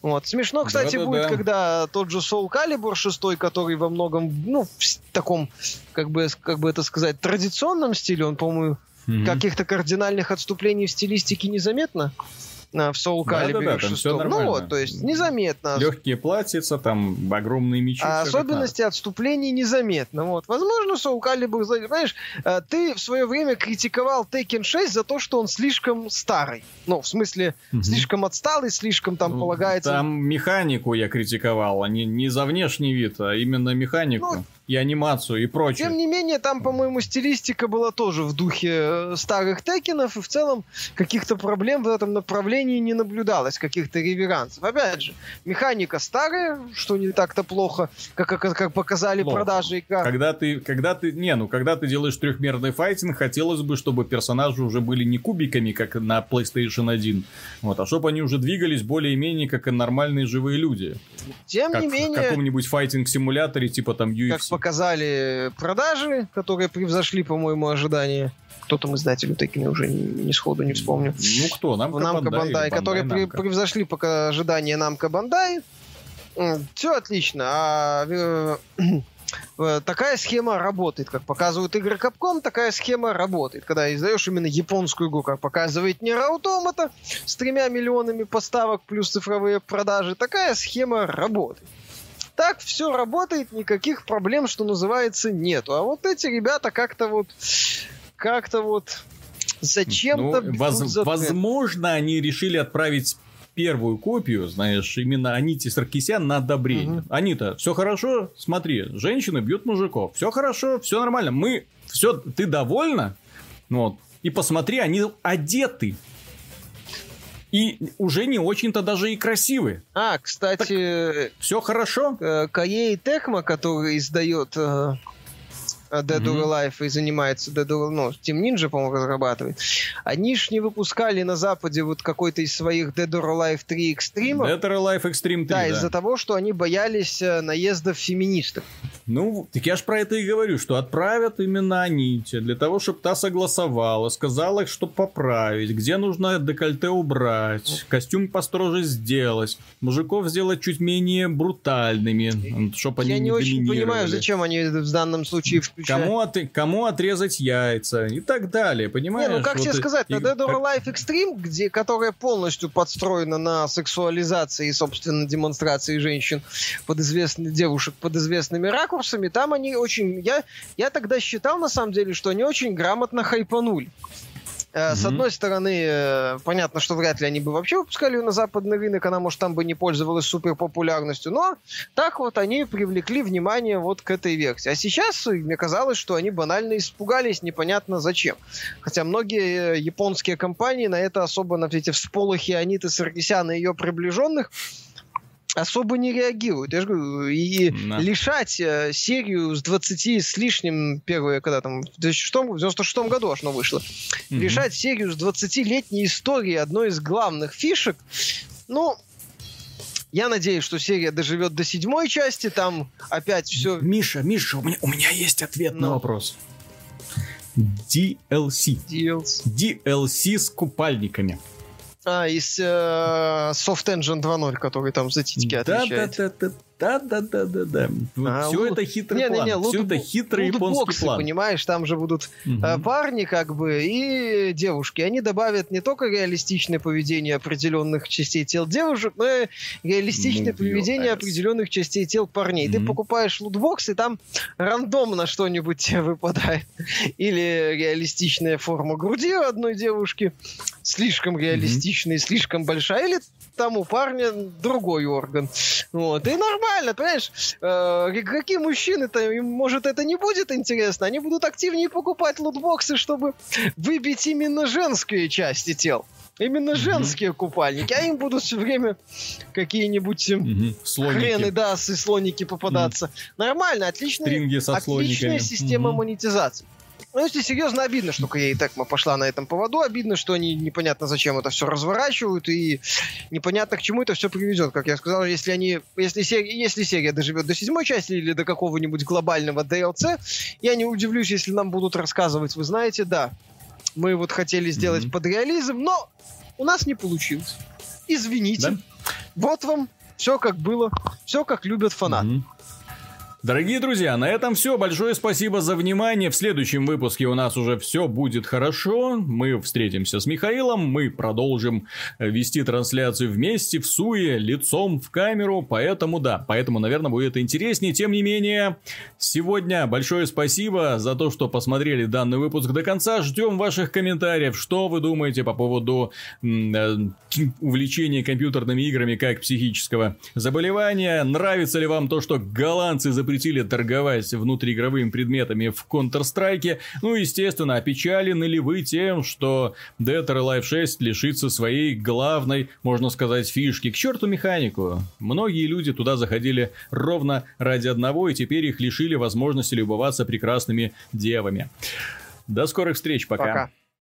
Вот. 0.00 0.24
Смешно, 0.24 0.64
кстати, 0.64 0.92
да, 0.94 1.00
да, 1.00 1.06
будет, 1.06 1.22
да. 1.22 1.28
когда 1.28 1.86
тот 1.88 2.10
же 2.10 2.18
Soul 2.18 2.48
Calibur 2.48 2.94
6, 2.94 3.36
который 3.36 3.74
во 3.74 3.88
многом, 3.88 4.32
ну, 4.46 4.62
в 4.62 5.12
таком, 5.12 5.50
как 5.92 6.12
бы, 6.12 6.28
как 6.40 6.60
бы 6.60 6.70
это 6.70 6.84
сказать, 6.84 7.20
традиционном 7.20 7.92
стиле, 7.94 8.24
он, 8.24 8.36
по-моему, 8.36 8.76
mm-hmm. 9.08 9.26
каких-то 9.26 9.64
кардинальных 9.64 10.30
отступлений 10.30 10.86
в 10.86 10.92
стилистике 10.92 11.48
незаметно 11.48 12.12
в 12.72 12.76
Soul 12.76 13.24
Calibur 13.24 13.64
да, 13.64 13.72
да, 13.72 13.78
да, 13.78 13.88
6. 13.88 14.04
Ну 14.04 14.44
вот, 14.46 14.68
то 14.68 14.76
есть 14.76 15.02
незаметно. 15.02 15.76
Легкие 15.78 16.16
платьица, 16.16 16.78
там 16.78 17.16
огромные 17.32 17.82
мечи. 17.82 18.02
А 18.04 18.22
особенности 18.22 18.82
отступлений 18.82 19.50
незаметно. 19.50 20.24
Вот. 20.24 20.44
Возможно, 20.46 20.92
Soul 20.92 21.20
Calibur, 21.20 21.64
знаешь, 21.64 22.14
э, 22.44 22.60
ты 22.68 22.94
в 22.94 23.00
свое 23.00 23.26
время 23.26 23.56
критиковал 23.56 24.26
Tekken 24.30 24.62
6 24.62 24.92
за 24.92 25.04
то, 25.04 25.18
что 25.18 25.40
он 25.40 25.48
слишком 25.48 26.10
старый. 26.10 26.64
Ну, 26.86 27.00
в 27.00 27.08
смысле, 27.08 27.54
угу. 27.72 27.82
слишком 27.82 28.24
отсталый, 28.24 28.70
слишком 28.70 29.16
там 29.16 29.32
ну, 29.32 29.40
полагается... 29.40 29.90
Там 29.90 30.22
механику 30.22 30.94
я 30.94 31.08
критиковал, 31.08 31.82
а 31.82 31.88
не, 31.88 32.04
не 32.04 32.28
за 32.28 32.44
внешний 32.44 32.94
вид, 32.94 33.20
а 33.20 33.34
именно 33.34 33.70
механику. 33.70 34.36
Ну, 34.36 34.44
и 34.70 34.76
анимацию 34.76 35.42
и 35.42 35.46
прочее. 35.46 35.88
Тем 35.88 35.96
не 35.96 36.06
менее, 36.06 36.38
там, 36.38 36.62
по-моему, 36.62 37.00
стилистика 37.00 37.66
была 37.66 37.90
тоже 37.90 38.22
в 38.22 38.34
духе 38.34 38.70
э, 38.70 39.14
старых 39.16 39.62
текенов, 39.62 40.16
и 40.16 40.20
в 40.20 40.28
целом 40.28 40.62
каких-то 40.94 41.34
проблем 41.34 41.82
в 41.82 41.88
этом 41.88 42.12
направлении 42.12 42.78
не 42.78 42.94
наблюдалось, 42.94 43.58
каких-то 43.58 43.98
реверансов. 43.98 44.62
Опять 44.62 45.02
же, 45.02 45.14
механика 45.44 45.98
старая, 45.98 46.60
что 46.72 46.96
не 46.96 47.10
так-то 47.10 47.42
плохо, 47.42 47.90
как, 48.14 48.28
как, 48.28 48.56
как 48.56 48.72
показали 48.72 49.24
плохо. 49.24 49.38
продажи 49.38 49.78
игр. 49.78 50.04
Когда 50.04 50.32
ты, 50.34 50.60
когда 50.60 50.94
ты, 50.94 51.10
не, 51.10 51.34
ну, 51.34 51.48
когда 51.48 51.74
ты 51.74 51.88
делаешь 51.88 52.16
трехмерный 52.16 52.70
файтинг, 52.70 53.18
хотелось 53.18 53.62
бы, 53.62 53.76
чтобы 53.76 54.04
персонажи 54.04 54.62
уже 54.62 54.80
были 54.80 55.02
не 55.02 55.18
кубиками, 55.18 55.72
как 55.72 55.96
на 55.96 56.24
PlayStation 56.30 56.92
1, 56.92 57.24
вот, 57.62 57.80
а 57.80 57.86
чтобы 57.86 58.10
они 58.10 58.22
уже 58.22 58.38
двигались 58.38 58.84
более-менее 58.84 59.48
как 59.48 59.66
нормальные 59.66 60.26
живые 60.26 60.58
люди. 60.58 60.94
Тем 61.46 61.72
как 61.72 61.82
не 61.82 61.88
менее... 61.88 62.20
в 62.20 62.22
каком-нибудь 62.22 62.66
файтинг-симуляторе, 62.66 63.68
типа 63.68 63.94
там 63.94 64.12
UFC 64.12 64.59
показали 64.60 65.50
продажи, 65.56 66.28
которые 66.34 66.68
превзошли, 66.68 67.22
по-моему, 67.22 67.68
ожидания. 67.68 68.30
Кто 68.64 68.76
там 68.76 68.94
издатель 68.94 69.34
такими 69.34 69.66
уже 69.66 69.88
не 69.88 70.32
сходу 70.34 70.64
не 70.64 70.74
вспомню. 70.74 71.14
Ну 71.18 71.48
кто? 71.50 71.76
Намка, 71.76 71.98
Намка 71.98 72.30
Бандай, 72.30 72.40
Бандай, 72.40 72.70
которые 72.70 73.04
Намка. 73.04 73.38
превзошли 73.38 73.84
пока 73.84 74.28
ожидания 74.28 74.76
Намка 74.76 75.08
Бандай. 75.08 75.60
Все 76.74 76.94
отлично. 76.94 77.44
А 77.46 78.06
э, 78.06 78.56
э, 79.58 79.80
такая 79.82 80.18
схема 80.18 80.58
работает. 80.58 81.08
Как 81.08 81.22
показывают 81.22 81.74
игры 81.74 81.96
Capcom, 81.96 82.42
такая 82.42 82.70
схема 82.70 83.14
работает. 83.14 83.64
Когда 83.64 83.92
издаешь 83.94 84.28
именно 84.28 84.46
японскую 84.46 85.08
игру, 85.08 85.22
как 85.22 85.40
показывает 85.40 86.02
Нер 86.02 86.18
Automata, 86.18 86.90
с 87.24 87.34
тремя 87.34 87.66
миллионами 87.68 88.24
поставок 88.24 88.82
плюс 88.82 89.08
цифровые 89.08 89.58
продажи, 89.58 90.14
такая 90.14 90.54
схема 90.54 91.06
работает 91.06 91.66
так 92.40 92.60
все 92.60 92.90
работает, 92.96 93.52
никаких 93.52 94.06
проблем, 94.06 94.46
что 94.46 94.64
называется, 94.64 95.30
нету. 95.30 95.74
А 95.74 95.82
вот 95.82 96.06
эти 96.06 96.26
ребята 96.26 96.70
как-то 96.70 97.06
вот, 97.06 97.26
как-то 98.16 98.62
вот 98.62 99.02
зачем-то... 99.60 100.40
Ну, 100.40 100.52
воз, 100.54 100.96
возможно, 101.04 101.92
они 101.92 102.18
решили 102.18 102.56
отправить 102.56 103.18
первую 103.52 103.98
копию, 103.98 104.48
знаешь, 104.48 104.96
именно 104.96 105.34
Анити 105.34 105.68
Саркисян 105.68 106.26
на 106.26 106.38
одобрение. 106.38 107.00
Угу. 107.00 107.08
Анита, 107.10 107.56
все 107.56 107.74
хорошо? 107.74 108.32
Смотри, 108.38 108.84
женщины 108.94 109.40
бьют 109.40 109.66
мужиков. 109.66 110.16
Все 110.16 110.30
хорошо, 110.30 110.80
все 110.80 110.98
нормально. 110.98 111.32
Мы, 111.32 111.66
все, 111.88 112.14
ты 112.14 112.46
довольна? 112.46 113.18
Вот. 113.68 113.96
И 114.22 114.30
посмотри, 114.30 114.78
они 114.78 115.02
одеты. 115.20 115.94
И 117.52 117.78
уже 117.98 118.26
не 118.26 118.38
очень-то 118.38 118.82
даже 118.82 119.12
и 119.12 119.16
красивые. 119.16 119.82
А, 119.94 120.18
кстати... 120.18 121.32
Все 121.40 121.60
хорошо? 121.60 122.16
Э, 122.20 122.48
Каей 122.48 122.96
Текма, 122.96 123.42
который 123.42 123.98
издает 123.98 124.56
э, 124.56 124.94
Dead 125.90 126.22
or 126.24 126.44
Alive 126.44 126.74
и 126.80 126.88
занимается 126.88 127.50
Dead 127.50 127.66
or 127.66 127.90
ну, 127.90 128.10
Team 128.10 128.40
Ninja, 128.40 128.68
по-моему, 128.68 128.94
разрабатывает. 128.94 129.58
Они 130.04 130.36
ж 130.36 130.50
не 130.50 130.60
выпускали 130.60 131.22
на 131.22 131.36
Западе 131.36 131.82
вот 131.82 132.02
какой-то 132.02 132.42
из 132.42 132.54
своих 132.54 132.90
Dead 132.90 133.10
or 133.10 133.24
Alive 133.24 133.60
3 133.66 133.94
Extreme. 133.94 134.38
Dead 134.38 134.60
or 134.60 134.76
Alive 134.76 135.02
Extreme 135.02 135.44
3, 135.44 135.44
да. 135.46 135.54
Да, 135.56 135.66
из-за 135.68 135.90
того, 135.90 136.16
что 136.16 136.34
они 136.34 136.52
боялись 136.52 137.20
э, 137.22 137.40
наездов 137.40 137.96
феминисток. 137.96 138.64
Ну, 139.06 139.48
так 139.52 139.66
я 139.66 139.76
ж 139.76 139.82
про 139.82 140.00
это 140.00 140.14
и 140.14 140.24
говорю, 140.24 140.58
что 140.58 140.76
отправят 140.76 141.40
именно 141.40 141.82
Аните, 141.82 142.40
для 142.40 142.54
того, 142.54 142.78
чтобы 142.78 143.00
та 143.00 143.14
согласовала, 143.14 144.08
сказала, 144.08 144.66
что 144.66 144.86
поправить, 144.86 145.70
где 145.70 145.96
нужно 145.96 146.38
декольте 146.38 146.88
убрать, 146.88 147.84
костюм 147.88 148.28
построже 148.28 148.84
сделать, 148.84 149.58
мужиков 149.80 150.28
сделать 150.28 150.60
чуть 150.60 150.80
менее 150.80 151.28
брутальными, 151.28 152.72
чтобы 152.76 153.02
они 153.02 153.10
Я 153.10 153.18
не, 153.18 153.24
не 153.24 153.32
очень 153.32 153.66
понимаю, 153.66 154.08
зачем 154.08 154.42
они 154.42 154.62
в 154.62 154.92
данном 154.92 155.24
случае 155.24 155.60
включают. 155.80 156.04
Кому, 156.04 156.20
от, 156.20 156.36
кому 156.52 156.84
отрезать 156.86 157.40
яйца 157.40 158.06
и 158.06 158.20
так 158.20 158.50
далее, 158.50 158.88
понимаешь? 158.88 159.30
Не, 159.30 159.38
ну 159.38 159.44
как 159.44 159.56
вот 159.56 159.62
тебе 159.62 159.74
сказать, 159.74 160.06
и... 160.08 160.14
на 160.14 160.18
Dead 160.18 160.36
or 160.36 160.60
Alive 160.60 160.84
Extreme, 160.84 161.36
где, 161.36 161.70
которая 161.70 162.12
полностью 162.12 162.70
подстроена 162.70 163.38
на 163.38 163.68
сексуализации 163.68 164.68
и, 164.68 164.72
собственно, 164.72 165.26
демонстрации 165.26 165.98
женщин 165.98 166.42
под 166.86 167.00
известными 167.00 167.50
девушек 167.50 167.94
под 168.00 168.16
известными 168.16 168.68
ракурсами, 168.68 169.28
там 169.28 169.52
они 169.52 169.76
очень... 169.76 170.20
Я, 170.20 170.42
я 170.76 170.90
тогда 170.90 171.20
считал, 171.20 171.58
на 171.58 171.68
самом 171.68 171.92
деле, 171.92 172.14
что 172.14 172.30
они 172.30 172.44
очень 172.44 172.74
грамотно 172.74 173.22
хайпанули. 173.22 173.88
Mm-hmm. 174.72 174.94
С 174.94 175.04
одной 175.04 175.30
стороны, 175.32 175.82
э, 175.84 176.38
понятно, 176.44 176.78
что 176.78 176.94
вряд 176.94 177.20
ли 177.20 177.26
они 177.26 177.40
бы 177.40 177.50
вообще 177.50 177.78
выпускали 177.78 178.16
ее 178.16 178.22
на 178.22 178.30
западный 178.30 178.78
рынок, 178.78 179.04
она, 179.04 179.18
может, 179.18 179.40
там 179.40 179.54
бы 179.54 179.64
не 179.64 179.74
пользовалась 179.74 180.26
супер 180.26 180.54
популярностью, 180.54 181.32
но 181.32 181.56
так 181.94 182.20
вот 182.20 182.38
они 182.38 182.64
привлекли 182.64 183.22
внимание 183.22 183.78
вот 183.78 184.00
к 184.00 184.10
этой 184.12 184.36
версии. 184.36 184.68
А 184.68 184.76
сейчас 184.76 185.26
мне 185.26 185.56
казалось, 185.56 185.98
что 185.98 186.14
они 186.14 186.30
банально 186.30 186.76
испугались, 186.76 187.42
непонятно 187.42 187.98
зачем. 188.00 188.36
Хотя 188.80 189.02
многие 189.02 189.74
э, 189.74 189.78
японские 189.78 190.36
компании 190.36 190.86
на 190.86 191.00
это 191.00 191.24
особо, 191.24 191.56
на 191.56 191.66
эти 191.66 191.90
всполохи 191.90 192.52
Аниты 192.52 192.90
Саркисяна 192.90 193.52
и 193.52 193.56
ее 193.56 193.74
приближенных 193.74 194.50
особо 195.54 195.98
не 195.98 196.12
реагируют. 196.12 196.72
Я 196.72 196.82
же 196.82 196.86
говорю, 196.86 197.28
и 197.28 197.70
да. 197.70 197.98
лишать 197.98 198.60
э, 198.60 198.92
серию 198.92 199.54
с 199.54 199.62
20 199.62 200.24
с 200.24 200.36
лишним, 200.36 201.00
первое, 201.00 201.40
когда 201.40 201.60
там, 201.60 201.82
в 201.82 201.86
96, 201.98 202.34
в 202.34 202.58
96 202.58 202.98
году 203.08 203.30
аж 203.30 203.42
оно 203.42 203.52
вышло, 203.52 203.78
mm-hmm. 203.78 204.38
лишать 204.38 204.74
серию 204.74 205.12
с 205.12 205.16
20-летней 205.16 206.06
истории 206.06 206.54
одной 206.54 206.88
из 206.88 207.00
главных 207.00 207.54
фишек, 207.54 207.96
ну, 208.68 208.96
я 210.12 210.28
надеюсь, 210.28 210.64
что 210.64 210.78
серия 210.78 211.10
доживет 211.10 211.54
до 211.54 211.64
седьмой 211.64 212.08
части, 212.08 212.50
там 212.50 212.90
опять 213.08 213.48
все... 213.48 213.78
Миша, 213.78 214.22
Миша, 214.22 214.58
у 214.58 214.62
меня, 214.62 214.78
у 214.80 214.88
меня 214.88 215.10
есть 215.10 215.42
ответ 215.42 215.74
Но. 215.74 215.80
на 215.80 215.90
вопрос. 215.94 216.36
DLC. 217.56 218.78
DLC. 218.88 219.44
DLC 219.44 220.38
с 220.38 220.50
купальниками. 220.50 221.38
А, 222.04 222.26
из 222.26 222.58
э, 222.58 222.62
Soft 222.62 223.86
Engine 223.86 224.22
2.0, 224.22 224.52
который 224.54 224.92
там 224.92 225.10
за 225.10 225.22
титьки 225.22 225.54
да, 225.54 225.60
отвечает. 225.60 226.16
Да, 226.16 226.28
да, 226.28 226.34
да, 226.40 226.48
да, 226.48 226.54
да, 226.80 227.20
да, 227.20 227.44
да, 227.44 227.64
да. 227.64 227.90
А, 228.24 228.48
все 228.48 228.58
лут... 228.58 228.72
это 228.72 228.84
хитрый 228.86 229.20
не, 229.20 229.28
план. 229.28 229.46
Не, 229.46 229.54
не, 229.54 229.62
все 229.62 229.82
это 229.84 229.98
хитрый 229.98 230.46
японский 230.46 231.04
план. 231.04 231.18
понимаешь, 231.18 231.64
там 231.66 231.84
же 231.84 231.96
будут 231.96 232.30
угу. 232.46 232.64
э, 232.64 232.78
парни 232.78 233.24
как 233.24 233.54
бы 233.54 233.84
и 233.84 234.52
девушки. 234.54 235.02
Они 235.02 235.20
добавят 235.20 235.70
не 235.70 235.80
только 235.80 236.06
реалистичное 236.06 236.78
поведение 236.78 237.34
определенных 237.34 238.08
частей 238.08 238.44
тел 238.44 238.66
девушек, 238.66 239.12
но 239.16 239.26
и 239.28 239.46
реалистичное 239.82 240.52
ну, 240.52 240.58
поведение 240.58 241.12
определенных 241.12 241.68
частей 241.68 242.06
тел 242.06 242.26
парней. 242.26 242.68
Угу. 242.68 242.78
Ты 242.78 242.84
покупаешь 242.84 243.40
лутбокс, 243.40 243.88
и 243.88 243.94
там 243.94 244.18
рандомно 244.56 245.26
что-нибудь 245.26 245.78
тебе 245.78 246.00
выпадает. 246.02 246.66
Или 247.18 247.74
реалистичная 247.76 248.58
форма 248.58 248.96
груди 248.96 249.34
у 249.34 249.42
одной 249.42 249.74
девушки, 249.74 250.32
слишком 250.82 251.38
реалистичная, 251.38 252.16
угу. 252.16 252.24
слишком 252.24 252.64
большая, 252.64 253.06
или 253.06 253.20
там 253.60 253.76
у 253.76 253.84
парня 253.84 254.32
другой 254.32 255.04
орган. 255.04 255.46
Вот. 255.92 256.26
И 256.26 256.30
нормально, 256.34 256.94
понимаешь? 256.94 257.30
Э, 257.60 258.10
какие 258.24 258.56
мужчины-то, 258.56 259.20
им, 259.30 259.44
может, 259.44 259.84
это 259.84 260.02
не 260.02 260.16
будет 260.16 260.50
интересно, 260.50 261.06
они 261.06 261.18
будут 261.18 261.44
активнее 261.44 261.90
покупать 261.90 262.38
лутбоксы, 262.38 262.96
чтобы 262.96 263.34
выбить 263.76 264.26
именно 264.26 264.66
женские 264.66 265.28
части 265.28 265.74
тел. 265.74 266.06
Именно 266.38 266.70
mm-hmm. 266.70 266.76
женские 266.76 267.32
купальники, 267.34 267.92
а 267.92 268.00
им 268.00 268.16
будут 268.16 268.42
все 268.42 268.56
время 268.56 268.96
какие-нибудь 269.52 270.30
mm-hmm. 270.30 271.12
хрены, 271.12 271.50
да, 271.50 271.74
и 271.74 271.76
слоники 271.76 272.44
попадаться. 272.44 273.06
Mm-hmm. 273.06 273.32
Нормально, 273.36 273.88
отличная, 273.88 274.58
отличная 274.68 275.38
система 275.38 275.90
mm-hmm. 275.90 275.96
монетизации. 275.96 276.66
Ну, 277.12 277.20
если 277.20 277.42
серьезно, 277.42 277.82
обидно, 277.82 278.12
что 278.12 278.28
Корея 278.28 278.54
Текма 278.54 278.84
пошла 278.84 279.16
на 279.16 279.24
этом 279.24 279.46
поводу. 279.46 279.80
Обидно, 279.80 280.14
что 280.14 280.32
они 280.32 280.54
непонятно 280.54 281.08
зачем 281.08 281.38
это 281.38 281.50
все 281.50 281.66
разворачивают, 281.66 282.48
и 282.48 282.80
непонятно 283.32 283.76
к 283.76 283.82
чему 283.82 284.02
это 284.02 284.14
все 284.14 284.30
приведет. 284.30 284.72
Как 284.72 284.86
я 284.86 284.96
сказал, 284.96 285.24
если 285.24 285.50
они, 285.50 285.80
если 285.96 286.22
серия, 286.22 286.56
если 286.56 286.84
серия 286.84 287.12
доживет 287.12 287.46
до 287.46 287.54
седьмой 287.54 287.84
части 287.84 288.12
или 288.12 288.32
до 288.32 288.44
какого-нибудь 288.44 289.04
глобального 289.04 289.64
DLC, 289.64 290.20
я 290.62 290.76
не 290.76 290.84
удивлюсь, 290.84 291.30
если 291.30 291.50
нам 291.50 291.72
будут 291.72 291.96
рассказывать, 291.96 292.54
вы 292.54 292.62
знаете, 292.62 293.04
да, 293.04 293.32
мы 293.96 294.14
вот 294.14 294.30
хотели 294.30 294.70
сделать 294.70 295.04
mm-hmm. 295.04 295.10
под 295.10 295.26
реализм, 295.26 295.78
но 295.78 296.08
у 296.58 296.64
нас 296.64 296.86
не 296.86 296.94
получилось. 296.94 297.56
Извините. 298.06 298.70
Да? 298.70 298.76
Вот 299.34 299.64
вам 299.64 299.88
все 300.16 300.38
как 300.38 300.56
было, 300.56 300.90
все 301.24 301.44
как 301.44 301.64
любят 301.64 301.92
фанаты. 301.92 302.26
Mm-hmm. 302.28 302.59
Дорогие 303.42 303.80
друзья, 303.80 304.18
на 304.18 304.28
этом 304.28 304.54
все. 304.54 304.76
Большое 304.76 305.14
спасибо 305.14 305.62
за 305.62 305.74
внимание. 305.74 306.28
В 306.28 306.36
следующем 306.36 306.84
выпуске 306.84 307.24
у 307.24 307.34
нас 307.34 307.56
уже 307.56 307.78
все 307.78 308.06
будет 308.06 308.46
хорошо. 308.46 309.16
Мы 309.16 309.58
встретимся 309.62 310.20
с 310.20 310.26
Михаилом. 310.26 310.86
Мы 310.86 311.08
продолжим 311.08 311.86
э, 312.18 312.28
вести 312.28 312.62
трансляцию 312.62 313.30
вместе, 313.30 313.78
в 313.78 313.86
суе, 313.86 314.36
лицом 314.36 315.00
в 315.00 315.10
камеру. 315.10 315.62
Поэтому 315.62 316.20
да, 316.20 316.44
поэтому, 316.46 316.80
наверное, 316.80 317.10
будет 317.10 317.38
интереснее. 317.38 317.94
Тем 317.94 318.12
не 318.12 318.20
менее, 318.20 318.76
сегодня 319.16 319.86
большое 319.86 320.26
спасибо 320.26 320.98
за 320.98 321.14
то, 321.14 321.30
что 321.30 321.48
посмотрели 321.48 322.04
данный 322.04 322.36
выпуск 322.36 322.70
до 322.72 322.82
конца. 322.82 323.22
Ждем 323.22 323.56
ваших 323.56 323.90
комментариев. 323.90 324.54
Что 324.54 324.88
вы 324.88 325.00
думаете 325.00 325.44
по 325.44 325.54
поводу 325.54 326.12
э, 326.42 326.96
увлечения 327.62 328.22
компьютерными 328.22 328.82
играми 328.82 329.16
как 329.16 329.40
психического 329.40 330.18
заболевания? 330.34 331.24
Нравится 331.24 331.78
ли 331.78 331.86
вам 331.86 332.08
то, 332.08 332.20
что 332.20 332.38
голландцы 332.38 333.12
запретили 333.12 333.29
запретили 333.30 333.62
торговать 333.62 334.32
внутриигровыми 334.34 335.10
предметами 335.10 335.68
в 335.68 335.86
Counter-Strike. 335.88 336.78
Ну, 337.00 337.14
естественно, 337.14 337.76
опечалены 337.76 338.42
ли 338.42 338.58
вы 338.58 338.82
тем, 338.82 339.22
что 339.22 339.76
Dead 340.00 340.26
or 340.26 340.38
Alive 340.42 340.62
6 340.62 341.00
лишится 341.00 341.48
своей 341.48 341.94
главной, 341.94 342.68
можно 342.82 343.08
сказать, 343.08 343.48
фишки. 343.48 343.92
К 343.92 343.94
черту 343.94 344.26
механику. 344.26 345.00
Многие 345.20 345.66
люди 345.68 345.92
туда 345.92 346.16
заходили 346.16 346.72
ровно 346.90 347.44
ради 347.58 347.86
одного, 347.86 348.28
и 348.28 348.34
теперь 348.34 348.66
их 348.66 348.80
лишили 348.80 349.14
возможности 349.14 349.76
любоваться 349.76 350.24
прекрасными 350.24 350.92
девами. 351.12 351.70
До 352.48 352.66
скорых 352.66 352.96
встреч, 352.96 353.28
пока. 353.28 353.44
пока. 353.44 353.70